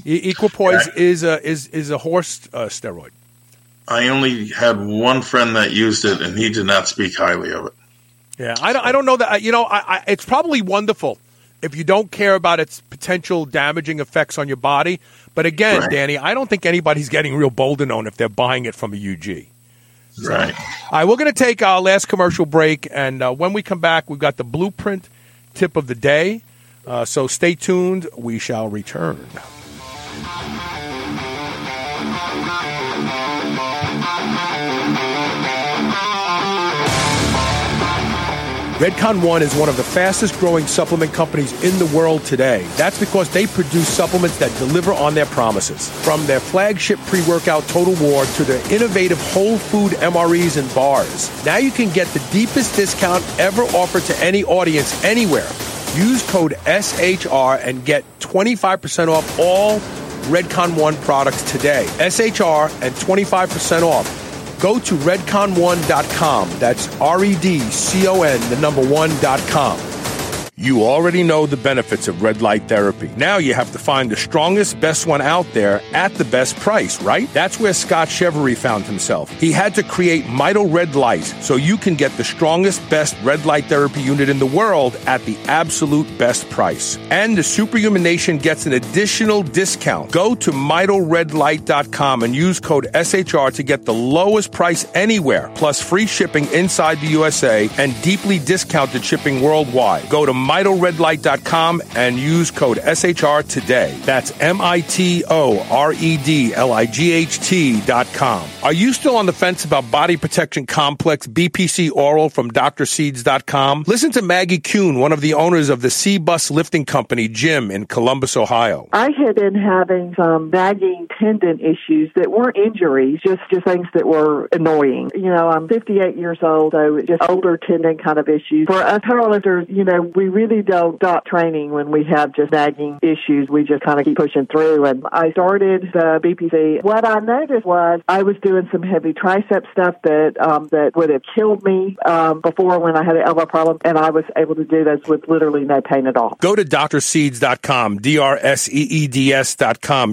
E- 0.04 0.30
Equipoise 0.30 0.86
Yeah. 0.88 1.02
is 1.02 1.22
a 1.24 1.46
is 1.46 1.66
is 1.68 1.90
a 1.90 1.98
horse 1.98 2.48
uh, 2.52 2.66
steroid. 2.66 3.10
I 3.88 4.08
only 4.08 4.48
had 4.48 4.80
one 4.80 5.22
friend 5.22 5.56
that 5.56 5.72
used 5.72 6.04
it, 6.04 6.20
and 6.22 6.38
he 6.38 6.48
did 6.50 6.66
not 6.66 6.86
speak 6.88 7.16
highly 7.16 7.52
of 7.52 7.66
it. 7.66 7.72
Yeah, 8.38 8.54
I 8.62 8.72
don't, 8.72 8.86
I 8.86 8.92
don't 8.92 9.04
know 9.04 9.16
that. 9.18 9.42
You 9.42 9.52
know, 9.52 9.64
I, 9.64 9.96
I, 9.96 10.04
it's 10.06 10.24
probably 10.24 10.62
wonderful 10.62 11.18
if 11.62 11.76
you 11.76 11.84
don't 11.84 12.10
care 12.10 12.34
about 12.34 12.60
its 12.60 12.80
potential 12.80 13.44
damaging 13.44 14.00
effects 14.00 14.38
on 14.38 14.48
your 14.48 14.56
body. 14.56 15.00
But 15.34 15.46
again, 15.46 15.80
Right. 15.80 15.90
Danny, 15.90 16.18
I 16.18 16.32
don't 16.34 16.48
think 16.48 16.64
anybody's 16.64 17.08
getting 17.08 17.34
real 17.34 17.50
Boldenone 17.50 18.06
if 18.06 18.16
they're 18.16 18.28
buying 18.28 18.64
it 18.66 18.74
from 18.74 18.94
a 18.94 18.96
UG. 18.96 19.46
Right. 20.20 20.54
All 20.58 20.98
right, 20.98 21.04
we're 21.04 21.16
going 21.16 21.32
to 21.32 21.44
take 21.44 21.62
our 21.62 21.80
last 21.80 22.06
commercial 22.06 22.44
break, 22.44 22.86
and 22.90 23.22
uh, 23.22 23.32
when 23.32 23.52
we 23.52 23.62
come 23.62 23.80
back, 23.80 24.10
we've 24.10 24.18
got 24.18 24.36
the 24.36 24.44
blueprint 24.44 25.08
tip 25.54 25.76
of 25.76 25.86
the 25.86 25.94
day. 25.94 26.42
Uh, 26.86 27.04
so 27.04 27.26
stay 27.26 27.54
tuned. 27.54 28.08
We 28.16 28.38
shall 28.38 28.68
return. 28.68 29.26
Redcon 38.82 39.22
One 39.22 39.42
is 39.42 39.54
one 39.54 39.68
of 39.68 39.76
the 39.76 39.84
fastest 39.84 40.36
growing 40.40 40.66
supplement 40.66 41.12
companies 41.12 41.52
in 41.62 41.78
the 41.78 41.86
world 41.96 42.24
today. 42.24 42.66
That's 42.76 42.98
because 42.98 43.28
they 43.28 43.46
produce 43.46 43.86
supplements 43.86 44.38
that 44.38 44.52
deliver 44.58 44.92
on 44.92 45.14
their 45.14 45.26
promises. 45.26 45.88
From 46.04 46.26
their 46.26 46.40
flagship 46.40 46.98
pre 47.06 47.24
workout 47.28 47.62
Total 47.68 47.94
War 48.04 48.24
to 48.24 48.42
their 48.42 48.58
innovative 48.72 49.20
whole 49.30 49.56
food 49.56 49.92
MREs 49.92 50.56
and 50.56 50.74
bars. 50.74 51.30
Now 51.44 51.58
you 51.58 51.70
can 51.70 51.92
get 51.92 52.08
the 52.08 52.18
deepest 52.32 52.74
discount 52.74 53.24
ever 53.38 53.62
offered 53.62 54.02
to 54.02 54.18
any 54.18 54.42
audience 54.42 55.04
anywhere. 55.04 55.48
Use 55.94 56.28
code 56.28 56.54
SHR 56.66 57.60
and 57.62 57.84
get 57.84 58.02
25% 58.18 59.06
off 59.06 59.38
all 59.38 59.78
Redcon 60.26 60.76
One 60.76 60.96
products 61.02 61.48
today. 61.52 61.86
SHR 62.00 62.68
and 62.82 62.92
25% 62.96 63.82
off. 63.82 64.21
Go 64.62 64.78
to 64.78 64.94
redcon1.com. 64.94 66.48
That's 66.60 66.88
R 67.00 67.24
E 67.24 67.34
D 67.34 67.58
C 67.58 68.06
O 68.06 68.22
N, 68.22 68.40
the 68.48 68.56
number 68.56 68.86
one.com. 68.86 70.01
You 70.56 70.82
already 70.82 71.22
know 71.22 71.46
the 71.46 71.56
benefits 71.56 72.08
of 72.08 72.20
red 72.20 72.42
light 72.42 72.68
therapy. 72.68 73.10
Now 73.16 73.38
you 73.38 73.54
have 73.54 73.72
to 73.72 73.78
find 73.78 74.10
the 74.10 74.16
strongest, 74.16 74.78
best 74.80 75.06
one 75.06 75.22
out 75.22 75.46
there 75.54 75.80
at 75.94 76.12
the 76.16 76.26
best 76.26 76.56
price, 76.56 77.00
right? 77.02 77.26
That's 77.32 77.58
where 77.58 77.72
Scott 77.72 78.08
Chevery 78.10 78.54
found 78.54 78.84
himself. 78.84 79.30
He 79.40 79.50
had 79.50 79.74
to 79.76 79.82
create 79.82 80.24
Mito 80.24 80.70
Red 80.70 80.94
Light 80.94 81.24
so 81.40 81.56
you 81.56 81.78
can 81.78 81.94
get 81.94 82.14
the 82.18 82.22
strongest, 82.24 82.86
best 82.90 83.16
red 83.22 83.46
light 83.46 83.64
therapy 83.64 84.02
unit 84.02 84.28
in 84.28 84.38
the 84.38 84.44
world 84.44 84.94
at 85.06 85.24
the 85.24 85.38
absolute 85.46 86.06
best 86.18 86.50
price. 86.50 86.98
And 87.08 87.34
the 87.34 87.42
Superhuman 87.42 88.02
Nation 88.02 88.36
gets 88.36 88.66
an 88.66 88.74
additional 88.74 89.42
discount. 89.42 90.12
Go 90.12 90.34
to 90.34 90.50
MitoRedLight.com 90.50 92.24
and 92.24 92.36
use 92.36 92.60
code 92.60 92.88
SHR 92.92 93.54
to 93.54 93.62
get 93.62 93.86
the 93.86 93.94
lowest 93.94 94.52
price 94.52 94.84
anywhere, 94.94 95.50
plus 95.54 95.80
free 95.80 96.06
shipping 96.06 96.44
inside 96.52 97.00
the 97.00 97.06
USA 97.06 97.70
and 97.78 97.98
deeply 98.02 98.38
discounted 98.38 99.02
shipping 99.02 99.40
worldwide. 99.40 100.06
Go 100.10 100.26
to 100.26 100.41
MitoRedLight.com 100.48 101.82
and 101.94 102.18
use 102.18 102.50
code 102.50 102.78
SHR 102.78 103.46
today. 103.48 103.98
That's 104.04 104.38
M 104.40 104.60
I 104.60 104.80
T 104.80 105.24
O 105.28 105.60
R 105.70 105.92
E 105.92 106.16
D 106.18 106.54
L 106.54 106.72
I 106.72 106.86
G 106.86 107.12
H 107.12 107.38
T.com. 107.40 108.48
Are 108.62 108.72
you 108.72 108.92
still 108.92 109.16
on 109.16 109.26
the 109.26 109.32
fence 109.32 109.64
about 109.64 109.90
body 109.90 110.16
protection 110.16 110.66
complex 110.66 111.26
BPC 111.26 111.90
oral 111.92 112.28
from 112.28 112.50
drseeds.com? 112.50 113.84
Listen 113.86 114.10
to 114.12 114.22
Maggie 114.22 114.58
Kuhn, 114.58 114.98
one 114.98 115.12
of 115.12 115.20
the 115.20 115.34
owners 115.34 115.68
of 115.68 115.82
the 115.82 115.90
C 115.90 116.18
Bus 116.18 116.50
Lifting 116.50 116.84
Company 116.84 117.28
gym 117.28 117.70
in 117.70 117.86
Columbus, 117.86 118.36
Ohio. 118.36 118.88
I 118.92 119.10
had 119.10 119.36
been 119.36 119.54
having 119.54 120.14
some 120.16 120.50
nagging 120.50 121.08
tendon 121.18 121.60
issues 121.60 122.10
that 122.16 122.30
weren't 122.30 122.56
injuries, 122.56 123.20
just 123.24 123.40
just 123.50 123.64
things 123.64 123.86
that 123.94 124.06
were 124.06 124.48
annoying. 124.52 125.10
You 125.14 125.30
know, 125.30 125.48
I'm 125.48 125.68
58 125.68 126.16
years 126.16 126.38
old, 126.42 126.72
so 126.72 127.00
just 127.00 127.22
older 127.28 127.56
tendon 127.56 127.98
kind 127.98 128.18
of 128.18 128.28
issues. 128.28 128.66
For 128.66 128.82
us 128.82 129.00
powerlifters, 129.00 129.68
you 129.68 129.84
know, 129.84 130.02
we 130.14 130.28
really 130.32 130.62
don't 130.62 130.96
stop 130.96 131.26
training 131.26 131.70
when 131.70 131.90
we 131.90 132.04
have 132.04 132.34
just 132.34 132.52
nagging 132.52 132.98
issues. 133.02 133.48
We 133.48 133.64
just 133.64 133.82
kind 133.82 133.98
of 134.00 134.06
keep 134.06 134.16
pushing 134.16 134.46
through. 134.46 134.86
And 134.86 135.04
I 135.12 135.32
started 135.32 135.90
the 135.92 136.20
BPC. 136.22 136.82
What 136.82 137.04
I 137.06 137.20
noticed 137.20 137.66
was 137.66 138.00
I 138.08 138.22
was 138.22 138.36
doing 138.42 138.68
some 138.72 138.82
heavy 138.82 139.12
tricep 139.12 139.70
stuff 139.72 139.96
that 140.04 140.36
um, 140.40 140.68
that 140.68 140.96
would 140.96 141.10
have 141.10 141.22
killed 141.34 141.62
me 141.62 141.96
um, 142.04 142.40
before 142.40 142.78
when 142.80 142.96
I 142.96 143.04
had 143.04 143.16
an 143.16 143.22
elbow 143.22 143.46
problem, 143.46 143.78
and 143.84 143.98
I 143.98 144.10
was 144.10 144.24
able 144.36 144.54
to 144.56 144.64
do 144.64 144.84
those 144.84 145.02
with 145.06 145.28
literally 145.28 145.64
no 145.64 145.80
pain 145.82 146.06
at 146.06 146.16
all. 146.16 146.36
Go 146.40 146.56
to 146.56 146.64
drseeds.com, 146.64 147.98
D-R-S-E-E-D-S.com. 147.98 148.54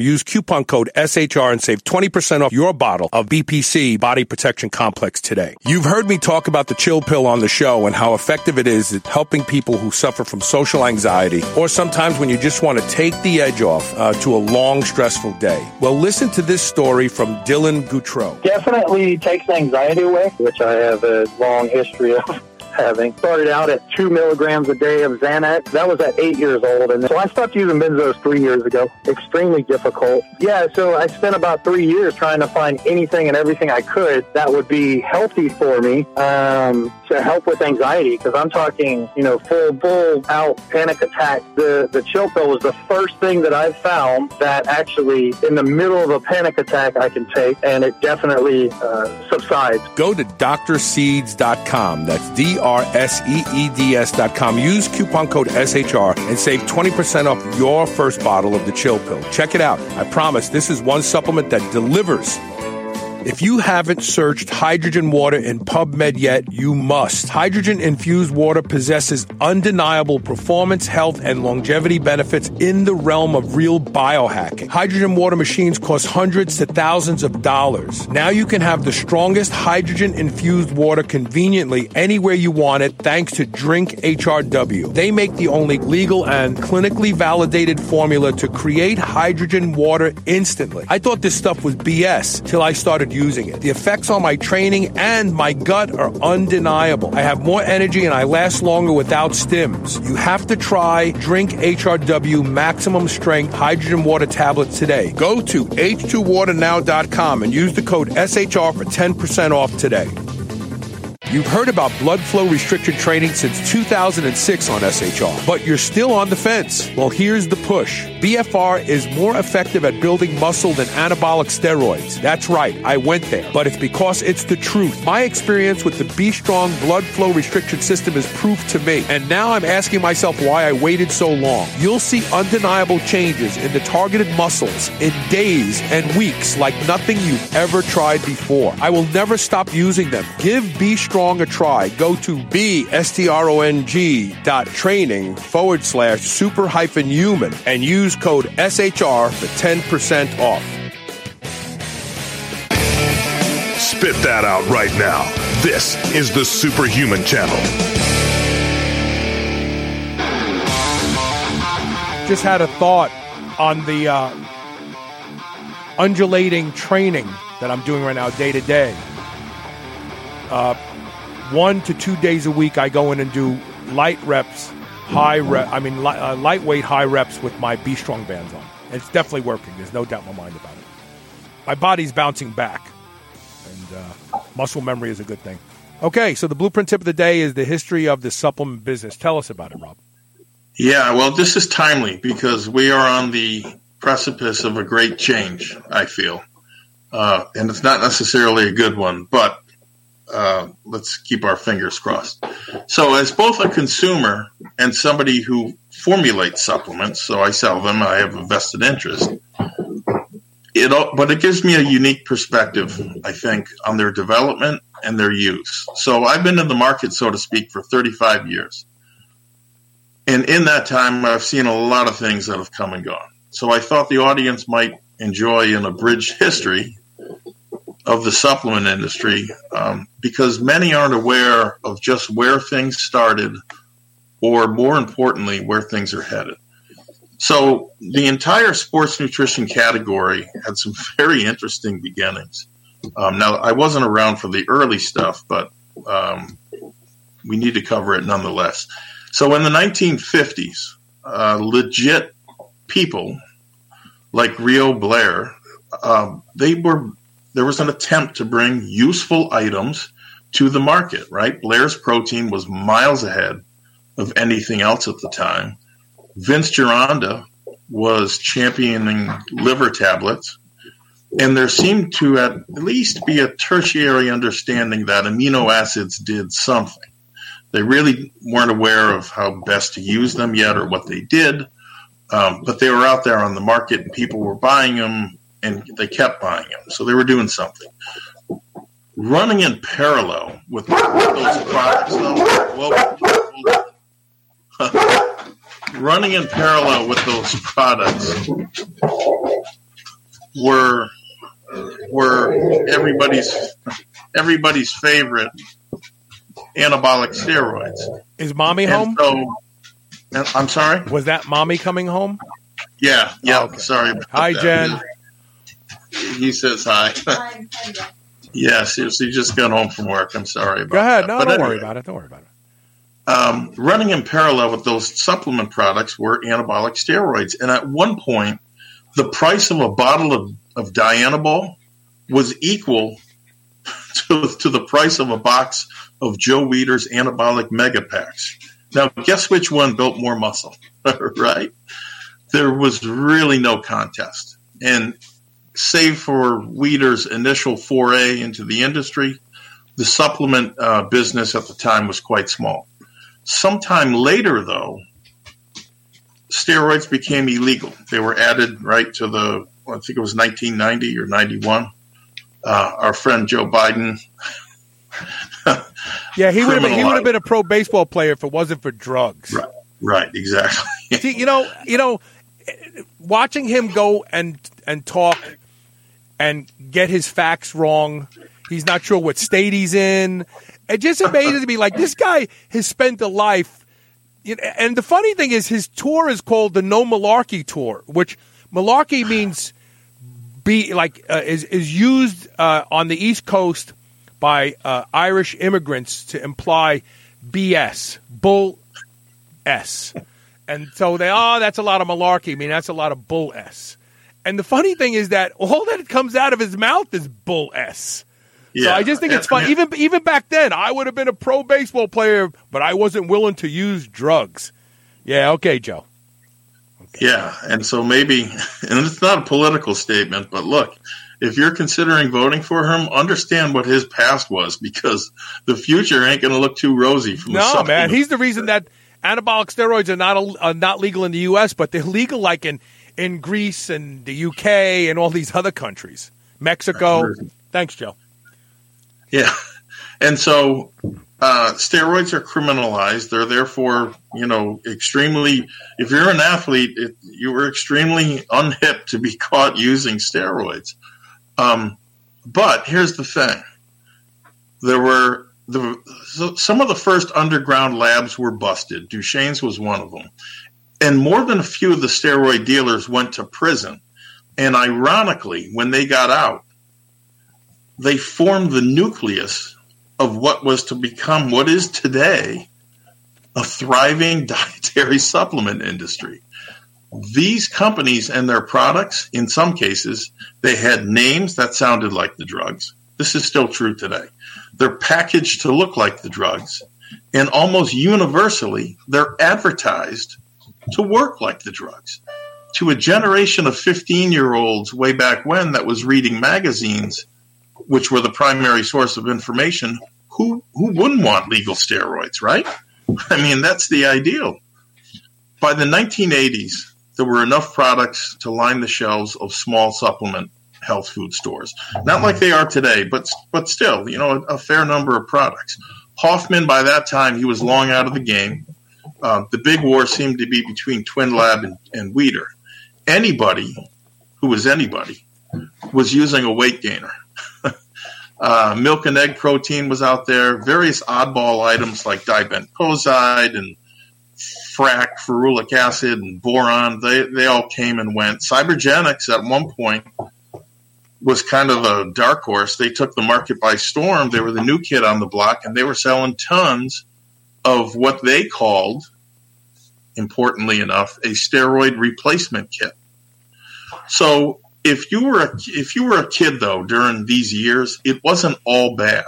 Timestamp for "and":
1.52-1.62, 7.88-7.96, 26.91-27.03, 33.27-33.36, 47.64-47.84, 56.18-56.38, 71.22-71.44, 86.26-86.56, 94.98-95.34, 98.06-98.14, 107.44-107.53, 129.08-129.30, 135.92-136.12, 147.66-147.84, 173.20-173.32, 183.70-183.98, 197.54-197.70, 204.78-204.94, 215.04-215.20, 220.28-220.48, 222.94-223.04, 271.40-271.56, 284.02-284.12, 285.64-285.84, 327.60-327.69, 344.81-345.14, 374.32-374.60, 374.86-375.06, 376.40-376.72, 384.78-384.95, 400.68-400.88, 404.45-404.57, 417.64-417.86, 418.90-419.06, 433.90-434.26, 435.10-435.20, 440.22-440.40, 461.02-461.18, 464.58-464.76, 478.30-478.48, 487.34-487.50, 521.64-521.78, 521.94-522.16, 529.06-529.18, 533.58-533.76, 536.20-536.41, 538.00-538.16, 545.66-545.76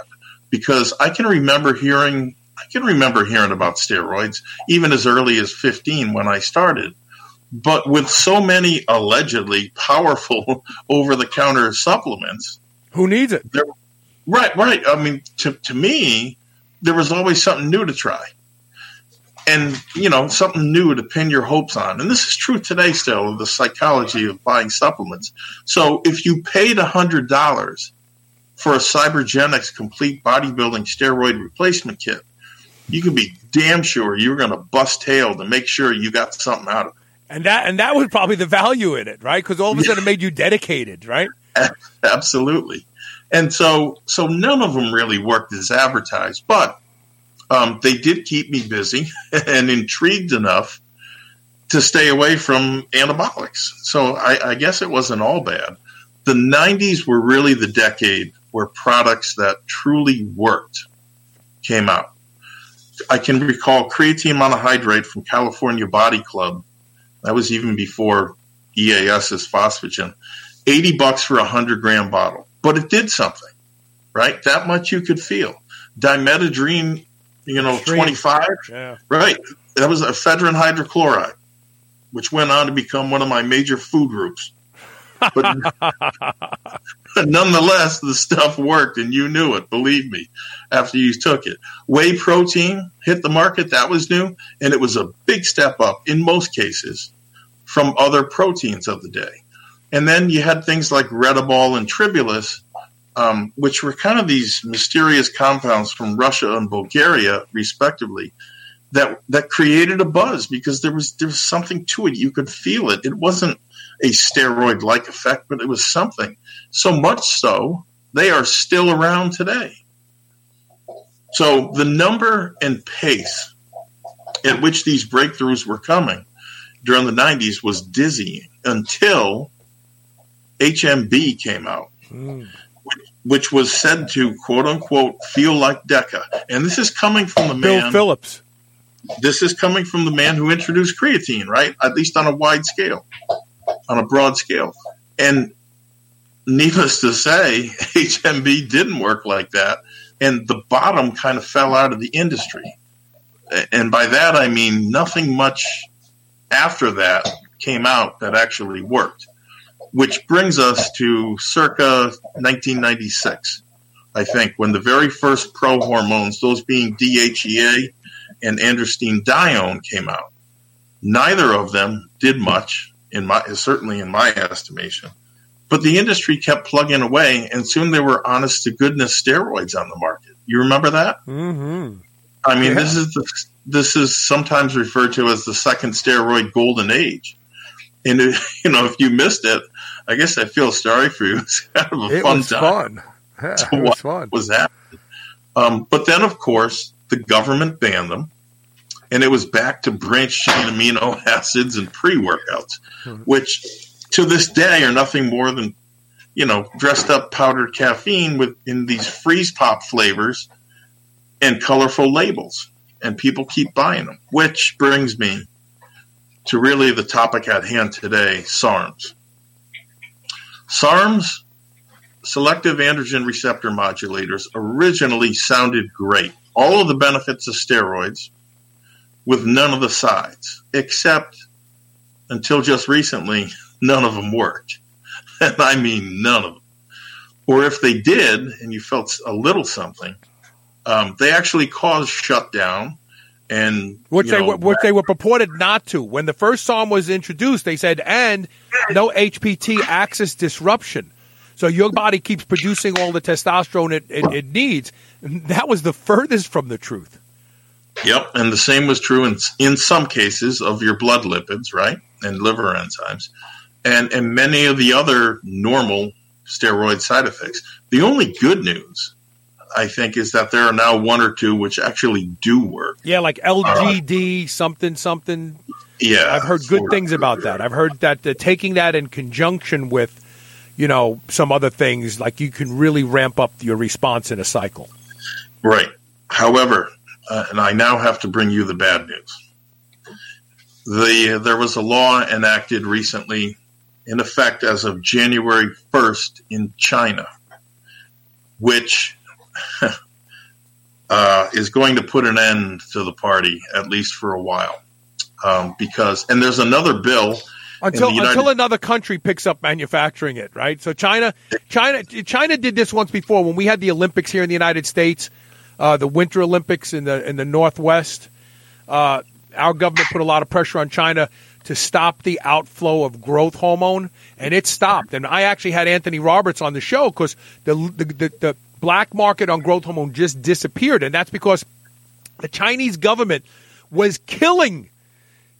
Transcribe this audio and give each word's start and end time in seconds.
because 0.50 0.92
I 0.98 1.10
can 1.10 1.26
remember 1.26 1.74
hearing 1.74 2.36
I 2.58 2.70
can 2.70 2.84
remember 2.84 3.24
hearing 3.24 3.52
about 3.52 3.76
steroids 3.76 4.42
even 4.68 4.92
as 4.92 5.06
early 5.06 5.38
as 5.38 5.52
15 5.52 6.12
when 6.12 6.28
I 6.28 6.38
started. 6.38 6.94
But 7.52 7.88
with 7.88 8.08
so 8.08 8.40
many 8.40 8.84
allegedly 8.88 9.72
powerful 9.74 10.64
over 10.88 11.16
the 11.16 11.26
counter 11.26 11.72
supplements, 11.72 12.58
who 12.92 13.08
needs 13.08 13.32
it? 13.32 13.44
Right, 14.26 14.54
right. 14.56 14.82
I 14.86 15.02
mean, 15.02 15.22
to, 15.38 15.52
to 15.52 15.74
me, 15.74 16.38
there 16.82 16.94
was 16.94 17.12
always 17.12 17.42
something 17.42 17.70
new 17.70 17.84
to 17.84 17.92
try. 17.92 18.24
And 19.48 19.76
you 19.96 20.08
know 20.08 20.28
something 20.28 20.72
new 20.72 20.94
to 20.94 21.02
pin 21.02 21.28
your 21.28 21.42
hopes 21.42 21.76
on. 21.76 22.00
And 22.00 22.08
this 22.10 22.28
is 22.28 22.36
true 22.36 22.60
today 22.60 22.92
still 22.92 23.28
of 23.28 23.38
the 23.38 23.46
psychology 23.46 24.26
of 24.26 24.42
buying 24.44 24.70
supplements. 24.70 25.32
So 25.64 26.00
if 26.04 26.24
you 26.24 26.42
paid 26.42 26.78
a 26.78 26.84
hundred 26.84 27.28
dollars 27.28 27.92
for 28.54 28.74
a 28.74 28.78
cybergenics 28.78 29.74
complete 29.74 30.22
bodybuilding 30.22 30.84
steroid 30.84 31.42
replacement 31.42 31.98
kit 31.98 32.22
you 32.88 33.02
can 33.02 33.14
be 33.14 33.32
damn 33.50 33.82
sure 33.82 34.16
you're 34.16 34.36
going 34.36 34.50
to 34.50 34.56
bust 34.56 35.02
tail 35.02 35.34
to 35.34 35.44
make 35.44 35.66
sure 35.66 35.92
you 35.92 36.10
got 36.10 36.34
something 36.34 36.68
out 36.68 36.86
of 36.86 36.92
it. 36.92 36.98
And 37.30 37.44
that 37.44 37.66
and 37.66 37.78
that 37.78 37.94
was 37.94 38.08
probably 38.08 38.36
the 38.36 38.46
value 38.46 38.94
in 38.94 39.08
it 39.08 39.22
right? 39.22 39.42
Because 39.42 39.58
all 39.58 39.72
of 39.72 39.78
a 39.78 39.84
sudden 39.84 40.02
it 40.02 40.04
made 40.04 40.20
you 40.20 40.30
dedicated 40.30 41.06
right 41.06 41.28
absolutely 42.02 42.86
and 43.30 43.52
so 43.52 44.00
so 44.06 44.26
none 44.26 44.62
of 44.62 44.74
them 44.74 44.92
really 44.92 45.18
worked 45.18 45.52
as 45.52 45.70
advertised 45.70 46.44
but 46.46 46.78
um, 47.52 47.80
they 47.82 47.98
did 47.98 48.24
keep 48.24 48.50
me 48.50 48.66
busy 48.66 49.08
and 49.46 49.70
intrigued 49.70 50.32
enough 50.32 50.80
to 51.68 51.80
stay 51.80 52.08
away 52.08 52.36
from 52.36 52.82
anabolics. 52.92 53.72
So 53.82 54.14
I, 54.14 54.50
I, 54.50 54.54
guess 54.54 54.82
it 54.82 54.90
wasn't 54.90 55.22
all 55.22 55.40
bad. 55.40 55.76
The 56.24 56.34
90s 56.34 57.06
were 57.06 57.20
really 57.20 57.54
the 57.54 57.66
decade 57.66 58.32
where 58.50 58.66
products 58.66 59.36
that 59.36 59.66
truly 59.66 60.24
worked 60.24 60.80
came 61.62 61.88
out. 61.88 62.12
I 63.08 63.18
can 63.18 63.40
recall 63.40 63.88
creatine 63.88 64.36
monohydrate 64.36 65.06
from 65.06 65.22
California 65.22 65.86
Body 65.86 66.22
Club. 66.22 66.62
That 67.22 67.34
was 67.34 67.50
even 67.50 67.74
before 67.74 68.34
EAS's 68.76 69.48
phosphagen. 69.48 70.14
80 70.66 70.96
bucks 70.96 71.22
for 71.22 71.34
a 71.38 71.42
100 71.42 71.80
gram 71.80 72.10
bottle. 72.10 72.46
But 72.62 72.78
it 72.78 72.90
did 72.90 73.10
something, 73.10 73.48
right? 74.12 74.42
That 74.44 74.66
much 74.66 74.92
you 74.92 75.00
could 75.00 75.20
feel. 75.20 75.54
Dymetadrine 75.98 77.04
you 77.44 77.62
know, 77.62 77.78
25. 77.78 78.46
Yeah. 78.68 78.96
Right. 79.08 79.38
That 79.76 79.88
was 79.88 80.02
ephedrine 80.02 80.54
hydrochloride, 80.54 81.34
which 82.12 82.30
went 82.30 82.50
on 82.50 82.66
to 82.66 82.72
become 82.72 83.10
one 83.10 83.22
of 83.22 83.28
my 83.28 83.42
major 83.42 83.76
food 83.76 84.10
groups. 84.10 84.52
But 85.34 85.56
nonetheless, 87.16 88.00
the 88.00 88.14
stuff 88.14 88.58
worked 88.58 88.98
and 88.98 89.14
you 89.14 89.28
knew 89.28 89.54
it, 89.54 89.70
believe 89.70 90.10
me, 90.10 90.28
after 90.70 90.98
you 90.98 91.12
took 91.14 91.46
it. 91.46 91.58
Whey 91.86 92.16
protein 92.16 92.90
hit 93.04 93.22
the 93.22 93.28
market, 93.28 93.70
that 93.70 93.88
was 93.88 94.10
new, 94.10 94.36
and 94.60 94.72
it 94.74 94.80
was 94.80 94.96
a 94.96 95.12
big 95.26 95.44
step 95.44 95.78
up 95.78 96.02
in 96.08 96.24
most 96.24 96.54
cases 96.54 97.12
from 97.64 97.94
other 97.98 98.24
proteins 98.24 98.88
of 98.88 99.00
the 99.02 99.08
day. 99.08 99.41
And 99.92 100.08
then 100.08 100.30
you 100.30 100.42
had 100.42 100.64
things 100.64 100.90
like 100.90 101.06
Retabol 101.06 101.76
and 101.76 101.86
Tribulus 101.86 102.62
um, 103.16 103.52
which 103.56 103.82
were 103.82 103.92
kind 103.92 104.18
of 104.18 104.26
these 104.26 104.62
mysterious 104.64 105.28
compounds 105.28 105.92
from 105.92 106.16
Russia 106.16 106.56
and 106.56 106.70
Bulgaria, 106.70 107.44
respectively, 107.52 108.32
that 108.92 109.20
that 109.28 109.50
created 109.50 110.00
a 110.00 110.06
buzz 110.06 110.46
because 110.46 110.80
there 110.80 110.92
was 110.92 111.12
there 111.12 111.28
was 111.28 111.40
something 111.40 111.84
to 111.86 112.06
it. 112.06 112.16
You 112.16 112.30
could 112.30 112.50
feel 112.50 112.90
it. 112.90 113.04
It 113.04 113.14
wasn't 113.14 113.58
a 114.02 114.10
steroid 114.10 114.82
like 114.82 115.08
effect, 115.08 115.48
but 115.48 115.60
it 115.60 115.68
was 115.68 115.84
something. 115.84 116.36
So 116.70 116.98
much 116.98 117.26
so 117.26 117.84
they 118.14 118.30
are 118.30 118.44
still 118.44 118.90
around 118.90 119.32
today. 119.32 119.74
So 121.32 121.72
the 121.74 121.84
number 121.84 122.56
and 122.60 122.84
pace 122.84 123.54
at 124.44 124.60
which 124.60 124.84
these 124.84 125.08
breakthroughs 125.08 125.66
were 125.66 125.78
coming 125.78 126.26
during 126.84 127.06
the 127.06 127.12
90s 127.12 127.62
was 127.62 127.80
dizzying 127.80 128.48
until 128.64 129.50
HMB 130.58 131.42
came 131.42 131.66
out, 131.66 131.90
mm. 132.10 132.48
which, 132.84 132.98
which, 133.24 133.52
was 133.52 133.72
said 133.72 134.08
to 134.10 134.34
quote 134.44 134.66
unquote 134.66 135.22
feel 135.24 135.54
like 135.54 135.82
Deca. 135.84 136.22
And 136.48 136.64
this 136.64 136.78
is 136.78 136.90
coming 136.90 137.26
from 137.26 137.48
the 137.48 137.54
Bill 137.54 137.80
man. 137.80 137.92
Phillips. 137.92 138.42
This 139.20 139.42
is 139.42 139.52
coming 139.52 139.84
from 139.84 140.04
the 140.04 140.12
man 140.12 140.36
who 140.36 140.50
introduced 140.50 141.00
creatine, 141.00 141.46
right? 141.46 141.74
At 141.82 141.94
least 141.94 142.16
on 142.16 142.26
a 142.26 142.34
wide 142.34 142.64
scale, 142.64 143.04
on 143.88 143.98
a 143.98 144.06
broad 144.06 144.36
scale. 144.36 144.74
And 145.18 145.52
needless 146.46 147.00
to 147.00 147.12
say, 147.12 147.70
HMB 147.78 148.68
didn't 148.70 149.00
work 149.00 149.24
like 149.26 149.50
that. 149.50 149.78
And 150.20 150.46
the 150.46 150.62
bottom 150.68 151.12
kind 151.12 151.36
of 151.36 151.44
fell 151.44 151.74
out 151.74 151.92
of 151.92 152.00
the 152.00 152.08
industry. 152.08 152.76
And 153.72 153.90
by 153.90 154.06
that, 154.06 154.36
I 154.36 154.48
mean 154.48 154.90
nothing 154.90 155.36
much 155.36 155.66
after 156.50 156.90
that 156.92 157.28
came 157.58 157.86
out 157.86 158.20
that 158.20 158.34
actually 158.34 158.82
worked, 158.82 159.26
which 159.92 160.26
brings 160.26 160.58
us 160.58 160.90
to 160.92 161.36
circa 161.38 162.12
1996, 162.34 163.62
I 164.14 164.24
think, 164.24 164.54
when 164.56 164.72
the 164.72 164.80
very 164.80 165.08
first 165.08 165.54
pro 165.54 165.80
hormones, 165.80 166.40
those 166.40 166.62
being 166.62 166.96
DHEA 166.96 167.92
and 168.42 168.58
androstenedione, 168.58 169.82
came 169.82 170.08
out. 170.08 170.32
Neither 171.02 171.52
of 171.52 171.72
them 171.72 172.08
did 172.18 172.38
much, 172.38 172.92
in 173.10 173.26
my 173.26 173.42
certainly 173.54 174.00
in 174.00 174.10
my 174.10 174.28
estimation. 174.30 175.10
But 175.68 175.82
the 175.82 175.98
industry 175.98 176.36
kept 176.36 176.66
plugging 176.66 177.02
away, 177.02 177.48
and 177.50 177.68
soon 177.68 177.90
there 177.90 178.02
were 178.02 178.26
honest 178.26 178.64
to 178.64 178.72
goodness 178.72 179.20
steroids 179.20 179.78
on 179.78 179.88
the 179.88 179.96
market. 179.96 180.36
You 180.46 180.60
remember 180.60 180.90
that? 180.90 181.24
Mm-hmm. 181.26 182.00
I 182.44 182.54
mean, 182.54 182.72
yeah. 182.72 182.74
this 182.74 182.96
is 182.96 183.12
the, 183.14 183.44
this 183.66 183.96
is 183.96 184.16
sometimes 184.16 184.76
referred 184.76 185.14
to 185.14 185.28
as 185.28 185.44
the 185.44 185.54
second 185.54 185.92
steroid 185.92 186.52
golden 186.52 186.90
age. 186.90 187.36
And 188.04 188.20
you 188.64 188.70
know, 188.70 188.84
if 188.86 188.96
you 188.98 189.10
missed 189.10 189.44
it, 189.44 189.62
I 190.08 190.16
guess 190.16 190.38
I 190.38 190.44
feel 190.44 190.72
sorry 190.72 191.08
for 191.08 191.24
you. 191.24 191.38
It's 191.42 191.60
kind 191.60 191.92
of 191.92 192.10
a 192.10 192.16
it 192.16 192.22
fun 192.22 192.36
was 192.38 192.48
time. 192.48 192.60
Fun. 192.60 193.02
Yeah, 193.42 193.56
so 193.56 193.66
it 193.72 193.82
was 193.82 194.00
fun. 194.00 194.28
Was 194.30 194.50
happening? 194.50 195.00
Um, 195.56 195.86
but 195.90 196.06
then, 196.06 196.22
of 196.22 196.38
course, 196.38 196.92
the 197.08 197.16
government 197.16 197.80
banned 197.80 198.08
them, 198.08 198.30
and 199.10 199.24
it 199.24 199.32
was 199.32 199.46
back 199.46 199.82
to 199.82 199.90
branched 199.90 200.42
chain 200.42 200.66
amino 200.66 201.20
acids 201.26 201.76
and 201.76 201.92
pre 201.92 202.16
workouts, 202.16 202.78
hmm. 203.02 203.16
which 203.24 203.66
to 204.12 204.24
this 204.24 204.48
day 204.48 204.84
are 204.84 204.92
nothing 204.92 205.26
more 205.26 205.50
than 205.50 205.74
you 206.34 206.46
know 206.46 206.68
dressed 206.78 207.10
up 207.10 207.30
powdered 207.30 207.74
caffeine 207.74 208.38
with 208.38 208.56
in 208.66 208.86
these 208.86 209.06
freeze 209.06 209.50
pop 209.50 209.82
flavors 209.82 210.48
and 211.40 211.60
colorful 211.60 212.12
labels 212.12 212.70
and 213.02 213.18
people 213.18 213.44
keep 213.44 213.74
buying 213.74 214.06
them 214.06 214.18
which 214.30 214.76
brings 214.78 215.18
me 215.18 215.42
to 216.44 216.58
really 216.58 216.92
the 216.92 217.02
topic 217.02 217.48
at 217.48 217.64
hand 217.64 217.92
today 217.92 218.42
sarms 218.44 219.14
sarms 220.72 221.26
selective 222.24 222.78
androgen 222.78 223.26
receptor 223.26 223.70
modulators 223.70 224.46
originally 224.54 225.34
sounded 225.34 225.92
great 225.92 226.32
all 226.54 226.80
of 226.80 226.88
the 226.88 226.94
benefits 226.94 227.48
of 227.48 227.54
steroids 227.54 228.30
with 229.24 229.44
none 229.46 229.72
of 229.72 229.80
the 229.80 229.90
sides 229.90 230.62
except 230.74 231.36
until 232.30 232.62
just 232.62 232.88
recently 232.88 233.48
none 233.82 234.04
of 234.04 234.14
them 234.14 234.32
worked. 234.32 234.78
And 235.40 235.56
I 235.58 235.74
mean 235.74 236.22
none 236.22 236.44
of 236.44 236.54
them. 236.54 236.62
Or 237.48 237.64
if 237.64 237.80
they 237.80 238.00
did, 238.00 238.46
and 238.60 238.72
you 238.72 238.80
felt 238.80 239.18
a 239.26 239.32
little 239.32 239.64
something, 239.64 240.14
um, 240.86 241.16
they 241.18 241.32
actually 241.32 241.66
caused 241.66 242.10
shutdown. 242.10 242.96
And 243.50 243.98
which 244.08 244.30
they 244.30 244.40
know, 244.40 244.56
which 244.56 244.78
they 244.82 244.92
were 244.92 245.02
purported 245.02 245.50
not 245.50 245.84
to. 245.86 246.02
When 246.02 246.26
the 246.26 246.32
first 246.32 246.64
SARM 246.64 246.88
was 246.90 247.10
introduced, 247.10 247.64
they 247.64 247.76
said, 247.76 248.00
and 248.00 248.48
no 248.90 249.10
HPT 249.10 249.80
axis 249.80 250.34
disruption. 250.34 251.12
So 251.56 251.66
your 251.66 251.92
body 251.92 252.18
keeps 252.18 252.44
producing 252.44 252.98
all 252.98 253.12
the 253.12 253.20
testosterone 253.20 253.92
it, 253.92 254.04
it, 254.08 254.32
it 254.32 254.46
needs. 254.46 254.90
And 255.20 255.46
that 255.48 255.68
was 255.68 255.82
the 255.82 255.92
furthest 255.92 256.48
from 256.48 256.68
the 256.68 256.78
truth. 256.78 257.18
Yep, 258.04 258.30
and 258.34 258.50
the 258.50 258.56
same 258.56 258.86
was 258.86 259.00
true 259.00 259.26
in 259.26 259.36
in 259.58 259.76
some 259.76 260.06
cases 260.06 260.62
of 260.62 260.82
your 260.82 260.96
blood 260.96 261.24
lipids, 261.24 261.74
right, 261.74 261.98
and 262.22 262.40
liver 262.40 262.74
enzymes 262.74 263.28
and 263.84 264.12
and 264.12 264.34
many 264.34 264.66
of 264.66 264.76
the 264.76 264.92
other 264.92 265.40
normal 265.42 266.12
steroid 266.46 267.00
side 267.00 267.26
effects. 267.26 267.62
The 267.90 268.02
only 268.02 268.34
good 268.40 268.64
news, 268.64 269.14
I 269.76 269.88
think, 269.88 270.16
is 270.16 270.32
that 270.32 270.50
there 270.50 270.62
are 270.62 270.72
now 270.72 270.96
one 270.96 271.20
or 271.20 271.32
two 271.32 271.54
which 271.54 271.78
actually 271.78 272.24
do 272.24 272.64
work. 272.64 272.98
Yeah, 273.02 273.20
like 273.20 273.38
LGD 273.38 274.44
uh, 274.44 274.48
something 274.48 274.96
something. 274.96 275.58
Yeah, 276.00 276.34
I've 276.34 276.42
heard 276.42 276.62
good 276.68 276.82
things 276.90 277.12
about 277.12 277.42
that. 277.42 277.60
I've 277.60 277.72
heard 277.72 278.00
that 278.00 278.26
uh, 278.26 278.34
taking 278.34 278.74
that 278.74 278.94
in 278.94 279.06
conjunction 279.06 279.88
with, 279.88 280.20
you 280.76 280.88
know, 280.88 281.20
some 281.28 281.52
other 281.52 281.70
things, 281.70 282.18
like 282.18 282.40
you 282.40 282.50
can 282.50 282.76
really 282.76 283.04
ramp 283.04 283.38
up 283.38 283.52
your 283.60 283.76
response 283.76 284.30
in 284.30 284.40
a 284.40 284.44
cycle. 284.44 284.88
Right. 285.62 285.88
However, 286.28 286.90
uh, 287.30 287.46
and 287.50 287.60
I 287.60 287.72
now 287.72 287.98
have 287.98 288.20
to 288.20 288.28
bring 288.28 288.50
you 288.50 288.64
the 288.64 288.74
bad 288.74 289.06
news. 289.06 289.50
The 290.84 291.40
there 291.42 291.56
was 291.56 291.76
a 291.76 291.82
law 291.82 292.22
enacted 292.22 292.84
recently 292.84 293.56
in 294.06 294.20
effect 294.20 294.64
as 294.64 294.84
of 294.84 295.00
January 295.00 295.68
1st 295.92 296.42
in 296.50 296.72
China, 296.76 297.26
which 298.58 299.16
uh, 301.10 301.48
is 301.52 301.70
going 301.70 301.96
to 301.96 302.02
put 302.02 302.26
an 302.26 302.38
end 302.38 302.80
to 302.92 303.04
the 303.04 303.12
party, 303.12 303.60
at 303.74 303.88
least 303.88 304.14
for 304.14 304.34
a 304.34 304.40
while. 304.40 304.82
Um, 305.44 305.74
because, 305.78 306.28
and 306.28 306.42
there's 306.42 306.58
another 306.58 307.00
bill. 307.00 307.38
Until, 307.82 308.10
United- 308.10 308.30
until 308.30 308.48
another 308.48 308.78
country 308.78 309.18
picks 309.18 309.46
up 309.46 309.60
manufacturing 309.62 310.36
it, 310.36 310.54
right? 310.54 310.80
So 310.80 310.92
China, 310.92 311.34
China, 311.68 312.04
China 312.04 312.56
did 312.56 312.76
this 312.76 312.92
once 312.92 313.10
before 313.10 313.44
when 313.44 313.56
we 313.56 313.66
had 313.66 313.80
the 313.80 313.90
Olympics 313.90 314.30
here 314.30 314.44
in 314.44 314.48
the 314.48 314.54
United 314.54 314.86
States, 314.86 315.30
uh, 315.80 315.96
the 315.96 316.06
Winter 316.06 316.42
Olympics 316.42 316.92
in 316.92 317.04
the 317.04 317.28
in 317.28 317.34
the 317.34 317.44
Northwest. 317.44 318.28
Uh, 318.86 319.22
our 319.56 319.74
government 319.74 320.08
put 320.12 320.20
a 320.20 320.24
lot 320.24 320.42
of 320.42 320.48
pressure 320.48 320.78
on 320.78 320.88
China 320.90 321.28
to 321.64 321.74
stop 321.74 322.22
the 322.22 322.40
outflow 322.42 323.04
of 323.04 323.20
growth 323.20 323.54
hormone, 323.54 324.10
and 324.38 324.54
it 324.54 324.66
stopped. 324.66 325.14
And 325.14 325.26
I 325.26 325.42
actually 325.42 325.72
had 325.72 325.88
Anthony 325.88 326.18
Roberts 326.18 326.60
on 326.60 326.72
the 326.72 326.80
show 326.80 327.10
because 327.10 327.36
the, 327.64 327.74
the, 327.74 328.04
the, 328.04 328.32
the 328.40 328.56
black 328.82 329.14
market 329.14 329.48
on 329.48 329.60
growth 329.60 329.84
hormone 329.84 330.12
just 330.12 330.42
disappeared, 330.42 331.02
and 331.02 331.14
that's 331.14 331.30
because 331.30 331.64
the 332.40 332.48
Chinese 332.48 332.98
government 332.98 333.46
was 333.90 334.18
killing, 334.18 334.90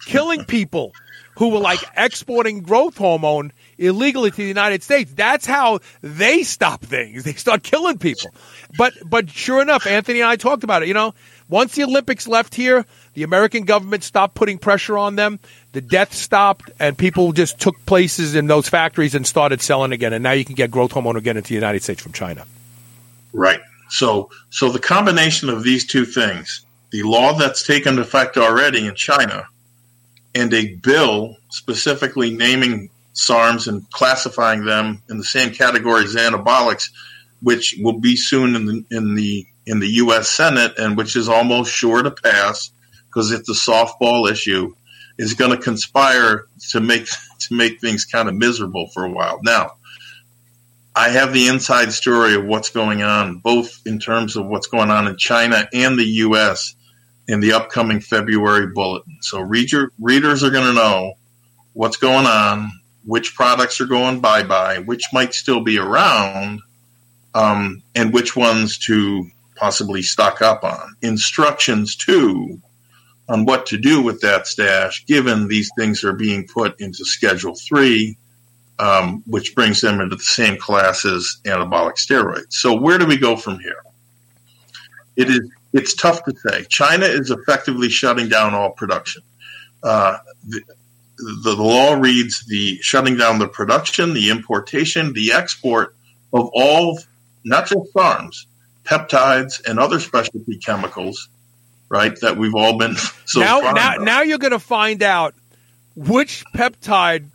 killing 0.05 0.45
people 0.45 0.93
who 1.37 1.49
were 1.51 1.61
like 1.61 1.79
exporting 1.97 2.61
growth 2.61 2.99
hormone 2.99 3.53
illegally 3.79 4.31
to 4.31 4.37
the 4.37 4.43
United 4.43 4.83
States. 4.83 5.13
That's 5.15 5.47
how 5.47 5.79
they 6.03 6.43
stop 6.43 6.83
things. 6.83 7.25
They 7.25 7.33
start 7.35 7.63
killing 7.63 7.97
people. 7.97 8.31
But 8.77 8.93
but 9.07 9.31
sure 9.31 9.63
enough, 9.63 9.87
Anthony 9.87 10.21
and 10.21 10.29
I 10.29 10.37
talked 10.37 10.65
about 10.65 10.83
it. 10.83 10.89
You 10.89 10.95
know, 10.95 11.15
once 11.49 11.77
the 11.77 11.85
Olympics 11.85 12.27
left 12.27 12.55
here, 12.55 12.85
the 13.15 13.23
American 13.23 13.65
government 13.65 14.03
stopped 14.03 14.35
putting 14.35 14.59
pressure 14.59 14.99
on 14.99 15.15
them. 15.15 15.39
The 15.73 15.81
death 15.81 16.13
stopped, 16.13 16.71
and 16.81 16.99
people 16.99 17.33
just 17.33 17.61
took 17.61 17.87
places 17.87 18.35
in 18.35 18.49
those 18.49 18.69
factories 18.69 19.15
and 19.15 19.25
started 19.25 19.63
selling 19.63 19.93
again. 19.93 20.13
And 20.13 20.25
now 20.25 20.33
you 20.33 20.45
can 20.45 20.57
get 20.57 20.73
growth 20.73 20.91
hormone 20.91 21.17
again 21.17 21.37
into 21.37 21.51
the 21.51 21.55
United 21.55 21.85
States 21.85 22.03
from 22.03 22.13
China. 22.13 22.45
Right. 23.33 23.61
So, 23.89 24.31
so 24.51 24.71
the 24.71 24.79
combination 24.79 25.49
of 25.49 25.63
these 25.63 25.87
two 25.87 26.05
things, 26.05 26.65
the 26.91 27.03
law 27.03 27.35
that's 27.35 27.67
taken 27.67 27.99
effect 27.99 28.37
already 28.37 28.87
in 28.87 28.95
China, 28.95 29.47
and 30.35 30.53
a 30.55 30.75
bill 30.77 31.37
specifically 31.51 32.31
naming 32.31 32.91
SARMs 33.15 33.69
and 33.69 33.89
classifying 33.91 34.65
them 34.65 35.03
in 35.11 35.19
the 35.19 35.25
same 35.25 35.53
category 35.53 36.05
as 36.05 36.15
anabolics, 36.15 36.91
which 37.43 37.77
will 37.81 37.99
be 37.99 38.17
soon 38.17 38.55
in 38.55 38.67
the 38.67 38.85
in 38.91 39.15
the 39.15 39.47
in 39.67 39.81
the 39.81 39.89
U.S. 39.89 40.29
Senate, 40.29 40.73
and 40.79 40.97
which 40.97 41.15
is 41.15 41.29
almost 41.29 41.73
sure 41.73 42.03
to 42.03 42.11
pass 42.11 42.71
because 43.07 43.31
it's 43.31 43.49
a 43.49 43.71
softball 43.71 44.31
issue, 44.31 44.75
is 45.19 45.35
going 45.35 45.51
to 45.51 45.63
conspire 45.63 46.47
to 46.71 46.81
make 46.81 47.07
to 47.41 47.55
make 47.55 47.81
things 47.81 48.05
kind 48.05 48.29
of 48.29 48.35
miserable 48.35 48.89
for 48.89 49.05
a 49.05 49.11
while. 49.11 49.41
Now, 49.43 49.73
I 50.95 51.09
have 51.09 51.33
the 51.33 51.49
inside 51.49 51.93
story 51.93 52.35
of 52.35 52.45
what's 52.45 52.71
going 52.71 53.03
on, 53.03 53.39
both 53.39 53.81
in 53.87 53.99
terms 53.99 54.37
of 54.37 54.47
what's 54.47 54.67
going 54.67 54.91
on 54.91 55.09
in 55.09 55.17
China 55.17 55.67
and 55.73 55.99
the 55.99 56.05
U.S. 56.05 56.75
in 57.27 57.41
the 57.41 57.55
upcoming 57.55 58.01
February 58.01 58.67
bulletin. 58.67 59.19
So 59.23 59.41
reader, 59.41 59.91
readers 59.99 60.45
are 60.45 60.51
going 60.51 60.67
to 60.67 60.75
know 60.75 61.15
what's 61.73 61.97
going 61.97 62.27
on, 62.27 62.71
which 63.05 63.35
products 63.35 63.81
are 63.81 63.87
going 63.87 64.21
bye 64.21 64.43
bye, 64.43 64.81
which 64.81 65.05
might 65.15 65.33
still 65.33 65.63
be 65.63 65.79
around, 65.79 66.61
um, 67.35 67.83
and 67.95 68.13
which 68.13 68.37
ones 68.37 68.77
to 68.79 69.27
possibly 69.57 70.03
stock 70.03 70.43
up 70.43 70.63
on. 70.63 70.97
Instructions, 71.01 71.97
too, 71.97 72.61
on 73.29 73.47
what 73.47 73.65
to 73.67 73.79
do 73.79 74.03
with 74.03 74.21
that 74.21 74.47
stash, 74.47 75.07
given 75.07 75.49
these 75.49 75.71
things 75.79 76.05
are 76.05 76.13
being 76.13 76.47
put 76.47 76.79
into 76.81 77.05
Schedule 77.05 77.55
3, 77.55 78.19
um, 78.83 79.23
which 79.27 79.55
brings 79.55 79.81
them 79.81 80.01
into 80.01 80.17
the 80.17 80.23
same 80.23 80.57
class 80.57 81.05
as 81.05 81.37
anabolic 81.45 81.95
steroids. 81.95 82.53
So, 82.55 82.75
where 82.75 82.99
do 82.99 83.07
we 83.07 83.17
go 83.17 83.37
from 83.37 83.61
here? 83.61 83.85
It 85.15 85.31
is 85.31 85.49
it's 85.73 85.95
tough 85.95 86.25
to 86.25 86.35
say. 86.49 86.65
China 86.69 87.07
is 87.07 87.31
effectively 87.31 87.89
shutting 87.89 88.29
down 88.29 88.55
all 88.55 88.73
production. 88.73 89.23
Uh, 89.83 90.19
the, 90.47 90.61
the, 91.17 91.55
the 91.55 91.63
law 91.63 91.95
reads 91.95 92.45
the 92.47 92.77
shutting 92.83 93.17
down 93.17 93.39
the 93.39 93.49
production, 93.49 94.15
the 94.15 94.31
importation, 94.31 95.13
the 95.13 95.33
export 95.33 95.95
of 96.33 96.51
all, 96.53 96.99
not 97.45 97.67
just 97.67 97.95
SARMs, 97.95 98.47
peptides 98.85 99.65
and 99.65 99.79
other 99.79 100.01
specialty 100.01 100.59
chemicals, 100.59 101.29
right? 101.89 102.19
That 102.21 102.37
we've 102.37 102.55
all 102.55 102.77
been 102.79 102.97
so 103.27 103.41
now. 103.41 103.61
Now, 103.61 103.95
now 103.95 104.23
you're 104.23 104.39
going 104.39 104.51
to 104.51 104.59
find 104.59 105.05
out 105.05 105.35
which 105.95 106.45
peptide 106.55 107.29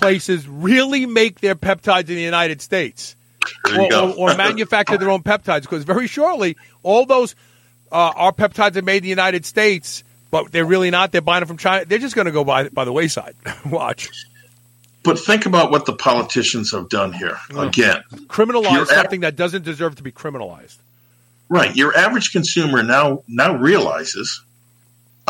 places 0.00 0.48
really 0.48 1.06
make 1.06 1.40
their 1.40 1.54
peptides 1.54 2.08
in 2.08 2.16
the 2.16 2.22
United 2.22 2.60
States, 2.60 3.16
or, 3.72 3.94
or, 3.94 4.14
or 4.16 4.36
manufacture 4.36 4.98
their 4.98 5.10
own 5.10 5.22
peptides. 5.22 5.62
Because 5.62 5.84
very 5.84 6.06
shortly, 6.06 6.56
all 6.82 7.06
those 7.06 7.34
uh, 7.92 8.12
our 8.16 8.32
peptides 8.32 8.76
are 8.76 8.82
made 8.82 8.98
in 8.98 9.02
the 9.04 9.08
United 9.08 9.44
States, 9.44 10.04
but 10.30 10.50
they're 10.52 10.64
really 10.64 10.90
not. 10.90 11.12
They're 11.12 11.20
buying 11.20 11.40
them 11.40 11.48
from 11.48 11.58
China. 11.58 11.84
They're 11.84 11.98
just 11.98 12.14
going 12.14 12.26
to 12.26 12.32
go 12.32 12.44
by 12.44 12.68
by 12.68 12.84
the 12.84 12.92
wayside. 12.92 13.34
Watch 13.66 14.10
but 15.02 15.18
think 15.18 15.46
about 15.46 15.70
what 15.70 15.86
the 15.86 15.94
politicians 15.94 16.72
have 16.72 16.88
done 16.88 17.12
here. 17.12 17.38
Again, 17.56 18.02
criminalize 18.26 18.86
something 18.86 19.20
that 19.20 19.36
doesn't 19.36 19.64
deserve 19.64 19.96
to 19.96 20.02
be 20.02 20.12
criminalized. 20.12 20.76
Right. 21.48 21.74
Your 21.74 21.96
average 21.96 22.32
consumer 22.32 22.82
now 22.82 23.22
now 23.26 23.56
realizes 23.56 24.42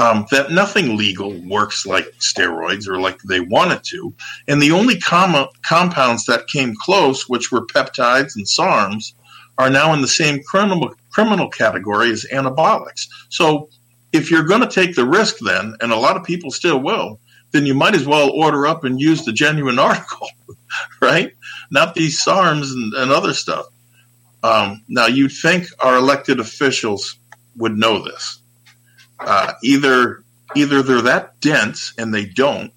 um, 0.01 0.24
that 0.31 0.51
nothing 0.51 0.97
legal 0.97 1.31
works 1.43 1.85
like 1.85 2.06
steroids 2.20 2.89
or 2.89 2.98
like 2.98 3.20
they 3.22 3.40
want 3.40 3.72
it 3.72 3.85
to, 3.85 4.14
and 4.48 4.60
the 4.60 4.72
only 4.72 4.98
com- 4.98 5.48
compounds 5.62 6.24
that 6.24 6.47
came 6.47 6.74
close, 6.74 7.28
which 7.28 7.52
were 7.52 7.66
peptides 7.66 8.35
and 8.35 8.47
SARMs, 8.47 9.12
are 9.59 9.68
now 9.68 9.93
in 9.93 10.01
the 10.01 10.09
same 10.09 10.43
criminal 10.43 10.94
criminal 11.10 11.51
category 11.51 12.10
as 12.10 12.24
anabolics. 12.32 13.09
So, 13.28 13.68
if 14.12 14.31
you're 14.31 14.44
going 14.44 14.62
to 14.62 14.66
take 14.66 14.97
the 14.97 15.05
risk, 15.05 15.36
then, 15.40 15.74
and 15.82 15.93
a 15.93 15.97
lot 15.97 16.16
of 16.16 16.24
people 16.24 16.51
still 16.51 16.81
will, 16.81 17.20
then 17.51 17.66
you 17.66 17.74
might 17.74 17.94
as 17.94 18.06
well 18.06 18.31
order 18.31 18.66
up 18.66 18.85
and 18.85 18.98
use 18.98 19.27
the 19.27 19.32
genuine 19.32 19.78
article, 19.90 20.28
right? 21.02 21.32
Not 21.70 21.94
these 21.94 22.24
SARMs 22.24 22.72
and, 22.72 22.94
and 22.94 23.12
other 23.12 23.35
stuff. 23.35 23.66
Um, 24.43 24.82
now, 24.89 25.06
you'd 25.06 25.32
think 25.32 25.66
our 25.81 25.97
elected 25.97 26.40
officials 26.40 27.18
would 27.56 27.77
know 27.77 28.02
this. 28.02 28.39
Uh, 29.20 29.52
either 29.62 30.22
either 30.56 30.82
they're 30.82 31.02
that 31.02 31.38
dense 31.40 31.92
and 31.98 32.12
they 32.12 32.24
don't, 32.24 32.72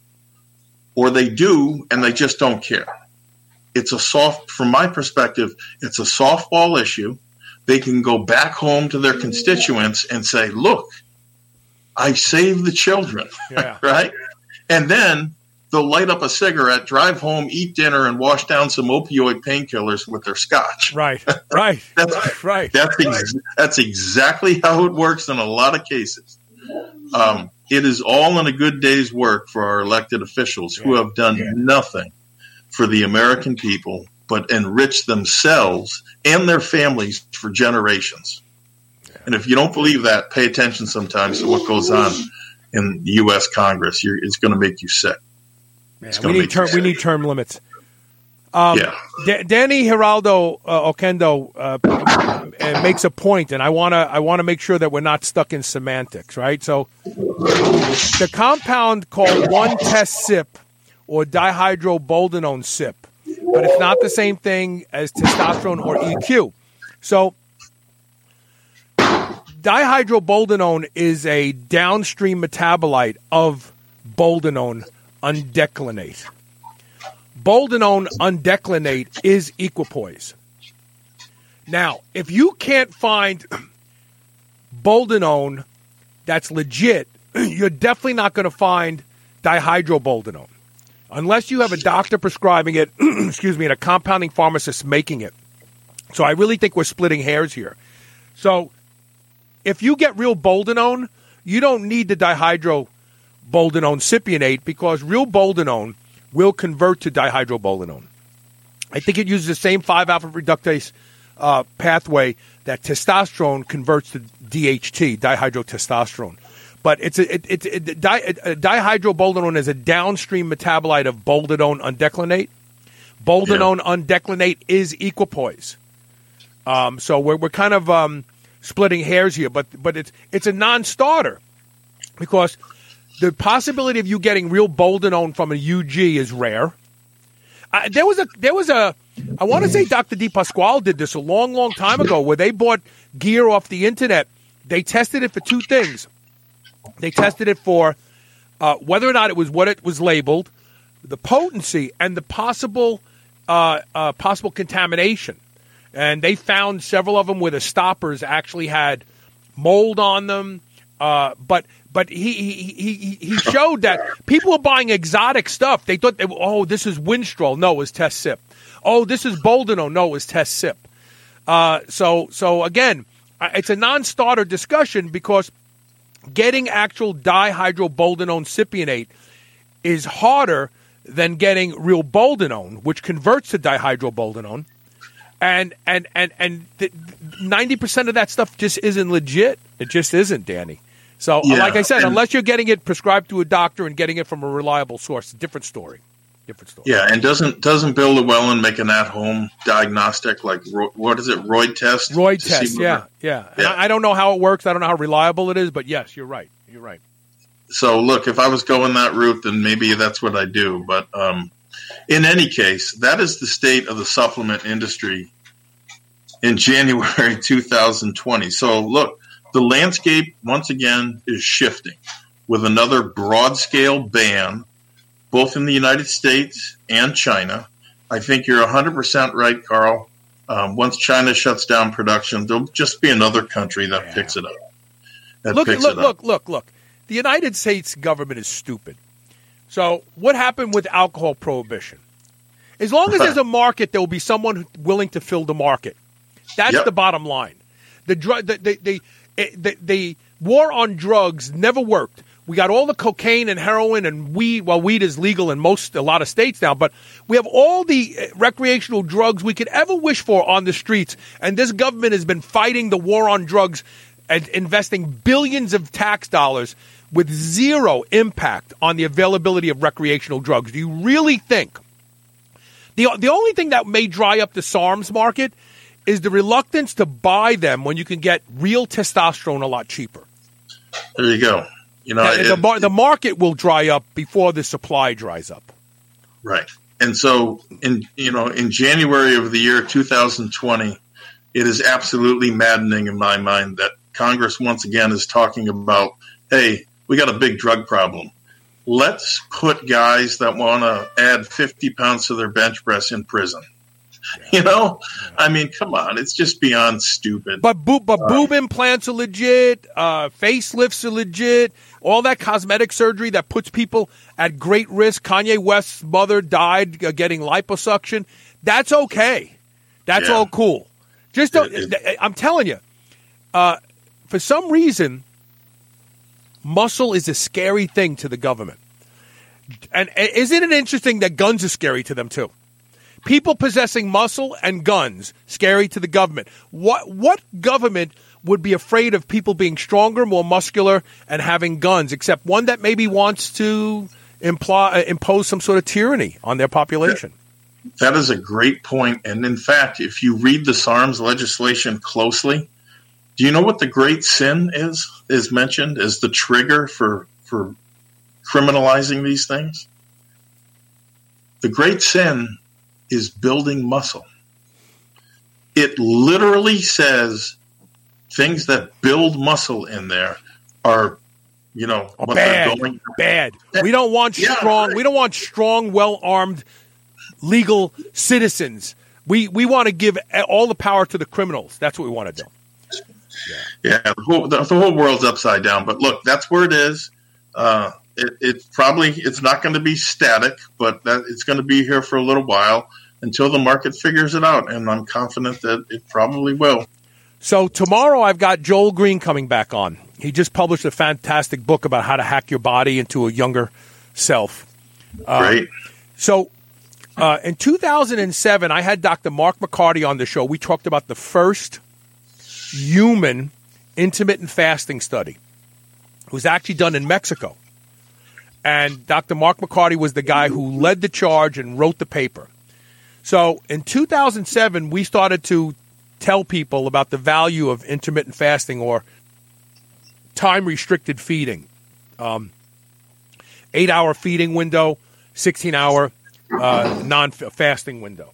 or 0.96 1.10
they 1.10 1.30
do 1.30 1.88
and 1.90 2.04
they 2.04 2.14
just 2.14 2.40
don't 2.40 2.64
care. 2.64 2.86
It's 3.76 3.92
a 3.92 4.00
soft, 4.00 4.52
from 4.52 4.70
my 4.70 4.88
perspective, 4.88 5.56
it's 5.82 5.98
a 6.00 6.04
softball 6.04 6.80
issue. 6.80 7.18
They 7.66 7.80
can 7.80 8.02
go 8.02 8.20
back 8.20 8.54
home 8.54 8.90
to 8.90 9.00
their 9.00 9.20
constituents 9.20 10.06
and 10.06 10.26
say, 10.26 10.50
"Look, 10.50 10.90
I 11.96 12.14
saved 12.14 12.66
the 12.66 12.72
children," 12.72 13.30
Yeah. 13.50 13.78
right? 13.84 14.12
And 14.70 14.90
then 14.90 15.34
they'll 15.74 15.90
light 15.90 16.10
up 16.10 16.22
a 16.22 16.30
cigarette, 16.30 16.86
drive 16.86 17.20
home, 17.20 17.48
eat 17.50 17.76
dinner, 17.76 18.08
and 18.08 18.20
wash 18.20 18.46
down 18.46 18.70
some 18.70 18.86
opioid 18.86 19.42
painkillers 19.42 20.08
with 20.08 20.24
their 20.24 20.36
scotch. 20.36 20.94
Right, 20.94 21.22
right, 21.52 21.84
That's 21.98 22.44
right. 22.44 22.72
that's 22.72 22.96
ex- 23.06 23.36
that's 23.58 23.78
exactly 23.80 24.62
how 24.64 24.86
it 24.86 24.94
works 24.94 25.28
in 25.28 25.40
a 25.40 25.44
lot 25.46 25.76
of 25.78 25.84
cases. 25.86 26.38
Um, 27.14 27.50
it 27.70 27.86
is 27.86 28.02
all 28.02 28.40
in 28.40 28.48
a 28.48 28.52
good 28.52 28.80
day's 28.80 29.12
work 29.12 29.50
for 29.50 29.66
our 29.66 29.82
elected 29.82 30.22
officials 30.22 30.76
who 30.76 30.94
have 30.96 31.16
done 31.16 31.42
nothing 31.66 32.12
for 32.70 32.88
the 32.88 33.04
American 33.04 33.56
people 33.56 34.06
but 34.30 34.52
enrich 34.52 35.06
themselves 35.06 36.04
and 36.24 36.48
their 36.48 36.60
families 36.62 37.26
for 37.32 37.50
generations. 37.50 38.42
And 39.26 39.36
if 39.36 39.48
you 39.48 39.56
don't 39.56 39.74
believe 39.74 40.04
that, 40.04 40.32
pay 40.32 40.46
attention 40.46 40.86
sometimes 40.86 41.40
to 41.42 41.48
what 41.48 41.68
goes 41.68 41.90
on 41.90 42.12
in 42.74 43.04
the 43.04 43.12
U.S. 43.14 43.48
Congress. 43.48 44.04
You're, 44.04 44.18
it's 44.18 44.38
going 44.38 44.54
to 44.54 44.60
make 44.60 44.82
you 44.82 44.88
sick. 44.88 45.18
Man, 46.04 46.14
we 46.24 46.34
need 46.34 46.52
term. 46.52 46.68
We 46.74 46.82
need 46.82 47.00
term 47.00 47.24
limits. 47.24 47.60
Um, 48.54 48.78
yeah. 48.78 48.94
Da- 49.26 49.44
Danny 49.44 49.84
Geraldo 49.86 50.60
uh, 50.66 50.92
Okendo 50.94 51.52
uh, 51.56 51.80
uh, 51.84 52.82
makes 52.84 53.04
a 53.04 53.10
point, 53.10 53.52
and 53.52 53.64
I 53.64 53.70
want 53.70 53.94
to 53.94 53.98
I 53.98 54.20
want 54.20 54.40
to 54.40 54.44
make 54.44 54.62
sure 54.62 54.78
that 54.78 54.92
we're 54.92 55.00
not 55.00 55.24
stuck 55.24 55.54
in 55.54 55.64
semantics, 55.64 56.38
right? 56.38 56.62
So, 56.62 56.88
the 57.04 58.30
compound 58.32 59.10
called 59.10 59.50
one 59.50 59.78
Test 59.78 60.30
Cyp 60.30 60.46
or 61.08 61.26
dihydroboldenone 61.26 62.64
cyp, 62.64 62.94
but 63.54 63.64
it's 63.66 63.80
not 63.80 64.00
the 64.02 64.10
same 64.10 64.38
thing 64.38 64.86
as 64.94 65.12
testosterone 65.12 65.84
or 65.84 65.98
EQ. 65.98 66.54
So, 67.02 67.34
dihydroboldenone 68.98 70.90
is 70.94 71.26
a 71.26 71.54
downstream 71.54 72.42
metabolite 72.42 73.18
of 73.32 73.72
boldenone 74.16 74.84
undecylenate. 75.24 76.30
Boldenone 77.42 78.08
undecylenate 78.20 79.20
is 79.24 79.52
equipoise. 79.58 80.34
Now, 81.68 82.02
if 82.14 82.30
you 82.30 82.52
can't 82.60 82.94
find 82.94 83.44
boldenone 84.84 85.64
that's 86.26 86.52
legit, 86.52 87.08
you're 87.36 87.70
definitely 87.70 88.14
not 88.14 88.34
going 88.34 88.44
to 88.44 88.52
find 88.52 89.02
dihydroboldenone 89.44 90.50
unless 91.14 91.52
you 91.52 91.62
have 91.62 91.72
a 91.72 91.78
doctor 91.78 92.18
prescribing 92.18 92.76
it, 92.76 92.92
excuse 93.00 93.58
me, 93.58 93.66
and 93.66 93.72
a 93.72 93.78
compounding 93.78 94.30
pharmacist 94.30 94.84
making 94.84 95.22
it. 95.22 95.34
So 96.14 96.24
I 96.24 96.32
really 96.32 96.58
think 96.58 96.76
we're 96.76 96.84
splitting 96.84 97.22
hairs 97.22 97.54
here. 97.54 97.76
So 98.36 98.72
if 99.64 99.82
you 99.82 99.96
get 99.96 100.18
real 100.18 100.36
boldenone, 100.36 101.08
you 101.46 101.60
don't 101.60 101.88
need 101.88 102.08
the 102.08 102.16
dihydroboldenone 103.52 104.00
cypionate 104.00 104.64
because 104.64 105.04
real 105.04 105.26
boldenone 105.26 105.96
will 106.32 106.54
convert 106.54 107.02
to 107.02 107.12
dihydroboldenone. 107.12 108.04
I 108.92 109.00
think 109.00 109.18
it 109.18 109.28
uses 109.28 109.48
the 109.48 109.56
same 109.56 109.82
5 109.82 110.10
alpha 110.10 110.28
reductase 110.28 110.92
uh, 111.38 111.64
pathway 111.78 112.36
that 112.66 112.84
testosterone 112.84 113.68
converts 113.68 114.12
to 114.12 114.20
DHT, 114.20 115.18
dihydrotestosterone. 115.20 116.38
But 116.84 117.00
it's 117.02 117.18
a, 117.18 117.34
it, 117.34 117.46
it, 117.50 117.66
it, 117.66 118.02
di, 118.02 118.22
uh, 118.22 118.56
dihydroboldenone 118.56 119.58
is 119.58 119.68
a 119.68 119.74
downstream 119.74 120.52
metabolite 120.52 121.06
of 121.06 121.18
boldenone 121.18 121.80
undecylenate. 121.80 122.50
Boldenone 123.24 123.80
undecylenate 123.80 124.58
is 124.68 124.94
equipoise. 125.00 125.78
Um, 126.68 127.00
so 127.00 127.20
we're, 127.20 127.38
we're 127.38 127.50
kind 127.50 127.74
of 127.74 127.90
um, 127.90 128.26
splitting 128.62 129.02
hairs 129.02 129.36
here, 129.36 129.50
but 129.50 129.66
but 129.82 129.96
it's 129.98 130.12
it's 130.32 130.48
a 130.48 130.54
non-starter 130.54 131.40
because 132.20 132.58
the 133.20 133.32
possibility 133.32 134.00
of 134.00 134.08
you 134.08 134.20
getting 134.20 134.50
real 134.50 134.68
boldenone 134.68 135.36
from 135.36 135.52
a 135.52 135.56
UG 135.56 135.98
is 135.98 136.32
rare. 136.32 136.74
There 137.90 138.06
was 138.06 138.20
a 138.20 138.28
there 138.38 138.54
was 138.54 138.70
a 138.70 138.96
I 139.40 139.46
want 139.46 139.64
to 139.66 139.70
say 139.70 139.86
Dr. 139.86 140.16
Di 140.16 140.30
Pasquale 140.30 140.82
did 140.82 140.98
this 140.98 141.14
a 141.14 141.20
long 141.20 141.54
long 141.54 141.72
time 141.72 142.00
ago 142.02 142.22
where 142.22 142.38
they 142.38 142.52
bought 142.52 142.82
gear 143.18 143.48
off 143.50 143.68
the 143.68 143.86
internet. 143.86 144.28
They 144.66 144.84
tested 144.84 145.24
it 145.24 145.32
for 145.32 145.40
two 145.40 145.62
things. 145.62 146.08
They 147.00 147.12
tested 147.12 147.48
it 147.48 147.58
for 147.58 147.96
uh, 148.62 148.76
whether 148.76 149.08
or 149.08 149.14
not 149.14 149.30
it 149.30 149.38
was 149.38 149.50
what 149.50 149.68
it 149.68 149.84
was 149.84 150.00
labeled, 150.00 150.50
the 151.04 151.18
potency, 151.18 151.92
and 152.00 152.16
the 152.16 152.22
possible 152.22 153.02
uh, 153.48 153.82
uh, 153.94 154.12
possible 154.14 154.52
contamination. 154.52 155.38
And 155.94 156.22
they 156.22 156.36
found 156.36 156.84
several 156.84 157.18
of 157.18 157.28
them 157.28 157.40
where 157.40 157.52
the 157.52 157.60
stoppers 157.60 158.24
actually 158.24 158.68
had 158.68 159.04
mold 159.56 160.00
on 160.00 160.28
them. 160.28 160.62
Uh, 161.00 161.36
but 161.46 161.66
but 161.94 162.10
he, 162.10 162.34
he 162.34 162.74
he 162.74 163.18
he 163.22 163.38
showed 163.38 163.84
that 163.84 164.02
people 164.26 164.52
were 164.52 164.58
buying 164.58 164.90
exotic 164.90 165.48
stuff. 165.48 165.86
They 165.86 165.98
thought, 165.98 166.18
they, 166.18 166.26
oh, 166.28 166.66
this 166.66 166.86
is 166.86 167.00
Winstrol. 167.00 167.58
No, 167.58 167.74
it 167.74 167.78
was 167.78 167.92
Test 167.92 168.26
Cyp. 168.26 168.38
Oh, 168.84 169.06
this 169.06 169.26
is 169.26 169.40
Boldenone. 169.42 169.94
No, 169.94 170.08
it 170.08 170.12
was 170.12 170.26
Test 170.26 170.62
Cyp. 170.62 170.76
Uh, 171.48 171.82
so 171.88 172.28
so 172.32 172.64
again, 172.64 173.06
it's 173.40 173.70
a 173.70 173.76
non-starter 173.76 174.46
discussion 174.46 175.10
because 175.10 175.52
getting 176.34 176.68
actual 176.70 177.14
dihydroboldenone 177.14 178.46
cypionate 178.46 179.08
is 179.84 180.06
harder 180.06 180.72
than 181.06 181.36
getting 181.36 181.80
real 181.80 182.02
boldenone, 182.04 182.82
which 182.84 183.04
converts 183.04 183.50
to 183.50 183.60
dihydroboldenone. 183.60 184.66
And 185.42 185.74
and 185.86 186.08
and 186.16 186.32
and 186.40 186.66
ninety 187.42 187.76
percent 187.76 188.08
of 188.08 188.16
that 188.16 188.30
stuff 188.30 188.58
just 188.58 188.80
isn't 188.82 189.12
legit. 189.12 189.60
It 189.78 189.90
just 189.90 190.14
isn't, 190.14 190.46
Danny. 190.46 190.80
So, 191.24 191.40
Yeah, 191.46 191.60
like 191.60 191.78
I 191.78 191.84
said, 191.84 192.04
unless 192.04 192.34
you're 192.34 192.42
getting 192.42 192.68
it 192.68 192.84
prescribed 192.84 193.30
to 193.30 193.40
a 193.40 193.46
doctor 193.46 193.88
and 193.88 193.96
getting 193.96 194.18
it 194.18 194.28
from 194.28 194.44
a 194.44 194.50
reliable 194.50 194.98
source, 194.98 195.32
different 195.32 195.64
story. 195.64 196.00
Different 196.48 196.70
story. 196.72 196.84
Yeah, 196.88 197.08
and 197.10 197.22
doesn't 197.22 197.62
doesn't 197.62 197.94
Bill 197.94 198.16
Llewellyn 198.16 198.60
make 198.60 198.78
an 198.78 198.90
at 198.90 199.08
home 199.08 199.50
diagnostic 199.66 200.44
like 200.44 200.64
what 200.96 201.18
is 201.20 201.30
it, 201.30 201.40
Roidtest? 201.40 202.14
Royd 202.14 202.42
test. 202.42 202.78
Yeah, 202.78 203.06
yeah. 203.22 203.48
Yeah. 203.58 203.70
I, 203.70 203.86
I 203.86 203.88
don't 203.88 204.02
know 204.02 204.14
how 204.14 204.34
it 204.34 204.42
works. 204.42 204.66
I 204.66 204.74
don't 204.74 204.82
know 204.82 204.88
how 204.88 204.98
reliable 204.98 205.50
it 205.50 205.56
is, 205.56 205.72
but 205.72 205.86
yes, 205.86 206.18
you're 206.18 206.26
right. 206.26 206.50
You're 206.70 206.82
right. 206.82 207.00
So 207.70 208.02
look, 208.02 208.28
if 208.28 208.38
I 208.38 208.50
was 208.50 208.64
going 208.64 208.94
that 208.96 209.14
route, 209.14 209.44
then 209.44 209.64
maybe 209.64 209.94
that's 209.94 210.22
what 210.22 210.36
I 210.36 210.44
do. 210.44 210.84
But 210.86 211.08
um, 211.14 211.50
in 212.10 212.26
any 212.26 212.50
case, 212.50 212.98
that 212.98 213.22
is 213.22 213.40
the 213.40 213.48
state 213.48 213.88
of 213.88 213.98
the 213.98 214.06
supplement 214.06 214.66
industry 214.66 215.32
in 216.42 216.58
January 216.70 217.40
2020. 217.40 218.50
So 218.50 218.82
look, 218.82 219.22
the 219.54 219.62
landscape 219.62 220.36
once 220.44 220.70
again 220.70 221.22
is 221.28 221.42
shifting 221.44 221.94
with 222.48 222.66
another 222.66 223.04
broad 223.04 223.58
scale 223.58 224.02
ban, 224.02 224.66
both 225.32 225.56
in 225.56 225.66
the 225.66 225.74
United 225.74 226.08
States 226.08 226.76
and 226.90 227.16
China. 227.16 227.68
I 228.12 228.20
think 228.20 228.48
you're 228.48 228.66
100% 228.66 229.34
right, 229.34 229.64
Carl. 229.66 230.10
Um, 230.50 230.76
once 230.76 230.98
China 230.98 231.34
shuts 231.34 231.66
down 231.66 231.92
production, 231.94 232.46
there'll 232.48 232.66
just 232.68 233.00
be 233.02 233.10
another 233.10 233.44
country 233.44 233.88
that 233.88 234.06
Yeah. 234.08 234.14
picks 234.14 234.36
it 234.36 234.46
up. 234.46 234.52
That 235.44 235.56
look, 235.56 235.68
look, 235.68 235.84
up. 235.86 235.96
look, 235.98 236.24
look, 236.24 236.50
look. 236.50 236.66
The 237.08 237.16
United 237.16 237.56
States 237.56 237.96
government 237.96 238.40
is 238.40 238.48
stupid. 238.48 238.98
So, 239.70 240.04
what 240.16 240.36
happened 240.36 240.74
with 240.74 240.86
alcohol 240.92 241.34
prohibition? 241.36 242.00
As 242.80 242.92
long 242.94 243.14
as 243.14 243.20
there's 243.20 243.38
a 243.38 243.44
market, 243.62 243.92
there 243.92 244.02
will 244.02 244.08
be 244.08 244.20
someone 244.20 244.66
willing 244.78 245.10
to 245.10 245.22
fill 245.22 245.46
the 245.46 245.54
market. 245.54 245.96
That's 246.58 246.74
Yep. 246.74 246.86
the 246.86 246.92
bottom 246.92 247.26
line. 247.26 247.56
The 248.06 248.16
drug, 248.16 248.46
the 248.46 248.58
the, 248.58 248.80
the, 248.84 249.02
eh, 249.38 249.50
the 249.56 249.78
the 249.82 250.18
war 250.40 250.72
on 250.72 250.96
drugs 250.96 251.52
never 251.54 251.82
worked. 251.82 252.24
We 252.46 252.58
got 252.58 252.70
all 252.70 252.86
the 252.86 252.94
cocaine 252.94 253.48
and 253.48 253.58
heroin 253.58 254.06
and 254.06 254.36
weed. 254.36 254.62
Well, 254.62 254.82
weed 254.82 255.02
is 255.02 255.18
legal 255.18 255.50
in 255.50 255.60
most 255.60 255.96
a 255.96 256.02
lot 256.02 256.22
of 256.22 256.28
states 256.28 256.62
now, 256.62 256.74
but 256.74 256.92
we 257.28 257.38
have 257.38 257.46
all 257.46 257.86
the 257.86 258.16
eh, 258.18 258.30
recreational 258.36 259.02
drugs 259.02 259.44
we 259.44 259.54
could 259.54 259.70
ever 259.70 259.96
wish 259.96 260.22
for 260.22 260.48
on 260.48 260.66
the 260.66 260.74
streets. 260.74 261.16
And 261.40 261.56
this 261.56 261.72
government 261.72 262.12
has 262.12 262.26
been 262.26 262.42
fighting 262.42 262.90
the 262.90 262.98
war 262.98 263.30
on 263.30 263.46
drugs 263.46 263.84
and 264.28 264.48
investing 264.50 265.10
billions 265.10 265.74
of 265.74 265.92
tax 265.92 266.28
dollars 266.28 266.76
with 267.14 267.30
zero 267.30 268.04
impact 268.12 268.74
on 268.82 268.98
the 268.98 269.04
availability 269.04 269.70
of 269.70 269.84
recreational 269.84 270.40
drugs. 270.40 270.72
Do 270.72 270.80
you 270.80 270.90
really 270.90 271.38
think 271.38 271.80
the 272.96 273.10
the 273.18 273.30
only 273.30 273.54
thing 273.54 273.70
that 273.70 273.88
may 273.88 274.08
dry 274.08 274.40
up 274.40 274.54
the 274.54 274.62
SARMs 274.62 275.12
market 275.12 275.54
is 276.06 276.22
the 276.22 276.30
reluctance 276.30 276.96
to 276.96 277.06
buy 277.06 277.56
them 277.56 277.84
when 277.84 277.98
you 277.98 278.06
can 278.06 278.20
get 278.20 278.42
real 278.58 278.86
testosterone 278.86 279.62
a 279.62 279.68
lot 279.68 279.88
cheaper. 279.88 280.24
There 281.16 281.26
you 281.26 281.40
go. 281.40 281.66
You 282.04 282.16
know, 282.16 282.36
the, 282.36 282.54
it- 282.54 282.60
mar- 282.60 282.80
the 282.80 282.90
market 282.90 283.38
will 283.38 283.54
dry 283.54 283.88
up 283.90 284.04
before 284.14 284.52
the 284.54 284.64
supply 284.64 285.14
dries 285.14 285.50
up. 285.50 285.64
Right. 286.44 286.70
And 287.00 287.16
so 287.18 287.62
in 287.82 288.04
you 288.16 288.32
know, 288.32 288.48
in 288.48 288.72
January 288.72 289.36
of 289.36 289.52
the 289.52 289.60
year 289.60 289.82
2020, 289.82 290.98
it 291.54 291.68
is 291.68 291.82
absolutely 291.82 292.52
maddening 292.52 293.08
in 293.08 293.18
my 293.18 293.38
mind 293.38 293.78
that 293.78 293.92
Congress 294.14 294.60
once 294.60 294.86
again 294.86 295.12
is 295.12 295.26
talking 295.26 295.70
about, 295.70 296.12
hey, 296.50 296.86
we 297.08 297.18
got 297.18 297.30
a 297.30 297.34
big 297.38 297.58
drug 297.58 297.88
problem. 297.88 298.32
Let's 298.86 299.42
put 299.50 299.88
guys 299.88 300.40
that 300.40 300.56
want 300.58 300.84
to 300.84 301.10
add 301.22 301.48
50 301.48 301.92
pounds 301.92 302.28
to 302.28 302.36
their 302.36 302.50
bench 302.50 302.84
press 302.84 303.12
in 303.12 303.24
prison. 303.24 303.64
You 304.54 304.64
know, 304.64 305.00
I 305.38 305.50
mean, 305.50 305.70
come 305.72 305.94
on, 305.94 306.18
it's 306.18 306.34
just 306.34 306.62
beyond 306.62 307.02
stupid. 307.04 307.62
But 307.62 307.84
boob, 307.84 308.06
but 308.06 308.20
boob 308.28 308.52
implants 308.52 309.08
are 309.08 309.14
legit. 309.14 309.86
Uh, 309.96 310.30
facelifts 310.30 311.04
are 311.04 311.10
legit. 311.12 311.74
All 312.02 312.22
that 312.24 312.40
cosmetic 312.40 312.94
surgery 312.94 313.30
that 313.32 313.50
puts 313.50 313.70
people 313.70 314.10
at 314.38 314.58
great 314.60 314.90
risk. 314.90 315.24
Kanye 315.24 315.58
West's 315.58 316.04
mother 316.04 316.42
died 316.42 317.04
uh, 317.04 317.12
getting 317.12 317.42
liposuction. 317.42 318.26
That's 318.64 318.92
okay. 318.94 319.56
That's 320.06 320.30
Yeah. 320.30 320.36
all 320.36 320.48
cool. 320.48 320.88
Just 321.34 321.54
don't, 321.54 321.74
It- 321.74 321.92
it- 321.94 322.18
I'm 322.22 322.34
telling 322.34 322.68
you, 322.68 322.78
uh, 323.54 323.78
for 324.28 324.40
some 324.40 324.72
reason, 324.72 325.24
muscle 326.64 327.14
is 327.14 327.28
a 327.28 327.34
scary 327.34 327.88
thing 327.88 328.16
to 328.18 328.30
the 328.30 328.38
government. 328.38 328.80
And 329.92 330.10
and 330.18 330.30
isn't 330.36 330.64
it 330.64 330.72
interesting 330.72 331.20
that 331.20 331.36
guns 331.36 331.64
are 331.64 331.70
scary 331.70 332.04
to 332.04 332.14
them 332.16 332.30
too? 332.30 332.52
People 333.26 333.56
possessing 333.56 334.10
muscle 334.10 334.56
and 334.62 334.84
guns 334.84 335.34
scary 335.48 335.88
to 335.90 336.00
the 336.00 336.08
government. 336.08 336.50
What 336.72 337.10
what 337.10 337.42
government 337.60 338.12
would 338.44 338.62
be 338.62 338.74
afraid 338.74 339.14
of 339.14 339.28
people 339.28 339.54
being 339.54 339.78
stronger, 339.78 340.26
more 340.26 340.44
muscular, 340.44 341.04
and 341.28 341.42
having 341.42 341.80
guns, 341.80 342.12
except 342.12 342.46
one 342.46 342.66
that 342.66 342.82
maybe 342.82 343.08
wants 343.08 343.54
to 343.54 344.10
imply, 344.42 345.00
uh, 345.00 345.04
impose 345.04 345.48
some 345.48 345.62
sort 345.62 345.78
of 345.78 345.86
tyranny 345.86 346.38
on 346.44 346.58
their 346.58 346.68
population? 346.68 347.32
That 348.00 348.16
is 348.16 348.30
a 348.30 348.38
great 348.38 348.84
point. 348.84 349.22
And 349.26 349.46
in 349.46 349.58
fact, 349.58 350.00
if 350.00 350.24
you 350.24 350.38
read 350.38 350.66
the 350.66 350.74
SARMS 350.74 351.20
legislation 351.20 352.00
closely, 352.00 352.70
do 353.38 353.46
you 353.46 353.52
know 353.52 353.62
what 353.62 353.80
the 353.80 353.88
great 353.88 354.24
sin 354.24 354.72
is 354.74 355.10
is 355.30 355.52
mentioned 355.52 355.98
as 355.98 356.20
the 356.20 356.30
trigger 356.30 356.88
for 356.88 357.28
for 357.46 357.74
criminalizing 358.52 359.24
these 359.24 359.48
things? 359.48 359.88
The 361.62 361.70
great 361.70 362.02
sin 362.02 362.58
is 363.14 363.30
building 363.30 363.88
muscle. 363.88 364.26
It 365.76 365.98
literally 365.98 366.80
says 366.82 367.56
things 368.32 368.66
that 368.68 369.00
build 369.02 369.40
muscle 369.40 369.86
in 369.86 370.08
there 370.08 370.38
are, 370.86 371.18
you 371.74 371.88
know, 371.88 372.14
Oh, 372.20 372.26
bad, 372.34 372.80
going 372.80 373.00
bad. 373.18 373.54
We 373.82 373.92
don't 373.92 374.12
want 374.12 374.38
Yeah, 374.38 374.56
strong. 374.56 374.90
right. 374.90 374.96
We 374.96 375.04
don't 375.04 375.16
want 375.16 375.34
strong, 375.34 375.92
well 375.92 376.20
armed, 376.22 376.64
legal 377.42 377.94
citizens. 378.14 378.96
We 379.26 379.48
we 379.48 379.66
want 379.66 379.88
to 379.88 379.94
give 379.94 380.18
all 380.50 380.68
the 380.68 380.76
power 380.76 381.06
to 381.06 381.18
the 381.18 381.26
criminals. 381.26 381.78
That's 381.80 381.98
what 381.98 382.06
we 382.06 382.12
want 382.12 382.36
to 382.36 382.44
do. 382.44 382.50
Yeah, 383.84 384.00
the 384.04 384.14
whole, 384.26 384.48
the, 384.48 384.62
the 384.64 384.76
whole 384.76 384.94
world's 384.94 385.24
upside 385.24 385.64
down. 385.64 385.86
But 385.86 386.00
look, 386.00 386.24
that's 386.24 386.52
where 386.52 386.64
it 386.64 386.72
is. 386.74 387.10
Uh, 387.56 387.92
it, 388.16 388.34
it 388.42 388.64
probably 388.72 389.10
it's 389.12 389.42
not 389.42 389.62
going 389.64 389.74
to 389.74 389.80
be 389.82 389.96
static, 389.96 390.54
but 390.78 391.04
that 391.04 391.24
it's 391.30 391.44
going 391.44 391.58
to 391.58 391.64
be 391.64 391.84
here 391.84 392.02
for 392.02 392.18
a 392.18 392.22
little 392.22 392.44
while 392.44 392.90
until 393.24 393.50
the 393.50 393.58
market 393.58 393.96
figures 393.96 394.36
it 394.36 394.44
out, 394.44 394.72
and 394.72 394.90
I'm 394.90 395.06
confident 395.06 395.62
that 395.62 395.86
it 395.90 396.08
probably 396.10 396.54
will. 396.54 396.86
So 397.40 397.70
tomorrow 397.70 398.22
I've 398.22 398.38
got 398.38 398.62
Joel 398.62 398.92
Greene 398.92 399.20
coming 399.20 399.48
back 399.48 399.74
on. 399.74 399.98
He 400.20 400.32
just 400.32 400.52
published 400.54 400.86
a 400.86 400.92
fantastic 400.92 401.66
book 401.66 401.86
about 401.86 402.04
how 402.04 402.18
to 402.18 402.24
hack 402.24 402.52
your 402.52 402.60
body 402.60 403.00
into 403.00 403.28
a 403.28 403.32
younger 403.32 403.72
self. 404.14 404.68
Great. 405.26 405.70
So 406.18 406.52
uh, 407.16 407.40
in 407.44 407.56
2007, 407.56 408.72
I 408.72 408.82
had 408.82 409.02
Dr. 409.02 409.32
Mark 409.32 409.58
McCarty 409.60 410.08
on 410.08 410.18
the 410.18 410.26
show. 410.26 410.44
We 410.44 410.58
talked 410.58 410.86
about 410.86 411.08
the 411.08 411.16
first 411.16 411.80
human 412.72 413.52
intermittent 413.96 414.50
fasting 414.50 415.00
study. 415.00 415.38
It 416.28 416.34
was 416.34 416.46
actually 416.46 416.76
done 416.76 416.94
in 416.94 417.08
Mexico. 417.08 417.56
And 418.66 419.06
Dr. 419.08 419.36
Mark 419.36 419.60
McCarty 419.60 419.96
was 419.96 420.14
the 420.14 420.22
guy 420.22 420.50
who 420.50 420.80
led 420.80 421.02
the 421.02 421.10
charge 421.10 421.58
and 421.58 421.80
wrote 421.80 422.00
the 422.00 422.06
paper. 422.06 422.48
So 423.24 423.62
in 423.70 423.82
2007, 423.82 424.90
we 424.90 425.04
started 425.04 425.44
to 425.46 425.74
tell 426.20 426.44
people 426.44 426.88
about 426.88 427.10
the 427.10 427.18
value 427.18 427.70
of 427.70 427.84
intermittent 427.86 428.36
fasting 428.36 428.80
or 428.82 429.04
time 430.36 430.66
restricted 430.66 431.20
feeding. 431.20 431.68
Um, 432.20 432.52
eight 433.74 433.90
hour 433.90 434.14
feeding 434.14 434.54
window, 434.54 434.98
16 435.34 435.74
hour 435.74 436.12
uh, 436.52 437.02
non 437.06 437.32
fasting 437.32 438.02
window. 438.02 438.32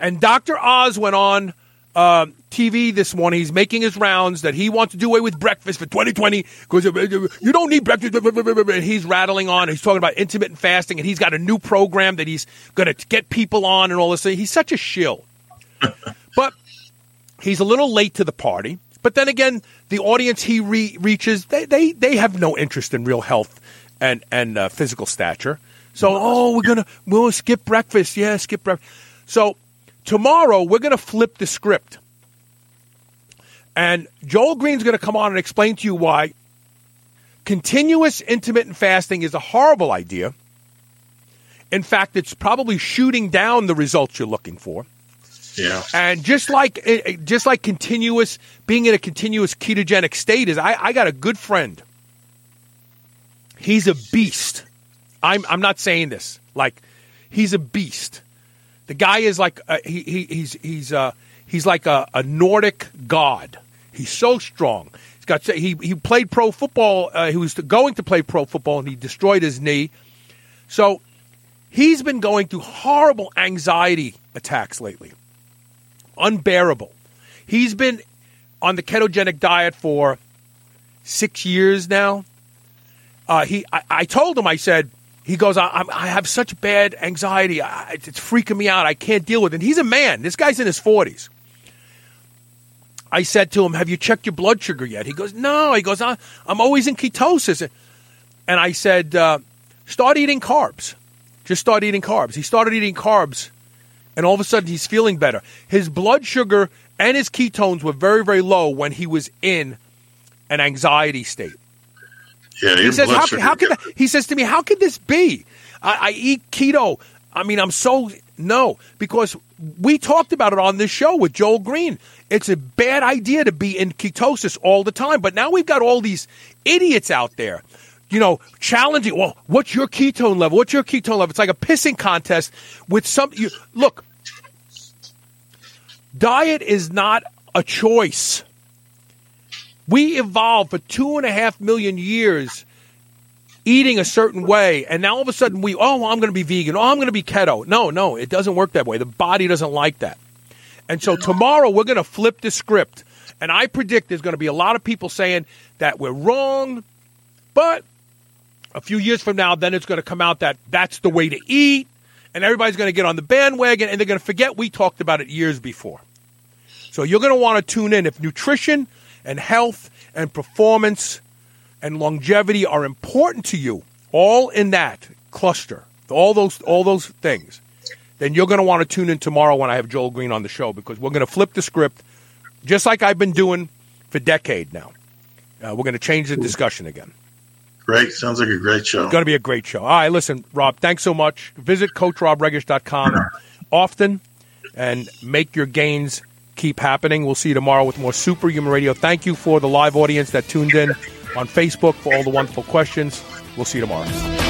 And 0.00 0.20
Dr. 0.20 0.58
Oz 0.58 0.98
went 0.98 1.14
on 1.14 1.54
uh, 1.94 2.26
TV 2.50 2.94
this 2.94 3.14
morning. 3.14 3.40
He's 3.40 3.52
making 3.52 3.82
his 3.82 3.96
rounds 3.96 4.42
that 4.42 4.54
he 4.54 4.70
wants 4.70 4.92
to 4.92 4.98
do 4.98 5.08
away 5.08 5.20
with 5.20 5.38
breakfast 5.38 5.78
for 5.78 5.86
2020 5.86 6.44
because 6.62 6.84
you 6.84 7.52
don't 7.52 7.70
need 7.70 7.84
breakfast. 7.84 8.14
And 8.14 8.84
he's 8.84 9.04
rattling 9.04 9.48
on. 9.48 9.68
He's 9.68 9.82
talking 9.82 9.98
about 9.98 10.14
intermittent 10.14 10.58
fasting, 10.58 10.98
and 10.98 11.06
he's 11.06 11.18
got 11.18 11.34
a 11.34 11.38
new 11.38 11.58
program 11.58 12.16
that 12.16 12.28
he's 12.28 12.46
going 12.74 12.92
to 12.92 13.06
get 13.06 13.28
people 13.30 13.66
on 13.66 13.90
and 13.90 14.00
all 14.00 14.10
this. 14.10 14.22
He's 14.22 14.50
such 14.50 14.72
a 14.72 14.76
shill. 14.76 15.24
but 16.36 16.52
he's 17.40 17.60
a 17.60 17.64
little 17.64 17.92
late 17.92 18.14
to 18.14 18.24
the 18.24 18.32
party. 18.32 18.78
But 19.02 19.14
then 19.14 19.28
again, 19.28 19.62
the 19.90 19.98
audience 19.98 20.42
he 20.42 20.60
re- 20.60 20.96
reaches, 20.98 21.46
they, 21.46 21.66
they, 21.66 21.92
they 21.92 22.16
have 22.16 22.40
no 22.40 22.56
interest 22.56 22.94
in 22.94 23.04
real 23.04 23.20
health 23.20 23.60
and, 24.00 24.24
and 24.32 24.56
uh, 24.56 24.68
physical 24.70 25.04
stature. 25.04 25.60
So, 25.92 26.08
oh, 26.10 26.56
we're 26.56 26.62
going 26.62 26.78
to 26.78 26.86
we'll 27.06 27.30
skip 27.30 27.64
breakfast. 27.64 28.16
Yeah, 28.16 28.36
skip 28.38 28.64
breakfast. 28.64 28.90
So, 29.26 29.56
tomorrow 30.04 30.62
we're 30.62 30.78
going 30.78 30.92
to 30.92 30.98
flip 30.98 31.38
the 31.38 31.46
script. 31.46 31.98
And 33.76 34.06
Joel 34.24 34.56
Greene's 34.56 34.84
going 34.84 34.96
to 34.96 35.04
come 35.04 35.16
on 35.16 35.32
and 35.32 35.38
explain 35.38 35.76
to 35.76 35.86
you 35.86 35.94
why 35.94 36.32
continuous 37.44 38.20
intermittent 38.20 38.76
fasting 38.76 39.22
is 39.22 39.34
a 39.34 39.38
horrible 39.38 39.90
idea. 39.90 40.32
In 41.70 41.82
fact, 41.82 42.16
it's 42.16 42.34
probably 42.34 42.78
shooting 42.78 43.30
down 43.30 43.66
the 43.66 43.74
results 43.74 44.18
you're 44.18 44.28
looking 44.28 44.56
for. 44.56 44.86
Yeah. 45.56 45.82
And 45.92 46.22
just 46.22 46.50
like 46.50 46.80
eh, 46.84 47.16
just 47.24 47.46
like 47.46 47.62
continuous 47.62 48.38
being 48.66 48.86
in 48.86 48.94
a 48.94 48.98
continuous 48.98 49.54
ketogenic 49.54 50.14
state 50.14 50.48
is, 50.48 50.58
I, 50.58 50.76
I 50.80 50.92
got 50.92 51.06
a 51.06 51.12
good 51.12 51.38
friend. 51.38 51.80
He's 53.58 53.86
a 53.86 53.94
beast. 54.12 54.64
I'm 55.22 55.44
I'm 55.48 55.60
not 55.60 55.78
saying 55.78 56.08
this 56.08 56.38
like 56.54 56.80
he's 57.30 57.52
a 57.52 57.58
beast. 57.58 58.20
The 58.86 58.94
guy 58.94 59.18
is 59.18 59.38
like 59.38 59.60
uh, 59.68 59.78
he, 59.84 60.02
he 60.02 60.22
he's 60.24 60.52
he's 60.54 60.92
uh, 60.92 61.12
he's 61.46 61.66
like 61.66 61.86
a, 61.86 62.06
a 62.12 62.22
Nordic 62.22 62.88
god. 63.06 63.58
He's 63.92 64.10
so 64.10 64.38
strong. 64.38 64.90
He's 65.16 65.24
got 65.24 65.42
he 65.42 65.76
he 65.80 65.94
played 65.94 66.30
pro 66.30 66.50
football. 66.50 67.10
Uh, 67.12 67.30
he 67.30 67.36
was 67.36 67.54
going 67.54 67.94
to 67.94 68.02
play 68.02 68.22
pro 68.22 68.44
football, 68.44 68.80
and 68.80 68.88
he 68.88 68.96
destroyed 68.96 69.42
his 69.42 69.60
knee. 69.60 69.90
So 70.68 71.00
he's 71.70 72.02
been 72.02 72.20
going 72.20 72.48
through 72.48 72.60
horrible 72.60 73.32
anxiety 73.36 74.14
attacks 74.34 74.80
lately, 74.80 75.12
unbearable. 76.18 76.92
He's 77.46 77.74
been 77.74 78.00
on 78.60 78.76
the 78.76 78.82
ketogenic 78.82 79.40
diet 79.40 79.74
for 79.74 80.18
six 81.04 81.44
years 81.44 81.88
now. 81.88 82.24
Uh, 83.28 83.44
he, 83.44 83.64
I, 83.72 83.82
I, 83.90 84.04
told 84.04 84.36
him, 84.36 84.46
I 84.46 84.56
said, 84.56 84.90
he 85.24 85.36
goes, 85.36 85.56
I, 85.56 85.82
I 85.90 86.06
have 86.06 86.28
such 86.28 86.58
bad 86.60 86.94
anxiety. 87.00 87.62
I, 87.62 87.92
it's 87.92 88.20
freaking 88.20 88.58
me 88.58 88.68
out. 88.68 88.86
I 88.86 88.94
can't 88.94 89.24
deal 89.24 89.42
with 89.42 89.54
it. 89.54 89.56
And 89.56 89.62
he's 89.62 89.78
a 89.78 89.84
man. 89.84 90.22
This 90.22 90.36
guy's 90.36 90.60
in 90.60 90.66
his 90.66 90.78
40s. 90.78 91.30
I 93.10 93.22
said 93.22 93.50
to 93.52 93.64
him, 93.64 93.72
Have 93.72 93.88
you 93.88 93.96
checked 93.96 94.26
your 94.26 94.34
blood 94.34 94.62
sugar 94.62 94.84
yet? 94.84 95.06
He 95.06 95.12
goes, 95.12 95.32
No. 95.32 95.72
He 95.72 95.82
goes, 95.82 96.00
I'm 96.00 96.18
always 96.46 96.86
in 96.86 96.96
ketosis. 96.96 97.68
And 98.46 98.60
I 98.60 98.72
said, 98.72 99.16
uh, 99.16 99.38
Start 99.86 100.18
eating 100.18 100.40
carbs. 100.40 100.94
Just 101.44 101.60
start 101.60 101.84
eating 101.84 102.00
carbs. 102.00 102.34
He 102.34 102.42
started 102.42 102.72
eating 102.72 102.94
carbs, 102.94 103.50
and 104.16 104.24
all 104.24 104.34
of 104.34 104.40
a 104.40 104.44
sudden 104.44 104.68
he's 104.68 104.86
feeling 104.86 105.18
better. 105.18 105.42
His 105.68 105.88
blood 105.88 106.24
sugar 106.24 106.70
and 106.98 107.16
his 107.16 107.28
ketones 107.28 107.82
were 107.82 107.92
very, 107.92 108.24
very 108.24 108.40
low 108.40 108.70
when 108.70 108.92
he 108.92 109.06
was 109.06 109.30
in 109.42 109.76
an 110.48 110.60
anxiety 110.60 111.22
state. 111.22 111.52
Yeah, 112.62 112.76
he 112.76 112.92
says, 112.92 113.10
how, 113.10 113.40
how 113.40 113.54
can 113.54 113.70
that, 113.70 113.80
he 113.96 114.06
says 114.06 114.28
to 114.28 114.34
me, 114.34 114.42
how 114.42 114.62
could 114.62 114.80
this 114.80 114.98
be? 114.98 115.44
I, 115.82 115.98
I 116.00 116.10
eat 116.10 116.50
keto. 116.50 117.00
I 117.32 117.42
mean, 117.42 117.58
I'm 117.58 117.70
so 117.70 118.10
no 118.38 118.78
because 118.98 119.36
we 119.80 119.98
talked 119.98 120.32
about 120.32 120.52
it 120.52 120.58
on 120.58 120.76
this 120.76 120.90
show 120.90 121.16
with 121.16 121.32
Joel 121.32 121.58
Greene. 121.58 121.98
It's 122.30 122.48
a 122.48 122.56
bad 122.56 123.02
idea 123.02 123.44
to 123.44 123.52
be 123.52 123.78
in 123.78 123.92
ketosis 123.92 124.56
all 124.62 124.84
the 124.84 124.92
time, 124.92 125.20
but 125.20 125.34
now 125.34 125.50
we've 125.50 125.66
got 125.66 125.82
all 125.82 126.00
these 126.00 126.28
idiots 126.64 127.10
out 127.10 127.36
there 127.36 127.62
you 128.14 128.20
know, 128.20 128.38
challenging. 128.60 129.18
Well, 129.18 129.36
what's 129.48 129.74
your 129.74 129.88
ketone 129.88 130.36
level? 130.36 130.56
What's 130.58 130.72
your 130.72 130.84
ketone 130.84 131.18
level? 131.18 131.30
It's 131.30 131.38
like 131.38 131.50
a 131.50 131.54
pissing 131.54 131.98
contest 131.98 132.52
with 132.88 133.06
some. 133.06 133.30
You, 133.34 133.50
look, 133.74 134.04
diet 136.16 136.62
is 136.62 136.92
not 136.92 137.24
a 137.54 137.62
choice. 137.62 138.44
We 139.86 140.18
evolved 140.18 140.70
for 140.70 140.78
two 140.78 141.18
and 141.18 141.26
a 141.26 141.30
half 141.30 141.60
million 141.60 141.98
years 141.98 142.64
eating 143.64 143.98
a 143.98 144.04
certain 144.04 144.46
way, 144.46 144.84
and 144.86 145.00
now 145.00 145.16
all 145.16 145.22
of 145.22 145.28
a 145.28 145.32
sudden 145.32 145.62
we, 145.62 145.74
oh, 145.74 146.06
I'm 146.06 146.20
going 146.20 146.28
to 146.28 146.32
be 146.32 146.42
vegan. 146.42 146.76
Oh, 146.76 146.82
I'm 146.82 146.96
going 146.96 147.06
to 147.06 147.12
be 147.12 147.22
keto. 147.22 147.66
No, 147.66 147.90
no, 147.90 148.16
it 148.16 148.28
doesn't 148.28 148.54
work 148.54 148.72
that 148.72 148.86
way. 148.86 148.98
The 148.98 149.06
body 149.06 149.46
doesn't 149.46 149.72
like 149.72 150.00
that. 150.00 150.18
And 150.88 151.02
so 151.02 151.16
tomorrow 151.16 151.70
we're 151.70 151.84
going 151.84 151.96
to 151.96 152.04
flip 152.04 152.40
the 152.40 152.50
script. 152.50 153.04
And 153.40 153.50
I 153.50 153.66
predict 153.66 154.08
there's 154.08 154.20
going 154.20 154.34
to 154.34 154.38
be 154.38 154.46
a 154.46 154.52
lot 154.52 154.76
of 154.76 154.84
people 154.84 155.08
saying 155.08 155.46
that 155.78 155.98
we're 155.98 156.12
wrong, 156.12 156.84
but 157.52 157.84
a 158.74 158.80
few 158.80 158.98
years 158.98 159.22
from 159.22 159.36
now, 159.36 159.54
then 159.54 159.74
it's 159.74 159.86
going 159.86 159.98
to 159.98 160.02
come 160.02 160.20
out 160.20 160.40
that 160.40 160.56
that's 160.70 160.98
the 160.98 161.08
way 161.08 161.28
to 161.28 161.38
eat, 161.46 161.86
and 162.34 162.42
everybody's 162.42 162.76
going 162.76 162.88
to 162.88 162.92
get 162.92 163.06
on 163.06 163.16
the 163.16 163.22
bandwagon, 163.22 163.88
and 163.88 163.98
they're 163.98 164.06
going 164.06 164.18
to 164.18 164.24
forget 164.24 164.56
we 164.56 164.68
talked 164.68 165.00
about 165.00 165.20
it 165.20 165.28
years 165.28 165.60
before. 165.60 166.00
So 166.90 167.02
you're 167.02 167.20
going 167.20 167.32
to 167.32 167.40
want 167.40 167.64
to 167.64 167.74
tune 167.74 167.92
in. 167.92 168.06
If 168.06 168.20
nutrition 168.20 168.86
and 169.24 169.38
health 169.40 169.90
and 170.14 170.32
performance 170.32 171.20
and 171.82 171.98
longevity 171.98 172.64
are 172.66 172.84
important 172.84 173.44
to 173.46 173.56
you, 173.56 173.82
all 174.12 174.48
in 174.48 174.70
that 174.70 175.08
cluster, 175.30 175.84
all 176.10 176.34
those 176.34 176.60
all 176.62 176.84
those 176.84 177.06
things, 177.06 177.60
then 178.18 178.34
you're 178.34 178.46
going 178.46 178.58
to 178.58 178.64
want 178.64 178.88
to 178.88 178.94
tune 178.94 179.10
in 179.10 179.18
tomorrow 179.18 179.56
when 179.56 179.70
I 179.70 179.76
have 179.76 179.88
Joel 179.88 180.10
Greene 180.10 180.32
on 180.32 180.42
the 180.42 180.48
show 180.48 180.72
because 180.72 180.98
we're 180.98 181.10
going 181.10 181.26
to 181.26 181.32
flip 181.32 181.52
the 181.54 181.62
script, 181.62 182.02
just 182.64 182.86
like 182.86 183.02
I've 183.02 183.18
been 183.18 183.32
doing 183.32 183.68
for 184.10 184.18
decade 184.18 184.72
now. 184.72 184.92
Uh, 185.62 185.74
we're 185.74 185.84
going 185.84 185.94
to 185.94 185.98
change 185.98 186.28
the 186.28 186.36
discussion 186.36 186.86
again. 186.86 187.12
Great. 187.86 188.12
Sounds 188.12 188.40
like 188.40 188.48
a 188.48 188.56
great 188.58 188.86
show. 188.86 189.04
It's 189.04 189.12
Going 189.12 189.22
to 189.22 189.26
be 189.26 189.34
a 189.34 189.38
great 189.38 189.66
show. 189.66 189.80
All 189.80 189.88
right, 189.88 190.08
listen, 190.08 190.44
Rob, 190.54 190.76
thanks 190.76 191.02
so 191.02 191.12
much. 191.12 191.52
Visit 191.56 191.90
CoachRobRegish.com 191.94 193.14
often 193.72 194.20
and 194.74 195.08
make 195.22 195.54
your 195.54 195.66
gains 195.66 196.22
keep 196.56 196.80
happening. 196.80 197.24
We'll 197.24 197.34
see 197.34 197.50
you 197.50 197.54
tomorrow 197.54 197.84
with 197.84 197.98
more 197.98 198.12
Superhuman 198.12 198.70
Radio. 198.70 198.94
Thank 198.94 199.26
you 199.26 199.34
for 199.34 199.60
the 199.60 199.68
live 199.68 199.96
audience 199.96 200.30
that 200.30 200.48
tuned 200.48 200.74
in 200.74 200.90
on 201.36 201.46
Facebook 201.46 201.94
for 201.94 202.14
all 202.14 202.22
the 202.22 202.30
wonderful 202.30 202.62
questions. 202.64 203.22
We'll 203.56 203.64
see 203.64 203.78
you 203.78 203.84
tomorrow. 203.84 204.43